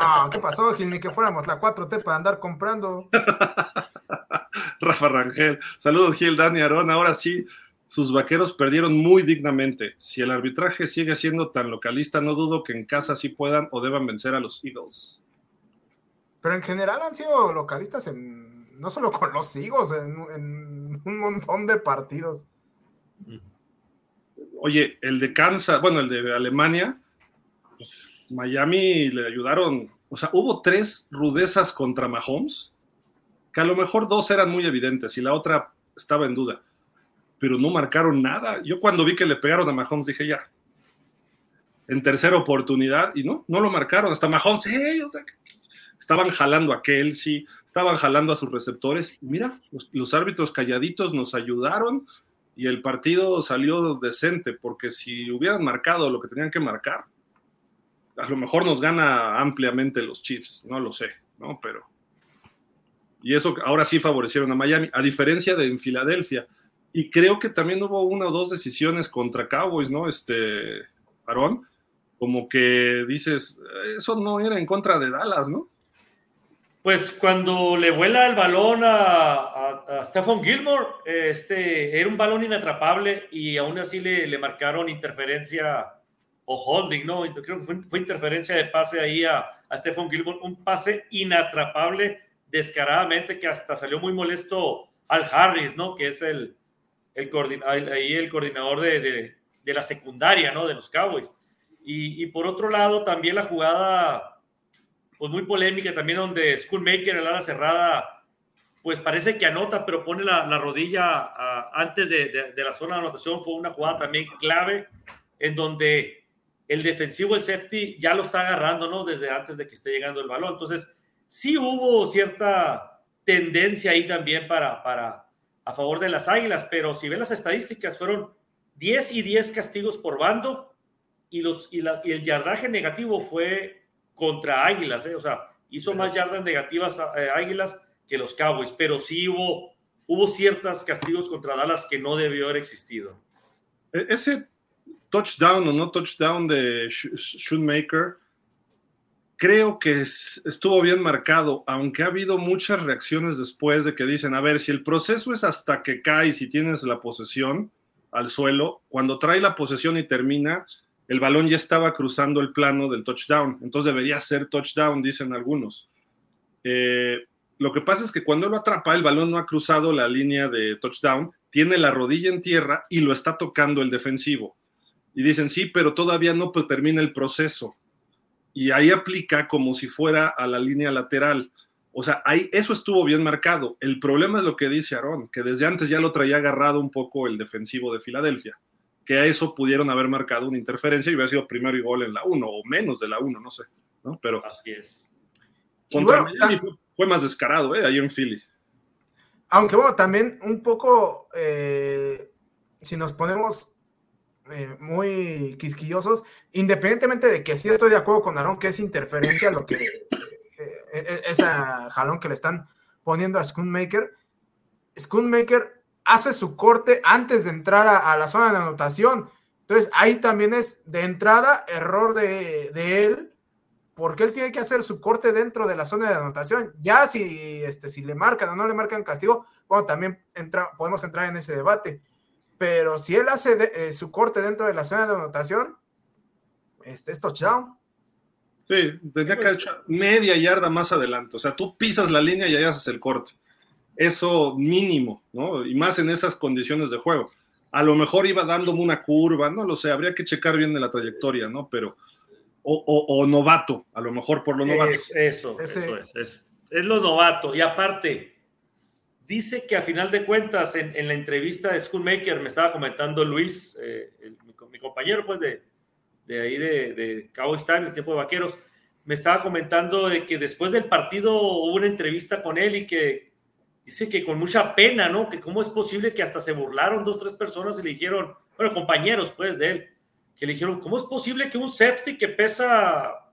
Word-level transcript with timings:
Ah, 0.00 0.28
¿qué 0.30 0.38
pasó, 0.38 0.72
Gil? 0.74 0.90
Ni 0.90 1.00
que 1.00 1.10
fuéramos 1.10 1.46
la 1.46 1.60
4T 1.60 2.02
para 2.02 2.16
andar 2.16 2.38
comprando. 2.38 3.08
Rafa 4.80 5.08
Rangel. 5.08 5.58
Saludos, 5.78 6.16
Gil, 6.16 6.36
Dani, 6.36 6.60
Aaron. 6.60 6.90
Ahora 6.90 7.14
sí, 7.14 7.46
sus 7.86 8.12
vaqueros 8.12 8.52
perdieron 8.52 8.96
muy 8.96 9.22
dignamente. 9.22 9.94
Si 9.98 10.20
el 10.20 10.30
arbitraje 10.30 10.86
sigue 10.86 11.16
siendo 11.16 11.50
tan 11.50 11.70
localista, 11.70 12.20
no 12.20 12.34
dudo 12.34 12.62
que 12.62 12.72
en 12.72 12.84
casa 12.84 13.16
sí 13.16 13.30
puedan 13.30 13.68
o 13.72 13.80
deban 13.80 14.06
vencer 14.06 14.34
a 14.34 14.40
los 14.40 14.62
Eagles. 14.64 15.22
Pero 16.40 16.54
en 16.54 16.62
general 16.62 17.00
han 17.02 17.14
sido 17.14 17.52
localistas 17.52 18.06
en, 18.06 18.78
no 18.78 18.90
solo 18.90 19.10
con 19.10 19.32
los 19.32 19.54
Eagles, 19.56 19.90
en, 19.92 21.00
un 21.04 21.18
montón 21.18 21.66
de 21.66 21.78
partidos. 21.78 22.44
Oye, 24.60 24.98
el 25.02 25.18
de 25.18 25.32
Kansas, 25.32 25.80
bueno, 25.80 26.00
el 26.00 26.08
de 26.08 26.34
Alemania, 26.34 27.00
pues, 27.76 28.17
Miami 28.30 29.10
le 29.10 29.26
ayudaron. 29.26 29.90
O 30.08 30.16
sea, 30.16 30.30
hubo 30.32 30.62
tres 30.62 31.08
rudezas 31.10 31.72
contra 31.72 32.08
Mahomes, 32.08 32.72
que 33.52 33.60
a 33.60 33.64
lo 33.64 33.76
mejor 33.76 34.08
dos 34.08 34.30
eran 34.30 34.50
muy 34.50 34.64
evidentes 34.66 35.16
y 35.18 35.20
la 35.20 35.34
otra 35.34 35.72
estaba 35.96 36.26
en 36.26 36.34
duda 36.34 36.62
pero 37.38 37.58
no 37.58 37.70
marcaron 37.70 38.20
nada. 38.20 38.60
Yo 38.62 38.80
cuando 38.80 39.04
vi 39.04 39.14
que 39.14 39.26
le 39.26 39.36
pegaron 39.36 39.68
a 39.68 39.72
Mahomes 39.72 40.06
dije 40.06 40.26
ya, 40.26 40.50
en 41.86 42.02
tercera 42.02 42.36
oportunidad, 42.36 43.12
y 43.14 43.24
no, 43.24 43.44
no 43.48 43.60
lo 43.60 43.70
marcaron. 43.70 44.12
Hasta 44.12 44.28
Mahomes, 44.28 44.68
estaban 45.98 46.28
jalando 46.30 46.72
a 46.72 46.82
Kelsey, 46.82 47.46
estaban 47.66 47.96
jalando 47.96 48.32
a 48.32 48.36
sus 48.36 48.50
receptores. 48.50 49.18
Mira, 49.22 49.52
los, 49.92 50.14
árbitros 50.14 50.52
calladitos 50.52 51.14
nos 51.14 51.34
ayudaron 51.34 52.06
y 52.56 52.66
el 52.66 52.82
partido 52.82 53.40
salió 53.40 53.94
decente, 53.94 54.52
porque 54.52 54.90
si 54.90 55.30
hubieran 55.30 55.62
marcado 55.62 56.10
lo 56.10 56.20
que 56.20 56.28
tenían 56.28 56.50
que 56.50 56.60
marcar, 56.60 57.04
a 58.18 58.28
lo 58.28 58.36
mejor 58.36 58.64
nos 58.64 58.80
gana 58.80 59.38
ampliamente 59.38 60.02
los 60.02 60.22
Chiefs, 60.22 60.64
no 60.68 60.80
lo 60.80 60.92
sé, 60.92 61.10
¿no? 61.38 61.58
Pero. 61.62 61.84
Y 63.22 63.34
eso 63.34 63.54
ahora 63.64 63.84
sí 63.84 64.00
favorecieron 64.00 64.50
a 64.52 64.54
Miami, 64.54 64.88
a 64.92 65.02
diferencia 65.02 65.54
de 65.54 65.66
en 65.66 65.78
Filadelfia, 65.78 66.46
y 66.92 67.10
creo 67.10 67.38
que 67.38 67.48
también 67.48 67.82
hubo 67.82 68.02
una 68.02 68.26
o 68.26 68.30
dos 68.30 68.50
decisiones 68.50 69.08
contra 69.08 69.48
Cowboys, 69.48 69.90
¿no? 69.90 70.08
Este, 70.08 70.82
Aarón, 71.26 71.66
como 72.18 72.48
que 72.48 73.04
dices, 73.06 73.60
eso 73.96 74.16
no 74.16 74.40
era 74.40 74.58
en 74.58 74.66
contra 74.66 74.98
de 74.98 75.10
Dallas, 75.10 75.48
¿no? 75.48 75.68
Pues 76.82 77.10
cuando 77.10 77.76
le 77.76 77.90
vuela 77.90 78.26
el 78.26 78.34
balón 78.34 78.82
a, 78.84 79.34
a, 79.98 80.04
Stephen 80.04 80.42
Gilmore, 80.42 80.86
este, 81.04 82.00
era 82.00 82.08
un 82.08 82.16
balón 82.16 82.44
inatrapable 82.44 83.28
y 83.30 83.58
aún 83.58 83.78
así 83.78 84.00
le, 84.00 84.26
le 84.26 84.38
marcaron 84.38 84.88
interferencia 84.88 85.97
o 86.50 86.56
holding, 86.56 87.04
¿no? 87.04 87.22
Creo 87.42 87.60
que 87.60 87.82
fue, 87.86 87.98
interferencia 87.98 88.56
de 88.56 88.64
pase 88.64 88.98
ahí 88.98 89.22
a, 89.22 89.44
a 89.68 89.76
Stephen 89.76 90.08
Gilmore, 90.08 90.38
un 90.40 90.64
pase 90.64 91.04
inatrapable 91.10 92.22
descaradamente 92.46 93.38
que 93.38 93.46
hasta 93.46 93.76
salió 93.76 94.00
muy 94.00 94.14
molesto 94.14 94.88
Al 95.08 95.26
Harris, 95.30 95.76
¿no? 95.76 95.94
Que 95.94 96.06
es 96.06 96.22
el, 96.22 96.56
el, 97.14 97.62
ahí 97.66 98.14
el 98.14 98.30
coordinador 98.30 98.80
de, 98.80 98.98
de, 98.98 99.36
de, 99.62 99.74
la 99.74 99.82
secundaria, 99.82 100.50
¿no? 100.52 100.66
De 100.66 100.72
los 100.72 100.88
Cowboys. 100.88 101.36
Y, 101.84 102.22
y, 102.22 102.26
por 102.28 102.46
otro 102.46 102.70
lado, 102.70 103.04
también 103.04 103.34
la 103.34 103.42
jugada, 103.42 104.40
pues 105.18 105.30
muy 105.30 105.42
polémica 105.42 105.92
también, 105.92 106.16
donde 106.18 106.56
Schoolmaker, 106.56 107.14
el 107.14 107.26
ala 107.26 107.42
cerrada, 107.42 108.24
pues 108.82 109.00
parece 109.00 109.36
que 109.36 109.44
anota, 109.44 109.84
pero 109.84 110.02
pone 110.02 110.24
la, 110.24 110.46
la 110.46 110.56
rodilla 110.56 111.30
antes 111.74 112.08
de, 112.08 112.52
de, 112.56 112.64
la 112.64 112.72
zona 112.72 112.94
de 112.94 113.00
anotación. 113.02 113.44
Fue 113.44 113.52
una 113.52 113.68
jugada 113.68 113.98
también 113.98 114.26
clave, 114.38 114.88
en 115.38 115.54
donde 115.54 116.17
el 116.68 116.82
defensivo, 116.82 117.34
el 117.34 117.40
safety, 117.40 117.96
ya 117.98 118.14
lo 118.14 118.22
está 118.22 118.42
agarrando, 118.42 118.88
¿no? 118.90 119.04
Desde 119.04 119.30
antes 119.30 119.56
de 119.56 119.66
que 119.66 119.74
esté 119.74 119.90
llegando 119.90 120.20
el 120.20 120.28
balón. 120.28 120.52
Entonces, 120.52 120.94
sí 121.26 121.56
hubo 121.56 122.06
cierta 122.06 123.02
tendencia 123.24 123.92
ahí 123.92 124.06
también 124.06 124.46
para, 124.46 124.82
para 124.82 125.28
a 125.64 125.72
favor 125.72 125.98
de 125.98 126.08
las 126.08 126.28
Águilas, 126.28 126.66
pero 126.70 126.94
si 126.94 127.08
ven 127.08 127.18
las 127.18 127.30
estadísticas, 127.30 127.98
fueron 127.98 128.32
10 128.76 129.12
y 129.12 129.22
10 129.22 129.52
castigos 129.52 129.98
por 129.98 130.18
bando 130.18 130.74
y, 131.28 131.42
los, 131.42 131.68
y, 131.72 131.82
la, 131.82 132.00
y 132.04 132.12
el 132.12 132.24
yardaje 132.24 132.68
negativo 132.68 133.20
fue 133.20 133.86
contra 134.14 134.66
Águilas, 134.66 135.04
¿eh? 135.06 135.14
o 135.14 135.20
sea, 135.20 135.50
hizo 135.68 135.94
más 135.94 136.14
yardas 136.14 136.42
negativas 136.42 136.98
a, 136.98 137.12
eh, 137.22 137.28
Águilas 137.30 137.80
que 138.06 138.16
los 138.16 138.34
Cowboys, 138.34 138.72
pero 138.72 138.98
sí 138.98 139.28
hubo, 139.28 139.74
hubo 140.06 140.26
ciertos 140.26 140.84
castigos 140.84 141.28
contra 141.28 141.54
Dallas 141.54 141.86
que 141.88 141.98
no 141.98 142.16
debió 142.16 142.46
haber 142.46 142.56
existido. 142.56 143.20
E-, 143.92 144.06
ese 144.08 144.48
touchdown 145.10 145.66
o 145.68 145.72
no 145.72 145.90
touchdown 145.90 146.46
de 146.46 146.88
Shoemaker, 146.88 148.16
creo 149.36 149.78
que 149.78 150.00
estuvo 150.02 150.82
bien 150.82 151.02
marcado, 151.02 151.64
aunque 151.66 152.02
ha 152.02 152.06
habido 152.06 152.38
muchas 152.38 152.82
reacciones 152.82 153.38
después 153.38 153.84
de 153.84 153.94
que 153.94 154.04
dicen, 154.04 154.34
a 154.34 154.40
ver, 154.40 154.58
si 154.58 154.72
el 154.72 154.82
proceso 154.82 155.32
es 155.32 155.44
hasta 155.44 155.82
que 155.82 156.02
caes 156.02 156.42
y 156.42 156.50
tienes 156.50 156.82
la 156.82 157.00
posesión 157.00 157.70
al 158.10 158.30
suelo, 158.30 158.82
cuando 158.88 159.18
trae 159.18 159.40
la 159.40 159.54
posesión 159.54 159.96
y 159.96 160.02
termina, 160.02 160.66
el 161.06 161.20
balón 161.20 161.48
ya 161.48 161.56
estaba 161.56 161.94
cruzando 161.94 162.40
el 162.40 162.52
plano 162.52 162.88
del 162.88 163.04
touchdown, 163.04 163.58
entonces 163.62 163.94
debería 163.94 164.20
ser 164.20 164.48
touchdown, 164.48 165.02
dicen 165.02 165.32
algunos. 165.32 165.88
Eh, 166.64 167.24
lo 167.58 167.72
que 167.72 167.80
pasa 167.80 168.04
es 168.04 168.12
que 168.12 168.24
cuando 168.24 168.48
lo 168.48 168.56
atrapa, 168.56 168.94
el 168.94 169.02
balón 169.02 169.30
no 169.30 169.38
ha 169.38 169.46
cruzado 169.46 169.92
la 169.92 170.08
línea 170.08 170.48
de 170.48 170.76
touchdown, 170.76 171.30
tiene 171.50 171.78
la 171.78 171.92
rodilla 171.92 172.30
en 172.30 172.42
tierra 172.42 172.84
y 172.90 173.00
lo 173.00 173.12
está 173.12 173.38
tocando 173.38 173.82
el 173.82 173.90
defensivo 173.90 174.57
y 175.18 175.22
dicen, 175.24 175.50
sí, 175.50 175.66
pero 175.66 175.94
todavía 175.94 176.32
no 176.32 176.52
termina 176.52 177.00
el 177.00 177.12
proceso. 177.12 177.74
Y 178.54 178.70
ahí 178.70 178.92
aplica 178.92 179.48
como 179.48 179.74
si 179.74 179.88
fuera 179.88 180.28
a 180.28 180.46
la 180.46 180.60
línea 180.60 180.92
lateral. 180.92 181.50
O 181.90 182.04
sea, 182.04 182.22
ahí, 182.24 182.48
eso 182.52 182.72
estuvo 182.72 183.04
bien 183.04 183.24
marcado. 183.24 183.76
El 183.80 183.98
problema 183.98 184.38
es 184.38 184.44
lo 184.44 184.54
que 184.54 184.68
dice 184.68 184.94
Aaron, 184.94 185.28
que 185.28 185.42
desde 185.42 185.66
antes 185.66 185.88
ya 185.88 185.98
lo 185.98 186.12
traía 186.12 186.36
agarrado 186.36 186.78
un 186.78 186.92
poco 186.92 187.26
el 187.26 187.36
defensivo 187.36 187.92
de 187.92 187.98
Filadelfia, 187.98 188.60
que 189.04 189.18
a 189.18 189.26
eso 189.26 189.56
pudieron 189.56 189.90
haber 189.90 190.06
marcado 190.06 190.46
una 190.46 190.56
interferencia 190.56 191.10
y 191.10 191.16
hubiera 191.16 191.30
sido 191.30 191.48
primero 191.48 191.76
y 191.76 191.82
gol 191.82 192.04
en 192.04 192.14
la 192.14 192.22
1 192.22 192.46
o 192.48 192.62
menos 192.66 193.00
de 193.00 193.08
la 193.08 193.18
1, 193.18 193.40
no 193.40 193.50
sé. 193.50 193.64
¿no? 194.04 194.20
Pero 194.22 194.46
Así 194.46 194.70
es. 194.70 195.10
Contra 195.90 196.20
bueno, 196.22 196.60
fue, 196.60 196.70
fue, 196.94 197.06
más 197.08 197.24
descarado, 197.24 197.74
¿eh? 197.74 197.84
Ahí 197.84 197.98
en 197.98 198.08
Philly. 198.08 198.40
Aunque 199.48 199.74
bueno, 199.74 199.96
también 199.96 200.38
un 200.42 200.62
poco, 200.62 201.28
eh, 201.34 202.30
si 202.80 202.96
nos 202.96 203.12
ponemos 203.12 203.72
eh, 204.50 204.76
muy 204.80 205.56
quisquillosos, 205.58 206.24
independientemente 206.52 207.28
de 207.28 207.42
que 207.42 207.56
sí 207.56 207.68
estoy 207.68 207.90
de 207.90 207.96
acuerdo 207.96 208.22
con 208.22 208.38
Aaron, 208.38 208.58
que 208.58 208.68
es 208.68 208.80
interferencia 208.80 209.50
lo 209.50 209.66
que 209.66 209.74
eh, 209.76 210.84
eh, 210.92 211.22
esa 211.26 211.88
jalón 211.90 212.18
que 212.18 212.28
le 212.28 212.34
están 212.34 212.68
poniendo 213.02 213.38
a 213.38 213.44
Schoonmaker. 213.44 214.14
Schoonmaker 214.96 215.82
hace 216.04 216.32
su 216.32 216.56
corte 216.56 217.00
antes 217.04 217.44
de 217.44 217.50
entrar 217.50 217.86
a, 217.86 218.12
a, 218.12 218.16
la 218.16 218.26
zona 218.26 218.50
de 218.50 218.58
anotación. 218.58 219.30
Entonces 219.60 219.90
ahí 219.92 220.16
también 220.16 220.54
es 220.54 220.80
de 220.86 221.04
entrada 221.04 221.64
error 221.68 222.14
de, 222.14 222.70
de, 222.72 223.04
él, 223.04 223.34
porque 223.94 224.24
él 224.24 224.32
tiene 224.32 224.50
que 224.50 224.60
hacer 224.60 224.82
su 224.82 225.00
corte 225.00 225.32
dentro 225.32 225.66
de 225.66 225.76
la 225.76 225.84
zona 225.84 226.08
de 226.08 226.14
anotación. 226.14 226.74
Ya 226.80 227.06
si, 227.06 227.62
este, 227.62 227.88
si 227.88 228.02
le 228.02 228.14
marcan 228.14 228.48
o 228.48 228.56
no 228.56 228.66
le 228.66 228.74
marcan 228.74 229.04
castigo, 229.04 229.46
bueno, 229.68 229.84
también 229.84 230.24
entra, 230.34 230.70
podemos 230.76 231.04
entrar 231.04 231.28
en 231.28 231.36
ese 231.36 231.54
debate 231.54 232.00
pero 232.58 232.98
si 232.98 233.14
él 233.14 233.28
hace 233.28 233.54
de, 233.56 233.72
eh, 233.74 233.92
su 233.92 234.10
corte 234.10 234.42
dentro 234.42 234.66
de 234.66 234.74
la 234.74 234.84
zona 234.84 235.06
de 235.06 235.14
anotación, 235.14 235.76
este 236.84 237.12
es 237.12 237.20
touchdown. 237.20 237.78
Sí, 238.68 238.98
tendría 239.14 239.36
que 239.36 239.44
haber 239.44 239.54
hecho 239.54 239.82
media 239.86 240.36
yarda 240.36 240.68
más 240.68 240.92
adelante. 240.92 241.36
O 241.36 241.40
sea, 241.40 241.56
tú 241.56 241.76
pisas 241.78 242.10
la 242.10 242.20
línea 242.20 242.48
y 242.48 242.56
ahí 242.56 242.64
haces 242.64 242.86
el 242.88 243.00
corte. 243.00 243.32
Eso 243.96 244.56
mínimo, 244.56 245.24
¿no? 245.32 245.64
Y 245.64 245.74
más 245.74 245.98
en 245.98 246.10
esas 246.10 246.36
condiciones 246.36 246.90
de 246.90 246.98
juego. 246.98 247.30
A 247.70 247.82
lo 247.82 247.94
mejor 247.94 248.26
iba 248.26 248.44
dándome 248.44 248.80
una 248.80 249.02
curva, 249.02 249.50
no 249.50 249.64
lo 249.64 249.76
sé, 249.76 249.90
habría 249.90 250.14
que 250.14 250.24
checar 250.24 250.56
bien 250.56 250.74
de 250.74 250.80
la 250.80 250.90
trayectoria, 250.90 251.48
¿no? 251.48 251.68
Pero, 251.70 251.96
o, 252.62 252.84
o, 252.86 253.22
o 253.22 253.26
novato, 253.26 253.86
a 253.94 254.00
lo 254.00 254.12
mejor 254.12 254.44
por 254.44 254.56
lo 254.58 254.66
novato. 254.66 254.90
Es, 254.90 255.10
eso, 255.14 255.58
Ese... 255.60 255.80
eso 255.80 255.96
es, 255.96 256.16
es, 256.16 256.50
es 256.70 256.84
lo 256.84 257.00
novato. 257.00 257.54
Y 257.54 257.60
aparte, 257.60 258.37
Dice 259.28 259.66
que 259.66 259.76
a 259.76 259.82
final 259.82 260.10
de 260.10 260.24
cuentas, 260.24 260.74
en, 260.74 261.06
la 261.06 261.12
entrevista 261.12 261.70
de 261.70 261.78
Schoolmaker, 261.78 262.40
me 262.40 262.48
estaba 262.48 262.72
comentando 262.72 263.26
Luis, 263.26 263.78
eh, 263.78 264.10
mi, 264.46 264.78
compañero 264.78 265.26
pues 265.26 265.38
de, 265.38 265.60
ahí 266.30 266.56
de, 266.56 266.94
de 266.94 267.30
Star, 267.56 267.82
el 267.82 267.92
tiempo 267.92 268.12
de 268.12 268.16
vaqueros, 268.16 268.58
me 269.04 269.12
estaba 269.12 269.42
comentando 269.42 270.08
de 270.08 270.24
que 270.24 270.38
después 270.38 270.72
del 270.72 270.86
partido 270.86 271.34
hubo 271.34 271.74
una 271.74 271.86
entrevista 271.86 272.42
con 272.42 272.56
él 272.56 272.74
y 272.74 272.86
que 272.86 273.34
dice 273.84 274.08
que 274.08 274.24
con 274.24 274.38
mucha 274.38 274.74
pena, 274.74 275.10
¿no? 275.10 275.28
Que 275.28 275.40
cómo 275.40 275.60
es 275.60 275.68
posible 275.68 276.14
que 276.14 276.22
hasta 276.22 276.40
se 276.40 276.52
burlaron 276.52 277.04
dos, 277.04 277.18
tres 277.18 277.34
personas 277.34 277.78
y 277.78 277.82
le 277.82 277.90
dijeron, 277.90 278.34
bueno, 278.56 278.72
compañeros 278.72 279.34
pues 279.36 279.58
de 279.58 279.70
él, 279.70 279.88
que 280.38 280.46
le 280.46 280.54
dijeron, 280.54 280.80
¿cómo 280.80 280.96
es 280.96 281.02
posible 281.02 281.50
que 281.50 281.58
un 281.58 281.68
safety 281.68 282.16
que 282.16 282.28
pesa, 282.28 283.30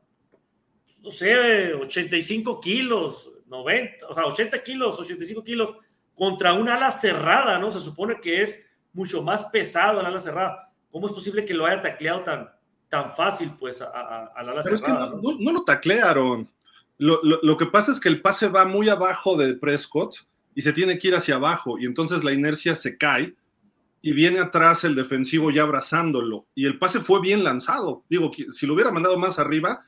no 1.02 1.12
sé, 1.12 1.74
85 1.74 2.60
kilos, 2.60 3.32
90, 3.46 4.08
o 4.10 4.14
sea, 4.14 4.26
80 4.26 4.62
kilos, 4.62 5.00
85 5.00 5.42
kilos, 5.42 5.74
contra 6.16 6.54
un 6.54 6.70
ala 6.70 6.92
cerrada, 6.92 7.60
¿no? 7.60 7.70
Se 7.70 7.80
supone 7.80 8.20
que 8.22 8.42
es 8.42 8.66
mucho 8.94 9.22
más 9.22 9.46
pesado 9.46 10.00
el 10.00 10.06
ala 10.06 10.20
cerrada. 10.20 10.72
¿Cómo 10.90 11.08
es 11.08 11.14
posible 11.14 11.46
que 11.46 11.54
lo 11.54 11.66
haya 11.66 11.82
tacleado 11.82 12.24
tan, 12.24 12.50
tan 12.90 13.14
fácil, 13.14 13.52
pues, 13.60 13.82
al 13.82 14.50
ala 14.50 14.64
cerrada? 14.64 14.76
Es 14.76 14.82
que 14.82 14.92
no, 14.92 15.10
¿no? 15.22 15.38
no, 15.40 15.52
lo 15.52 15.64
taclearon. 15.64 16.50
Lo, 16.98 17.22
lo, 17.24 17.40
lo, 17.42 17.58
que 17.58 17.66
pasa 17.66 17.92
es 17.92 18.00
que 18.00 18.08
el 18.08 18.22
pase 18.22 18.48
va 18.48 18.66
muy 18.66 18.88
abajo 18.88 19.36
de 19.36 19.54
Prescott 19.56 20.16
y 20.56 20.62
se 20.62 20.72
tiene 20.72 20.98
que 20.98 21.10
ir 21.10 21.16
hacia 21.16 21.36
abajo 21.36 21.78
y 21.78 21.86
entonces 21.86 22.24
la 22.24 22.32
inercia 22.32 22.74
se 22.74 22.98
cae 22.98 23.36
y 24.02 24.14
viene 24.14 24.40
atrás 24.40 24.86
el 24.86 24.96
defensivo 24.96 25.52
ya 25.52 25.64
abrazándolo 25.64 26.46
y 26.56 26.66
el 26.66 26.80
pase 26.80 27.02
fue 27.02 27.20
bien 27.20 27.44
lanzado. 27.44 28.04
Digo, 28.10 28.32
si 28.52 28.66
lo 28.66 28.76
hubiera 28.76 28.92
mandado 28.92 29.18
más 29.20 29.40
arriba, 29.40 29.86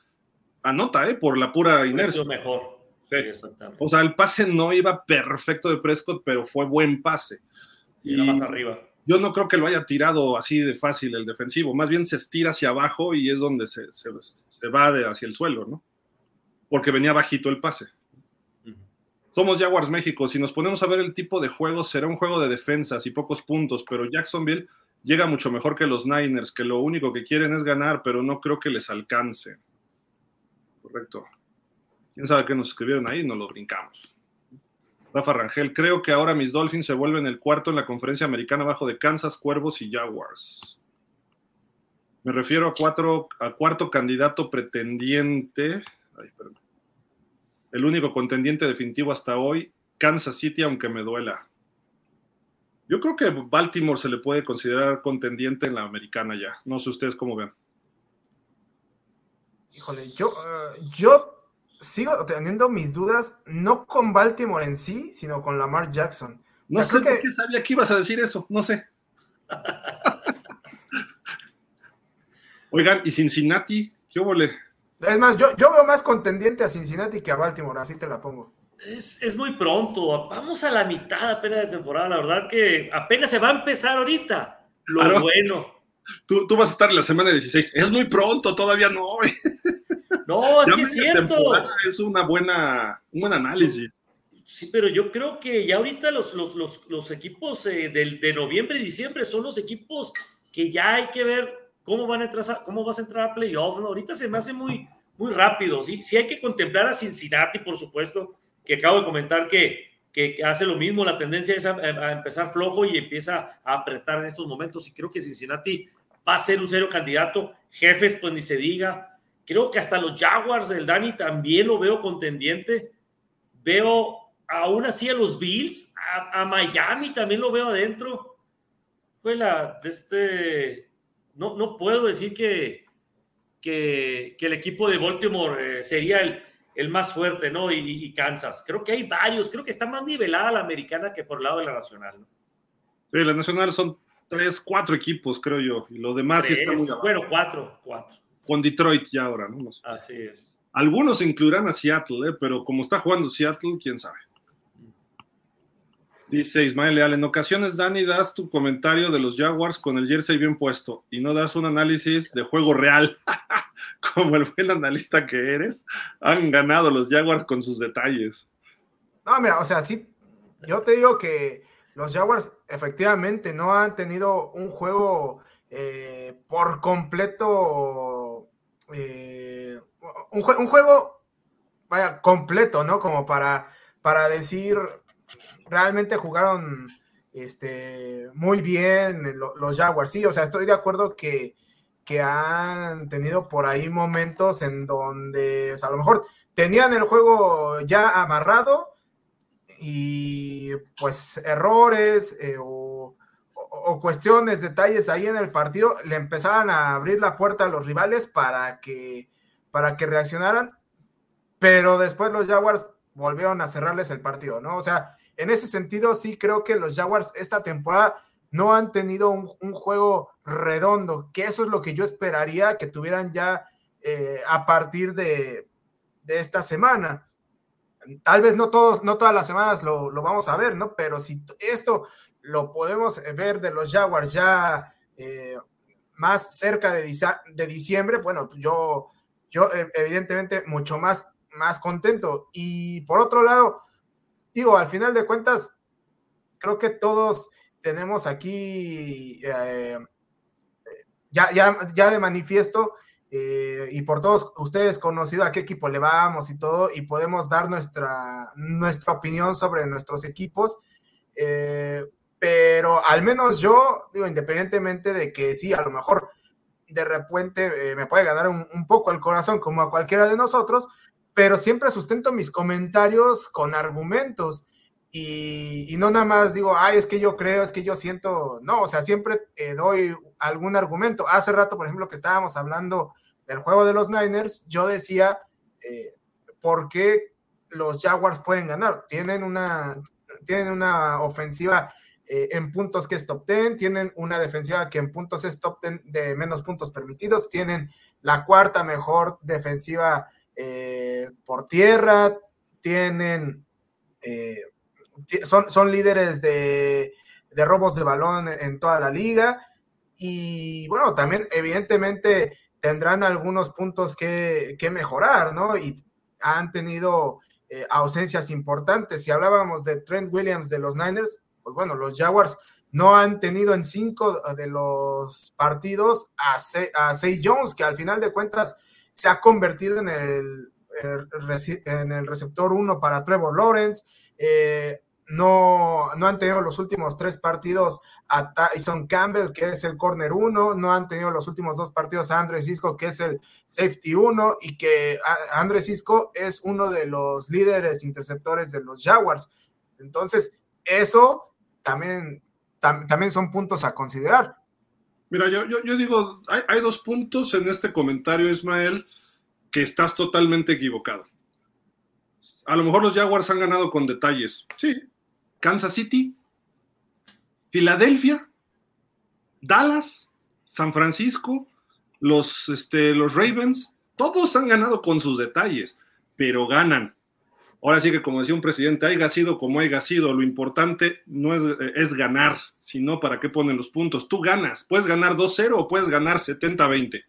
anota, 0.63 1.09
¿eh? 1.09 1.15
Por 1.15 1.37
la 1.37 1.51
pura 1.53 1.85
inercia. 1.85 2.25
mejor. 2.25 2.76
Sí. 3.09 3.15
Exactamente. 3.15 3.77
O 3.83 3.89
sea, 3.89 4.01
el 4.01 4.15
pase 4.15 4.47
no 4.47 4.73
iba 4.73 5.05
perfecto 5.05 5.69
de 5.69 5.77
Prescott, 5.77 6.23
pero 6.25 6.45
fue 6.45 6.65
buen 6.65 7.01
pase. 7.01 7.39
Y, 8.03 8.21
y 8.21 8.25
más 8.25 8.41
arriba. 8.41 8.79
Yo 9.05 9.19
no 9.19 9.31
creo 9.31 9.47
que 9.47 9.57
lo 9.57 9.67
haya 9.67 9.85
tirado 9.85 10.35
así 10.37 10.59
de 10.59 10.75
fácil 10.75 11.15
el 11.15 11.25
defensivo, 11.25 11.73
más 11.73 11.87
bien 11.87 12.05
se 12.05 12.17
estira 12.17 12.51
hacia 12.51 12.69
abajo 12.69 13.13
y 13.15 13.29
es 13.29 13.39
donde 13.39 13.65
se, 13.67 13.93
se, 13.93 14.09
se 14.49 14.67
va 14.67 14.91
de 14.91 15.05
hacia 15.07 15.27
el 15.27 15.33
suelo, 15.33 15.65
¿no? 15.65 15.81
Porque 16.67 16.91
venía 16.91 17.13
bajito 17.13 17.47
el 17.47 17.61
pase. 17.61 17.85
Uh 18.65 18.69
-huh. 18.69 18.75
Somos 19.33 19.59
Jaguars 19.59 19.89
México, 19.89 20.27
si 20.27 20.39
nos 20.39 20.51
ponemos 20.51 20.83
a 20.83 20.87
ver 20.87 20.99
el 20.99 21.13
tipo 21.13 21.39
de 21.39 21.47
juego, 21.47 21.85
será 21.85 22.07
un 22.07 22.17
juego 22.17 22.41
de 22.41 22.49
defensas 22.49 23.05
y 23.05 23.11
pocos 23.11 23.41
puntos, 23.41 23.85
pero 23.89 24.11
Jacksonville 24.11 24.67
llega 25.03 25.25
mucho 25.25 25.49
mejor 25.49 25.75
que 25.75 25.87
los 25.87 26.05
Niners, 26.05 26.51
que 26.51 26.65
lo 26.65 26.79
único 26.79 27.13
que 27.13 27.23
quieren 27.23 27.53
es 27.53 27.63
ganar, 27.63 28.01
pero 28.03 28.21
no 28.21 28.41
creo 28.41 28.59
que 28.59 28.69
les 28.69 28.89
alcance. 28.89 29.55
Correcto 30.81 31.25
quién 32.17 32.25
sabe 32.25 32.45
qué 32.45 32.55
nos 32.55 32.69
escribieron 32.69 33.07
ahí, 33.07 33.23
no 33.23 33.35
lo 33.35 33.47
brincamos. 33.47 34.15
Rafa 35.13 35.33
Rangel, 35.33 35.71
creo 35.71 36.01
que 36.01 36.11
ahora 36.11 36.33
mis 36.33 36.51
Dolphins 36.51 36.87
se 36.87 36.93
vuelven 36.93 37.27
el 37.27 37.37
cuarto 37.37 37.69
en 37.69 37.75
la 37.75 37.85
conferencia 37.85 38.25
americana 38.25 38.63
bajo 38.63 38.87
de 38.87 38.97
Kansas, 38.97 39.37
Cuervos 39.37 39.83
y 39.83 39.91
Jaguars. 39.91 40.79
Me 42.23 42.31
refiero 42.31 42.69
a, 42.69 42.73
cuatro, 42.73 43.29
a 43.39 43.53
cuarto 43.53 43.91
candidato 43.91 44.49
pretendiente. 44.49 45.83
Ay, 46.17 46.31
el 47.71 47.85
único 47.85 48.11
contendiente 48.11 48.65
definitivo 48.65 49.11
hasta 49.11 49.37
hoy, 49.37 49.71
Kansas 49.99 50.37
City, 50.37 50.63
aunque 50.63 50.89
me 50.89 51.03
duela. 51.03 51.47
Yo 52.89 52.99
creo 52.99 53.15
que 53.15 53.29
Baltimore 53.29 53.99
se 53.99 54.09
le 54.09 54.17
puede 54.17 54.43
considerar 54.43 55.03
contendiente 55.03 55.67
en 55.67 55.75
la 55.75 55.83
americana 55.83 56.33
ya. 56.33 56.59
No 56.65 56.79
sé 56.79 56.89
ustedes 56.89 57.15
cómo 57.15 57.35
ven. 57.35 57.53
Híjole, 59.75 60.01
yo, 60.17 60.29
eh, 60.29 60.79
yo 60.95 61.36
sigo 61.79 62.25
teniendo 62.25 62.69
mis 62.69 62.93
dudas, 62.93 63.39
no 63.45 63.85
con 63.85 64.13
Baltimore 64.13 64.65
en 64.65 64.77
sí, 64.77 65.13
sino 65.13 65.41
con 65.41 65.57
Lamar 65.57 65.91
Jackson. 65.91 66.41
No 66.67 66.83
sé 66.83 66.99
por 66.99 67.21
qué 67.21 67.31
sabía 67.31 67.63
que 67.63 67.73
ibas 67.73 67.91
a 67.91 67.97
decir 67.97 68.19
eso, 68.19 68.45
no 68.49 68.61
sé. 68.63 68.85
Oigan, 72.71 73.01
¿y 73.05 73.11
Cincinnati? 73.11 73.93
¿Qué 74.09 74.19
huele? 74.19 74.51
Es 74.99 75.17
más, 75.17 75.37
yo, 75.37 75.55
yo 75.55 75.71
veo 75.71 75.85
más 75.85 76.03
contendiente 76.03 76.63
a 76.63 76.69
Cincinnati 76.69 77.21
que 77.21 77.31
a 77.31 77.35
Baltimore, 77.35 77.79
así 77.79 77.95
te 77.95 78.07
la 78.07 78.19
pongo. 78.19 78.53
Es, 78.79 79.35
muy 79.35 79.57
pronto, 79.57 80.27
vamos 80.29 80.63
a 80.63 80.69
la 80.69 80.83
mitad 80.83 81.31
apenas 81.31 81.61
de 81.61 81.67
temporada, 81.67 82.09
la 82.09 82.17
verdad 82.17 82.47
que 82.49 82.89
apenas 82.93 83.29
se 83.29 83.39
va 83.39 83.49
a 83.49 83.59
empezar 83.59 83.97
ahorita. 83.97 84.67
Lo 84.85 85.19
bueno. 85.19 85.73
Tú, 86.25 86.47
vas 86.55 86.69
a 86.69 86.71
estar 86.71 86.89
en 86.89 86.95
la 86.95 87.03
semana 87.03 87.31
16, 87.31 87.71
es 87.73 87.91
muy 87.91 88.05
pronto, 88.05 88.55
todavía 88.55 88.89
no. 88.89 89.17
No, 90.27 90.61
es 90.63 90.75
que 90.75 90.81
es 90.81 90.93
cierto. 90.93 91.35
Es 91.87 91.99
una 91.99 92.23
buena, 92.23 93.01
un 93.11 93.21
buen 93.21 93.33
análisis. 93.33 93.89
Sí, 94.43 94.69
pero 94.71 94.87
yo 94.87 95.11
creo 95.11 95.39
que 95.39 95.65
ya 95.65 95.77
ahorita 95.77 96.11
los, 96.11 96.33
los, 96.33 97.11
equipos 97.11 97.65
eh, 97.65 97.89
de 97.89 98.33
noviembre 98.33 98.79
y 98.79 98.83
diciembre 98.83 99.25
son 99.25 99.43
los 99.43 99.57
equipos 99.57 100.13
que 100.51 100.71
ya 100.71 100.95
hay 100.95 101.07
que 101.09 101.23
ver 101.23 101.67
cómo 101.83 102.05
van 102.05 102.21
a 102.21 102.25
entrar, 102.25 102.63
cómo 102.65 102.83
vas 102.83 102.99
a 102.99 103.03
entrar 103.03 103.29
a 103.29 103.33
playoff. 103.33 103.77
Ahorita 103.77 104.13
se 104.13 104.27
me 104.27 104.37
hace 104.37 104.51
muy, 104.51 104.85
muy 105.17 105.31
rápido. 105.33 105.81
Sí, 105.81 106.01
sí 106.01 106.17
hay 106.17 106.27
que 106.27 106.41
contemplar 106.41 106.87
a 106.87 106.93
Cincinnati, 106.93 107.59
por 107.59 107.77
supuesto, 107.77 108.35
que 108.65 108.73
acabo 108.73 108.99
de 108.99 109.05
comentar 109.05 109.47
que, 109.47 109.85
que, 110.11 110.35
hace 110.43 110.65
lo 110.65 110.75
mismo. 110.75 111.05
La 111.05 111.17
tendencia 111.17 111.55
es 111.55 111.65
a, 111.65 112.11
empezar 112.11 112.51
flojo 112.51 112.83
y 112.83 112.97
empieza 112.97 113.61
a 113.63 113.73
apretar 113.75 114.19
en 114.19 114.25
estos 114.25 114.45
momentos. 114.47 114.85
Y 114.87 114.91
creo 114.91 115.09
que 115.09 115.21
Cincinnati 115.21 115.87
va 116.27 116.35
a 116.35 116.39
ser 116.39 116.59
un 116.59 116.67
serio 116.67 116.89
candidato. 116.89 117.53
Jefes, 117.69 118.17
pues 118.19 118.33
ni 118.33 118.41
se 118.41 118.57
diga. 118.57 119.16
Creo 119.47 119.71
que 119.71 119.79
hasta 119.79 119.97
los 119.97 120.19
Jaguars 120.19 120.67
del 120.67 120.85
Dani 120.85 121.15
también 121.15 121.67
lo 121.67 121.79
veo 121.79 122.01
contendiente. 122.01 122.91
Veo 123.63 124.17
aún 124.45 124.85
así 124.85 125.07
a 125.07 125.13
los 125.13 125.39
Bills, 125.39 125.93
a, 126.33 126.43
Miami 126.43 127.13
también 127.13 127.39
lo 127.39 127.49
veo 127.49 127.69
adentro. 127.69 128.35
Fue 129.21 129.37
la 129.37 129.79
de 129.81 129.89
este. 129.89 130.89
No, 131.35 131.55
no 131.55 131.77
puedo 131.77 132.07
decir 132.07 132.33
que, 132.33 132.87
que, 133.61 134.35
el 134.37 134.53
equipo 134.53 134.89
de 134.89 134.97
Baltimore 134.97 135.79
eh, 135.79 135.83
sería 135.83 136.19
el, 136.19 136.43
el, 136.75 136.89
más 136.89 137.13
fuerte, 137.13 137.49
¿no? 137.49 137.71
Y, 137.71 138.13
Kansas. 138.13 138.65
Creo 138.67 138.83
que 138.83 138.91
hay 138.91 139.03
varios. 139.03 139.49
Creo 139.49 139.63
que 139.63 139.71
está 139.71 139.85
más 139.85 140.03
nivelada 140.03 140.51
la 140.51 140.59
americana 140.59 141.13
que 141.13 141.23
por 141.23 141.37
el 141.37 141.45
lado 141.45 141.59
de 141.59 141.65
la 141.67 141.73
nacional, 141.73 142.19
¿no? 142.19 142.27
Sí, 143.09 143.23
la 143.23 143.33
nacional 143.33 143.71
son 143.71 143.97
tres, 144.27 144.59
cuatro 144.59 144.93
equipos, 144.93 145.39
creo 145.39 145.61
yo. 145.61 145.87
Y 145.89 145.99
lo 145.99 146.13
demás 146.13 146.45
sí 146.45 146.53
está 146.53 146.73
muy 146.73 146.85
Bueno, 147.01 147.21
cuatro, 147.29 147.79
cuatro 147.81 148.26
con 148.47 148.61
Detroit 148.61 149.07
ya 149.11 149.25
ahora, 149.25 149.47
¿no? 149.47 149.69
Así 149.83 150.13
es. 150.13 150.55
Algunos 150.71 151.21
incluirán 151.21 151.67
a 151.67 151.73
Seattle, 151.73 152.29
¿eh? 152.29 152.33
pero 152.39 152.63
como 152.63 152.81
está 152.81 152.99
jugando 152.99 153.29
Seattle, 153.29 153.77
quién 153.81 153.99
sabe. 153.99 154.17
Dice 156.29 156.63
Ismael 156.63 156.95
Leal, 156.95 157.13
en 157.13 157.23
ocasiones 157.23 157.77
Dani 157.77 158.03
das 158.03 158.33
tu 158.33 158.49
comentario 158.49 159.11
de 159.11 159.19
los 159.19 159.37
Jaguars 159.37 159.79
con 159.79 159.97
el 159.97 160.07
jersey 160.07 160.37
bien 160.37 160.57
puesto 160.57 161.05
y 161.09 161.21
no 161.21 161.33
das 161.33 161.55
un 161.55 161.65
análisis 161.65 162.31
de 162.33 162.43
juego 162.43 162.73
real. 162.73 163.17
Como 164.13 164.35
el 164.35 164.43
buen 164.43 164.71
analista 164.71 165.25
que 165.25 165.55
eres, 165.55 165.85
han 166.19 166.51
ganado 166.51 166.91
los 166.91 167.07
Jaguars 167.09 167.45
con 167.45 167.61
sus 167.61 167.79
detalles. 167.79 168.47
No, 169.25 169.39
mira, 169.39 169.59
o 169.59 169.65
sea, 169.65 169.83
sí, 169.83 170.07
yo 170.67 170.81
te 170.81 170.95
digo 170.97 171.17
que 171.17 171.63
los 171.95 172.13
Jaguars 172.13 172.51
efectivamente 172.67 173.53
no 173.53 173.73
han 173.73 173.95
tenido 173.95 174.51
un 174.51 174.69
juego 174.69 175.41
eh, 175.69 176.39
por 176.47 176.79
completo, 176.79 178.16
eh, 178.93 179.79
un, 180.31 180.41
juego, 180.41 181.21
vaya, 181.89 182.21
completo, 182.21 182.83
¿no? 182.83 182.99
Como 182.99 183.25
para, 183.25 183.69
para 184.01 184.29
decir, 184.29 184.77
realmente 185.69 186.15
jugaron 186.17 186.89
este, 187.33 188.29
muy 188.33 188.61
bien 188.61 189.37
los 189.37 189.77
Jaguars, 189.77 190.11
sí, 190.11 190.25
o 190.25 190.31
sea, 190.31 190.43
estoy 190.43 190.65
de 190.65 190.73
acuerdo 190.73 191.15
que, 191.15 191.55
que 192.03 192.21
han 192.21 193.09
tenido 193.09 193.47
por 193.49 193.65
ahí 193.65 193.89
momentos 193.89 194.61
en 194.61 194.87
donde, 194.87 195.75
a 195.81 195.89
lo 195.89 195.97
mejor 195.97 196.25
tenían 196.53 196.93
el 196.93 197.03
juego 197.03 197.81
ya 197.81 198.21
amarrado 198.21 198.97
y 199.79 200.75
pues 200.99 201.37
errores 201.37 202.35
eh, 202.39 202.55
o 202.59 202.96
o 203.85 203.99
cuestiones, 203.99 204.61
detalles 204.61 205.09
ahí 205.09 205.27
en 205.27 205.37
el 205.37 205.51
partido, 205.51 205.95
le 206.05 206.15
empezaban 206.15 206.69
a 206.69 206.95
abrir 206.95 207.19
la 207.19 207.35
puerta 207.35 207.65
a 207.65 207.69
los 207.69 207.85
rivales 207.85 208.27
para 208.27 208.79
que, 208.79 209.29
para 209.71 209.97
que 209.97 210.05
reaccionaran, 210.05 210.77
pero 211.59 211.97
después 211.97 212.31
los 212.31 212.47
Jaguars 212.47 212.85
volvieron 213.13 213.61
a 213.61 213.67
cerrarles 213.67 214.09
el 214.11 214.21
partido, 214.21 214.61
¿no? 214.61 214.77
O 214.77 214.83
sea, 214.83 215.17
en 215.37 215.49
ese 215.49 215.67
sentido 215.67 216.15
sí 216.15 216.37
creo 216.37 216.63
que 216.63 216.75
los 216.75 216.95
Jaguars 216.95 217.31
esta 217.35 217.63
temporada 217.63 218.23
no 218.51 218.73
han 218.73 218.91
tenido 218.91 219.29
un, 219.29 219.73
juego 219.73 220.29
redondo, 220.45 221.29
que 221.33 221.45
eso 221.45 221.63
es 221.63 221.69
lo 221.69 221.81
que 221.81 221.93
yo 221.93 222.05
esperaría 222.05 222.77
que 222.77 222.87
tuvieran 222.87 223.31
ya 223.33 223.67
eh, 224.01 224.41
a 224.47 224.65
partir 224.65 225.13
de, 225.13 225.69
de, 226.23 226.39
esta 226.39 226.63
semana. 226.63 227.29
Tal 228.23 228.41
vez 228.41 228.55
no, 228.55 228.69
todos, 228.69 229.03
no 229.03 229.17
todas 229.17 229.33
las 229.33 229.47
semanas 229.47 229.83
lo, 229.83 230.09
lo 230.09 230.21
vamos 230.21 230.47
a 230.47 230.55
ver, 230.55 230.75
¿no? 230.75 230.95
Pero 230.95 231.19
si 231.19 231.43
esto 231.59 232.07
lo 232.47 232.71
podemos 232.71 233.17
eh, 233.19 233.33
ver 233.33 233.59
de 233.59 233.71
los 233.71 233.91
Jaguars 233.91 234.33
ya 234.33 234.93
eh, 235.17 235.57
más 236.15 236.57
cerca 236.57 236.93
de, 236.93 237.03
diciembre, 237.67 238.17
bueno, 238.17 238.49
yo, 238.55 239.11
yo 239.49 239.71
eh, 239.73 239.91
evidentemente 239.93 240.63
mucho 240.65 240.97
más, 240.97 241.27
más 241.51 241.79
contento. 241.79 242.49
Y 242.53 243.01
por 243.01 243.19
otro 243.19 243.43
lado, 243.43 243.83
digo, 244.53 244.77
al 244.77 244.89
final 244.89 245.13
de 245.13 245.25
cuentas, 245.25 245.75
creo 246.57 246.79
que 246.79 246.89
todos 246.89 247.49
tenemos 247.81 248.25
aquí 248.25 249.39
ya, 251.31 251.51
ya, 251.53 251.87
ya 251.93 252.09
de 252.09 252.19
manifiesto 252.19 252.93
y 253.29 254.01
por 254.01 254.19
todos 254.21 254.51
ustedes 254.57 254.97
conocido 254.97 255.43
a 255.43 255.51
qué 255.51 255.59
equipo 255.59 255.87
le 255.87 255.99
vamos 255.99 256.49
y 256.49 256.57
todo, 256.57 256.89
y 256.93 257.01
podemos 257.01 257.47
dar 257.47 257.69
nuestra, 257.69 258.51
nuestra 258.55 259.13
opinión 259.13 259.55
sobre 259.55 259.85
nuestros 259.85 260.25
equipos. 260.25 260.77
Pero 262.39 263.05
al 263.05 263.21
menos 263.21 263.59
yo, 263.59 264.09
digo, 264.13 264.27
independientemente 264.27 265.13
de 265.13 265.33
que 265.33 265.55
sí, 265.55 265.73
a 265.73 265.81
lo 265.81 265.91
mejor 265.91 266.29
de 266.87 267.03
repente 267.03 267.91
eh, 267.91 267.95
me 267.95 268.05
puede 268.05 268.23
ganar 268.23 268.47
un, 268.47 268.87
poco 268.87 269.11
el 269.11 269.19
corazón 269.19 269.59
como 269.59 269.81
a 269.81 269.89
cualquiera 269.89 270.27
de 270.27 270.37
nosotros, 270.37 270.87
pero 271.33 271.57
siempre 271.57 271.91
sustento 271.91 272.31
mis 272.31 272.51
comentarios 272.51 273.49
con 273.49 273.75
argumentos 273.75 274.65
y, 275.11 275.95
no 275.97 276.11
nada 276.11 276.25
más 276.25 276.53
digo, 276.53 276.75
ay, 276.77 276.97
es 276.97 277.07
que 277.07 277.19
yo 277.19 277.35
creo, 277.35 277.63
es 277.63 277.71
que 277.71 277.83
yo 277.83 277.95
siento, 277.95 278.59
no, 278.61 278.81
o 278.81 278.87
sea, 278.87 279.01
siempre 279.01 279.47
eh, 279.55 279.73
doy 279.73 280.15
algún 280.37 280.75
argumento. 280.75 281.27
Hace 281.27 281.51
rato, 281.51 281.75
por 281.75 281.87
ejemplo, 281.87 282.07
que 282.07 282.15
estábamos 282.15 282.55
hablando 282.55 283.13
del 283.47 283.57
juego 283.59 283.85
de 283.85 283.93
los 283.93 284.09
Niners, 284.09 284.65
yo 284.67 284.85
decía, 284.85 285.39
eh, 285.81 286.13
¿por 286.61 286.87
qué 286.87 287.33
los 287.69 288.01
Jaguars 288.01 288.39
pueden 288.39 288.67
ganar? 288.67 289.05
Tienen 289.07 289.43
una, 289.43 290.01
tienen 290.45 290.71
una 290.71 291.21
ofensiva 291.21 291.91
eh, 292.29 292.49
en 292.51 292.73
puntos 292.73 293.07
que 293.07 293.15
es 293.15 293.25
top 293.25 293.47
10, 293.47 293.77
tienen 293.77 294.11
una 294.17 294.37
defensiva 294.37 294.89
que 294.89 294.99
en 294.99 295.13
puntos 295.13 295.45
es 295.45 295.61
top 295.61 295.79
10 295.81 296.01
de 296.03 296.35
menos 296.35 296.61
puntos 296.61 296.91
permitidos, 296.91 297.47
tienen 297.47 297.89
la 298.21 298.43
cuarta 298.43 298.83
mejor 298.83 299.39
defensiva 299.41 300.27
eh, 300.53 301.29
por 301.45 301.67
tierra, 301.67 302.37
tienen, 302.81 303.65
eh, 304.21 304.61
son, 305.43 305.71
son 305.71 305.89
líderes 305.89 306.41
de, 306.41 307.13
robos 307.55 307.95
de 307.95 308.03
balón 308.03 308.49
en 308.49 308.77
toda 308.77 308.99
la 308.99 309.09
liga 309.09 309.65
y 310.17 310.85
bueno, 310.89 311.15
también 311.15 311.47
evidentemente 311.51 312.57
tendrán 312.81 313.23
algunos 313.23 313.69
puntos 313.69 314.17
que, 314.17 314.75
que 314.77 314.91
mejorar, 314.91 315.53
¿no? 315.53 315.77
Y 315.77 316.03
han 316.41 316.71
tenido 316.71 317.39
ausencias 317.89 318.49
importantes. 318.49 319.23
Si 319.23 319.31
hablábamos 319.31 319.83
de 319.83 319.99
Trent 320.01 320.33
Williams 320.33 320.69
de 320.69 320.79
los 320.79 320.95
Niners, 320.95 321.41
pues 321.67 321.75
bueno, 321.75 321.95
los 321.95 322.17
Jaguars 322.17 322.57
no 322.93 323.17
han 323.17 323.41
tenido 323.41 323.73
en 323.73 323.83
cinco 323.83 324.41
de 324.55 324.67
los 324.67 325.53
partidos 325.57 326.27
a, 326.37 326.59
Say 327.13 327.41
Jones, 327.43 327.75
que 327.75 327.83
al 327.83 327.97
final 327.97 328.21
de 328.21 328.31
cuentas 328.31 328.73
se 329.13 329.27
ha 329.27 329.41
convertido 329.41 329.99
en 329.99 330.07
el, 330.07 330.71
en 331.83 332.11
el 332.13 332.25
receptor 332.25 332.71
uno 332.71 333.01
para 333.01 333.21
Trevor 333.25 333.57
Lawrence. 333.57 334.05
Eh, 334.37 335.01
no, 335.27 336.07
no 336.15 336.25
han 336.25 336.39
tenido 336.39 336.61
los 336.61 336.79
últimos 336.79 337.17
tres 337.17 337.35
partidos 337.35 337.99
a 338.29 338.53
Tyson 338.53 339.07
Campbell, 339.07 339.51
que 339.51 339.65
es 339.65 339.83
el 339.83 339.97
corner 339.97 340.31
uno, 340.31 340.73
no 340.73 340.93
han 340.93 341.09
tenido 341.09 341.31
los 341.31 341.49
últimos 341.49 341.75
dos 341.75 341.91
partidos 341.91 342.31
a 342.31 342.39
André 342.39 342.61
Cisco, 342.61 342.95
que 342.95 343.07
es 343.07 343.19
el 343.19 343.41
safety 343.67 344.15
uno, 344.15 344.55
y 344.61 344.77
que 344.77 345.19
André 345.51 345.81
Cisco 345.81 346.31
es 346.33 346.61
uno 346.63 346.89
de 346.89 347.07
los 347.07 347.49
líderes 347.49 348.05
interceptores 348.05 348.71
de 348.71 348.79
los 348.79 349.03
Jaguars. 349.03 349.49
Entonces, 349.99 350.53
eso 350.85 351.47
también, 351.87 352.43
también 352.81 353.31
son 353.31 353.49
puntos 353.49 353.85
a 353.85 353.95
considerar. 353.95 354.57
Mira, 355.29 355.47
yo, 355.47 355.65
yo, 355.85 355.95
digo, 355.95 356.41
hay, 356.49 356.81
dos 356.81 356.99
puntos 356.99 357.53
en 357.53 357.69
este 357.69 357.93
comentario, 357.93 358.51
Ismael, 358.51 359.05
que 359.71 359.83
estás 359.83 360.13
totalmente 360.13 360.73
equivocado. 360.73 361.25
A 362.65 362.75
lo 362.75 362.83
mejor 362.83 363.03
los 363.03 363.15
Jaguars 363.15 363.49
han 363.49 363.59
ganado 363.59 363.89
con 363.89 364.05
detalles. 364.05 364.65
Sí. 364.75 365.01
Kansas 365.61 365.93
City, 365.93 366.35
Filadelfia, 367.69 368.49
Dallas, 369.61 370.27
San 370.65 370.91
Francisco, 370.91 371.67
los, 372.19 372.67
este, 372.67 373.15
los 373.15 373.33
Ravens, 373.33 373.95
todos 374.17 374.57
han 374.57 374.67
ganado 374.67 375.01
con 375.01 375.21
sus 375.21 375.37
detalles, 375.37 375.97
pero 376.35 376.67
ganan. 376.67 377.15
Ahora 377.81 377.99
sí 377.99 378.11
que 378.11 378.21
como 378.21 378.39
decía 378.39 378.55
un 378.55 378.61
presidente, 378.61 379.05
haya 379.05 379.29
sido 379.29 379.57
como 379.57 379.79
haya 379.79 380.01
sido, 380.01 380.33
lo 380.33 380.41
importante 380.41 381.21
no 381.25 381.53
es, 381.53 381.61
es 381.95 382.13
ganar, 382.13 382.57
sino 382.79 383.19
para 383.19 383.39
qué 383.39 383.49
ponen 383.49 383.77
los 383.77 383.89
puntos. 383.89 384.27
Tú 384.27 384.41
ganas, 384.41 384.83
puedes 384.83 385.05
ganar 385.05 385.35
2-0 385.35 385.73
o 385.75 385.87
puedes 385.87 386.09
ganar 386.09 386.37
70-20. 386.37 387.23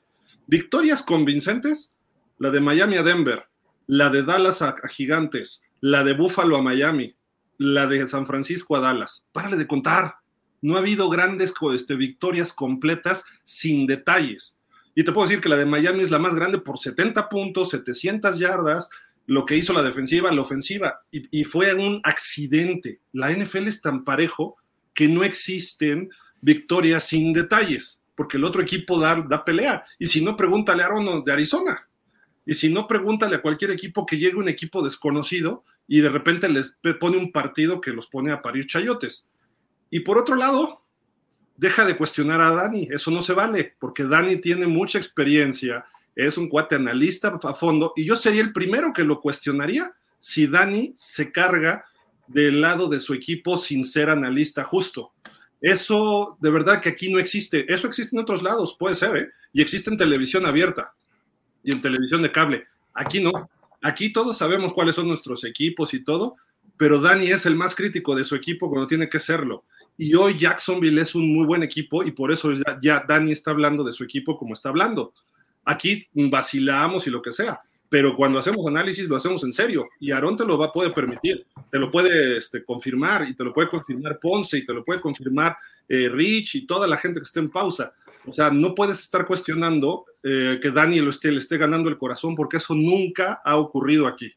Victorias 0.46 1.02
convincentes, 1.02 1.92
la 2.38 2.50
de 2.50 2.60
Miami 2.60 2.96
a 2.96 3.02
Denver, 3.02 3.44
la 3.86 4.08
de 4.08 4.22
Dallas 4.22 4.62
a, 4.62 4.76
Gigantes, 4.88 5.62
la 5.80 6.04
de 6.04 6.14
Buffalo 6.14 6.56
a 6.56 6.62
Miami, 6.62 7.14
la 7.58 7.86
de 7.86 8.08
San 8.08 8.26
Francisco 8.26 8.76
a 8.76 8.80
Dallas. 8.80 9.26
Párale 9.32 9.56
de 9.56 9.66
contar. 9.66 10.16
No 10.62 10.76
ha 10.76 10.80
habido 10.80 11.08
grandes 11.10 11.52
este, 11.74 11.94
victorias 11.96 12.52
completas 12.52 13.24
sin 13.44 13.86
detalles. 13.86 14.56
Y 14.94 15.04
te 15.04 15.12
puedo 15.12 15.28
decir 15.28 15.42
que 15.42 15.48
la 15.48 15.56
de 15.56 15.66
Miami 15.66 16.02
es 16.02 16.10
la 16.10 16.18
más 16.18 16.34
grande 16.34 16.58
por 16.58 16.78
70 16.78 17.28
puntos, 17.28 17.70
700 17.70 18.38
yardas, 18.38 18.90
lo 19.28 19.44
que 19.44 19.56
hizo 19.56 19.74
la 19.74 19.82
defensiva, 19.82 20.32
la 20.32 20.40
ofensiva, 20.40 21.02
y, 21.10 21.44
fue 21.44 21.74
un 21.74 22.00
accidente. 22.02 23.02
La 23.12 23.30
NFL 23.30 23.68
es 23.68 23.82
tan 23.82 24.02
parejo 24.02 24.56
que 24.94 25.06
no 25.06 25.22
existen 25.22 26.09
victorias 26.40 27.05
sin 27.05 27.34
detalles, 27.34 28.02
porque 28.14 28.38
el 28.38 28.44
otro 28.44 28.62
equipo 28.62 28.98
da, 28.98 29.44
pelea. 29.44 29.84
Y 29.98 30.06
si 30.06 30.24
no, 30.24 30.34
pregúntale 30.34 30.82
a 30.82 30.86
Aaron 30.86 31.22
de 31.22 31.30
Arizona. 31.30 31.86
Y 32.46 32.55
si 32.55 32.72
no, 32.72 32.86
pregúntale 32.86 33.36
a 33.36 33.42
cualquier 33.42 33.70
equipo 33.70 34.06
que 34.06 34.16
llegue 34.16 34.36
un 34.36 34.48
equipo 34.48 34.82
desconocido 34.82 35.62
y 35.86 36.00
de 36.00 36.09
repente 36.09 36.48
les 36.48 36.74
pone 36.98 37.18
un 37.18 37.30
partido 37.30 37.82
que 37.82 37.92
los 37.92 38.06
pone 38.06 38.32
a 38.32 38.40
parir 38.40 38.66
chayotes. 38.66 39.28
Y 39.90 40.00
por 40.00 40.16
otro 40.16 40.36
lado, 40.36 40.82
deja 41.59 41.84
de 41.84 41.98
cuestionar 41.98 42.40
a 42.40 42.52
Dani, 42.52 42.88
eso 42.90 43.10
no 43.10 43.20
se 43.20 43.34
vale, 43.34 43.74
porque 43.78 44.05
Dani 44.05 44.36
tiene 44.36 44.66
mucha 44.66 44.96
experiencia, 44.96 45.84
es 46.26 46.36
un 46.36 46.48
cuate 46.48 46.74
analista 46.74 47.38
a 47.40 47.54
fondo, 47.54 47.92
y 47.94 48.04
yo 48.04 48.16
sería 48.16 48.42
el 48.42 48.52
primero 48.52 48.92
que 48.92 49.04
lo 49.04 49.20
cuestionaría 49.20 49.92
si 50.18 50.48
Dani 50.48 50.92
se 50.96 51.30
carga 51.30 51.84
del 52.26 52.60
lado 52.60 52.88
de 52.88 52.98
su 52.98 53.14
equipo 53.14 53.56
sin 53.56 53.84
ser 53.84 54.10
analista 54.10 54.64
justo. 54.64 55.12
Eso 55.60 56.36
de 56.40 56.50
verdad 56.50 56.80
que 56.80 56.88
aquí 56.88 57.12
no 57.12 57.20
existe. 57.20 57.72
Eso 57.72 57.86
existe 57.86 58.16
en 58.16 58.22
otros 58.22 58.42
lados, 58.42 58.76
puede 58.76 58.96
ser, 58.96 59.16
¿eh? 59.16 59.28
Y 59.52 59.62
existe 59.62 59.90
en 59.90 59.96
televisión 59.96 60.44
abierta 60.44 60.92
y 61.62 61.70
en 61.70 61.80
televisión 61.80 62.22
de 62.22 62.32
cable. 62.32 62.66
Aquí 62.94 63.20
no. 63.20 63.48
Aquí 63.80 64.12
todos 64.12 64.36
sabemos 64.36 64.72
cuáles 64.72 64.96
son 64.96 65.06
nuestros 65.06 65.44
equipos 65.44 65.94
y 65.94 66.02
todo, 66.02 66.36
pero 66.76 67.00
Dani 67.00 67.30
es 67.30 67.46
el 67.46 67.54
más 67.54 67.76
crítico 67.76 68.16
de 68.16 68.24
su 68.24 68.34
equipo 68.34 68.68
cuando 68.68 68.88
tiene 68.88 69.08
que 69.08 69.20
serlo. 69.20 69.64
Y 69.96 70.16
hoy 70.16 70.36
Jacksonville 70.36 71.00
es 71.00 71.14
un 71.14 71.32
muy 71.32 71.46
buen 71.46 71.62
equipo 71.62 72.02
y 72.02 72.10
por 72.10 72.32
eso 72.32 72.52
ya, 72.52 72.78
ya 72.82 73.04
Dani 73.06 73.30
está 73.30 73.52
hablando 73.52 73.84
de 73.84 73.92
su 73.92 74.02
equipo 74.02 74.36
como 74.36 74.54
está 74.54 74.68
hablando. 74.70 75.12
Aquí 75.70 76.02
vacilamos 76.14 77.06
y 77.06 77.10
lo 77.10 77.20
que 77.20 77.30
sea, 77.30 77.60
pero 77.90 78.16
cuando 78.16 78.38
hacemos 78.38 78.66
análisis 78.66 79.06
lo 79.06 79.16
hacemos 79.16 79.44
en 79.44 79.52
serio 79.52 79.86
y 80.00 80.12
Aarón 80.12 80.34
te 80.34 80.46
lo 80.46 80.56
va 80.56 80.66
a 80.66 80.72
poder 80.72 80.92
permitir, 80.92 81.44
te 81.70 81.78
lo 81.78 81.90
puede 81.90 82.38
este, 82.38 82.64
confirmar 82.64 83.28
y 83.28 83.36
te 83.36 83.44
lo 83.44 83.52
puede 83.52 83.68
confirmar 83.68 84.18
Ponce 84.18 84.56
y 84.56 84.64
te 84.64 84.72
lo 84.72 84.82
puede 84.82 84.98
confirmar 84.98 85.58
eh, 85.86 86.08
Rich 86.08 86.54
y 86.54 86.66
toda 86.66 86.86
la 86.86 86.96
gente 86.96 87.20
que 87.20 87.24
esté 87.24 87.40
en 87.40 87.50
pausa. 87.50 87.92
O 88.24 88.32
sea, 88.32 88.50
no 88.50 88.74
puedes 88.74 88.98
estar 89.00 89.26
cuestionando 89.26 90.06
eh, 90.22 90.58
que 90.60 90.70
Dani 90.70 91.06
esté, 91.06 91.30
le 91.30 91.38
esté 91.38 91.58
ganando 91.58 91.90
el 91.90 91.98
corazón 91.98 92.34
porque 92.34 92.56
eso 92.56 92.74
nunca 92.74 93.42
ha 93.44 93.58
ocurrido 93.58 94.06
aquí. 94.06 94.32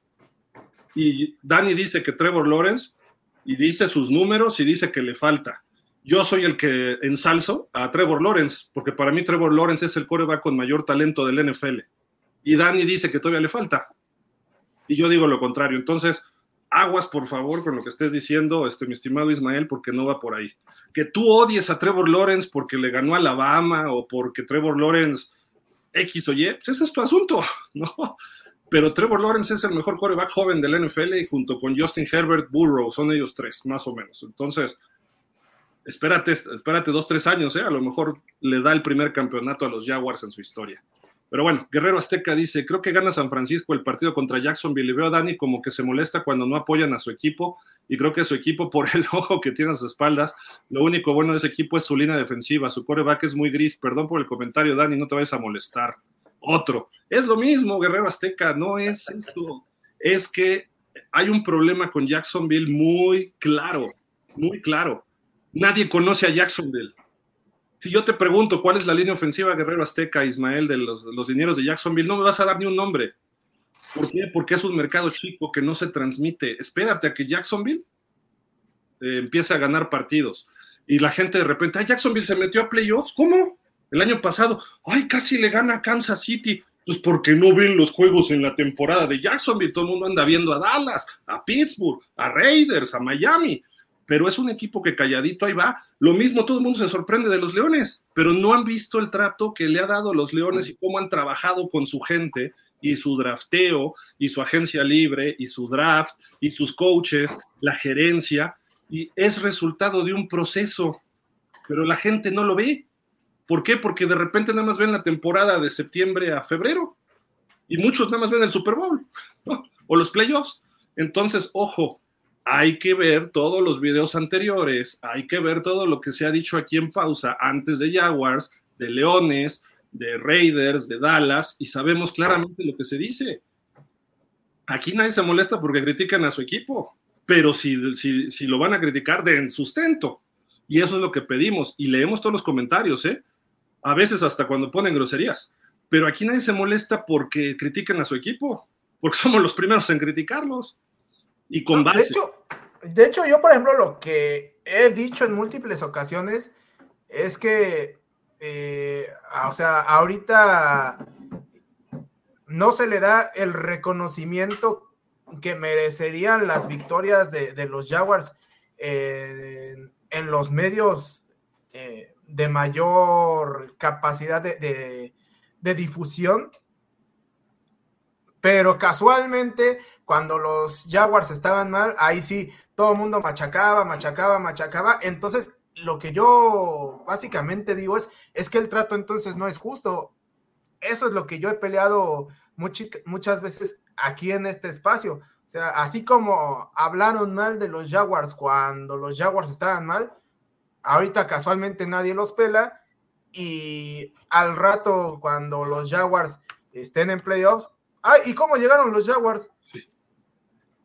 Y 0.95 1.37
Dani 1.41 1.73
dice 1.73 2.03
que 2.03 2.11
Trevor 2.11 2.45
Lawrence 2.45 2.89
y 3.45 3.55
dice 3.55 3.87
sus 3.87 4.11
números 4.11 4.59
y 4.59 4.65
dice 4.65 4.91
que 4.91 5.01
le 5.01 5.15
falta 5.15 5.63
yo 6.03 6.25
soy 6.25 6.43
el 6.45 6.57
que 6.57 6.97
ensalzo 7.01 7.69
a 7.73 7.91
Trevor 7.91 8.21
Lawrence, 8.21 8.65
porque 8.73 8.91
para 8.91 9.11
mí 9.11 9.23
Trevor 9.23 9.53
Lawrence 9.53 9.85
es 9.85 9.97
el 9.97 10.07
coreback 10.07 10.41
con 10.41 10.55
mayor 10.55 10.83
talento 10.83 11.25
del 11.25 11.51
NFL. 11.51 11.79
Y 12.43 12.55
Dani 12.55 12.85
dice 12.85 13.11
que 13.11 13.19
todavía 13.19 13.41
le 13.41 13.49
falta. 13.49 13.87
Y 14.87 14.95
yo 14.95 15.07
digo 15.09 15.27
lo 15.27 15.39
contrario. 15.39 15.77
Entonces, 15.77 16.23
aguas 16.71 17.07
por 17.07 17.27
favor 17.27 17.63
con 17.63 17.75
lo 17.75 17.83
que 17.83 17.89
estés 17.89 18.11
diciendo, 18.11 18.65
este, 18.65 18.87
mi 18.87 18.93
estimado 18.93 19.29
Ismael, 19.29 19.67
porque 19.67 19.91
no 19.91 20.05
va 20.05 20.19
por 20.19 20.33
ahí. 20.33 20.51
Que 20.93 21.05
tú 21.05 21.29
odies 21.29 21.69
a 21.69 21.77
Trevor 21.77 22.09
Lawrence 22.09 22.49
porque 22.51 22.77
le 22.77 22.89
ganó 22.89 23.13
a 23.13 23.17
Alabama 23.17 23.93
o 23.93 24.07
porque 24.07 24.43
Trevor 24.43 24.79
Lawrence 24.79 25.27
X 25.93 26.27
o 26.29 26.33
Y, 26.33 26.53
pues 26.53 26.69
ese 26.69 26.85
es 26.85 26.93
tu 26.93 27.01
asunto, 27.01 27.43
¿no? 27.73 28.17
Pero 28.69 28.93
Trevor 28.93 29.19
Lawrence 29.19 29.53
es 29.53 29.63
el 29.65 29.75
mejor 29.75 29.99
coreback 29.99 30.31
joven 30.31 30.61
del 30.61 30.85
NFL 30.85 31.13
y 31.15 31.27
junto 31.27 31.59
con 31.59 31.77
Justin 31.77 32.07
Herbert, 32.11 32.49
Burrow, 32.49 32.91
son 32.91 33.11
ellos 33.11 33.35
tres, 33.35 33.65
más 33.65 33.85
o 33.85 33.93
menos. 33.93 34.23
Entonces, 34.23 34.77
espérate, 35.85 36.31
espérate 36.31 36.91
dos, 36.91 37.07
tres 37.07 37.27
años, 37.27 37.55
¿eh? 37.55 37.61
a 37.61 37.69
lo 37.69 37.81
mejor 37.81 38.21
le 38.39 38.61
da 38.61 38.73
el 38.73 38.81
primer 38.81 39.13
campeonato 39.13 39.65
a 39.65 39.69
los 39.69 39.85
Jaguars 39.85 40.23
en 40.23 40.31
su 40.31 40.41
historia. 40.41 40.83
Pero 41.29 41.43
bueno, 41.43 41.65
Guerrero 41.71 41.97
Azteca 41.97 42.35
dice, 42.35 42.65
creo 42.65 42.81
que 42.81 42.91
gana 42.91 43.13
San 43.13 43.29
Francisco 43.29 43.73
el 43.73 43.83
partido 43.83 44.13
contra 44.13 44.39
Jacksonville 44.39 44.91
y 44.91 44.93
veo 44.93 45.05
a 45.05 45.09
Dani 45.09 45.37
como 45.37 45.61
que 45.61 45.71
se 45.71 45.81
molesta 45.81 46.25
cuando 46.25 46.45
no 46.45 46.57
apoyan 46.57 46.93
a 46.93 46.99
su 46.99 47.09
equipo 47.09 47.57
y 47.87 47.97
creo 47.97 48.11
que 48.11 48.25
su 48.25 48.35
equipo 48.35 48.69
por 48.69 48.89
el 48.93 49.05
ojo 49.13 49.39
que 49.39 49.53
tiene 49.53 49.71
a 49.71 49.75
sus 49.75 49.91
espaldas, 49.91 50.35
lo 50.69 50.83
único 50.83 51.13
bueno 51.13 51.31
de 51.31 51.37
ese 51.37 51.47
equipo 51.47 51.77
es 51.77 51.85
su 51.85 51.95
línea 51.95 52.17
defensiva, 52.17 52.69
su 52.69 52.83
coreback 52.83 53.23
es 53.23 53.33
muy 53.33 53.49
gris, 53.49 53.77
perdón 53.77 54.09
por 54.09 54.19
el 54.19 54.25
comentario 54.25 54.75
Dani, 54.75 54.97
no 54.97 55.07
te 55.07 55.15
vayas 55.15 55.31
a 55.31 55.39
molestar. 55.39 55.91
Otro, 56.41 56.89
es 57.09 57.25
lo 57.25 57.37
mismo 57.37 57.79
Guerrero 57.79 58.09
Azteca, 58.09 58.53
no 58.53 58.77
es 58.77 59.07
eso, 59.09 59.65
es 59.99 60.27
que 60.27 60.67
hay 61.13 61.29
un 61.29 61.43
problema 61.43 61.91
con 61.91 62.07
Jacksonville 62.07 62.69
muy 62.69 63.33
claro, 63.39 63.85
muy 64.35 64.59
claro 64.61 65.05
Nadie 65.53 65.89
conoce 65.89 66.27
a 66.27 66.29
Jacksonville. 66.29 66.93
Si 67.77 67.89
yo 67.89 68.03
te 68.03 68.13
pregunto 68.13 68.61
cuál 68.61 68.77
es 68.77 68.85
la 68.85 68.93
línea 68.93 69.13
ofensiva 69.13 69.55
Guerrero 69.55 69.83
Azteca, 69.83 70.23
Ismael, 70.23 70.67
de 70.67 70.77
los, 70.77 71.03
los 71.03 71.27
dineros 71.27 71.57
de 71.57 71.63
Jacksonville, 71.63 72.07
no 72.07 72.17
me 72.17 72.23
vas 72.23 72.39
a 72.39 72.45
dar 72.45 72.59
ni 72.59 72.65
un 72.65 72.75
nombre. 72.75 73.15
¿Por 73.93 74.09
qué? 74.09 74.29
Porque 74.31 74.53
es 74.53 74.63
un 74.63 74.75
mercado 74.75 75.09
chico 75.09 75.51
que 75.51 75.61
no 75.61 75.75
se 75.75 75.87
transmite. 75.87 76.55
Espérate 76.61 77.07
a 77.07 77.13
que 77.13 77.25
Jacksonville 77.25 77.83
eh, 79.01 79.17
empiece 79.17 79.53
a 79.53 79.57
ganar 79.57 79.89
partidos. 79.89 80.47
Y 80.87 80.99
la 80.99 81.09
gente 81.09 81.39
de 81.39 81.43
repente, 81.43 81.83
Jacksonville 81.85 82.25
se 82.25 82.35
metió 82.35 82.61
a 82.61 82.69
playoffs. 82.69 83.13
¿Cómo? 83.13 83.57
El 83.89 84.01
año 84.01 84.21
pasado, 84.21 84.63
ay, 84.85 85.07
casi 85.07 85.37
le 85.37 85.49
gana 85.49 85.75
a 85.75 85.81
Kansas 85.81 86.21
City. 86.21 86.63
Pues 86.85 86.99
porque 86.99 87.33
no 87.33 87.53
ven 87.53 87.77
los 87.77 87.91
juegos 87.91 88.31
en 88.31 88.41
la 88.41 88.55
temporada 88.55 89.05
de 89.07 89.19
Jacksonville. 89.19 89.73
Todo 89.73 89.85
el 89.85 89.91
mundo 89.91 90.05
anda 90.07 90.23
viendo 90.23 90.53
a 90.53 90.59
Dallas, 90.59 91.05
a 91.25 91.43
Pittsburgh, 91.43 91.99
a 92.15 92.29
Raiders, 92.29 92.93
a 92.95 92.99
Miami 92.99 93.63
pero 94.11 94.27
es 94.27 94.37
un 94.37 94.49
equipo 94.49 94.81
que 94.81 94.93
calladito 94.93 95.45
ahí 95.45 95.53
va. 95.53 95.85
Lo 95.97 96.13
mismo, 96.13 96.43
todo 96.43 96.57
el 96.57 96.63
mundo 96.65 96.77
se 96.77 96.89
sorprende 96.89 97.29
de 97.29 97.37
los 97.37 97.53
Leones, 97.53 98.03
pero 98.13 98.33
no 98.33 98.53
han 98.53 98.65
visto 98.65 98.99
el 98.99 99.09
trato 99.09 99.53
que 99.53 99.69
le 99.69 99.79
ha 99.79 99.87
dado 99.87 100.13
los 100.13 100.33
Leones 100.33 100.67
y 100.67 100.75
cómo 100.75 100.99
han 100.99 101.07
trabajado 101.07 101.69
con 101.69 101.85
su 101.85 102.01
gente 102.01 102.53
y 102.81 102.97
su 102.97 103.15
drafteo 103.15 103.95
y 104.19 104.27
su 104.27 104.41
agencia 104.41 104.83
libre 104.83 105.33
y 105.39 105.47
su 105.47 105.65
draft 105.69 106.15
y 106.41 106.51
sus 106.51 106.75
coaches, 106.75 107.37
la 107.61 107.73
gerencia, 107.73 108.57
y 108.89 109.09
es 109.15 109.41
resultado 109.41 110.03
de 110.03 110.11
un 110.11 110.27
proceso, 110.27 111.01
pero 111.65 111.85
la 111.85 111.95
gente 111.95 112.31
no 112.31 112.43
lo 112.43 112.53
ve. 112.53 112.87
¿Por 113.47 113.63
qué? 113.63 113.77
Porque 113.77 114.07
de 114.07 114.15
repente 114.15 114.51
nada 114.51 114.67
más 114.67 114.77
ven 114.77 114.91
la 114.91 115.03
temporada 115.03 115.57
de 115.57 115.69
septiembre 115.69 116.33
a 116.33 116.43
febrero 116.43 116.97
y 117.69 117.77
muchos 117.77 118.09
nada 118.09 118.19
más 118.19 118.29
ven 118.29 118.43
el 118.43 118.51
Super 118.51 118.75
Bowl 118.75 119.05
o 119.87 119.95
los 119.95 120.11
playoffs. 120.11 120.61
Entonces, 120.97 121.49
ojo, 121.53 122.00
hay 122.43 122.79
que 122.79 122.93
ver 122.93 123.29
todos 123.29 123.61
los 123.61 123.79
videos 123.79 124.15
anteriores, 124.15 124.99
hay 125.01 125.27
que 125.27 125.39
ver 125.39 125.61
todo 125.61 125.85
lo 125.85 126.01
que 126.01 126.11
se 126.11 126.25
ha 126.25 126.31
dicho 126.31 126.57
aquí 126.57 126.77
en 126.77 126.91
pausa 126.91 127.37
antes 127.39 127.79
de 127.79 127.93
Jaguars, 127.93 128.51
de 128.77 128.89
Leones, 128.89 129.63
de 129.91 130.17
Raiders, 130.17 130.87
de 130.87 130.99
Dallas, 130.99 131.55
y 131.59 131.65
sabemos 131.67 132.11
claramente 132.11 132.63
lo 132.63 132.75
que 132.75 132.85
se 132.85 132.97
dice. 132.97 133.41
Aquí 134.65 134.93
nadie 134.93 135.11
se 135.11 135.21
molesta 135.21 135.59
porque 135.59 135.83
critican 135.83 136.25
a 136.25 136.31
su 136.31 136.41
equipo, 136.41 136.97
pero 137.25 137.53
si, 137.53 137.95
si, 137.95 138.47
lo 138.47 138.57
van 138.57 138.73
a 138.73 138.79
criticar, 138.79 139.23
den 139.23 139.51
sustento. 139.51 140.21
Y 140.67 140.81
eso 140.81 140.95
es 140.95 141.01
lo 141.01 141.11
que 141.11 141.21
pedimos. 141.21 141.75
Y 141.77 141.87
leemos 141.87 142.21
todos 142.21 142.33
los 142.33 142.43
comentarios, 142.43 143.05
¿eh? 143.05 143.21
A 143.83 143.93
veces 143.93 144.23
hasta 144.23 144.47
cuando 144.47 144.71
ponen 144.71 144.95
groserías. 144.95 145.51
Pero 145.89 146.07
aquí 146.07 146.25
nadie 146.25 146.39
se 146.39 146.53
molesta 146.53 147.05
porque 147.05 147.57
critican 147.57 147.99
a 147.99 148.05
su 148.05 148.15
equipo, 148.15 148.67
porque 148.99 149.17
somos 149.21 149.41
los 149.41 149.53
primeros 149.53 149.89
en 149.89 149.99
criticarlos 149.99 150.77
y 151.51 151.63
con 151.63 151.83
base. 151.83 151.99
De 151.99 152.05
hecho, 152.05 152.45
de 152.81 153.05
hecho, 153.05 153.25
yo, 153.25 153.41
por 153.41 153.51
ejemplo, 153.51 153.73
lo 153.73 153.99
que 153.99 154.59
he 154.65 154.89
dicho 154.89 155.25
en 155.25 155.33
múltiples 155.33 155.81
ocasiones 155.81 156.51
es 157.09 157.37
que, 157.37 157.99
eh, 158.39 159.07
o 159.47 159.51
sea, 159.51 159.81
ahorita 159.81 161.05
no 162.47 162.71
se 162.71 162.87
le 162.87 162.99
da 162.99 163.31
el 163.35 163.53
reconocimiento 163.53 164.93
que 165.41 165.55
merecerían 165.55 166.47
las 166.47 166.67
victorias 166.67 167.31
de, 167.31 167.65
los 167.65 167.89
Jaguars 167.89 168.35
en 168.77 169.91
los 170.31 170.51
medios 170.51 171.25
eh, 171.71 172.13
de 172.27 172.49
mayor 172.49 173.75
capacidad 173.77 174.41
de, 174.41 175.13
de, 175.61 175.75
difusión 175.75 176.51
Pero 178.41 178.77
casualmente, 178.77 179.79
cuando 180.11 180.39
los 180.39 180.89
Jaguars 180.91 181.31
estaban 181.31 181.71
mal, 181.71 181.95
ahí 181.97 182.21
sí, 182.21 182.51
todo 182.75 182.91
el 182.91 182.97
mundo 182.97 183.21
machacaba, 183.21 183.85
machacaba, 183.85 184.39
machacaba. 184.39 184.99
Entonces, 185.01 185.51
lo 185.73 185.99
que 185.99 186.11
yo 186.11 187.05
básicamente 187.07 187.75
digo 187.75 187.95
es, 187.95 188.09
es 188.33 188.49
que 188.49 188.57
el 188.57 188.67
trato 188.67 188.95
entonces 188.95 189.37
no 189.37 189.47
es 189.47 189.57
justo. 189.57 190.13
Eso 190.81 191.07
es 191.07 191.13
lo 191.13 191.25
que 191.27 191.39
yo 191.39 191.49
he 191.49 191.53
peleado 191.53 192.27
muchas 192.57 193.39
veces 193.39 193.79
aquí 193.95 194.33
en 194.33 194.47
este 194.47 194.67
espacio. 194.67 195.13
O 195.13 195.49
sea, 195.49 195.69
así 195.69 196.03
como 196.03 196.73
hablaron 196.75 197.33
mal 197.33 197.57
de 197.57 197.69
los 197.69 197.89
Jaguars 197.89 198.35
cuando 198.35 198.97
los 198.97 199.17
Jaguars 199.17 199.49
estaban 199.49 199.85
mal, 199.85 200.13
ahorita 200.83 201.25
casualmente 201.25 201.87
nadie 201.87 202.13
los 202.13 202.33
pela 202.33 202.81
y 203.31 204.13
al 204.29 204.57
rato 204.57 205.19
cuando 205.21 205.63
los 205.63 205.89
Jaguars 205.89 206.41
estén 206.73 207.11
en 207.11 207.21
playoffs, 207.21 207.71
¡ay! 208.01 208.23
¿Y 208.25 208.35
cómo 208.35 208.57
llegaron 208.57 208.91
los 208.91 209.07
Jaguars? 209.07 209.49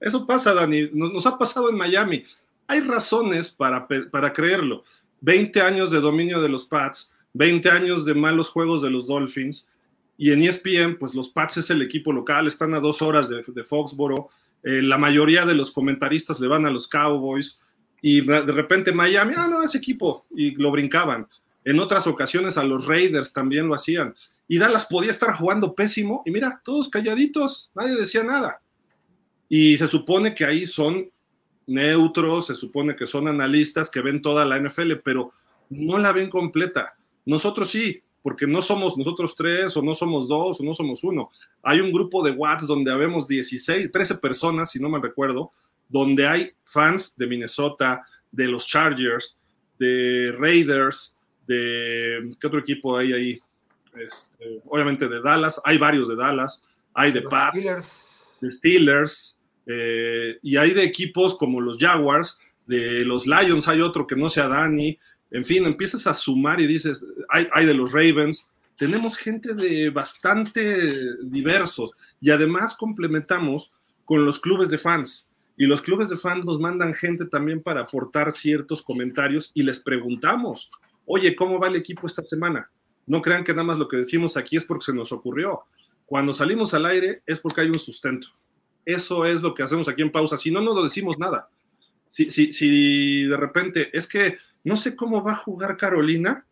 Eso 0.07 0.25
pasa, 0.25 0.55
Dani, 0.55 0.89
nos, 0.93 1.27
ha 1.27 1.37
pasado 1.37 1.69
en 1.69 1.77
Miami. 1.77 2.23
Hay 2.69 2.79
razones 2.79 3.51
para, 3.51 3.89
para 3.89 4.33
creerlo. 4.33 4.85
20 5.21 5.61
años 5.61 5.91
de 5.91 6.01
dominio 6.01 6.41
de 6.41 6.49
los 6.49 6.65
Pats, 6.65 7.11
20 7.33 7.69
años 7.71 8.05
de 8.05 8.15
malos 8.15 8.49
juegos 8.49 8.83
de 8.83 8.91
los 8.91 9.09
Dolphins, 9.09 9.69
y 10.17 10.31
en 10.31 10.43
ESPN, 10.43 10.97
pues 10.97 11.17
los 11.17 11.31
Pats 11.31 11.57
es 11.57 11.71
el 11.71 11.83
equipo 11.83 12.13
local, 12.13 12.47
están 12.47 12.73
a 12.75 12.79
dos 12.79 13.03
horas 13.03 13.29
de, 13.29 13.43
de 13.49 13.65
Foxboro, 13.65 14.29
eh, 14.63 14.81
la 14.81 14.97
mayoría 14.97 15.45
de 15.45 15.57
los 15.57 15.73
comentaristas 15.73 16.39
le 16.39 16.47
van 16.47 16.67
a 16.67 16.71
los 16.71 16.87
Cowboys, 16.87 17.59
y 18.01 18.21
de 18.21 18.53
repente 18.53 18.93
Miami, 18.93 19.35
ah, 19.37 19.49
no, 19.51 19.61
ese 19.61 19.79
equipo, 19.79 20.25
y 20.37 20.53
lo 20.53 20.71
brincaban. 20.71 21.27
En 21.65 21.81
otras 21.81 22.07
ocasiones 22.07 22.57
a 22.57 22.63
los 22.63 22.87
Raiders 22.87 23.33
también 23.33 23.67
lo 23.67 23.75
hacían. 23.75 24.15
Y 24.47 24.59
Dallas 24.59 24.87
podía 24.87 25.11
estar 25.11 25.35
jugando 25.35 25.75
pésimo, 25.75 26.23
y 26.25 26.31
mira, 26.31 26.63
todos 26.65 26.89
calladitos, 26.89 27.73
nadie 27.75 27.97
decía 27.97 28.23
nada. 28.23 28.61
Y 29.49 29.77
se 29.77 29.87
supone 29.87 30.35
que 30.35 30.45
ahí 30.45 30.67
son 30.67 31.11
neutros, 31.67 32.47
se 32.47 32.55
supone 32.55 32.97
que 32.97 33.07
son 33.07 33.29
analistas 33.29 33.91
que 33.91 34.01
ven 34.01 34.23
toda 34.23 34.45
la 34.45 34.59
NFL, 34.59 34.95
pero 35.05 35.33
no 35.71 35.99
la 35.99 36.13
ven 36.13 36.31
completa. 36.31 36.97
Nosotros 37.25 37.71
sí, 37.71 38.03
porque 38.23 38.47
no 38.47 38.63
somos 38.63 38.97
nosotros 38.99 39.37
tres, 39.37 39.77
o 39.77 39.83
no 39.83 39.95
somos 39.95 40.29
dos, 40.29 40.61
o 40.61 40.65
no 40.65 40.75
somos 40.75 41.05
uno. 41.05 41.31
Hay 41.63 41.81
un 41.81 41.93
grupo 41.93 42.25
de 42.25 42.33
Watts 42.33 42.67
donde 42.67 42.93
habemos 42.93 43.29
16, 43.29 43.91
13 43.93 44.17
personas, 44.17 44.71
si 44.71 44.81
no 44.81 44.89
me 44.89 45.01
recuerdo, 45.01 45.51
donde 45.89 46.27
hay 46.27 46.51
fans 46.65 47.15
de 47.17 47.27
Minnesota, 47.27 48.05
de 48.33 48.49
los 48.49 48.67
Chargers, 48.67 49.39
de 49.79 50.35
Raiders, 50.37 51.17
de 51.47 52.35
¿qué 52.41 52.47
otro 52.47 52.59
equipo 52.59 52.97
hay 52.97 53.13
ahí? 53.13 53.41
Este, 53.97 54.61
obviamente 54.67 55.09
de 55.09 55.21
Dallas, 55.21 55.61
hay 55.65 55.79
varios 55.79 56.09
de 56.09 56.17
Dallas, 56.17 56.63
hay 56.93 57.13
de 57.13 57.23
Pats, 57.23 58.39
de 58.41 58.51
Steelers, 58.51 59.36
eh, 59.67 60.39
y 60.43 60.57
hay 60.57 60.73
de 60.73 60.85
equipos 60.85 61.37
como 61.37 61.61
los 61.61 61.79
Jaguars, 61.79 62.39
de 62.67 63.05
los 63.05 63.27
Lions 63.27 63.69
hay 63.69 63.81
otro 63.81 64.07
que 64.07 64.17
no 64.17 64.29
sea 64.29 64.49
Dani, 64.49 64.99
en 65.31 65.45
fin, 65.45 65.67
empiezas 65.67 66.07
a 66.07 66.15
sumar 66.15 66.61
y 66.61 66.67
dices, 66.67 67.05
hay, 67.29 67.49
hay 67.53 67.67
de 67.67 67.75
los 67.75 67.93
Ravens, 67.93 68.49
tenemos 68.79 69.17
gente 69.17 69.55
de 69.55 69.91
bastante 69.91 71.17
diversos 71.25 71.93
y 72.21 72.31
además 72.31 72.77
complementamos 72.77 73.73
con 74.05 74.25
los 74.25 74.39
clubes 74.39 74.71
de 74.71 74.79
fans. 74.79 75.27
Y 75.59 75.65
los 75.65 75.81
clubes 75.81 76.11
de 76.11 76.19
fans 76.19 76.45
nos 76.45 76.61
mandan 76.61 76.93
gente 76.93 77.25
también 77.25 77.63
para 77.63 77.83
aportar 77.83 78.33
ciertos 78.33 78.83
comentarios 78.83 79.51
y 79.55 79.63
les 79.63 79.81
preguntamos, 79.81 80.71
oye, 81.07 81.35
¿cómo 81.35 81.59
va 81.59 81.69
el 81.69 81.77
equipo 81.77 82.07
esta 82.07 82.23
semana? 82.23 82.71
No 83.07 83.23
crean 83.23 83.43
que 83.43 83.53
nada 83.53 83.65
más 83.65 83.79
lo 83.79 83.89
que 83.89 83.97
decimos 83.97 84.37
aquí 84.37 84.57
es 84.57 84.65
porque 84.65 84.85
se 84.85 84.95
nos 84.95 85.13
ocurrió. 85.13 85.65
Cuando 86.05 86.35
salimos 86.35 86.75
al 86.75 86.87
aire 86.87 87.23
es 87.27 87.41
porque 87.41 87.63
hay 87.63 87.71
un 87.71 87.79
sustento. 87.79 88.29
Eso 88.87 89.27
es 89.27 89.43
lo 89.43 89.53
que 89.53 89.63
hacemos 89.63 89.89
aquí 89.89 90.01
en 90.01 90.11
pausa. 90.11 90.39
Si 90.39 90.51
no, 90.51 90.63
no 90.63 90.73
lo 90.73 90.83
decimos 90.83 91.19
nada. 91.19 91.51
Si, 92.09 92.31
si, 92.31 92.53
si 92.53 93.25
de 93.25 93.37
repente 93.37 93.91
es 93.93 94.07
que 94.07 94.39
no 94.65 94.79
sé 94.79 94.97
cómo 94.97 95.23
va 95.23 95.33
a 95.33 95.37
jugar 95.37 95.77
Carolina, 95.77 96.47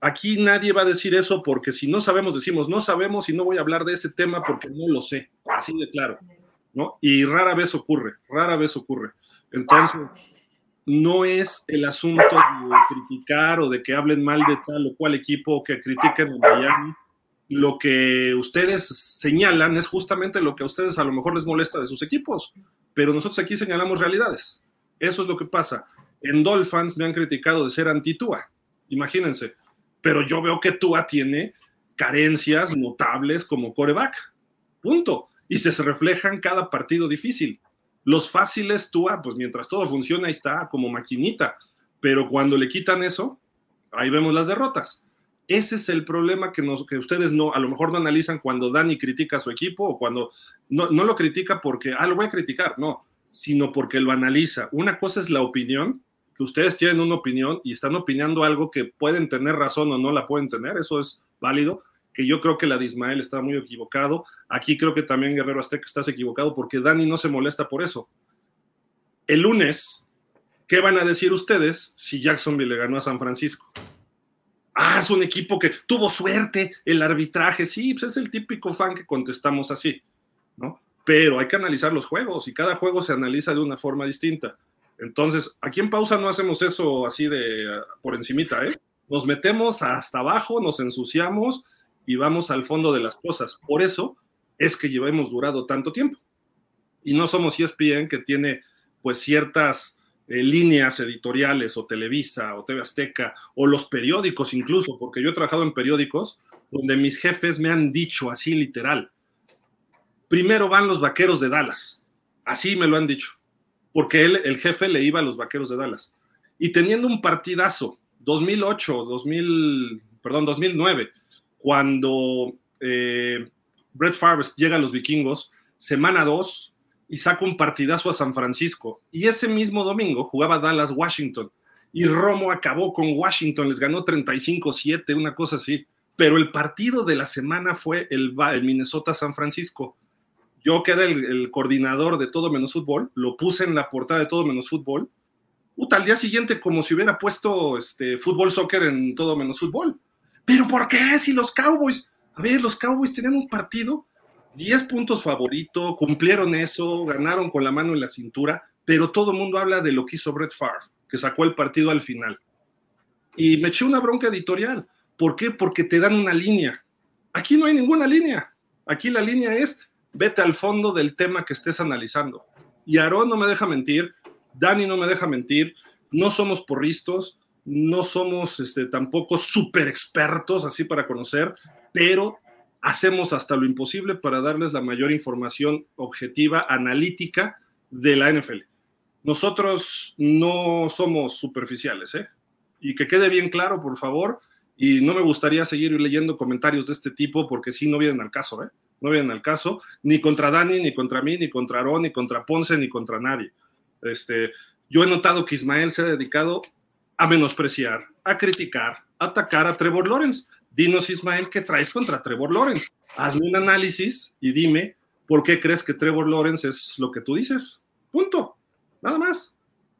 aquí 0.00 0.36
nadie 0.38 0.72
va 0.72 0.82
a 0.82 0.86
decir 0.86 1.14
eso 1.14 1.42
porque 1.42 1.72
si 1.72 1.88
no 1.88 2.02
sabemos, 2.02 2.34
decimos 2.34 2.68
no 2.68 2.80
sabemos 2.80 3.30
y 3.30 3.32
no 3.32 3.44
voy 3.44 3.56
a 3.56 3.62
hablar 3.62 3.84
de 3.84 3.94
ese 3.94 4.10
tema 4.10 4.42
porque 4.42 4.68
no 4.68 4.86
lo 4.88 5.00
sé. 5.00 5.30
Así 5.46 5.72
de 5.78 5.88
claro. 5.88 6.18
¿no? 6.74 6.98
Y 7.00 7.24
rara 7.24 7.54
vez 7.54 7.74
ocurre, 7.74 8.14
rara 8.28 8.56
vez 8.56 8.76
ocurre. 8.76 9.12
Entonces, 9.52 10.00
no 10.86 11.24
es 11.24 11.64
el 11.68 11.84
asunto 11.84 12.22
de 12.24 12.76
criticar 12.88 13.60
o 13.60 13.68
de 13.68 13.82
que 13.82 13.94
hablen 13.94 14.22
mal 14.22 14.40
de 14.40 14.58
tal 14.66 14.86
o 14.88 14.96
cual 14.96 15.14
equipo 15.14 15.54
o 15.54 15.64
que 15.64 15.80
critiquen 15.80 16.28
en 16.28 16.40
Miami. 16.40 16.94
Lo 17.54 17.78
que 17.78 18.34
ustedes 18.34 18.88
señalan 18.88 19.76
es 19.76 19.86
justamente 19.86 20.42
lo 20.42 20.56
que 20.56 20.64
a 20.64 20.66
ustedes 20.66 20.98
a 20.98 21.04
lo 21.04 21.12
mejor 21.12 21.36
les 21.36 21.46
molesta 21.46 21.78
de 21.78 21.86
sus 21.86 22.02
equipos, 22.02 22.52
pero 22.94 23.12
nosotros 23.12 23.38
aquí 23.38 23.56
señalamos 23.56 24.00
realidades. 24.00 24.60
Eso 24.98 25.22
es 25.22 25.28
lo 25.28 25.36
que 25.36 25.44
pasa. 25.44 25.86
En 26.20 26.42
Dolphins 26.42 26.96
me 26.96 27.04
han 27.04 27.12
criticado 27.12 27.62
de 27.62 27.70
ser 27.70 27.86
anti-Tua, 27.86 28.50
imagínense, 28.88 29.54
pero 30.00 30.26
yo 30.26 30.42
veo 30.42 30.58
que 30.58 30.72
Tua 30.72 31.06
tiene 31.06 31.54
carencias 31.94 32.76
notables 32.76 33.44
como 33.44 33.72
coreback. 33.72 34.16
Punto 34.80 35.28
y 35.48 35.58
se 35.58 35.70
reflejan 35.84 36.40
cada 36.40 36.70
partido 36.70 37.06
difícil. 37.06 37.60
Los 38.02 38.32
fáciles, 38.32 38.90
tú, 38.90 39.08
ah, 39.08 39.22
pues 39.22 39.36
mientras 39.36 39.68
todo 39.68 39.88
funciona, 39.88 40.26
ahí 40.26 40.32
está, 40.32 40.68
como 40.68 40.88
maquinita. 40.88 41.56
Pero 42.00 42.28
cuando 42.28 42.56
le 42.56 42.68
quitan 42.68 43.04
eso, 43.04 43.38
ahí 43.92 44.10
vemos 44.10 44.34
las 44.34 44.48
derrotas. 44.48 45.03
Ese 45.46 45.76
es 45.76 45.88
el 45.88 46.04
problema 46.04 46.52
que, 46.52 46.62
nos, 46.62 46.86
que 46.86 46.96
ustedes 46.96 47.32
no, 47.32 47.52
a 47.52 47.58
lo 47.58 47.68
mejor 47.68 47.92
no 47.92 47.98
analizan 47.98 48.38
cuando 48.38 48.70
Dani 48.70 48.96
critica 48.96 49.36
a 49.36 49.40
su 49.40 49.50
equipo 49.50 49.84
o 49.84 49.98
cuando 49.98 50.30
no, 50.70 50.90
no 50.90 51.04
lo 51.04 51.14
critica 51.14 51.60
porque, 51.60 51.94
ah, 51.96 52.06
lo 52.06 52.16
voy 52.16 52.26
a 52.26 52.30
criticar, 52.30 52.74
no, 52.78 53.04
sino 53.30 53.72
porque 53.72 54.00
lo 54.00 54.12
analiza. 54.12 54.68
Una 54.72 54.98
cosa 54.98 55.20
es 55.20 55.28
la 55.28 55.42
opinión, 55.42 56.02
que 56.36 56.42
ustedes 56.42 56.76
tienen 56.76 57.00
una 57.00 57.16
opinión 57.16 57.60
y 57.62 57.72
están 57.72 57.94
opinando 57.94 58.42
algo 58.42 58.70
que 58.70 58.86
pueden 58.86 59.28
tener 59.28 59.56
razón 59.56 59.92
o 59.92 59.98
no 59.98 60.12
la 60.12 60.26
pueden 60.26 60.48
tener, 60.48 60.76
eso 60.76 60.98
es 60.98 61.20
válido, 61.40 61.82
que 62.12 62.26
yo 62.26 62.40
creo 62.40 62.56
que 62.56 62.66
la 62.66 62.78
de 62.78 62.84
Ismael 62.84 63.20
está 63.20 63.42
muy 63.42 63.56
equivocado. 63.56 64.24
Aquí 64.48 64.78
creo 64.78 64.94
que 64.94 65.02
también 65.02 65.34
Guerrero 65.34 65.60
Azteca 65.60 65.84
estás 65.84 66.08
equivocado 66.08 66.54
porque 66.54 66.80
Dani 66.80 67.06
no 67.06 67.18
se 67.18 67.28
molesta 67.28 67.68
por 67.68 67.82
eso. 67.82 68.08
El 69.26 69.40
lunes, 69.40 70.06
¿qué 70.68 70.80
van 70.80 70.96
a 70.96 71.04
decir 71.04 71.32
ustedes 71.32 71.92
si 71.96 72.20
Jacksonville 72.20 72.72
le 72.72 72.80
ganó 72.80 72.98
a 72.98 73.00
San 73.00 73.18
Francisco? 73.18 73.66
Ah, 74.74 74.98
es 75.00 75.10
un 75.10 75.22
equipo 75.22 75.58
que 75.58 75.70
tuvo 75.86 76.10
suerte, 76.10 76.72
el 76.84 77.00
arbitraje, 77.00 77.64
sí, 77.64 77.94
pues 77.94 78.10
es 78.10 78.16
el 78.16 78.30
típico 78.30 78.72
fan 78.72 78.94
que 78.94 79.06
contestamos 79.06 79.70
así, 79.70 80.02
¿no? 80.56 80.80
Pero 81.04 81.38
hay 81.38 81.46
que 81.46 81.56
analizar 81.56 81.92
los 81.92 82.06
juegos 82.06 82.48
y 82.48 82.54
cada 82.54 82.74
juego 82.76 83.00
se 83.00 83.12
analiza 83.12 83.54
de 83.54 83.60
una 83.60 83.76
forma 83.76 84.06
distinta. 84.06 84.56
Entonces, 84.98 85.54
aquí 85.60 85.80
en 85.80 85.90
pausa 85.90 86.18
no 86.18 86.28
hacemos 86.28 86.60
eso 86.62 87.06
así 87.06 87.28
de 87.28 87.82
por 88.02 88.14
encimita, 88.14 88.66
¿eh? 88.66 88.74
Nos 89.08 89.26
metemos 89.26 89.82
hasta 89.82 90.20
abajo, 90.20 90.60
nos 90.60 90.80
ensuciamos 90.80 91.64
y 92.06 92.16
vamos 92.16 92.50
al 92.50 92.64
fondo 92.64 92.92
de 92.92 93.00
las 93.00 93.16
cosas. 93.16 93.58
Por 93.66 93.82
eso 93.82 94.16
es 94.58 94.76
que 94.76 94.88
llevamos 94.88 95.30
durado 95.30 95.66
tanto 95.66 95.92
tiempo. 95.92 96.18
Y 97.02 97.14
no 97.14 97.28
somos 97.28 97.60
ESPN 97.60 98.08
que 98.08 98.18
tiene 98.18 98.62
pues 99.02 99.18
ciertas 99.18 99.98
eh, 100.26 100.42
líneas 100.42 101.00
editoriales 101.00 101.76
o 101.76 101.86
Televisa 101.86 102.54
o 102.54 102.64
TV 102.64 102.80
Azteca 102.80 103.34
o 103.54 103.66
los 103.66 103.86
periódicos 103.86 104.54
incluso, 104.54 104.98
porque 104.98 105.22
yo 105.22 105.30
he 105.30 105.34
trabajado 105.34 105.62
en 105.62 105.74
periódicos 105.74 106.38
donde 106.70 106.96
mis 106.96 107.18
jefes 107.18 107.58
me 107.58 107.70
han 107.70 107.92
dicho 107.92 108.30
así 108.30 108.54
literal. 108.54 109.10
Primero 110.28 110.68
van 110.68 110.88
los 110.88 111.00
vaqueros 111.00 111.40
de 111.40 111.48
Dallas. 111.48 112.00
Así 112.44 112.74
me 112.76 112.86
lo 112.86 112.96
han 112.96 113.06
dicho. 113.06 113.32
Porque 113.92 114.24
él, 114.24 114.40
el 114.44 114.58
jefe 114.58 114.88
le 114.88 115.02
iba 115.02 115.20
a 115.20 115.22
los 115.22 115.36
vaqueros 115.36 115.68
de 115.68 115.76
Dallas. 115.76 116.12
Y 116.58 116.70
teniendo 116.70 117.06
un 117.06 117.20
partidazo, 117.20 118.00
2008, 118.20 119.04
2000, 119.04 120.02
perdón, 120.20 120.46
2009, 120.46 121.10
cuando 121.58 122.54
eh, 122.80 123.48
Brett 123.92 124.14
Favre 124.14 124.46
llega 124.56 124.76
a 124.76 124.80
los 124.80 124.92
vikingos, 124.92 125.50
semana 125.78 126.24
2, 126.24 126.73
y 127.14 127.16
saca 127.16 127.44
un 127.44 127.56
partidazo 127.56 128.10
a 128.10 128.12
San 128.12 128.34
Francisco. 128.34 129.00
Y 129.12 129.28
ese 129.28 129.46
mismo 129.46 129.84
domingo 129.84 130.24
jugaba 130.24 130.58
Dallas 130.58 130.90
Washington. 130.90 131.48
Y 131.92 132.06
Romo 132.06 132.50
acabó 132.50 132.92
con 132.92 133.06
Washington, 133.14 133.68
les 133.68 133.78
ganó 133.78 134.04
35-7, 134.04 135.16
una 135.16 135.32
cosa 135.32 135.54
así. 135.54 135.86
Pero 136.16 136.36
el 136.38 136.50
partido 136.50 137.04
de 137.04 137.14
la 137.14 137.26
semana 137.26 137.76
fue 137.76 138.08
el, 138.10 138.34
Minnesota-San 138.34 139.32
Francisco. 139.32 139.96
Yo 140.64 140.82
quedé 140.82 141.04
el, 141.04 141.24
el, 141.24 141.50
coordinador 141.52 142.18
de 142.18 142.26
todo 142.26 142.50
menos 142.50 142.72
fútbol, 142.72 143.12
lo 143.14 143.36
puse 143.36 143.62
en 143.62 143.76
la 143.76 143.88
portada 143.88 144.18
de 144.18 144.26
todo 144.26 144.44
menos 144.44 144.68
fútbol. 144.68 145.08
Puta, 145.76 145.94
al 145.94 146.06
día 146.06 146.16
siguiente 146.16 146.58
como 146.58 146.82
si 146.82 146.94
hubiera 146.94 147.16
puesto 147.16 147.78
este, 147.78 148.18
fútbol, 148.18 148.50
soccer 148.50 148.82
en 148.82 149.14
todo 149.14 149.36
menos 149.36 149.60
fútbol. 149.60 150.00
¿Pero 150.44 150.66
por 150.66 150.88
qué? 150.88 151.16
Si 151.20 151.32
los 151.32 151.52
Cowboys, 151.52 152.08
a 152.34 152.42
ver, 152.42 152.60
los 152.60 152.74
Cowboys 152.74 153.12
tenían 153.12 153.36
un 153.36 153.48
partido, 153.48 154.04
10 154.54 154.84
puntos 154.84 155.22
favorito, 155.22 155.96
cumplieron 155.96 156.54
eso, 156.54 157.04
ganaron 157.04 157.50
con 157.50 157.64
la 157.64 157.72
mano 157.72 157.92
en 157.92 158.00
la 158.00 158.08
cintura, 158.08 158.62
pero 158.84 159.10
todo 159.10 159.32
el 159.32 159.38
mundo 159.38 159.58
habla 159.58 159.80
de 159.80 159.92
lo 159.92 160.06
que 160.06 160.16
hizo 160.16 160.32
Brett 160.32 160.52
Favre, 160.52 160.86
que 161.08 161.18
sacó 161.18 161.44
el 161.44 161.54
partido 161.54 161.90
al 161.90 162.00
final. 162.00 162.38
Y 163.36 163.56
me 163.56 163.68
eché 163.68 163.84
una 163.84 164.00
bronca 164.00 164.28
editorial. 164.28 164.86
¿Por 165.16 165.36
qué? 165.36 165.50
Porque 165.50 165.84
te 165.84 165.98
dan 165.98 166.14
una 166.14 166.32
línea. 166.32 166.84
Aquí 167.32 167.56
no 167.56 167.66
hay 167.66 167.74
ninguna 167.74 168.06
línea. 168.06 168.52
Aquí 168.86 169.10
la 169.10 169.20
línea 169.20 169.54
es, 169.54 169.80
vete 170.12 170.42
al 170.42 170.54
fondo 170.54 170.92
del 170.92 171.16
tema 171.16 171.44
que 171.44 171.52
estés 171.52 171.80
analizando. 171.80 172.44
Y 172.86 172.98
Aarón 172.98 173.28
no 173.28 173.36
me 173.36 173.46
deja 173.46 173.66
mentir, 173.66 174.14
Dani 174.52 174.86
no 174.86 174.96
me 174.96 175.06
deja 175.06 175.26
mentir, 175.26 175.74
no 176.10 176.30
somos 176.30 176.60
porristos, 176.62 177.38
no 177.64 178.02
somos 178.02 178.60
este, 178.60 178.86
tampoco 178.86 179.38
súper 179.38 179.88
expertos 179.88 180.64
así 180.64 180.84
para 180.84 181.06
conocer, 181.06 181.54
pero 181.92 182.38
hacemos 182.84 183.32
hasta 183.32 183.56
lo 183.56 183.64
imposible 183.64 184.14
para 184.14 184.42
darles 184.42 184.74
la 184.74 184.82
mayor 184.82 185.10
información 185.10 185.86
objetiva, 185.96 186.66
analítica 186.68 187.58
de 187.90 188.14
la 188.14 188.30
NFL. 188.30 188.58
Nosotros 189.22 190.14
no 190.18 190.90
somos 190.90 191.38
superficiales, 191.38 192.14
¿eh? 192.14 192.28
Y 192.80 192.94
que 192.94 193.08
quede 193.08 193.30
bien 193.30 193.48
claro, 193.48 193.80
por 193.80 193.96
favor, 193.96 194.40
y 194.76 195.00
no 195.00 195.14
me 195.14 195.22
gustaría 195.22 195.64
seguir 195.64 195.98
leyendo 195.98 196.36
comentarios 196.36 196.86
de 196.86 196.92
este 196.92 197.10
tipo 197.10 197.48
porque 197.48 197.72
sí 197.72 197.88
no 197.88 197.96
vienen 197.96 198.20
al 198.20 198.30
caso, 198.30 198.62
¿eh? 198.62 198.68
No 199.00 199.08
vienen 199.08 199.30
al 199.30 199.40
caso, 199.40 199.80
ni 200.02 200.20
contra 200.20 200.50
Dani, 200.50 200.78
ni 200.80 200.92
contra 200.92 201.22
mí, 201.22 201.38
ni 201.38 201.48
contra 201.48 201.80
Aaron, 201.80 202.02
ni 202.02 202.12
contra 202.12 202.44
Ponce, 202.44 202.76
ni 202.76 202.90
contra 202.90 203.18
nadie. 203.18 203.50
Este, 204.02 204.52
yo 204.90 205.02
he 205.02 205.06
notado 205.06 205.46
que 205.46 205.54
Ismael 205.54 205.90
se 205.90 206.02
ha 206.02 206.04
dedicado 206.04 206.60
a 207.16 207.26
menospreciar, 207.26 208.08
a 208.24 208.36
criticar, 208.36 209.04
a 209.18 209.24
atacar 209.26 209.66
a 209.66 209.74
Trevor 209.74 210.06
Lawrence. 210.06 210.44
Dinos, 210.74 211.08
Ismael, 211.10 211.48
¿qué 211.48 211.60
traes 211.60 211.90
contra 211.90 212.20
Trevor 212.20 212.52
Lawrence? 212.52 212.88
Hazme 213.16 213.48
un 213.48 213.56
análisis 213.56 214.34
y 214.40 214.52
dime 214.52 214.96
por 215.26 215.42
qué 215.42 215.60
crees 215.60 215.82
que 215.82 215.94
Trevor 215.94 216.28
Lawrence 216.28 216.68
es 216.68 216.98
lo 216.98 217.10
que 217.10 217.20
tú 217.20 217.36
dices. 217.36 217.80
Punto. 218.10 218.56
Nada 219.00 219.18
más. 219.18 219.52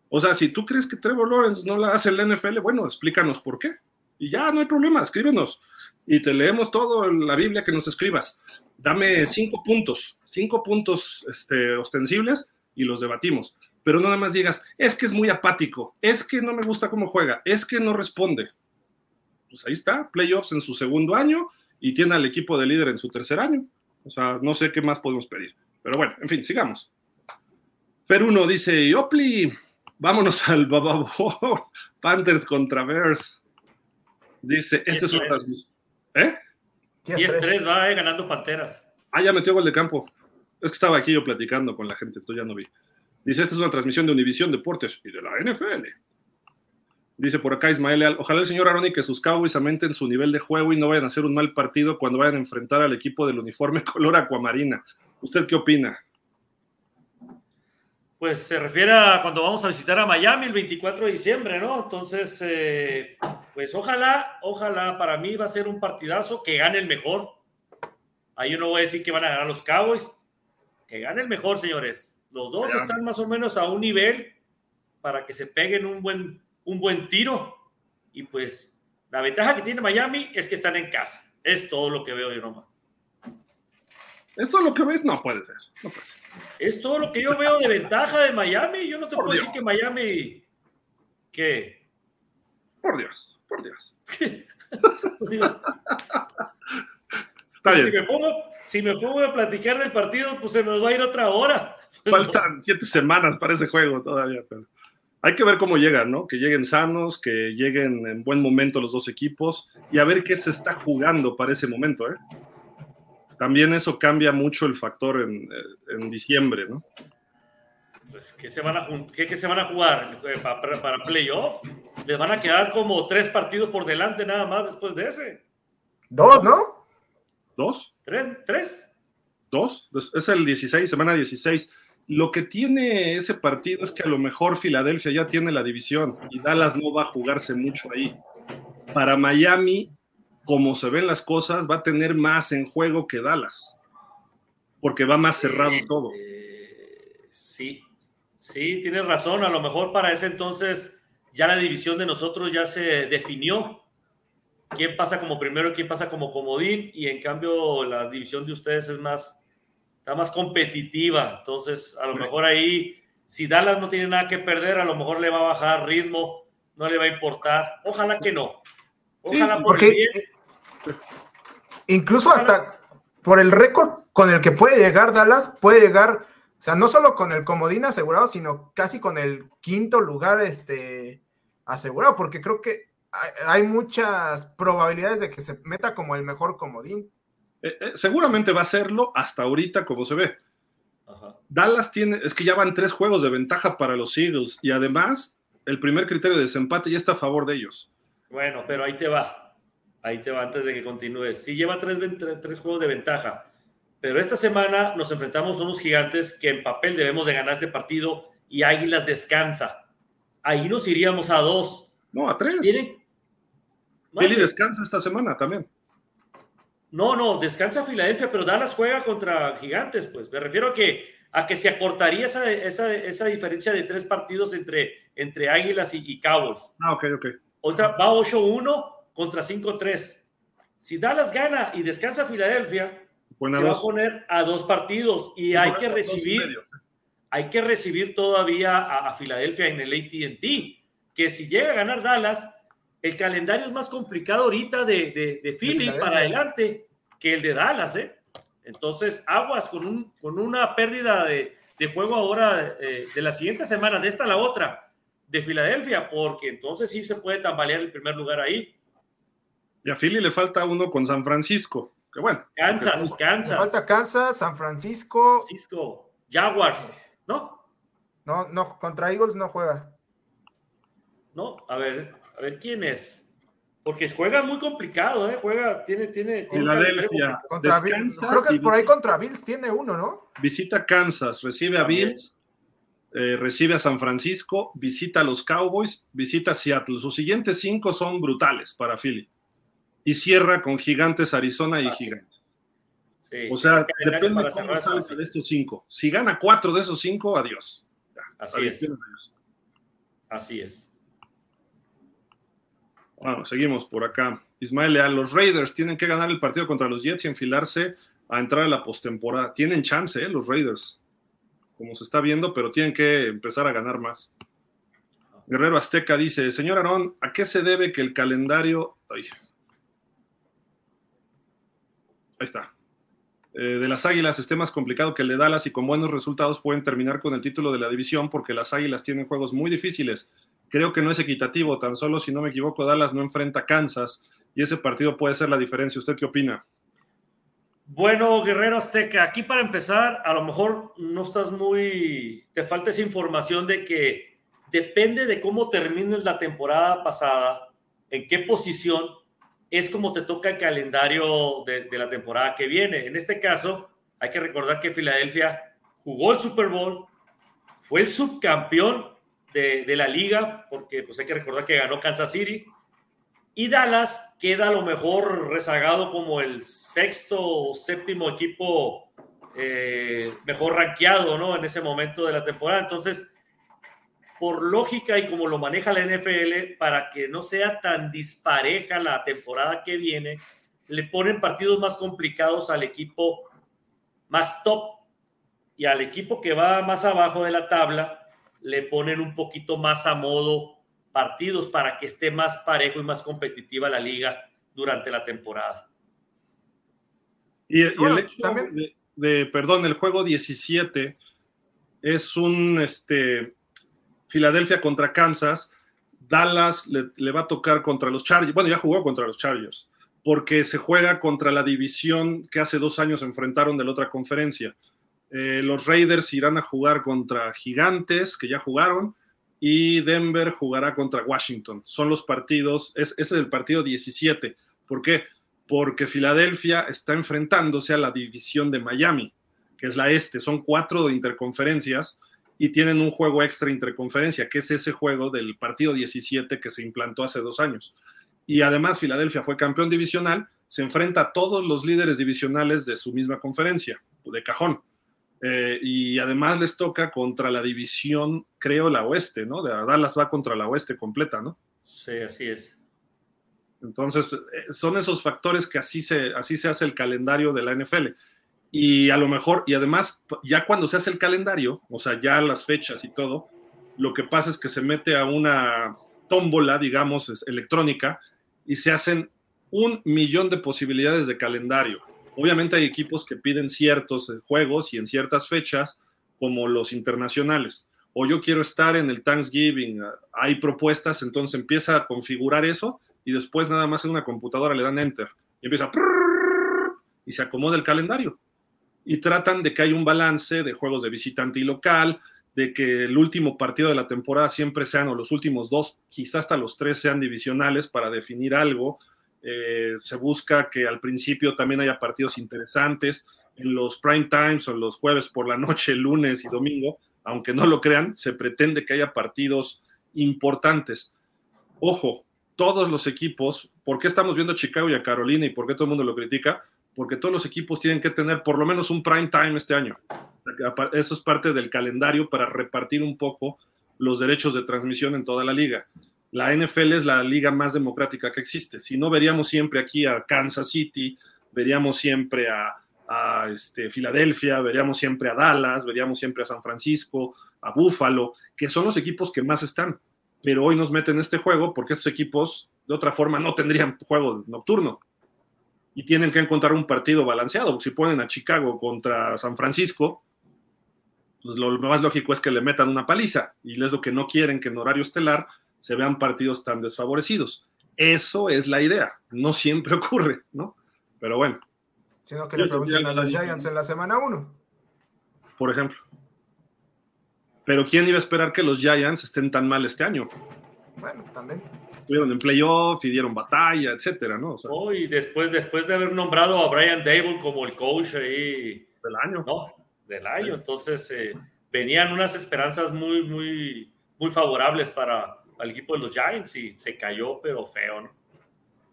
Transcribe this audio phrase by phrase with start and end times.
[0.08, 2.84] O sea, si tú crees que Trevor Lawrence no la hace en la NFL, bueno,
[2.84, 3.70] explícanos por qué.
[4.18, 5.60] Y ya no hay problema, escríbenos.
[6.06, 8.40] Y te leemos todo la Biblia que nos escribas.
[8.76, 14.64] Dame cinco puntos, cinco puntos este, ostensibles y los debatimos pero no nada más digas,
[14.78, 17.92] es que es muy apático, es que no me gusta cómo juega, es que no
[17.92, 18.48] responde.
[19.54, 21.46] Pues ahí está, playoffs en su segundo año
[21.78, 23.64] y tiene al equipo de líder en su tercer año.
[24.02, 25.54] O sea, no sé qué más podemos pedir.
[25.80, 26.90] Pero bueno, en fin, sigamos.
[28.04, 29.52] Peruno dice, Opli,
[29.96, 31.70] vámonos al Bababo,
[32.00, 33.40] Panthers contra Bears.
[34.42, 35.70] Dice, este es una transmisión.
[36.14, 36.34] ¿Eh?
[37.04, 38.84] 10-3 va eh, ganando Panteras.
[39.12, 40.10] Ah, ya metió gol de campo.
[40.60, 42.66] Es que estaba aquí yo platicando con la gente, tú ya no vi.
[43.24, 45.86] Dice, esta es una transmisión de Univisión Deportes y de la NFL.
[47.24, 50.30] Dice por acá Ismael Leal, ojalá el señor Aroni que sus Cowboys aumenten su nivel
[50.30, 52.92] de juego y no vayan a hacer un mal partido cuando vayan a enfrentar al
[52.92, 54.84] equipo del uniforme color acuamarina.
[55.22, 55.98] ¿Usted qué opina?
[58.18, 61.84] Pues se refiere a cuando vamos a visitar a Miami el 24 de diciembre, ¿no?
[61.84, 63.16] Entonces, eh,
[63.54, 67.30] pues ojalá, ojalá, para mí va a ser un partidazo que gane el mejor.
[68.36, 70.12] Ahí yo no voy a decir que van a ganar los Cowboys,
[70.86, 72.14] que gane el mejor, señores.
[72.32, 74.34] Los dos están más o menos a un nivel
[75.00, 77.56] para que se peguen un buen, un buen tiro.
[78.12, 78.74] Y pues
[79.10, 81.24] la ventaja que tiene Miami es que están en casa.
[81.42, 82.66] Es todo lo que veo yo nomás.
[84.36, 85.04] ¿Es todo lo que ves?
[85.04, 85.56] No puede ser.
[86.58, 88.88] Es todo lo que yo veo de ventaja de Miami.
[88.88, 90.44] Yo no te puedo decir que Miami.
[91.30, 91.86] ¿Qué?
[92.80, 93.94] Por Dios, por Dios.
[97.56, 97.86] Está bien.
[97.86, 100.92] Si me, pongo, si me pongo a platicar del partido, pues se nos va a
[100.92, 101.76] ir otra hora.
[102.04, 104.66] Faltan siete semanas para ese juego todavía, pero
[105.24, 106.26] hay que ver cómo llegan, ¿no?
[106.26, 110.36] Que lleguen sanos, que lleguen en buen momento los dos equipos y a ver qué
[110.36, 112.16] se está jugando para ese momento, ¿eh?
[113.38, 115.48] También eso cambia mucho el factor en,
[115.88, 116.84] en diciembre, ¿no?
[118.10, 120.20] Pues, ¿qué se van a, qué, se van a jugar?
[120.42, 121.62] ¿Para, para, playoff?
[122.04, 125.44] Les van a quedar como tres partidos por delante nada más después de ese.
[126.10, 126.86] Dos, ¿no?
[127.56, 127.96] ¿Dos?
[128.04, 128.28] ¿Tres?
[128.44, 128.92] ¿Tres?
[129.50, 129.88] ¿Dos?
[130.14, 131.70] Es el 16, semana 16.
[132.06, 136.18] Lo que tiene ese partido es que a lo mejor Filadelfia ya tiene la división
[136.30, 138.14] y Dallas no va a jugarse mucho ahí.
[138.92, 139.90] Para Miami,
[140.44, 143.78] como se ven las cosas, va a tener más en juego que Dallas,
[144.80, 146.10] porque va más cerrado eh, todo.
[147.30, 147.82] sí,
[148.38, 149.42] sí, tienes razón.
[149.42, 151.00] A lo mejor para ese entonces
[151.34, 153.82] ya la división de nosotros ya se definió.
[154.70, 156.90] ¿Quién pasa como primero, quién pasa como comodín?
[156.94, 159.43] Y en cambio la división de ustedes es más,
[160.04, 161.36] está más competitiva.
[161.38, 165.18] Entonces, a lo mejor ahí, si Dallas no tiene nada que perder, a lo mejor
[165.18, 166.42] le va a bajar ritmo,
[166.76, 167.76] no le va a importar.
[167.84, 168.62] Ojalá que no.
[169.22, 169.94] Ojalá porque
[171.86, 172.78] incluso hasta
[173.22, 176.26] por el récord con el que puede llegar Dallas, puede llegar,
[176.58, 181.22] o sea, no solo con el comodín asegurado, sino casi con el quinto lugar este,
[181.64, 182.90] asegurado, porque creo que
[183.46, 187.10] hay muchas probabilidades de que se meta como el mejor comodín.
[187.64, 190.36] Eh, eh, seguramente va a serlo hasta ahorita como se ve.
[191.48, 195.38] Dallas tiene, es que ya van tres juegos de ventaja para los Eagles y además
[195.64, 197.90] el primer criterio de desempate ya está a favor de ellos.
[198.28, 199.56] Bueno, pero ahí te va,
[200.02, 201.42] ahí te va antes de que continúes.
[201.42, 201.98] Sí lleva tres,
[202.42, 203.50] tres juegos de ventaja,
[203.98, 207.68] pero esta semana nos enfrentamos a unos gigantes que en papel debemos de ganar este
[207.68, 209.86] partido y Águilas descansa.
[210.42, 211.94] Ahí nos iríamos a dos.
[212.12, 212.60] No, a tres.
[212.60, 215.66] Billy descansa esta semana también.
[216.94, 220.30] No, no, descansa Filadelfia, pero Dallas juega contra Gigantes, pues.
[220.30, 224.92] Me refiero a que, a que se acortaría esa, esa, diferencia de tres partidos entre,
[225.16, 226.72] entre Águilas y, Cowboys.
[226.80, 227.26] Ah, ok, ok.
[227.62, 230.22] Otra, va 8-1 contra 5-3.
[230.78, 233.08] Si Dallas gana y descansa Filadelfia,
[233.40, 236.42] se va a poner a dos partidos y hay que recibir,
[237.28, 242.53] hay que recibir todavía a, Filadelfia en el AT&T, que si llega a ganar Dallas,
[243.04, 246.88] el calendario es más complicado ahorita de, de, Philly para adelante
[247.20, 248.18] que el de Dallas, ¿eh?
[248.64, 253.66] Entonces, aguas con, un, con una pérdida de, de juego ahora eh, de la siguiente
[253.66, 254.90] semana, de esta a la otra,
[255.28, 258.74] de Filadelfia, porque entonces sí se puede tambalear el primer lugar ahí.
[259.84, 262.42] Y a Philly le falta uno con San Francisco, que bueno.
[262.56, 263.50] Kansas, Kansas.
[263.50, 265.40] Le falta Kansas, San Francisco.
[265.40, 267.66] Francisco, Jaguars, ¿no?
[268.24, 269.94] No, no, contra Eagles no juega.
[271.34, 273.28] No, a ver, a ver quién es.
[273.82, 275.38] Porque juega muy complicado, ¿eh?
[275.40, 276.44] Juega, tiene, tiene.
[276.44, 277.42] tiene Filadelfia.
[277.48, 280.30] Contra Bills, creo que por ahí contra Bills tiene uno, ¿no?
[280.40, 282.34] Visita Kansas, recibe a Bills,
[283.12, 286.98] eh, recibe a San Francisco, visita a los Cowboys, visita a Seattle.
[286.98, 289.28] Sus siguientes cinco son brutales para Philly.
[290.02, 292.40] Y cierra con Gigantes Arizona y Gigantes.
[293.20, 295.84] Sí, o sea, depende de cómo salga de estos cinco.
[295.88, 297.84] Si gana cuatro de esos cinco, adiós.
[298.38, 298.90] Así es.
[300.28, 300.93] Así es.
[303.24, 304.44] Bueno, seguimos por acá.
[304.60, 307.96] Ismael Leal, los Raiders tienen que ganar el partido contra los Jets y enfilarse
[308.28, 309.54] a entrar a la postemporada.
[309.54, 310.28] Tienen chance, ¿eh?
[310.28, 311.00] Los Raiders,
[311.74, 314.30] como se está viendo, pero tienen que empezar a ganar más.
[315.46, 318.98] Guerrero Azteca dice, señor Aarón, ¿a qué se debe que el calendario...
[319.08, 319.24] Ahí
[322.40, 322.74] está.
[323.54, 326.60] Eh, de las Águilas esté más complicado que el de Dallas y con buenos resultados
[326.60, 330.28] pueden terminar con el título de la división porque las Águilas tienen juegos muy difíciles
[330.74, 333.64] Creo que no es equitativo, tan solo si no me equivoco, Dallas no enfrenta a
[333.64, 334.24] Kansas
[334.56, 336.00] y ese partido puede ser la diferencia.
[336.00, 336.66] ¿Usted qué opina?
[337.86, 343.02] Bueno, Guerrero Azteca, aquí para empezar, a lo mejor no estás muy, te falta esa
[343.02, 344.36] información de que
[344.72, 347.68] depende de cómo termines la temporada pasada,
[348.10, 349.04] en qué posición,
[349.70, 353.06] es como te toca el calendario de, la temporada que viene.
[353.06, 357.06] En este caso, hay que recordar que Filadelfia jugó el Super Bowl,
[357.78, 359.13] fue subcampeón
[359.54, 362.66] de, la liga, porque pues hay que recordar que ganó Kansas City.
[363.54, 369.12] Y Dallas queda a lo mejor rezagado como el sexto o séptimo equipo
[369.56, 371.56] eh, mejor rankeado, ¿no?
[371.56, 372.80] En ese momento de la temporada.
[372.80, 373.32] Entonces,
[374.40, 379.22] por lógica y como lo maneja la NFL, para que no sea tan dispareja la
[379.22, 380.38] temporada que viene,
[380.88, 383.48] le ponen partidos más complicados al equipo
[384.28, 384.96] más top
[385.76, 388.23] y al equipo que va más abajo de la tabla
[388.64, 390.78] le ponen un poquito más a modo
[391.12, 395.88] partidos para que esté más parejo y más competitiva la liga durante la temporada.
[397.68, 398.74] Y, el hecho también...
[399.16, 401.16] de, perdón, el juego 17
[402.02, 403.54] es un este,
[404.28, 405.70] Filadelfia contra Kansas.
[406.18, 408.54] Dallas le, le, va a tocar contra los Chargers.
[408.54, 409.90] Bueno, ya jugó contra los Chargers,
[410.24, 414.74] porque se juega contra la división que hace dos años enfrentaron de la otra conferencia.
[415.30, 419.14] Eh, los Raiders irán a jugar contra Gigantes, que ya jugaron,
[419.60, 421.82] y Denver jugará contra Washington.
[421.84, 424.56] Son los partidos, es, es el partido 17.
[424.86, 425.24] ¿Por qué?
[425.66, 429.32] Porque Filadelfia está enfrentándose a la división de Miami,
[429.78, 430.40] que es la este.
[430.40, 432.20] Son cuatro interconferencias
[432.58, 436.82] y tienen un juego extra interconferencia, que es ese juego del partido 17 que se
[436.82, 437.94] implantó hace dos años.
[438.46, 443.12] Y además Filadelfia fue campeón divisional, se enfrenta a todos los líderes divisionales de su
[443.12, 444.80] misma conferencia, de cajón.
[445.46, 449.62] Eh, y además les toca contra la división, creo, la oeste, ¿no?
[449.62, 451.58] De Dallas va contra la oeste completa, ¿no?
[451.82, 452.78] Sí, así es.
[453.82, 457.74] Entonces, eh, son esos factores que así se, así se hace el calendario de la
[457.74, 458.16] NFL.
[458.70, 462.40] Y a lo mejor, y además, ya cuando se hace el calendario, o sea, ya
[462.40, 463.50] las fechas y todo,
[463.98, 465.94] lo que pasa es que se mete a una
[466.26, 468.18] tómbola, digamos, electrónica,
[468.64, 469.30] y se hacen
[469.70, 472.00] un millón de posibilidades de calendario
[472.36, 476.00] Obviamente hay equipos que piden ciertos eh, juegos y en ciertas fechas,
[476.38, 477.90] como los internacionales.
[478.12, 483.00] O yo quiero estar en el Thanksgiving, ah, hay propuestas, entonces empieza a configurar eso
[483.24, 485.28] y después nada más en una computadora le dan enter
[485.60, 485.90] y empieza
[487.26, 488.38] y se acomoda el calendario.
[489.04, 492.20] Y tratan de que haya un balance de juegos de visitante y local,
[492.54, 496.40] de que el último partido de la temporada siempre sean, o los últimos dos, quizás
[496.40, 498.98] hasta los tres sean divisionales para definir algo,
[499.46, 503.26] eh, se busca que al principio también haya partidos interesantes.
[503.56, 507.66] En los prime times o los jueves por la noche, lunes y domingo, aunque no
[507.66, 509.82] lo crean, se pretende que haya partidos
[510.14, 511.14] importantes.
[511.78, 512.24] Ojo,
[512.56, 515.74] todos los equipos, ¿por qué estamos viendo a Chicago y a Carolina y por qué
[515.74, 516.62] todo el mundo lo critica?
[516.94, 519.98] Porque todos los equipos tienen que tener por lo menos un prime time este año.
[520.92, 523.58] Eso es parte del calendario para repartir un poco
[523.98, 525.86] los derechos de transmisión en toda la liga
[526.34, 528.80] la NFL es la liga más democrática que existe.
[528.80, 531.16] Si no, veríamos siempre aquí a Kansas City,
[531.52, 537.70] veríamos siempre a, este, Filadelfia, veríamos siempre a Dallas, veríamos siempre a San Francisco, a
[537.70, 540.00] Buffalo, que son los equipos que más están.
[540.42, 543.96] Pero hoy nos meten en este juego porque estos equipos de otra forma no tendrían
[544.00, 544.98] juego nocturno.
[545.94, 547.80] y tienen que encontrar un partido balanceado.
[547.80, 550.24] Si ponen a Chicago contra San Francisco,
[551.44, 554.26] pues lo más lógico es que le metan una paliza y es lo que no
[554.26, 555.46] quieren que en horario estelar
[555.84, 557.68] se vean partidos tan desfavorecidos.
[557.94, 560.76] Eso es la idea, no siempre ocurre, ¿no?
[561.20, 561.60] Pero bueno.
[562.22, 564.54] Sino que le pregunten a los Giants en la semana 1.
[565.58, 565.98] Por ejemplo.
[567.66, 570.26] Pero ¿quién iba a esperar que los Giants estén tan mal este año?
[570.96, 571.62] Bueno, también.
[571.98, 574.56] Estuvieron en playoff y dieron batalla, etcétera, ¿no?
[574.64, 578.88] O y después, después de haber nombrado a Brian Dable como el coach ahí.
[579.02, 579.44] Del año.
[579.46, 579.74] No,
[580.06, 580.54] del año.
[580.54, 581.34] Entonces eh,
[581.70, 586.96] venían unas esperanzas muy, muy, muy favorables para el equipo de los Giants y se
[586.96, 588.24] cayó, pero feo, ¿no?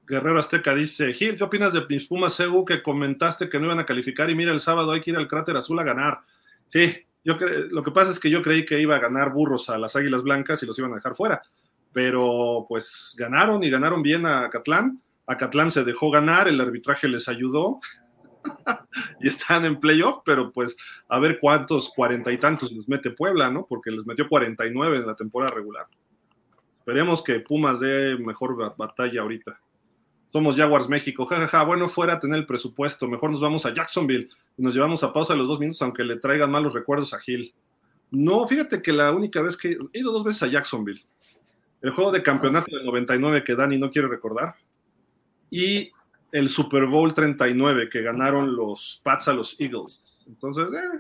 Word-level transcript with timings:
Guerrero 0.08 0.40
Azteca 0.40 0.76
dice, 0.76 1.14
Gil, 1.14 1.38
¿qué 1.38 1.44
opinas 1.44 1.72
de 1.72 1.86
mis 1.88 2.06
Pumas 2.06 2.34
Segu 2.34 2.66
que 2.66 2.84
comentaste 2.84 3.48
que 3.48 3.60
no 3.60 3.68
iban 3.68 3.80
a 3.80 3.86
calificar 3.86 4.30
y 4.30 4.36
mira, 4.36 4.52
el 4.52 4.60
sábado 4.60 4.92
hay 4.92 5.00
que 5.00 5.12
ir 5.12 5.18
al 5.18 5.28
cráter 5.28 5.56
azul 5.56 5.80
a 5.80 5.84
ganar? 5.84 6.20
Sí, 6.68 7.06
yo 7.24 7.36
lo 7.70 7.84
que 7.84 7.92
pasa 7.92 8.12
es 8.12 8.20
que 8.20 8.30
yo 8.30 8.42
creí 8.42 8.66
que 8.66 8.80
iba 8.80 8.96
a 8.96 9.00
ganar 9.00 9.32
burros 9.32 9.70
a 9.70 9.78
las 9.78 9.96
Águilas 9.96 10.24
Blancas 10.24 10.62
y 10.62 10.66
los 10.66 10.78
iban 10.80 10.92
a 10.92 10.96
dejar 10.96 11.16
fuera, 11.16 11.42
pero 11.94 12.66
pues 12.68 13.16
ganaron 13.18 13.64
y 13.64 13.70
ganaron 13.70 14.02
bien 14.02 14.26
a 14.26 14.50
Catlán. 14.50 15.02
A 15.28 15.38
Catlán 15.38 15.72
se 15.72 15.84
dejó 15.84 16.12
ganar, 16.12 16.48
el 16.48 16.60
arbitraje 16.60 17.08
les 17.08 17.30
ayudó 17.30 17.80
y 19.22 19.28
están 19.28 19.66
en 19.66 19.80
playoff, 19.80 20.24
pero 20.26 20.52
pues 20.52 20.76
a 21.08 21.20
ver 21.20 21.40
cuántos 21.40 21.90
cuarenta 21.90 22.32
y 22.32 22.38
tantos 22.38 22.72
les 22.72 22.90
mete 22.90 23.12
Puebla, 23.12 23.50
¿no? 23.50 23.66
Porque 23.66 23.92
les 23.92 24.06
metió 24.06 24.28
49 24.28 24.98
en 24.98 25.06
la 25.06 25.16
temporada 25.16 25.56
regular. 25.56 25.86
Esperemos 26.92 27.24
que 27.24 27.40
Pumas 27.40 27.80
dé 27.80 28.18
mejor 28.18 28.76
batalla 28.76 29.22
ahorita. 29.22 29.58
Somos 30.30 30.58
Jaguars 30.58 30.90
México, 30.90 31.24
jajaja, 31.24 31.64
bueno, 31.64 31.88
fuera 31.88 32.20
tener 32.20 32.40
el 32.40 32.46
presupuesto, 32.46 33.08
mejor 33.08 33.32
nos 33.32 33.40
vamos 33.40 33.66
a 33.66 33.74
Jacksonville. 33.74 34.28
Y 34.58 34.62
nos 34.62 34.76
llevamos 34.76 35.02
a 35.02 35.14
pausa 35.14 35.34
los 35.34 35.48
dos 35.48 35.58
minutos, 35.58 35.82
aunque 35.84 36.04
le 36.04 36.18
traigan 36.18 36.52
malos 36.52 36.74
recuerdos 36.74 37.14
a 37.14 37.20
Gil. 37.20 37.54
No, 38.12 38.46
fíjate 38.46 38.82
que 38.82 38.92
la 38.92 39.14
única 39.14 39.42
vez 39.42 39.56
que 39.56 39.78
he 39.94 40.00
ido 40.00 40.12
dos 40.12 40.26
veces 40.26 40.44
a 40.44 40.48
Jacksonville, 40.48 41.02
el 41.82 41.92
juego 41.92 42.12
de 42.12 42.24
campeonato 42.24 42.76
del 42.76 42.86
99 42.86 43.46
que 43.46 43.56
Dani 43.56 43.80
no 43.80 43.90
quiere 43.90 44.10
recordar, 44.10 44.56
y 45.50 45.94
el 46.34 46.50
Super 46.50 46.88
Bowl 46.88 47.14
39 47.14 47.88
que 47.88 48.02
ganaron 48.02 48.54
los 48.54 49.00
Pats 49.02 49.30
a 49.30 49.34
los 49.34 49.58
Eagles. 49.62 50.26
Entonces, 50.28 50.66
eh, 50.66 51.00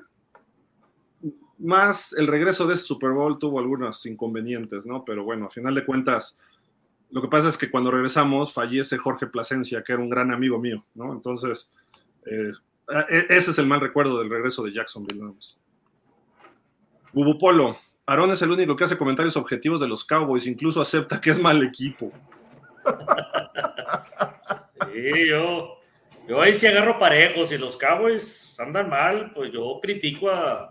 más 1.61 2.13
el 2.13 2.27
regreso 2.27 2.67
de 2.67 2.75
ese 2.75 2.83
Super 2.83 3.11
Bowl 3.11 3.39
tuvo 3.39 3.59
algunos 3.59 4.05
inconvenientes, 4.05 4.85
¿no? 4.85 5.05
Pero 5.05 5.23
bueno, 5.23 5.45
a 5.45 5.49
final 5.49 5.75
de 5.75 5.85
cuentas, 5.85 6.38
lo 7.09 7.21
que 7.21 7.27
pasa 7.27 7.49
es 7.49 7.57
que 7.57 7.69
cuando 7.69 7.91
regresamos 7.91 8.53
fallece 8.53 8.97
Jorge 8.97 9.27
Plasencia, 9.27 9.83
que 9.83 9.93
era 9.93 10.01
un 10.01 10.09
gran 10.09 10.31
amigo 10.31 10.59
mío, 10.59 10.85
¿no? 10.95 11.13
Entonces, 11.13 11.69
eh, 12.25 12.51
e, 13.09 13.25
ese 13.29 13.51
es 13.51 13.59
el 13.59 13.67
mal 13.67 13.81
recuerdo 13.81 14.19
del 14.19 14.29
regreso 14.29 14.63
de 14.63 14.73
Jacksonville, 14.73 15.19
nada 15.19 15.33
más. 15.33 15.57
Bubupolo, 17.13 17.77
es 18.31 18.41
el 18.41 18.51
único 18.51 18.75
que 18.75 18.83
hace 18.83 18.97
comentarios 18.97 19.38
objetivos 19.38 19.79
de 19.79 19.88
los 19.88 20.03
Cowboys, 20.03 20.47
incluso 20.47 20.81
acepta 20.81 21.21
que 21.21 21.29
es 21.29 21.39
mal 21.39 21.63
equipo. 21.63 22.11
Sí, 24.91 25.27
yo, 25.29 25.77
yo 26.27 26.41
ahí 26.41 26.53
sí 26.53 26.67
agarro 26.67 26.99
parejos 26.99 27.51
y 27.51 27.57
los 27.57 27.77
Cowboys 27.77 28.59
andan 28.59 28.89
mal, 28.89 29.31
pues 29.33 29.51
yo 29.51 29.79
critico 29.81 30.29
a... 30.29 30.69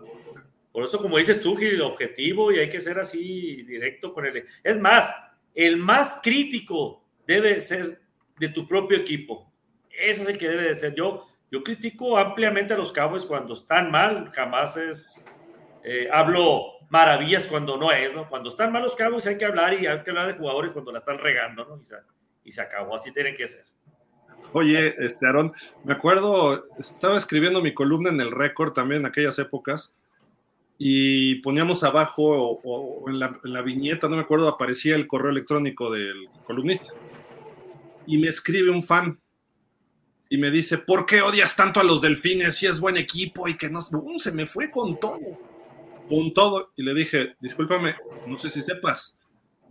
Por 0.71 0.83
eso, 0.83 0.99
como 0.99 1.17
dices 1.17 1.41
tú, 1.41 1.55
Gil, 1.55 1.81
objetivo 1.81 2.51
y 2.51 2.59
hay 2.59 2.69
que 2.69 2.79
ser 2.79 2.97
así 2.97 3.63
directo 3.63 4.13
con 4.13 4.25
él. 4.25 4.45
Es 4.63 4.79
más, 4.79 5.13
el 5.53 5.77
más 5.77 6.21
crítico 6.23 7.03
debe 7.27 7.59
ser 7.59 8.01
de 8.39 8.49
tu 8.49 8.67
propio 8.67 8.97
equipo. 8.97 9.51
Ese 9.89 10.23
es 10.23 10.29
el 10.29 10.37
que 10.37 10.47
debe 10.47 10.63
de 10.63 10.75
ser. 10.75 10.95
Yo, 10.95 11.25
yo 11.51 11.61
critico 11.61 12.17
ampliamente 12.17 12.73
a 12.73 12.77
los 12.77 12.93
Cowboys 12.93 13.25
cuando 13.25 13.53
están 13.53 13.91
mal, 13.91 14.29
jamás 14.29 14.77
es, 14.77 15.25
eh, 15.83 16.07
hablo 16.11 16.79
maravillas 16.89 17.47
cuando 17.47 17.77
no 17.77 17.91
es, 17.91 18.13
¿no? 18.13 18.27
Cuando 18.27 18.49
están 18.49 18.71
mal 18.71 18.83
los 18.83 18.95
Cowboys 18.95 19.27
hay 19.27 19.37
que 19.37 19.45
hablar 19.45 19.73
y 19.73 19.87
hay 19.87 20.03
que 20.03 20.09
hablar 20.09 20.27
de 20.27 20.37
jugadores 20.37 20.71
cuando 20.71 20.91
la 20.91 20.99
están 20.99 21.17
regando, 21.17 21.65
¿no? 21.65 21.81
Y 21.81 21.85
se, 21.85 21.95
y 22.43 22.51
se 22.51 22.61
acabó, 22.61 22.95
así 22.95 23.11
tiene 23.11 23.33
que 23.33 23.47
ser. 23.47 23.65
Oye, 24.53 24.95
este 24.99 25.25
Aarón, 25.25 25.53
me 25.83 25.93
acuerdo, 25.93 26.65
estaba 26.77 27.17
escribiendo 27.17 27.61
mi 27.61 27.73
columna 27.73 28.09
en 28.09 28.19
el 28.19 28.31
récord 28.31 28.73
también 28.73 29.01
en 29.01 29.07
aquellas 29.07 29.39
épocas 29.39 29.95
y 30.83 31.35
poníamos 31.35 31.83
abajo 31.83 32.23
o, 32.63 33.07
en, 33.07 33.19
la, 33.19 33.61
viñeta, 33.61 34.09
no 34.09 34.15
me 34.15 34.23
acuerdo, 34.23 34.47
aparecía 34.47 34.95
el 34.95 35.05
correo 35.05 35.29
electrónico 35.29 35.91
del 35.91 36.27
columnista. 36.43 36.91
Y 38.07 38.17
me 38.17 38.29
escribe 38.29 38.71
un 38.71 38.81
fan 38.81 39.21
y 40.27 40.39
me 40.39 40.49
dice, 40.49 40.79
¿por 40.79 41.05
qué 41.05 41.21
odias 41.21 41.55
tanto 41.55 41.79
a 41.79 41.83
los 41.83 42.01
delfines 42.01 42.57
si 42.57 42.65
es 42.65 42.79
buen 42.79 42.97
equipo 42.97 43.47
y 43.47 43.57
que 43.57 43.69
no... 43.69 43.83
se 44.17 44.31
me 44.31 44.47
fue 44.47 44.71
con 44.71 44.99
todo, 44.99 45.19
con 46.09 46.33
todo. 46.33 46.71
Y 46.75 46.81
le 46.81 46.95
dije, 46.95 47.35
discúlpame, 47.39 47.93
no 48.25 48.39
sé 48.39 48.49
si 48.49 48.63
sepas, 48.63 49.15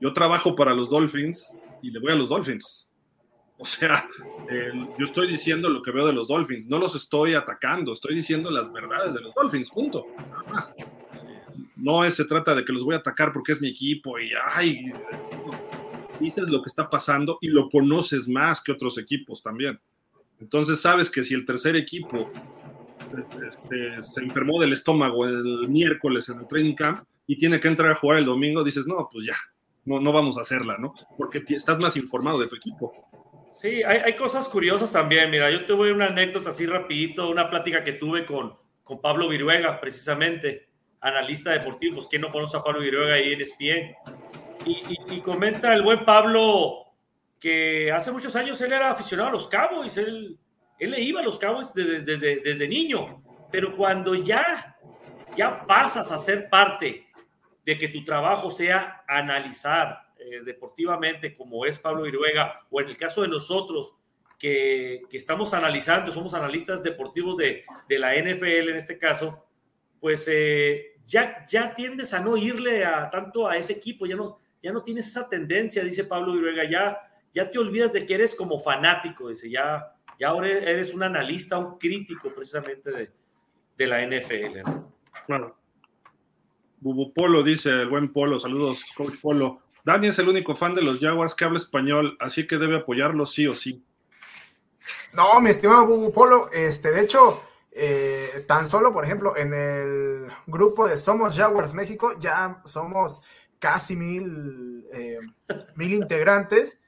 yo 0.01 0.13
trabajo 0.13 0.55
para 0.55 0.75
los 0.75 0.89
Dolphins 0.89 1.59
y 1.83 1.91
le 1.91 1.99
voy 1.99 2.13
a 2.13 2.15
los 2.15 2.29
Dolphins. 2.29 2.87
O 3.61 3.67
sea, 3.67 4.09
yo 4.99 5.05
estoy 5.05 5.29
diciendo 5.29 5.69
lo 5.69 5.83
que 5.83 5.91
veo 5.91 6.07
de 6.07 6.15
los 6.15 6.29
Dolphins, 6.29 6.67
no 6.67 6.79
los 6.79 6.95
estoy 6.95 7.35
atacando, 7.35 7.93
estoy 7.93 8.15
diciendo 8.15 8.51
las 8.51 8.73
verdades 8.73 9.13
de 9.13 9.21
los 9.21 9.35
Dolphins, 9.35 9.69
punto. 9.69 10.07
Nada 10.17 10.45
más. 10.51 10.75
No 11.77 12.03
es, 12.03 12.15
se 12.15 12.25
trata 12.25 12.55
de 12.55 12.65
que 12.65 12.73
los 12.73 12.85
voy 12.85 12.95
a 12.95 12.99
atacar 12.99 13.35
porque 13.35 13.53
es 13.53 13.61
mi 13.61 13.69
equipo 13.69 14.19
y, 14.19 14.31
ay, 14.55 14.91
dices 16.19 16.49
lo 16.49 16.63
que 16.63 16.71
está 16.71 16.89
pasando 16.89 17.37
y 17.43 17.49
lo 17.49 17.69
conoces 17.69 18.29
más 18.29 18.63
que 18.63 18.73
otros 18.73 18.97
equipos 18.97 19.43
también. 19.43 19.79
Entonces 20.41 20.81
sabes 20.81 21.11
que 21.11 21.23
si 21.23 21.35
el 21.35 21.45
tercer 21.45 21.77
equipo 21.77 22.31
este, 23.47 24.03
se 24.03 24.21
enfermó 24.23 24.59
del 24.59 24.73
estómago 24.73 25.27
el 25.27 25.69
miércoles 25.69 26.31
en 26.31 26.39
el 26.39 26.49
training 26.49 26.75
camp 26.75 27.05
y 27.27 27.37
tiene 27.37 27.61
que 27.61 27.69
entrar 27.69 27.91
a 27.91 27.97
jugar 27.97 28.21
el 28.21 28.25
domingo, 28.25 28.65
dices, 28.65 28.87
no, 28.87 29.07
pues 29.13 29.27
ya, 29.27 29.37
no, 29.85 30.01
no 30.01 30.13
vamos 30.13 30.39
a 30.39 30.41
hacerla, 30.41 30.79
¿no? 30.79 30.95
Porque 31.19 31.45
estás 31.49 31.79
más 31.79 31.95
informado 31.99 32.41
de 32.41 32.47
tu 32.47 32.57
equipo. 32.57 32.95
Sí, 33.51 33.83
hay, 33.83 34.15
cosas 34.15 34.49
curiosas 34.49 34.93
también. 34.93 35.29
Mira, 35.31 35.51
yo 35.51 35.67
tuve 35.67 35.93
una 35.93 36.07
anécdota 36.07 36.51
así 36.51 36.67
rapidito, 36.67 37.29
una 37.29 37.51
plática 37.51 37.83
que 37.83 37.95
tuve 37.95 38.25
con, 38.25 38.57
con 38.85 39.01
Pablo 39.01 39.29
Viruega, 39.29 39.81
precisamente, 39.81 40.69
analista 41.01 41.51
deportivo. 41.51 41.97
Pues, 41.97 42.07
¿quién 42.07 42.23
no 42.23 42.31
conoce 42.31 42.57
a 42.57 42.63
Pablo 42.63 42.81
Viruega 42.81 43.15
ahí 43.15 43.33
en 43.33 43.41
ESPN? 43.41 43.97
Y, 44.65 45.17
y, 45.17 45.21
comenta 45.21 45.75
el 45.75 45.83
buen 45.83 46.05
Pablo 46.05 46.91
que 47.41 47.91
hace 47.91 48.13
muchos 48.13 48.37
años 48.37 48.61
él 48.61 48.73
era 48.73 48.91
aficionado 48.91 49.31
a 49.31 49.33
los 49.33 49.49
Cowboys, 49.49 49.97
él, 49.97 50.39
él 50.79 50.91
le 50.91 51.01
iba 51.01 51.21
a 51.21 51.25
los 51.25 51.39
Cowboys 51.39 51.73
desde, 51.73 52.03
desde, 52.03 52.41
desde 52.41 52.69
niño, 52.69 53.23
pero 53.51 53.73
cuando 53.73 54.15
ya, 54.15 54.77
ya 55.35 55.67
pasas 55.67 56.13
a 56.13 56.19
ser 56.19 56.51
parte 56.51 57.07
de 57.65 57.79
que 57.79 57.89
tu 57.89 58.05
trabajo 58.05 58.51
sea 58.51 59.03
analizar, 59.09 60.10
eh, 60.21 60.43
deportivamente, 60.45 61.35
como 61.35 61.65
es 61.65 61.79
Pablo 61.79 62.03
Viruega, 62.03 62.67
o 62.71 62.81
en 62.81 62.89
el 62.89 62.97
caso 62.97 63.23
de 63.23 63.29
nosotros, 63.29 63.95
que, 64.39 65.03
que 65.11 65.17
estamos 65.17 65.53
analizando, 65.53 66.11
somos 66.13 66.35
analistas 66.35 66.83
deportivos 66.83 67.37
de, 67.37 67.65
de, 67.89 67.99
la 67.99 68.15
NFL 68.15 68.71
en 68.71 68.77
este 68.77 68.99
caso, 68.99 69.45
pues 70.01 70.27
eh, 70.31 70.95
ya, 71.05 71.45
ya 71.47 71.75
tiendes 71.75 72.15
a 72.15 72.21
no 72.21 72.37
irle 72.37 72.85
a, 72.85 73.11
tanto 73.11 73.47
a 73.47 73.57
ese 73.59 73.75
equipo, 73.75 74.07
ya 74.07 74.17
no, 74.17 74.39
ya 74.63 74.73
no 74.73 74.83
tienes 74.83 75.07
esa 75.07 75.29
tendencia, 75.29 75.85
dice 75.85 76.05
Pablo 76.05 76.33
Viruega, 76.33 76.69
ya, 76.69 76.99
ya 77.35 77.51
te 77.51 77.59
olvidas 77.59 77.93
de 77.93 78.07
que 78.07 78.15
eres 78.15 78.35
como 78.35 78.61
fanático, 78.61 79.29
dice, 79.29 79.51
ya, 79.51 79.95
ya 80.19 80.29
ahora 80.29 80.49
eres 80.49 80.95
un 80.95 81.03
analista, 81.03 81.59
un 81.59 81.79
crítico 81.79 82.33
precisamente 82.35 82.91
de, 82.91 83.11
de 83.77 83.87
la 83.87 84.07
NFL. 84.07 84.63
¿no? 84.65 84.95
Claro. 85.27 85.57
Bubu 86.81 87.13
Polo 87.13 87.43
dice, 87.43 87.69
el 87.69 87.89
buen 87.89 88.11
Polo, 88.11 88.41
saludos, 88.41 88.85
coach 88.97 89.15
Polo. 89.21 89.61
Dani 89.85 90.09
es 90.09 90.19
el 90.19 90.29
único 90.29 90.57
fan 90.57 90.75
de 90.75 90.83
los 90.83 91.01
Jaguars 91.01 91.35
que 91.35 91.45
habla 91.45 91.59
español, 91.59 92.17
así 92.21 92.47
que 92.47 92.59
debe 92.59 92.77
apoyarlos 92.77 93.33
sí 93.33 93.47
o 93.47 93.55
sí. 93.55 93.85
No, 95.13 95.41
mi 95.41 95.51
estimado 95.51 95.87
Bubu 95.87 96.13
Polo, 96.13 96.51
este, 96.53 96.91
de 96.91 97.01
hecho, 97.01 97.43
eh, 97.73 98.45
tan 98.47 98.69
solo, 98.69 98.93
por 98.93 99.05
ejemplo, 99.05 99.37
en 99.37 99.55
el 99.55 100.27
grupo 100.47 100.89
de 100.89 100.97
Somos 100.97 101.37
Jaguars 101.37 101.75
México, 101.75 102.15
ya 102.19 102.61
somos 102.65 103.23
casi 103.59 103.95
mil, 103.97 104.87
eh, 104.93 105.19
mil 105.77 105.95
integrantes. 105.95 106.79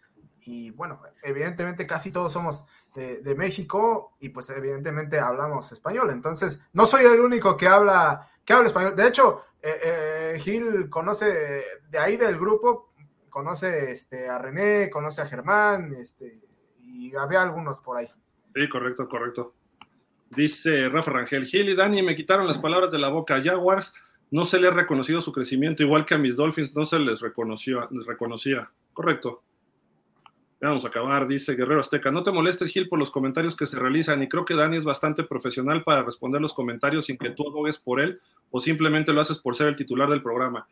Y 0.44 0.70
bueno, 0.70 1.01
evidentemente 1.23 1.86
casi 1.86 2.10
todos 2.10 2.32
somos 2.32 2.64
de, 2.94 3.35
México 3.36 4.12
y 4.20 4.31
pues 4.31 4.51
evidentemente 4.51 5.20
hablamos 5.20 5.70
español. 5.70 6.10
Entonces, 6.10 6.60
no 6.73 6.85
soy 6.85 7.05
el 7.05 7.20
único 7.20 7.56
que 7.56 7.69
habla, 7.69 8.31
que 8.44 8.52
habla 8.52 8.69
español. 8.69 8.97
De 8.97 9.09
hecho, 9.09 9.43
eh, 9.62 10.39
Gil 10.39 10.89
conoce 10.90 11.64
de 11.90 11.98
ahí 11.98 12.16
del 12.16 12.39
grupo, 12.39 12.93
conoce 13.28 13.93
este, 13.93 14.28
a 14.28 14.39
René, 14.39 14.90
conoce 14.90 15.23
a 15.23 15.27
Germán, 15.27 15.93
este, 15.93 16.40
y 16.81 17.14
había 17.16 17.43
algunos 17.43 17.78
por 17.78 17.97
ahí. 17.97 18.09
Sí, 18.55 18.69
correcto, 18.69 19.09
correcto. 19.09 19.55
Dice 20.31 20.89
Rafa 20.89 21.10
Rangel, 21.10 21.47
Gil 21.47 21.69
y 21.69 21.74
Dani 21.74 22.02
me 22.02 22.16
quitaron 22.16 22.47
las 22.47 22.59
palabras 22.59 22.90
de 22.90 22.98
la 22.98 23.09
boca. 23.09 23.43
Jaguars 23.43 23.94
no 24.31 24.44
se 24.44 24.59
le 24.59 24.69
ha 24.69 24.70
reconocido 24.70 25.20
su 25.20 25.32
crecimiento, 25.32 25.82
igual 25.82 26.06
que 26.06 26.14
a 26.14 26.19
mis 26.19 26.36
Dolphins 26.36 26.74
no 26.74 26.85
se 26.86 26.98
les 26.98 27.20
reconoció, 27.20 27.89
reconocía. 28.06 28.70
Correcto. 28.93 29.43
Vamos 30.68 30.84
a 30.84 30.89
acabar, 30.89 31.26
dice 31.26 31.55
Guerrero 31.55 31.80
Azteca. 31.80 32.10
No 32.10 32.22
te 32.22 32.30
molestes, 32.30 32.70
Gil, 32.70 32.89
por 32.89 32.98
los 32.98 33.10
comentarios 33.10 33.56
que 33.56 33.66
se 33.66 33.78
realizan 33.78 34.22
y 34.22 34.28
creo 34.28 34.44
que 34.44 34.55
Dani 34.55 34.76
es 34.76 34.84
bastante 34.84 35.24
profesional 35.24 35.82
para 35.82 36.02
responder 36.02 36.40
los 36.40 36.55
comentarios 36.55 37.06
sin 37.06 37.18
que 37.18 37.30
tú 37.30 37.48
abogues 37.48 37.78
por 37.78 38.01
él 38.01 38.20
o 38.51 38.60
simplemente 38.60 39.12
lo 39.12 39.20
haces 39.20 39.39
por 39.39 39.56
ser 39.56 39.68
el 39.68 39.76
titular 39.76 40.09
del 40.09 40.22
programa. 40.22 40.66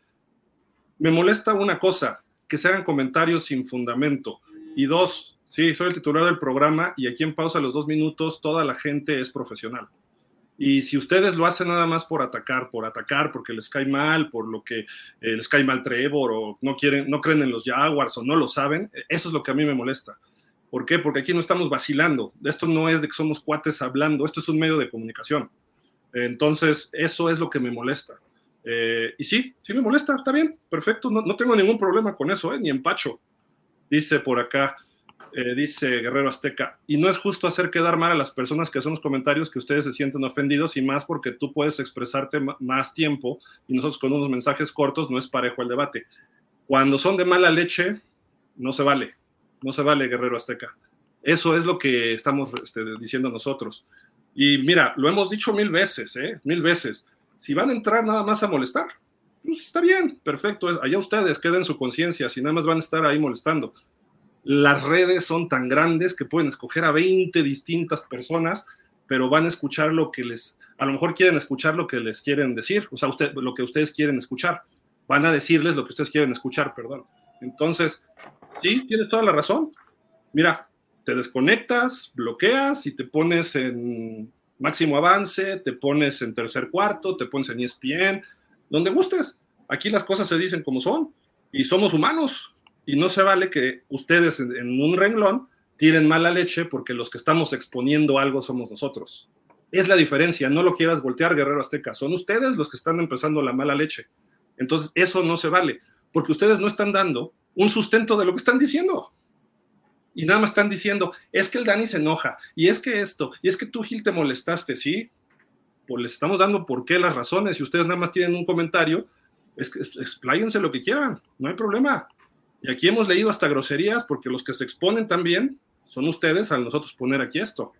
Me 0.98 1.10
molesta 1.10 1.54
una 1.54 1.78
cosa, 1.78 2.22
que 2.46 2.58
se 2.58 2.68
hagan 2.68 2.84
comentarios 2.84 3.44
sin 3.44 3.66
fundamento. 3.66 4.40
Y 4.76 4.86
dos, 4.86 5.38
sí, 5.44 5.74
soy 5.74 5.88
el 5.88 5.94
titular 5.94 6.24
del 6.24 6.38
programa 6.38 6.94
y 6.96 7.08
aquí 7.08 7.22
en 7.22 7.34
pausa 7.34 7.60
los 7.60 7.72
dos 7.72 7.86
minutos 7.86 8.40
toda 8.40 8.64
la 8.64 8.74
gente 8.74 9.20
es 9.20 9.30
profesional. 9.30 9.88
Y 10.62 10.82
si 10.82 10.98
ustedes 10.98 11.36
lo 11.36 11.46
hacen 11.46 11.68
nada 11.68 11.86
más 11.86 12.04
por 12.04 12.20
atacar, 12.20 12.68
por 12.68 12.84
atacar, 12.84 13.32
porque 13.32 13.54
les 13.54 13.70
cae 13.70 13.86
mal, 13.86 14.28
por 14.28 14.46
lo 14.46 14.62
que 14.62 14.80
eh, 14.80 14.86
les 15.22 15.48
cae 15.48 15.64
mal 15.64 15.82
Trevor, 15.82 16.32
o 16.34 16.58
no 16.60 16.76
quieren, 16.76 17.08
no 17.08 17.22
creen 17.22 17.40
en 17.40 17.50
los 17.50 17.64
Jaguars, 17.64 18.18
o 18.18 18.22
no 18.22 18.36
lo 18.36 18.46
saben, 18.46 18.90
eso 19.08 19.28
es 19.30 19.32
lo 19.32 19.42
que 19.42 19.52
a 19.52 19.54
mí 19.54 19.64
me 19.64 19.72
molesta. 19.72 20.18
¿Por 20.70 20.84
qué? 20.84 20.98
Porque 20.98 21.20
aquí 21.20 21.32
no 21.32 21.40
estamos 21.40 21.70
vacilando. 21.70 22.34
Esto 22.44 22.66
no 22.66 22.90
es 22.90 23.00
de 23.00 23.08
que 23.08 23.14
somos 23.14 23.40
cuates 23.40 23.80
hablando, 23.80 24.26
esto 24.26 24.40
es 24.40 24.50
un 24.50 24.58
medio 24.58 24.76
de 24.76 24.90
comunicación. 24.90 25.48
Entonces, 26.12 26.90
eso 26.92 27.30
es 27.30 27.38
lo 27.38 27.48
que 27.48 27.58
me 27.58 27.70
molesta. 27.70 28.20
Eh, 28.62 29.14
y 29.16 29.24
sí, 29.24 29.54
sí 29.62 29.72
me 29.72 29.80
molesta, 29.80 30.14
está 30.14 30.30
bien, 30.30 30.58
perfecto, 30.68 31.10
no, 31.10 31.22
no 31.22 31.36
tengo 31.36 31.56
ningún 31.56 31.78
problema 31.78 32.14
con 32.14 32.30
eso, 32.30 32.52
eh, 32.52 32.60
ni 32.60 32.68
empacho. 32.68 33.18
Dice 33.88 34.20
por 34.20 34.38
acá, 34.38 34.76
eh, 35.32 35.54
dice 35.54 35.88
Guerrero 35.88 36.28
Azteca, 36.28 36.78
y 36.86 36.96
no 36.96 37.08
es 37.08 37.18
justo 37.18 37.46
hacer 37.46 37.70
quedar 37.70 37.96
mal 37.96 38.12
a 38.12 38.14
las 38.14 38.30
personas 38.30 38.70
que 38.70 38.78
hacen 38.78 38.92
los 38.92 39.00
comentarios 39.00 39.50
que 39.50 39.58
ustedes 39.58 39.84
se 39.84 39.92
sienten 39.92 40.24
ofendidos 40.24 40.76
y 40.76 40.82
más 40.82 41.04
porque 41.04 41.32
tú 41.32 41.52
puedes 41.52 41.78
expresarte 41.80 42.40
más 42.58 42.94
tiempo 42.94 43.38
y 43.68 43.74
nosotros 43.74 43.98
con 43.98 44.12
unos 44.12 44.28
mensajes 44.28 44.72
cortos 44.72 45.10
no 45.10 45.18
es 45.18 45.28
parejo 45.28 45.62
el 45.62 45.68
debate. 45.68 46.06
Cuando 46.66 46.98
son 46.98 47.16
de 47.16 47.24
mala 47.24 47.50
leche, 47.50 48.00
no 48.56 48.72
se 48.72 48.82
vale, 48.82 49.14
no 49.62 49.72
se 49.72 49.82
vale 49.82 50.08
Guerrero 50.08 50.36
Azteca. 50.36 50.76
Eso 51.22 51.56
es 51.56 51.64
lo 51.64 51.78
que 51.78 52.14
estamos 52.14 52.52
este, 52.62 52.82
diciendo 52.98 53.28
nosotros. 53.28 53.84
Y 54.34 54.58
mira, 54.58 54.94
lo 54.96 55.08
hemos 55.08 55.30
dicho 55.30 55.52
mil 55.52 55.70
veces, 55.70 56.16
¿eh? 56.16 56.40
mil 56.44 56.62
veces. 56.62 57.06
Si 57.36 57.54
van 57.54 57.70
a 57.70 57.72
entrar 57.72 58.04
nada 58.04 58.22
más 58.24 58.42
a 58.42 58.48
molestar, 58.48 58.86
pues 59.44 59.66
está 59.66 59.80
bien, 59.80 60.18
perfecto. 60.22 60.80
Allá 60.82 60.98
ustedes 60.98 61.38
queden 61.38 61.64
su 61.64 61.76
conciencia, 61.76 62.28
si 62.28 62.40
nada 62.40 62.52
más 62.52 62.66
van 62.66 62.76
a 62.76 62.80
estar 62.80 63.04
ahí 63.04 63.18
molestando 63.18 63.74
las 64.42 64.82
redes 64.82 65.24
son 65.24 65.48
tan 65.48 65.68
grandes 65.68 66.14
que 66.14 66.24
pueden 66.24 66.48
escoger 66.48 66.84
a 66.84 66.92
20 66.92 67.42
distintas 67.42 68.02
personas, 68.02 68.66
pero 69.06 69.28
van 69.28 69.44
a 69.44 69.48
escuchar 69.48 69.92
lo 69.92 70.10
que 70.10 70.24
les, 70.24 70.56
a 70.78 70.86
lo 70.86 70.92
mejor 70.92 71.14
quieren 71.14 71.36
escuchar 71.36 71.74
lo 71.74 71.86
que 71.86 72.00
les 72.00 72.22
quieren 72.22 72.54
decir, 72.54 72.88
o 72.90 72.96
sea, 72.96 73.08
usted, 73.08 73.32
lo 73.34 73.54
que 73.54 73.62
ustedes 73.62 73.92
quieren 73.92 74.18
escuchar. 74.18 74.62
Van 75.06 75.26
a 75.26 75.32
decirles 75.32 75.74
lo 75.76 75.84
que 75.84 75.90
ustedes 75.90 76.10
quieren 76.10 76.30
escuchar, 76.30 76.74
perdón. 76.74 77.04
Entonces, 77.40 78.02
sí, 78.62 78.86
tienes 78.86 79.08
toda 79.08 79.22
la 79.22 79.32
razón. 79.32 79.72
Mira, 80.32 80.68
te 81.04 81.14
desconectas, 81.14 82.12
bloqueas 82.14 82.86
y 82.86 82.92
te 82.92 83.04
pones 83.04 83.56
en 83.56 84.32
máximo 84.58 84.96
avance, 84.96 85.56
te 85.56 85.72
pones 85.72 86.22
en 86.22 86.34
tercer 86.34 86.70
cuarto, 86.70 87.16
te 87.16 87.26
pones 87.26 87.48
en 87.48 87.60
ESPN, 87.60 88.22
donde 88.68 88.90
gustes. 88.90 89.38
Aquí 89.68 89.90
las 89.90 90.04
cosas 90.04 90.28
se 90.28 90.38
dicen 90.38 90.62
como 90.62 90.80
son 90.80 91.12
y 91.50 91.64
somos 91.64 91.92
humanos 91.92 92.54
y 92.90 92.96
no 92.96 93.08
se 93.08 93.22
vale 93.22 93.50
que 93.50 93.84
ustedes 93.88 94.40
en, 94.40 94.80
un 94.80 94.96
renglón 94.96 95.48
tiren 95.76 96.08
mala 96.08 96.32
leche 96.32 96.64
porque 96.64 96.92
los 96.92 97.08
que 97.08 97.18
estamos 97.18 97.52
exponiendo 97.52 98.18
algo 98.18 98.42
somos 98.42 98.68
nosotros. 98.68 99.30
Es 99.70 99.86
la 99.86 99.94
diferencia, 99.94 100.50
no 100.50 100.64
lo 100.64 100.74
quieras 100.74 101.00
voltear, 101.00 101.36
Guerrero 101.36 101.60
Azteca, 101.60 101.94
son 101.94 102.12
ustedes 102.12 102.56
los 102.56 102.68
que 102.68 102.76
están 102.76 102.98
empezando 102.98 103.42
la 103.42 103.52
mala 103.52 103.76
leche. 103.76 104.08
Entonces, 104.56 104.90
eso 104.96 105.22
no 105.22 105.36
se 105.36 105.48
vale, 105.48 105.78
porque 106.12 106.32
ustedes 106.32 106.58
no 106.58 106.66
están 106.66 106.90
dando 106.90 107.32
un 107.54 107.70
sustento 107.70 108.18
de 108.18 108.24
lo 108.24 108.32
que 108.32 108.38
están 108.38 108.58
diciendo. 108.58 109.12
Y 110.12 110.26
nada 110.26 110.40
más 110.40 110.50
están 110.50 110.68
diciendo, 110.68 111.12
es 111.30 111.48
que 111.48 111.58
el 111.58 111.64
Dani 111.64 111.86
se 111.86 111.98
enoja, 111.98 112.38
y 112.56 112.66
es 112.66 112.80
que 112.80 113.00
esto, 113.00 113.30
y 113.40 113.48
es 113.48 113.56
que 113.56 113.66
tú, 113.66 113.84
Gil, 113.84 114.02
te 114.02 114.10
molestaste, 114.10 114.74
¿sí? 114.74 115.12
Pues 115.86 116.02
les 116.02 116.12
estamos 116.14 116.40
dando 116.40 116.66
por 116.66 116.84
qué 116.84 116.98
las 116.98 117.14
razones, 117.14 117.60
y 117.60 117.62
ustedes 117.62 117.86
nada 117.86 118.00
más 118.00 118.10
tienen 118.10 118.34
un 118.34 118.44
comentario, 118.44 119.06
es 119.56 119.70
que 119.70 119.78
expláyense 119.78 120.58
lo 120.58 120.72
que 120.72 120.82
quieran, 120.82 121.22
no 121.38 121.48
hay 121.48 121.54
problema. 121.54 122.08
Y 122.62 122.70
aquí 122.70 122.88
hemos 122.88 123.08
leído 123.08 123.30
hasta 123.30 123.48
groserías 123.48 124.04
porque 124.04 124.28
los 124.28 124.44
que 124.44 124.52
se 124.52 124.64
exponen 124.64 125.08
también 125.08 125.58
son 125.84 126.06
ustedes 126.08 126.52
al 126.52 126.64
nosotros 126.64 126.94
poner 126.94 127.20
aquí 127.20 127.38
esto. 127.38 127.72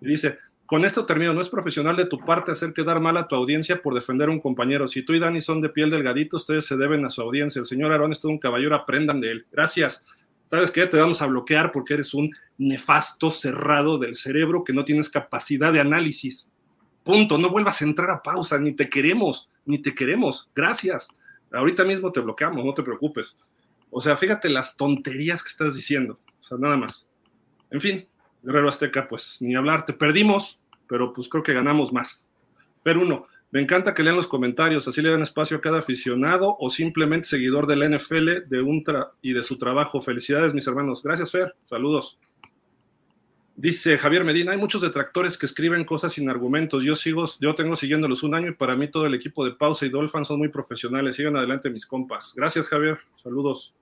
Y 0.00 0.08
dice, 0.08 0.38
con 0.68 0.84
esto 0.84 1.06
termino, 1.06 1.32
no 1.32 1.40
es 1.40 1.48
profesional 1.48 1.96
de 1.96 2.04
tu 2.04 2.18
parte 2.18 2.52
hacer 2.52 2.74
quedar 2.74 3.00
mal 3.00 3.16
a 3.16 3.26
tu 3.26 3.34
audiencia 3.34 3.80
por 3.80 3.94
defender 3.94 4.28
a 4.28 4.32
un 4.32 4.40
compañero. 4.40 4.86
Si 4.86 5.02
tú 5.02 5.14
y 5.14 5.18
Dani 5.18 5.40
son 5.40 5.62
de 5.62 5.70
piel 5.70 5.88
delgadito, 5.88 6.36
ustedes 6.36 6.66
se 6.66 6.76
deben 6.76 7.06
a 7.06 7.10
su 7.10 7.22
audiencia. 7.22 7.60
El 7.60 7.66
señor 7.66 7.90
Aarón 7.90 8.12
es 8.12 8.20
todo 8.20 8.30
un 8.30 8.38
caballero, 8.38 8.74
aprendan 8.74 9.20
de 9.20 9.30
él. 9.30 9.46
Gracias. 9.50 10.04
¿Sabes 10.44 10.70
qué? 10.70 10.86
Te 10.86 10.98
vamos 10.98 11.22
a 11.22 11.26
bloquear 11.26 11.72
porque 11.72 11.94
eres 11.94 12.12
un 12.12 12.30
nefasto 12.58 13.30
cerrado 13.30 13.96
del 13.96 14.16
cerebro 14.16 14.62
que 14.62 14.74
no 14.74 14.84
tienes 14.84 15.08
capacidad 15.08 15.72
de 15.72 15.80
análisis. 15.80 16.50
Punto. 17.02 17.38
No 17.38 17.48
vuelvas 17.48 17.80
a 17.80 17.84
entrar 17.86 18.10
a 18.10 18.22
pausa, 18.22 18.58
ni 18.58 18.72
te 18.72 18.90
queremos, 18.90 19.48
ni 19.64 19.78
te 19.78 19.94
queremos. 19.94 20.50
Gracias. 20.54 21.08
Ahorita 21.50 21.84
mismo 21.84 22.12
te 22.12 22.20
bloqueamos, 22.20 22.62
no 22.62 22.74
te 22.74 22.82
preocupes. 22.82 23.38
O 23.90 24.00
sea, 24.00 24.16
fíjate 24.16 24.48
las 24.48 24.76
tonterías 24.76 25.42
que 25.42 25.48
estás 25.48 25.74
diciendo. 25.74 26.18
O 26.40 26.42
sea, 26.42 26.58
nada 26.58 26.76
más. 26.76 27.06
En 27.70 27.80
fin, 27.80 28.08
Guerrero 28.42 28.68
Azteca, 28.68 29.08
pues 29.08 29.38
ni 29.40 29.54
hablar, 29.54 29.84
te 29.84 29.92
perdimos, 29.92 30.60
pero 30.88 31.12
pues 31.12 31.28
creo 31.28 31.42
que 31.42 31.52
ganamos 31.52 31.92
más. 31.92 32.28
Pero 32.82 33.02
uno, 33.02 33.26
me 33.50 33.60
encanta 33.60 33.94
que 33.94 34.02
lean 34.02 34.16
los 34.16 34.26
comentarios, 34.26 34.86
así 34.86 35.00
le 35.00 35.10
dan 35.10 35.22
espacio 35.22 35.56
a 35.56 35.60
cada 35.60 35.78
aficionado 35.78 36.56
o 36.58 36.68
simplemente 36.68 37.28
seguidor 37.28 37.66
del 37.66 37.96
NFL 37.96 38.48
de 38.48 38.60
un 38.60 38.84
y 39.22 39.32
de 39.32 39.42
su 39.42 39.58
trabajo. 39.58 40.02
Felicidades, 40.02 40.52
mis 40.52 40.66
hermanos. 40.66 41.02
Gracias, 41.02 41.30
Fer. 41.30 41.54
Saludos. 41.64 42.18
Dice 43.56 43.98
Javier 43.98 44.22
Medina, 44.22 44.52
hay 44.52 44.58
muchos 44.58 44.82
detractores 44.82 45.36
que 45.36 45.46
escriben 45.46 45.84
cosas 45.84 46.12
sin 46.12 46.30
argumentos. 46.30 46.84
Yo 46.84 46.94
sigo, 46.94 47.24
yo 47.40 47.56
tengo 47.56 47.74
siguiéndolos 47.74 48.22
un 48.22 48.34
año 48.34 48.50
y 48.50 48.54
para 48.54 48.76
mí 48.76 48.88
todo 48.88 49.06
el 49.06 49.14
equipo 49.14 49.44
de 49.44 49.52
Pausa 49.52 49.84
y 49.84 49.88
Dolphin 49.88 50.24
son 50.24 50.38
muy 50.38 50.48
profesionales. 50.48 51.16
Sigan 51.16 51.34
adelante 51.34 51.68
mis 51.68 51.84
compas. 51.84 52.34
Gracias, 52.36 52.68
Javier. 52.68 53.00
Saludos. 53.16 53.74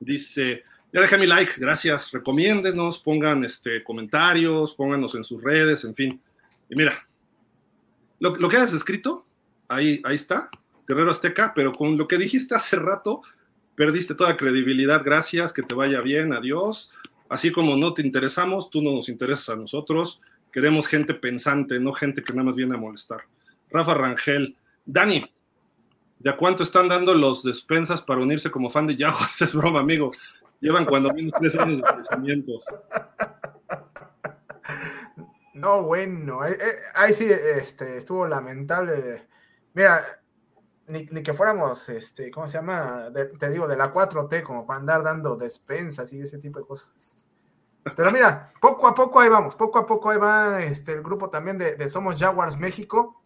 Dice, 0.00 0.64
ya 0.92 1.00
dejé 1.00 1.18
mi 1.18 1.26
like, 1.26 1.52
gracias. 1.58 2.10
Recomiéndenos, 2.10 2.98
pongan 2.98 3.44
este, 3.44 3.84
comentarios, 3.84 4.74
pónganos 4.74 5.14
en 5.14 5.22
sus 5.22 5.42
redes, 5.42 5.84
en 5.84 5.94
fin. 5.94 6.20
Y 6.68 6.74
mira, 6.74 7.06
lo, 8.18 8.48
que 8.48 8.56
has 8.56 8.72
escrito, 8.72 9.26
ahí, 9.68 10.00
ahí 10.04 10.16
está, 10.16 10.50
Guerrero 10.86 11.10
Azteca, 11.10 11.52
pero 11.54 11.72
con 11.72 11.96
lo 11.96 12.08
que 12.08 12.18
dijiste 12.18 12.54
hace 12.54 12.76
rato, 12.76 13.22
perdiste 13.76 14.14
toda 14.14 14.36
credibilidad. 14.36 15.02
Gracias, 15.04 15.52
que 15.52 15.62
te 15.62 15.74
vaya 15.74 16.00
bien, 16.00 16.32
adiós. 16.32 16.92
Así 17.28 17.52
como 17.52 17.76
no 17.76 17.94
te 17.94 18.02
interesamos, 18.02 18.70
tú 18.70 18.82
no 18.82 18.92
nos 18.92 19.08
interesas 19.08 19.50
a 19.50 19.56
nosotros. 19.56 20.20
Queremos 20.52 20.88
gente 20.88 21.14
pensante, 21.14 21.78
no 21.78 21.92
gente 21.92 22.24
que 22.24 22.32
nada 22.32 22.44
más 22.46 22.56
viene 22.56 22.74
a 22.74 22.78
molestar. 22.78 23.20
Rafa 23.70 23.94
Rangel, 23.94 24.56
Dani, 24.84 25.24
¿De 26.20 26.28
a 26.28 26.36
cuánto 26.36 26.62
están 26.62 26.86
dando 26.86 27.14
los 27.14 27.42
despensas 27.42 28.02
para 28.02 28.20
unirse 28.20 28.50
como 28.50 28.68
fan 28.68 28.86
de 28.86 28.96
Jaguars? 28.96 29.40
Es 29.40 29.54
broma, 29.54 29.80
amigo. 29.80 30.10
Llevan 30.60 30.84
cuando 30.84 31.12
menos 31.14 31.32
tres 31.40 31.58
años 31.58 31.78
de 31.78 31.82
crecimiento. 31.82 32.52
No, 35.54 35.82
bueno. 35.82 36.44
Eh, 36.44 36.58
eh, 36.60 36.74
ahí 36.94 37.14
sí 37.14 37.26
este, 37.30 37.96
estuvo 37.96 38.28
lamentable. 38.28 39.28
Mira, 39.72 40.02
ni, 40.88 41.06
que 41.06 41.32
fuéramos, 41.32 41.88
este, 41.88 42.30
¿cómo 42.30 42.46
se 42.46 42.58
llama? 42.58 43.08
te 43.38 43.48
digo, 43.48 43.66
de 43.66 43.78
la 43.78 43.90
4T, 43.90 44.42
como 44.42 44.66
para 44.66 44.78
andar 44.78 45.02
dando 45.02 45.36
despensas 45.36 46.12
y 46.12 46.20
ese 46.20 46.36
tipo 46.36 46.58
de 46.58 46.66
cosas. 46.66 47.26
Pero 47.96 48.12
mira, 48.12 48.52
poco 48.60 48.86
a 48.86 48.94
poco 48.94 49.20
ahí 49.20 49.30
vamos, 49.30 49.56
poco 49.56 49.78
a 49.78 49.86
poco 49.86 50.10
ahí 50.10 50.18
va 50.18 50.62
este, 50.62 50.92
el 50.92 51.02
grupo 51.02 51.30
también 51.30 51.56
de 51.56 51.88
Somos 51.88 52.18
Jaguars 52.18 52.58
México. 52.58 53.22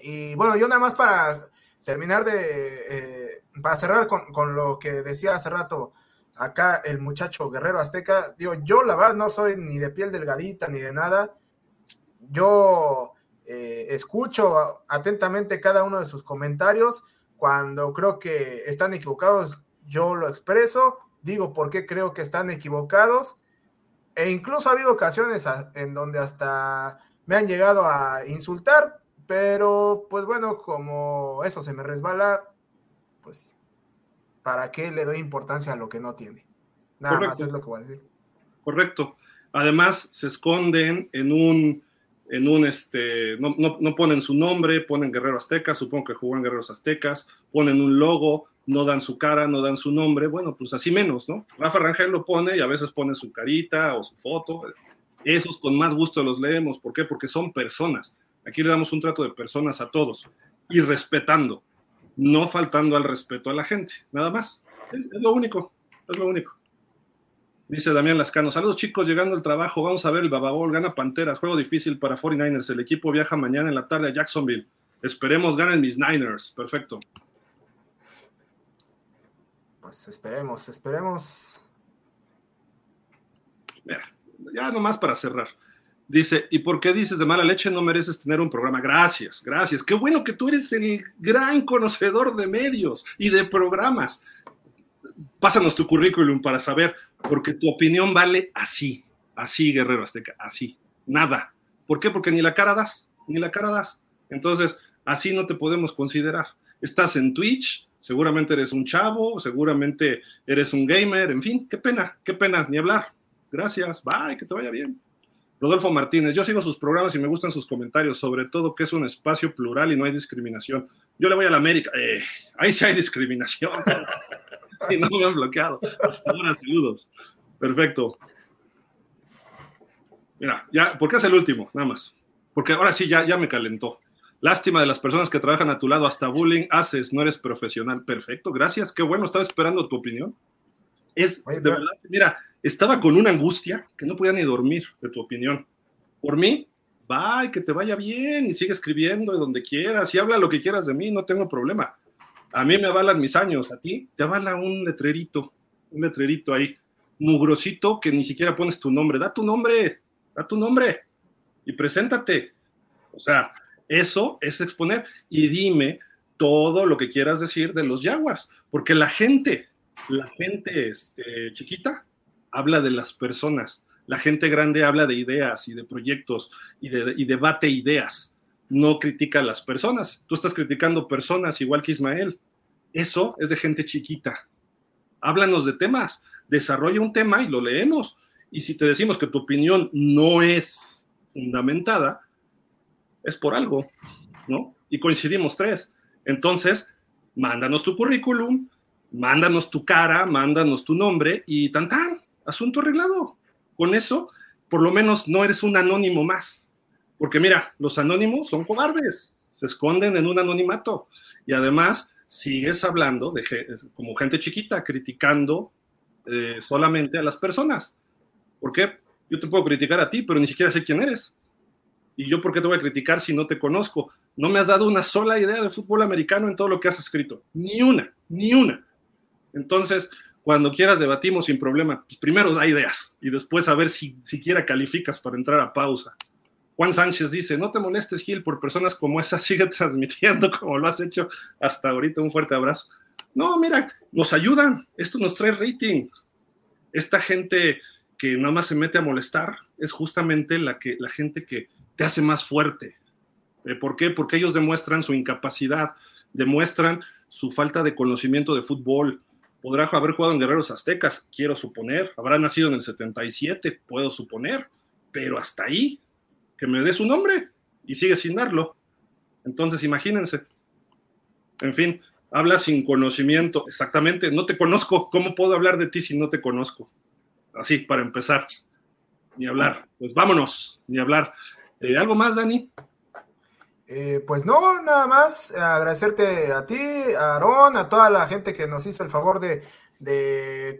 Y 0.00 0.34
bueno, 0.34 0.56
yo 0.56 0.66
nada 0.66 0.80
más 0.80 0.94
para 0.94 1.48
terminar 1.84 2.24
de, 2.24 2.86
eh, 2.88 3.44
para 3.62 3.78
cerrar 3.78 4.08
con, 4.08 4.54
lo 4.54 4.78
que 4.78 5.02
decía 5.02 5.36
hace 5.36 5.50
rato 5.50 5.92
acá 6.36 6.76
el 6.84 6.98
muchacho 6.98 7.50
Guerrero 7.50 7.78
Azteca, 7.78 8.34
digo, 8.36 8.54
yo 8.64 8.82
la 8.82 8.96
verdad 8.96 9.14
no 9.14 9.30
soy 9.30 9.56
ni 9.56 9.78
de 9.78 9.90
piel 9.90 10.10
delgadita 10.10 10.66
ni 10.66 10.80
de 10.80 10.92
nada, 10.92 11.34
yo 12.18 13.12
eh, 13.44 13.86
escucho 13.90 14.84
atentamente 14.88 15.60
cada 15.60 15.84
uno 15.84 16.00
de 16.00 16.06
sus 16.06 16.24
comentarios, 16.24 17.04
cuando 17.36 17.92
creo 17.92 18.18
que 18.18 18.64
están 18.66 18.94
equivocados, 18.94 19.62
yo 19.86 20.16
lo 20.16 20.28
expreso, 20.28 20.98
digo 21.22 21.52
por 21.52 21.70
qué 21.70 21.86
creo 21.86 22.14
que 22.14 22.22
están 22.22 22.50
equivocados, 22.50 23.36
e 24.16 24.30
incluso 24.30 24.68
ha 24.68 24.72
habido 24.72 24.92
ocasiones 24.92 25.44
en 25.74 25.94
donde 25.94 26.18
hasta 26.18 26.98
me 27.26 27.36
han 27.36 27.46
llegado 27.46 27.86
a 27.86 28.26
insultar, 28.26 29.03
pero, 29.26 30.06
pues 30.10 30.24
bueno, 30.24 30.58
como 30.58 31.42
eso 31.44 31.62
se 31.62 31.72
me 31.72 31.82
resbala, 31.82 32.50
pues, 33.22 33.54
¿para 34.42 34.70
qué 34.70 34.90
le 34.90 35.04
doy 35.04 35.18
importancia 35.18 35.72
a 35.72 35.76
lo 35.76 35.88
que 35.88 36.00
no 36.00 36.14
tiene? 36.14 36.46
Nada 36.98 37.20
más 37.20 37.40
es 37.40 37.52
lo 37.52 37.60
que 37.60 37.66
voy 37.66 37.80
a 37.80 37.86
decir. 37.86 38.02
Correcto. 38.62 39.16
Además, 39.52 40.08
se 40.10 40.26
esconden 40.26 41.08
en 41.12 41.32
un, 41.32 41.82
en 42.28 42.48
un, 42.48 42.66
este, 42.66 43.36
no, 43.38 43.54
no, 43.58 43.94
ponen 43.94 44.20
su 44.20 44.34
nombre, 44.34 44.80
ponen 44.80 45.12
Guerrero 45.12 45.36
Azteca, 45.36 45.74
supongo 45.74 46.04
que 46.04 46.14
jugó 46.14 46.36
en 46.36 46.42
Guerreros 46.42 46.70
Aztecas, 46.70 47.28
ponen 47.52 47.80
un 47.80 47.98
logo, 47.98 48.46
no 48.66 48.84
dan 48.84 49.00
su 49.00 49.18
cara, 49.18 49.46
no 49.46 49.60
dan 49.60 49.76
su 49.76 49.92
nombre, 49.92 50.26
bueno, 50.26 50.56
pues 50.56 50.72
así 50.72 50.90
menos, 50.90 51.28
¿no? 51.28 51.46
Rafa 51.58 51.78
Rangel 51.78 52.10
lo 52.10 52.24
pone 52.24 52.56
y 52.56 52.60
a 52.60 52.66
veces 52.66 52.90
pone 52.90 53.14
su 53.14 53.30
carita 53.30 53.94
o 53.94 54.02
su 54.02 54.16
foto. 54.16 54.62
Esos 55.22 55.58
con 55.58 55.76
más 55.76 55.94
gusto 55.94 56.22
los 56.22 56.40
leemos. 56.40 56.78
¿Por 56.78 56.92
qué? 56.92 57.04
Porque 57.04 57.28
son 57.28 57.52
personas. 57.52 58.16
Aquí 58.46 58.62
le 58.62 58.68
damos 58.68 58.92
un 58.92 59.00
trato 59.00 59.22
de 59.22 59.30
personas 59.30 59.80
a 59.80 59.90
todos 59.90 60.28
y 60.68 60.80
respetando, 60.80 61.62
no 62.16 62.48
faltando 62.48 62.96
al 62.96 63.04
respeto 63.04 63.50
a 63.50 63.54
la 63.54 63.64
gente, 63.64 63.94
nada 64.12 64.30
más. 64.30 64.62
Es, 64.92 65.00
lo 65.20 65.32
único, 65.32 65.72
es 66.08 66.18
lo 66.18 66.26
único. 66.26 66.56
Dice 67.68 67.92
Damián 67.92 68.18
Lascano, 68.18 68.50
saludos 68.50 68.76
chicos, 68.76 69.08
llegando 69.08 69.34
al 69.34 69.42
trabajo, 69.42 69.82
vamos 69.82 70.04
a 70.04 70.10
ver 70.10 70.24
el 70.24 70.28
Bababol, 70.28 70.70
gana 70.70 70.90
Panteras, 70.90 71.38
juego 71.38 71.56
difícil 71.56 71.98
para 71.98 72.16
49ers, 72.16 72.70
el 72.70 72.80
equipo 72.80 73.10
viaja 73.10 73.36
mañana 73.36 73.70
en 73.70 73.74
la 73.74 73.88
tarde 73.88 74.08
a 74.08 74.12
Jacksonville, 74.12 74.68
esperemos 75.02 75.56
ganen 75.56 75.80
mis 75.80 75.98
Niners, 75.98 76.52
perfecto. 76.54 77.00
Pues 79.80 80.08
esperemos, 80.08 80.68
esperemos. 80.68 81.60
Mira, 83.84 84.02
ya 84.54 84.70
nomás 84.70 84.98
para 84.98 85.14
cerrar. 85.14 85.48
Dice, 86.06 86.46
¿y 86.50 86.58
por 86.58 86.80
qué 86.80 86.92
dices 86.92 87.18
de 87.18 87.24
mala 87.24 87.44
leche 87.44 87.70
no 87.70 87.80
mereces 87.80 88.18
tener 88.18 88.40
un 88.40 88.50
programa? 88.50 88.80
Gracias, 88.80 89.42
gracias. 89.42 89.82
Qué 89.82 89.94
bueno 89.94 90.22
que 90.22 90.34
tú 90.34 90.48
eres 90.48 90.70
el 90.72 91.02
gran 91.18 91.62
conocedor 91.62 92.36
de 92.36 92.46
medios 92.46 93.06
y 93.16 93.30
de 93.30 93.44
programas. 93.44 94.22
Pásanos 95.40 95.74
tu 95.74 95.86
currículum 95.86 96.42
para 96.42 96.58
saber, 96.58 96.94
porque 97.22 97.54
tu 97.54 97.70
opinión 97.70 98.12
vale 98.12 98.50
así, 98.54 99.02
así, 99.34 99.72
Guerrero 99.72 100.02
Azteca, 100.02 100.34
así, 100.38 100.76
nada. 101.06 101.54
¿Por 101.86 102.00
qué? 102.00 102.10
Porque 102.10 102.30
ni 102.30 102.42
la 102.42 102.52
cara 102.52 102.74
das, 102.74 103.08
ni 103.26 103.40
la 103.40 103.50
cara 103.50 103.70
das. 103.70 104.00
Entonces, 104.28 104.76
así 105.04 105.34
no 105.34 105.46
te 105.46 105.54
podemos 105.54 105.92
considerar. 105.92 106.48
Estás 106.82 107.16
en 107.16 107.32
Twitch, 107.32 107.88
seguramente 108.00 108.52
eres 108.52 108.72
un 108.72 108.84
chavo, 108.84 109.38
seguramente 109.38 110.22
eres 110.46 110.74
un 110.74 110.84
gamer, 110.84 111.30
en 111.30 111.42
fin, 111.42 111.66
qué 111.68 111.78
pena, 111.78 112.18
qué 112.22 112.34
pena, 112.34 112.66
ni 112.68 112.76
hablar. 112.76 113.12
Gracias, 113.50 114.02
bye, 114.02 114.36
que 114.36 114.44
te 114.44 114.52
vaya 114.52 114.70
bien. 114.70 115.00
Rodolfo 115.64 115.90
Martínez, 115.90 116.34
yo 116.34 116.44
sigo 116.44 116.60
sus 116.60 116.76
programas 116.76 117.14
y 117.14 117.18
me 117.18 117.26
gustan 117.26 117.50
sus 117.50 117.66
comentarios, 117.66 118.18
sobre 118.18 118.44
todo 118.44 118.74
que 118.74 118.84
es 118.84 118.92
un 118.92 119.06
espacio 119.06 119.54
plural 119.54 119.90
y 119.92 119.96
no 119.96 120.04
hay 120.04 120.12
discriminación. 120.12 120.86
Yo 121.18 121.30
le 121.30 121.34
voy 121.34 121.46
a 121.46 121.50
la 121.50 121.56
América, 121.56 121.90
eh, 121.98 122.22
ahí 122.58 122.70
sí 122.70 122.84
hay 122.84 122.94
discriminación. 122.94 123.72
y 124.90 124.98
no 124.98 125.08
me 125.08 125.24
han 125.24 125.34
bloqueado. 125.34 125.80
Hasta 126.02 126.32
ahora, 126.32 126.54
saludos. 126.60 127.08
Perfecto. 127.58 128.18
Mira, 130.38 130.66
ya, 130.70 130.98
¿por 130.98 131.08
qué 131.08 131.16
es 131.16 131.24
el 131.24 131.32
último? 131.32 131.70
Nada 131.72 131.88
más. 131.88 132.14
Porque 132.52 132.74
ahora 132.74 132.92
sí 132.92 133.08
ya, 133.08 133.24
ya 133.24 133.38
me 133.38 133.48
calentó. 133.48 134.00
Lástima 134.42 134.80
de 134.80 134.86
las 134.86 134.98
personas 134.98 135.30
que 135.30 135.40
trabajan 135.40 135.70
a 135.70 135.78
tu 135.78 135.88
lado, 135.88 136.06
hasta 136.06 136.28
bullying 136.28 136.66
haces, 136.68 137.10
no 137.14 137.22
eres 137.22 137.38
profesional. 137.38 138.04
Perfecto, 138.04 138.52
gracias, 138.52 138.92
qué 138.92 139.02
bueno, 139.02 139.24
estaba 139.24 139.42
esperando 139.42 139.88
tu 139.88 139.96
opinión. 139.96 140.36
Es, 141.14 141.42
de 141.42 141.58
verdad, 141.58 141.92
mira, 142.10 142.36
estaba 142.68 142.98
con 142.98 143.16
una 143.16 143.28
angustia 143.28 143.86
que 143.96 144.06
no 144.06 144.16
podía 144.16 144.32
ni 144.32 144.42
dormir 144.42 144.84
de 145.02 145.10
tu 145.10 145.20
opinión. 145.20 145.66
Por 146.20 146.38
mí, 146.38 146.66
bye, 147.06 147.52
que 147.52 147.60
te 147.60 147.72
vaya 147.72 147.94
bien 147.94 148.46
y 148.46 148.54
sigue 148.54 148.72
escribiendo 148.72 149.32
de 149.32 149.38
donde 149.38 149.62
quieras 149.62 150.14
y 150.14 150.18
habla 150.18 150.38
lo 150.38 150.48
que 150.48 150.62
quieras 150.62 150.86
de 150.86 150.94
mí, 150.94 151.10
no 151.10 151.26
tengo 151.26 151.46
problema. 151.46 151.94
A 152.52 152.64
mí 152.64 152.78
me 152.78 152.86
avalan 152.86 153.20
mis 153.20 153.36
años, 153.36 153.70
a 153.70 153.78
ti 153.78 154.08
te 154.16 154.22
avala 154.22 154.54
un 154.54 154.82
letrerito, 154.82 155.52
un 155.90 156.00
letrerito 156.00 156.54
ahí, 156.54 156.74
mugrosito 157.18 158.00
que 158.00 158.10
ni 158.10 158.24
siquiera 158.24 158.56
pones 158.56 158.80
tu 158.80 158.90
nombre. 158.90 159.18
Da 159.18 159.32
tu 159.32 159.44
nombre, 159.44 160.00
da 160.34 160.48
tu 160.48 160.56
nombre 160.56 161.00
y 161.66 161.72
preséntate. 161.72 162.54
O 163.12 163.20
sea, 163.20 163.52
eso 163.86 164.38
es 164.40 164.62
exponer 164.62 165.04
y 165.28 165.48
dime 165.48 165.98
todo 166.38 166.86
lo 166.86 166.96
que 166.96 167.10
quieras 167.10 167.40
decir 167.40 167.74
de 167.74 167.84
los 167.84 168.02
Jaguars, 168.02 168.48
porque 168.70 168.94
la 168.94 169.08
gente, 169.08 169.68
la 170.08 170.28
gente 170.28 170.88
este, 170.88 171.52
chiquita 171.52 172.06
habla 172.54 172.80
de 172.80 172.90
las 172.90 173.12
personas. 173.12 173.84
La 174.06 174.18
gente 174.18 174.48
grande 174.48 174.84
habla 174.84 175.06
de 175.06 175.14
ideas 175.14 175.66
y 175.68 175.74
de 175.74 175.84
proyectos 175.84 176.50
y, 176.80 176.88
debate 177.24 177.68
ideas. 177.68 178.34
No 178.68 178.98
critica 178.98 179.40
a 179.40 179.42
las 179.42 179.60
personas. 179.60 180.24
Tú 180.26 180.34
estás 180.34 180.54
criticando 180.54 181.08
personas 181.08 181.60
igual 181.60 181.82
que 181.82 181.92
Ismael. 181.92 182.38
Eso 182.92 183.34
es 183.38 183.48
de 183.48 183.56
gente 183.56 183.84
chiquita. 183.84 184.48
Háblanos 185.20 185.64
de 185.64 185.74
temas. 185.74 186.22
Desarrolla 186.48 187.00
un 187.00 187.12
tema 187.12 187.42
y 187.42 187.48
lo 187.48 187.60
leemos. 187.60 188.16
Y 188.50 188.60
si 188.60 188.74
te 188.76 188.84
decimos 188.84 189.18
que 189.18 189.26
tu 189.26 189.38
opinión 189.38 189.90
no 189.92 190.40
es 190.42 191.04
fundamentada, 191.32 192.20
es 193.22 193.36
por 193.36 193.54
algo, 193.54 193.88
¿no? 194.46 194.74
Y 194.88 195.00
coincidimos 195.00 195.56
tres. 195.56 195.92
Entonces, 196.24 196.88
mándanos 197.34 197.82
tu 197.82 197.96
currículum, 197.96 198.68
mándanos 199.12 199.70
tu 199.70 199.84
cara, 199.84 200.26
mándanos 200.26 200.84
tu 200.84 200.94
nombre 200.94 201.42
y 201.46 201.70
tan 201.70 201.88
tan 201.88 202.13
asunto 202.44 202.80
arreglado. 202.80 203.36
Con 203.76 203.94
eso, 203.94 204.30
por 204.68 204.82
lo 204.82 204.92
menos 204.92 205.28
no 205.28 205.44
eres 205.44 205.62
un 205.62 205.76
anónimo 205.76 206.24
más. 206.24 206.68
Porque 207.18 207.40
mira, 207.40 207.74
los 207.78 207.98
anónimos 207.98 208.48
son 208.48 208.64
cobardes, 208.64 209.34
se 209.52 209.66
esconden 209.66 210.16
en 210.16 210.26
un 210.26 210.38
anonimato. 210.38 211.08
Y 211.46 211.52
además, 211.52 212.08
sigues 212.26 212.84
hablando 212.84 213.32
como 213.94 214.14
gente 214.14 214.38
chiquita, 214.38 214.82
criticando 214.82 215.72
eh, 216.26 216.58
solamente 216.60 217.18
a 217.18 217.22
las 217.22 217.36
personas. 217.36 217.96
¿Por 218.60 218.72
qué? 218.72 218.98
Yo 219.30 219.38
te 219.38 219.46
puedo 219.46 219.64
criticar 219.64 220.00
a 220.00 220.10
ti, 220.10 220.22
pero 220.22 220.40
ni 220.40 220.46
siquiera 220.46 220.72
sé 220.72 220.82
quién 220.82 221.02
eres. 221.02 221.32
¿Y 222.16 222.28
yo 222.28 222.40
por 222.40 222.52
qué 222.52 222.60
te 222.60 222.66
voy 222.66 222.76
a 222.76 222.80
criticar 222.80 223.20
si 223.20 223.34
no 223.34 223.46
te 223.46 223.58
conozco? 223.58 224.12
No 224.36 224.48
me 224.48 224.58
has 224.58 224.68
dado 224.68 224.86
una 224.86 225.02
sola 225.02 225.38
idea 225.38 225.62
de 225.62 225.70
fútbol 225.70 226.02
americano 226.02 226.48
en 226.48 226.56
todo 226.56 226.68
lo 226.68 226.80
que 226.80 226.88
has 226.88 226.98
escrito. 226.98 227.42
Ni 227.52 227.82
una, 227.82 228.12
ni 228.28 228.54
una. 228.54 228.86
Entonces, 229.52 230.10
cuando 230.44 230.70
quieras 230.70 231.00
debatimos 231.00 231.46
sin 231.46 231.58
problema. 231.58 232.04
Pues 232.06 232.18
primero 232.18 232.54
da 232.54 232.66
ideas 232.66 233.16
y 233.20 233.30
después 233.30 233.66
a 233.66 233.74
ver 233.74 233.88
si 233.88 234.16
siquiera 234.22 234.64
calificas 234.64 235.18
para 235.18 235.36
entrar 235.36 235.58
a 235.58 235.72
pausa. 235.72 236.14
Juan 236.76 236.92
Sánchez 236.92 237.30
dice, 237.30 237.56
no 237.56 237.70
te 237.70 237.80
molestes, 237.80 238.20
Gil, 238.20 238.42
por 238.42 238.60
personas 238.60 238.94
como 238.94 239.18
esa, 239.20 239.38
sigue 239.40 239.66
transmitiendo 239.66 240.50
como 240.50 240.78
lo 240.78 240.86
has 240.86 241.00
hecho 241.00 241.28
hasta 241.58 241.88
ahorita. 241.88 242.20
Un 242.20 242.30
fuerte 242.30 242.54
abrazo. 242.54 242.88
No, 243.34 243.58
mira, 243.58 243.92
nos 244.12 244.32
ayudan. 244.34 244.86
Esto 244.98 245.18
nos 245.18 245.34
trae 245.34 245.52
rating. 245.52 246.08
Esta 246.92 247.20
gente 247.20 247.80
que 248.18 248.36
nada 248.36 248.52
más 248.52 248.66
se 248.66 248.74
mete 248.74 248.98
a 248.98 249.02
molestar 249.02 249.56
es 249.78 249.92
justamente 249.92 250.58
la, 250.58 250.78
que, 250.78 250.96
la 251.00 251.08
gente 251.08 251.46
que 251.46 251.68
te 251.96 252.04
hace 252.04 252.20
más 252.20 252.44
fuerte. 252.44 252.96
Eh, 253.64 253.74
¿Por 253.76 253.96
qué? 253.96 254.10
Porque 254.10 254.36
ellos 254.36 254.52
demuestran 254.52 255.02
su 255.02 255.14
incapacidad, 255.14 255.94
demuestran 256.34 257.02
su 257.28 257.50
falta 257.50 257.82
de 257.82 257.94
conocimiento 257.94 258.54
de 258.54 258.62
fútbol, 258.62 259.23
podrá 259.64 259.86
haber 259.86 260.10
jugado 260.10 260.34
en 260.34 260.40
Guerreros 260.40 260.70
Aztecas, 260.70 261.26
quiero 261.34 261.56
suponer, 261.56 262.12
habrá 262.18 262.38
nacido 262.38 262.68
en 262.68 262.74
el 262.74 262.82
77, 262.82 263.80
puedo 263.86 264.10
suponer, 264.10 264.68
pero 265.10 265.38
hasta 265.38 265.64
ahí, 265.64 265.98
que 266.58 266.66
me 266.66 266.82
dé 266.82 266.92
su 266.92 267.06
nombre 267.06 267.48
y 267.82 267.94
sigue 267.94 268.14
sin 268.14 268.34
darlo. 268.34 268.76
Entonces, 269.42 269.82
imagínense. 269.82 270.42
En 271.62 271.72
fin, 271.72 272.02
habla 272.30 272.58
sin 272.58 272.84
conocimiento, 272.84 273.64
exactamente, 273.66 274.30
no 274.30 274.44
te 274.44 274.58
conozco, 274.58 275.08
¿cómo 275.08 275.34
puedo 275.34 275.54
hablar 275.54 275.78
de 275.78 275.86
ti 275.86 276.02
si 276.02 276.18
no 276.18 276.28
te 276.28 276.42
conozco? 276.42 276.90
Así, 277.54 277.78
para 277.78 278.02
empezar, 278.02 278.46
ni 279.38 279.46
hablar. 279.46 279.88
Pues 279.98 280.12
vámonos, 280.12 280.82
ni 280.86 280.98
hablar. 280.98 281.32
Eh, 281.80 281.96
¿Algo 281.96 282.14
más, 282.14 282.36
Dani? 282.36 282.68
Eh, 283.96 284.18
pues 284.26 284.44
no, 284.44 284.82
nada 284.82 285.06
más 285.06 285.54
agradecerte 285.54 286.52
a 286.52 286.66
ti, 286.66 286.74
a 287.16 287.34
Aarón, 287.34 287.76
a 287.76 287.88
toda 287.88 288.10
la 288.10 288.26
gente 288.26 288.52
que 288.52 288.66
nos 288.66 288.84
hizo 288.86 289.04
el 289.04 289.08
favor 289.08 289.38
de, 289.38 289.62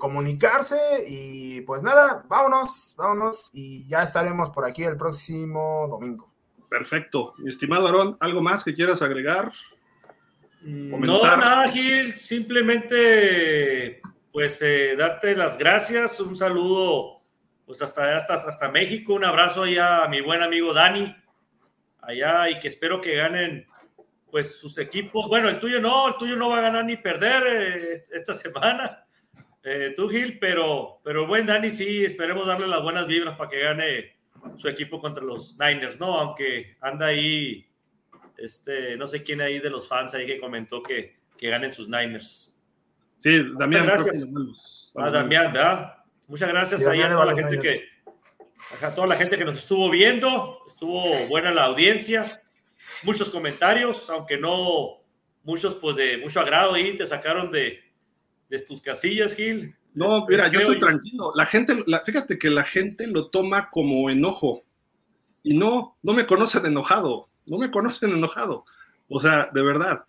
comunicarse 0.01 0.76
y 1.07 1.60
pues 1.60 1.81
nada, 1.84 2.25
vámonos, 2.28 2.94
vámonos 2.99 3.51
y 3.52 3.86
ya 3.86 4.02
estaremos 4.02 4.51
por 4.51 4.65
aquí 4.65 4.83
el 4.83 4.97
próximo 4.97 5.86
domingo. 5.89 6.28
Perfecto. 6.68 7.34
Mi 7.39 7.51
estimado 7.51 7.86
Aarón, 7.86 8.17
¿algo 8.18 8.43
más 8.43 8.65
que 8.65 8.75
quieras 8.75 9.01
agregar? 9.01 9.52
Mm, 10.62 11.01
no, 11.01 11.23
nada, 11.23 11.68
Gil, 11.68 12.15
simplemente 12.15 14.02
pues 14.33 14.60
eh, 14.60 14.97
darte 14.99 15.36
las 15.36 15.57
gracias, 15.57 16.18
un 16.18 16.34
saludo 16.34 17.20
pues 17.65 17.81
hasta, 17.81 18.17
hasta, 18.17 18.34
hasta 18.34 18.68
México, 18.70 19.15
un 19.15 19.25
abrazo 19.25 19.62
allá 19.62 20.02
a 20.02 20.09
mi 20.09 20.20
buen 20.20 20.43
amigo 20.43 20.75
Dani 20.75 21.15
allá 22.07 22.50
y 22.50 22.58
que 22.58 22.68
espero 22.68 23.00
que 23.00 23.16
ganen 23.16 23.66
pues 24.31 24.58
sus 24.58 24.78
equipos. 24.78 25.28
Bueno, 25.28 25.49
el 25.49 25.60
tuyo 25.60 25.81
no, 25.81 26.08
el 26.08 26.16
tuyo 26.16 26.36
no 26.36 26.49
va 26.49 26.58
a 26.58 26.62
ganar 26.62 26.84
ni 26.84 26.97
perder 26.97 27.42
eh, 27.47 27.92
esta 28.12 28.34
semana, 28.34 29.05
eh, 29.62 29.92
tú 29.97 30.08
Gil, 30.08 30.39
pero, 30.39 31.00
pero 31.02 31.26
buen 31.26 31.47
Dani 31.47 31.70
sí, 31.70 32.05
esperemos 32.05 32.47
darle 32.47 32.66
las 32.66 32.83
buenas 32.83 33.07
vibras 33.07 33.36
para 33.36 33.49
que 33.49 33.60
gane 33.60 34.16
su 34.57 34.68
equipo 34.68 34.99
contra 34.99 35.24
los 35.24 35.57
Niners, 35.58 35.99
¿no? 35.99 36.18
Aunque 36.18 36.76
anda 36.81 37.07
ahí, 37.07 37.66
este, 38.36 38.97
no 38.97 39.07
sé 39.07 39.23
quién 39.23 39.41
ahí 39.41 39.58
de 39.60 39.70
los 39.70 39.89
fans 39.89 40.15
ahí 40.15 40.26
que 40.26 40.39
comentó 40.39 40.83
que, 40.83 41.16
que 41.39 41.49
ganen 41.49 41.73
sus 41.73 41.89
Niners. 41.89 42.60
Sí, 43.18 43.39
Damián. 43.57 43.86
Muchas 43.86 44.05
gracias. 44.05 44.28
Ah, 44.97 45.10
Damián, 45.10 45.52
¿verdad? 45.52 45.94
Muchas 46.28 46.49
gracias 46.49 46.86
a 46.86 46.92
toda 46.92 47.24
la 47.26 47.34
gente 47.36 47.58
que, 47.58 47.93
a 48.83 48.94
toda 48.94 49.07
la 49.07 49.16
gente 49.16 49.36
que 49.36 49.44
nos 49.44 49.57
estuvo 49.57 49.91
viendo. 49.91 50.58
Estuvo 50.66 51.02
buena 51.28 51.52
la 51.52 51.65
audiencia. 51.65 52.42
Muchos 53.02 53.31
comentarios, 53.31 54.08
aunque 54.10 54.36
no 54.36 55.05
muchos 55.44 55.74
pues 55.74 55.97
de 55.97 56.18
mucho 56.18 56.41
agrado 56.41 56.74
ahí, 56.74 56.97
te 56.97 57.07
sacaron 57.07 57.50
de, 57.50 57.78
de 58.49 58.58
tus 58.60 58.81
casillas, 58.81 59.34
Gil. 59.34 59.76
No, 59.94 60.18
este, 60.18 60.33
mira, 60.33 60.49
yo 60.49 60.60
estoy 60.60 60.78
tranquilo. 60.78 61.33
La 61.36 61.47
gente, 61.47 61.84
fíjate 62.05 62.39
que 62.39 62.50
la 62.50 62.65
gente 62.65 63.07
lo 63.07 63.31
toma 63.31 63.70
como 63.70 64.10
enojo. 64.10 64.65
Y 65.42 65.57
no, 65.57 65.97
no 66.02 66.15
me 66.15 66.26
conocen 66.26 66.66
enojado. 66.66 67.28
No 67.47 67.58
me 67.58 67.70
conocen 67.70 68.12
enojado. 68.12 68.65
O 69.08 69.20
sea, 69.20 69.50
de 69.52 69.62
verdad. 69.62 70.05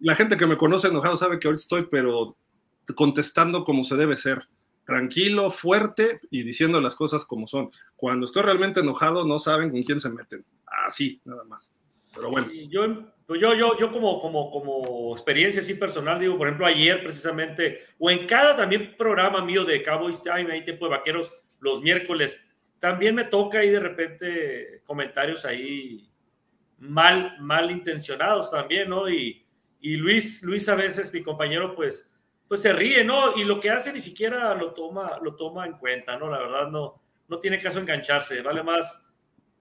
La 0.00 0.16
gente 0.16 0.36
que 0.36 0.46
me 0.46 0.56
conoce 0.56 0.88
enojado 0.88 1.16
sabe 1.16 1.38
que 1.38 1.46
ahorita 1.46 1.62
estoy, 1.62 1.86
pero 1.90 2.36
contestando 2.94 3.64
como 3.64 3.84
se 3.84 3.96
debe 3.96 4.16
ser. 4.18 4.48
Tranquilo, 4.84 5.50
fuerte 5.50 6.20
y 6.30 6.42
diciendo 6.42 6.80
las 6.80 6.96
cosas 6.96 7.24
como 7.24 7.46
son. 7.46 7.70
Cuando 7.94 8.26
estoy 8.26 8.42
realmente 8.42 8.80
enojado, 8.80 9.24
no 9.24 9.38
saben 9.38 9.70
con 9.70 9.82
quién 9.82 10.00
se 10.00 10.10
meten. 10.10 10.44
Así, 10.86 11.20
nada 11.24 11.44
más. 11.44 11.70
Pero 12.14 12.30
bueno. 12.30 12.46
yo, 12.70 13.12
pues 13.26 13.40
yo, 13.40 13.54
yo, 13.54 13.78
yo 13.78 13.90
como, 13.90 14.18
como, 14.18 14.50
como 14.50 15.12
experiencia 15.12 15.62
así 15.62 15.74
personal, 15.74 16.18
digo, 16.20 16.36
por 16.36 16.48
ejemplo, 16.48 16.66
ayer 16.66 17.02
precisamente, 17.02 17.78
o 17.98 18.10
en 18.10 18.26
cada 18.26 18.56
también 18.56 18.94
programa 18.98 19.44
mío 19.44 19.64
de 19.64 19.82
Cowboys 19.82 20.22
Time, 20.22 20.52
ahí 20.52 20.64
tiempo 20.64 20.86
de 20.86 20.90
vaqueros, 20.90 21.32
los 21.60 21.80
miércoles, 21.80 22.38
también 22.80 23.14
me 23.14 23.24
toca 23.24 23.60
ahí 23.60 23.70
de 23.70 23.80
repente 23.80 24.82
comentarios 24.84 25.44
ahí 25.44 26.10
mal, 26.78 27.36
mal 27.40 27.70
intencionados 27.70 28.50
también, 28.50 28.90
¿no? 28.90 29.08
Y, 29.08 29.46
y 29.80 29.96
Luis, 29.96 30.42
Luis 30.42 30.68
a 30.68 30.74
veces, 30.74 31.12
mi 31.14 31.22
compañero, 31.22 31.74
pues, 31.74 32.11
pues 32.52 32.60
se 32.60 32.74
ríe, 32.74 33.02
¿no? 33.02 33.34
Y 33.34 33.44
lo 33.44 33.58
que 33.58 33.70
hace 33.70 33.94
ni 33.94 34.00
siquiera 34.02 34.54
lo 34.54 34.74
toma, 34.74 35.12
lo 35.22 35.36
toma 35.36 35.64
en 35.64 35.72
cuenta, 35.78 36.18
¿no? 36.18 36.28
La 36.28 36.36
verdad 36.36 36.68
no, 36.70 37.00
no 37.26 37.38
tiene 37.38 37.58
caso 37.58 37.78
engancharse, 37.78 38.42
vale 38.42 38.62
más, 38.62 39.10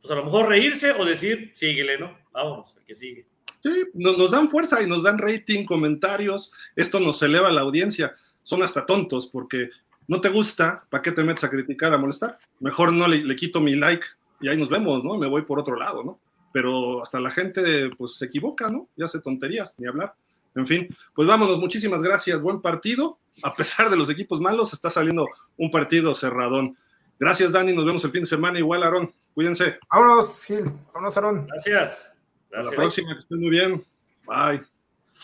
pues 0.02 0.11
a 0.11 0.16
lo 0.16 0.26
mejor 0.26 0.50
reírse 0.50 0.92
o 0.92 1.06
decir, 1.06 1.52
síguele, 1.53 1.98
¿no? 1.98 2.18
Vámonos, 2.34 2.76
el 2.76 2.84
que 2.84 2.94
sigue. 2.94 3.26
Sí, 3.64 3.86
nos, 3.94 4.30
dan 4.30 4.50
fuerza 4.50 4.82
y 4.82 4.88
nos 4.88 5.03
dan 5.03 5.20
rating, 5.20 5.64
comentarios, 5.64 6.52
esto 6.76 7.00
nos 7.00 7.22
eleva 7.22 7.50
la 7.50 7.61
audiencia. 7.61 8.14
Son 8.44 8.61
hasta 8.61 8.86
tontos 8.86 9.26
porque 9.26 9.70
no 10.10 10.20
te 10.20 10.28
gusta, 10.28 10.84
¿para 10.90 11.02
qué 11.02 11.14
te 11.14 11.24
metes 11.24 11.45
a 11.45 11.50
criticar, 11.50 11.94
a 11.94 11.98
molestar? 11.98 12.40
Mejor 12.60 12.92
no 12.92 13.08
le, 13.08 13.36
quito 13.38 13.61
mi 13.61 13.76
like 13.76 14.06
y 14.42 14.50
ahí 14.50 14.58
nos 14.58 14.68
vemos, 14.68 15.02
¿no? 15.06 15.18
Me 15.18 15.30
voy 15.30 15.44
por 15.44 15.60
otro 15.60 15.78
lado, 15.78 16.03
¿no? 16.03 16.20
Pero 16.52 17.02
hasta 17.02 17.22
la 17.22 17.32
gente 17.32 17.90
pues 17.98 18.18
se 18.18 18.26
equivoca, 18.26 18.70
¿no? 18.70 18.90
Ya 18.98 19.06
hace 19.06 19.22
tonterías, 19.22 19.80
ni 19.80 19.88
hablar. 19.88 20.14
En 20.55 20.67
fin, 20.67 20.95
pues 21.13 21.27
vámonos, 21.27 21.59
muchísimas 21.59 22.01
gracias, 22.01 22.41
buen 22.41 22.61
partido. 22.61 23.19
A 23.43 23.53
pesar 23.53 23.89
de 23.89 23.97
los 23.97 24.09
equipos 24.09 24.41
malos, 24.41 24.73
está 24.73 24.89
saliendo 24.89 25.27
un 25.57 25.71
partido 25.71 26.13
cerradón. 26.13 26.77
Gracias, 27.19 27.53
Dani, 27.53 27.73
nos 27.73 27.85
vemos 27.85 28.03
el 28.03 28.11
fin 28.11 28.21
de 28.21 28.27
semana. 28.27 28.59
Igual, 28.59 28.83
Aarón, 28.83 29.13
cuídense. 29.33 29.77
Vámonos, 29.89 30.43
Gil, 30.45 30.71
vámonos, 30.93 31.15
Aarón. 31.15 31.47
Gracias. 31.47 32.13
Hasta 32.53 32.71
la 32.71 32.77
próxima, 32.77 33.13
que 33.13 33.19
estén 33.21 33.39
muy 33.39 33.49
bien. 33.49 33.85
Bye. 34.25 34.63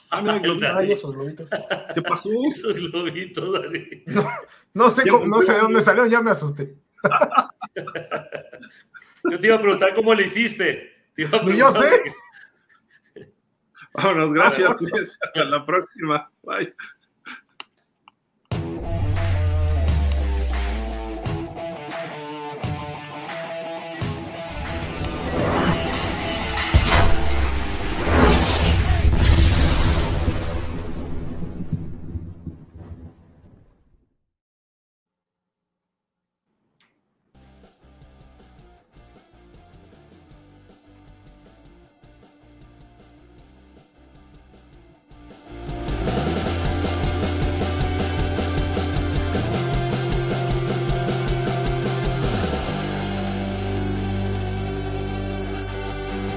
Ah, 0.10 0.84
esos 0.84 1.14
globitos. 1.14 1.50
¿Qué 1.94 2.02
pasó? 2.02 2.30
Esos 2.52 2.76
globitos, 2.76 3.52
Dani. 3.52 4.04
No, 4.74 4.90
sé, 4.90 5.04
no 5.10 5.42
sé 5.42 5.54
de 5.54 5.60
dónde 5.60 5.82
salieron, 5.82 6.10
ya 6.10 6.22
me 6.22 6.32
asusté. 6.32 6.74
Yo 9.30 9.40
te 9.40 9.48
iba 9.48 9.58
a 9.58 9.62
preguntar 9.62 9.94
cómo 9.94 10.14
le 10.14 10.24
hiciste. 10.24 10.94
yo 11.18 11.72
sé. 11.72 12.16
Vámonos, 13.98 14.32
gracias. 14.32 14.70
Hasta 15.22 15.44
la 15.46 15.66
próxima. 15.66 16.32
Bye. 16.44 16.74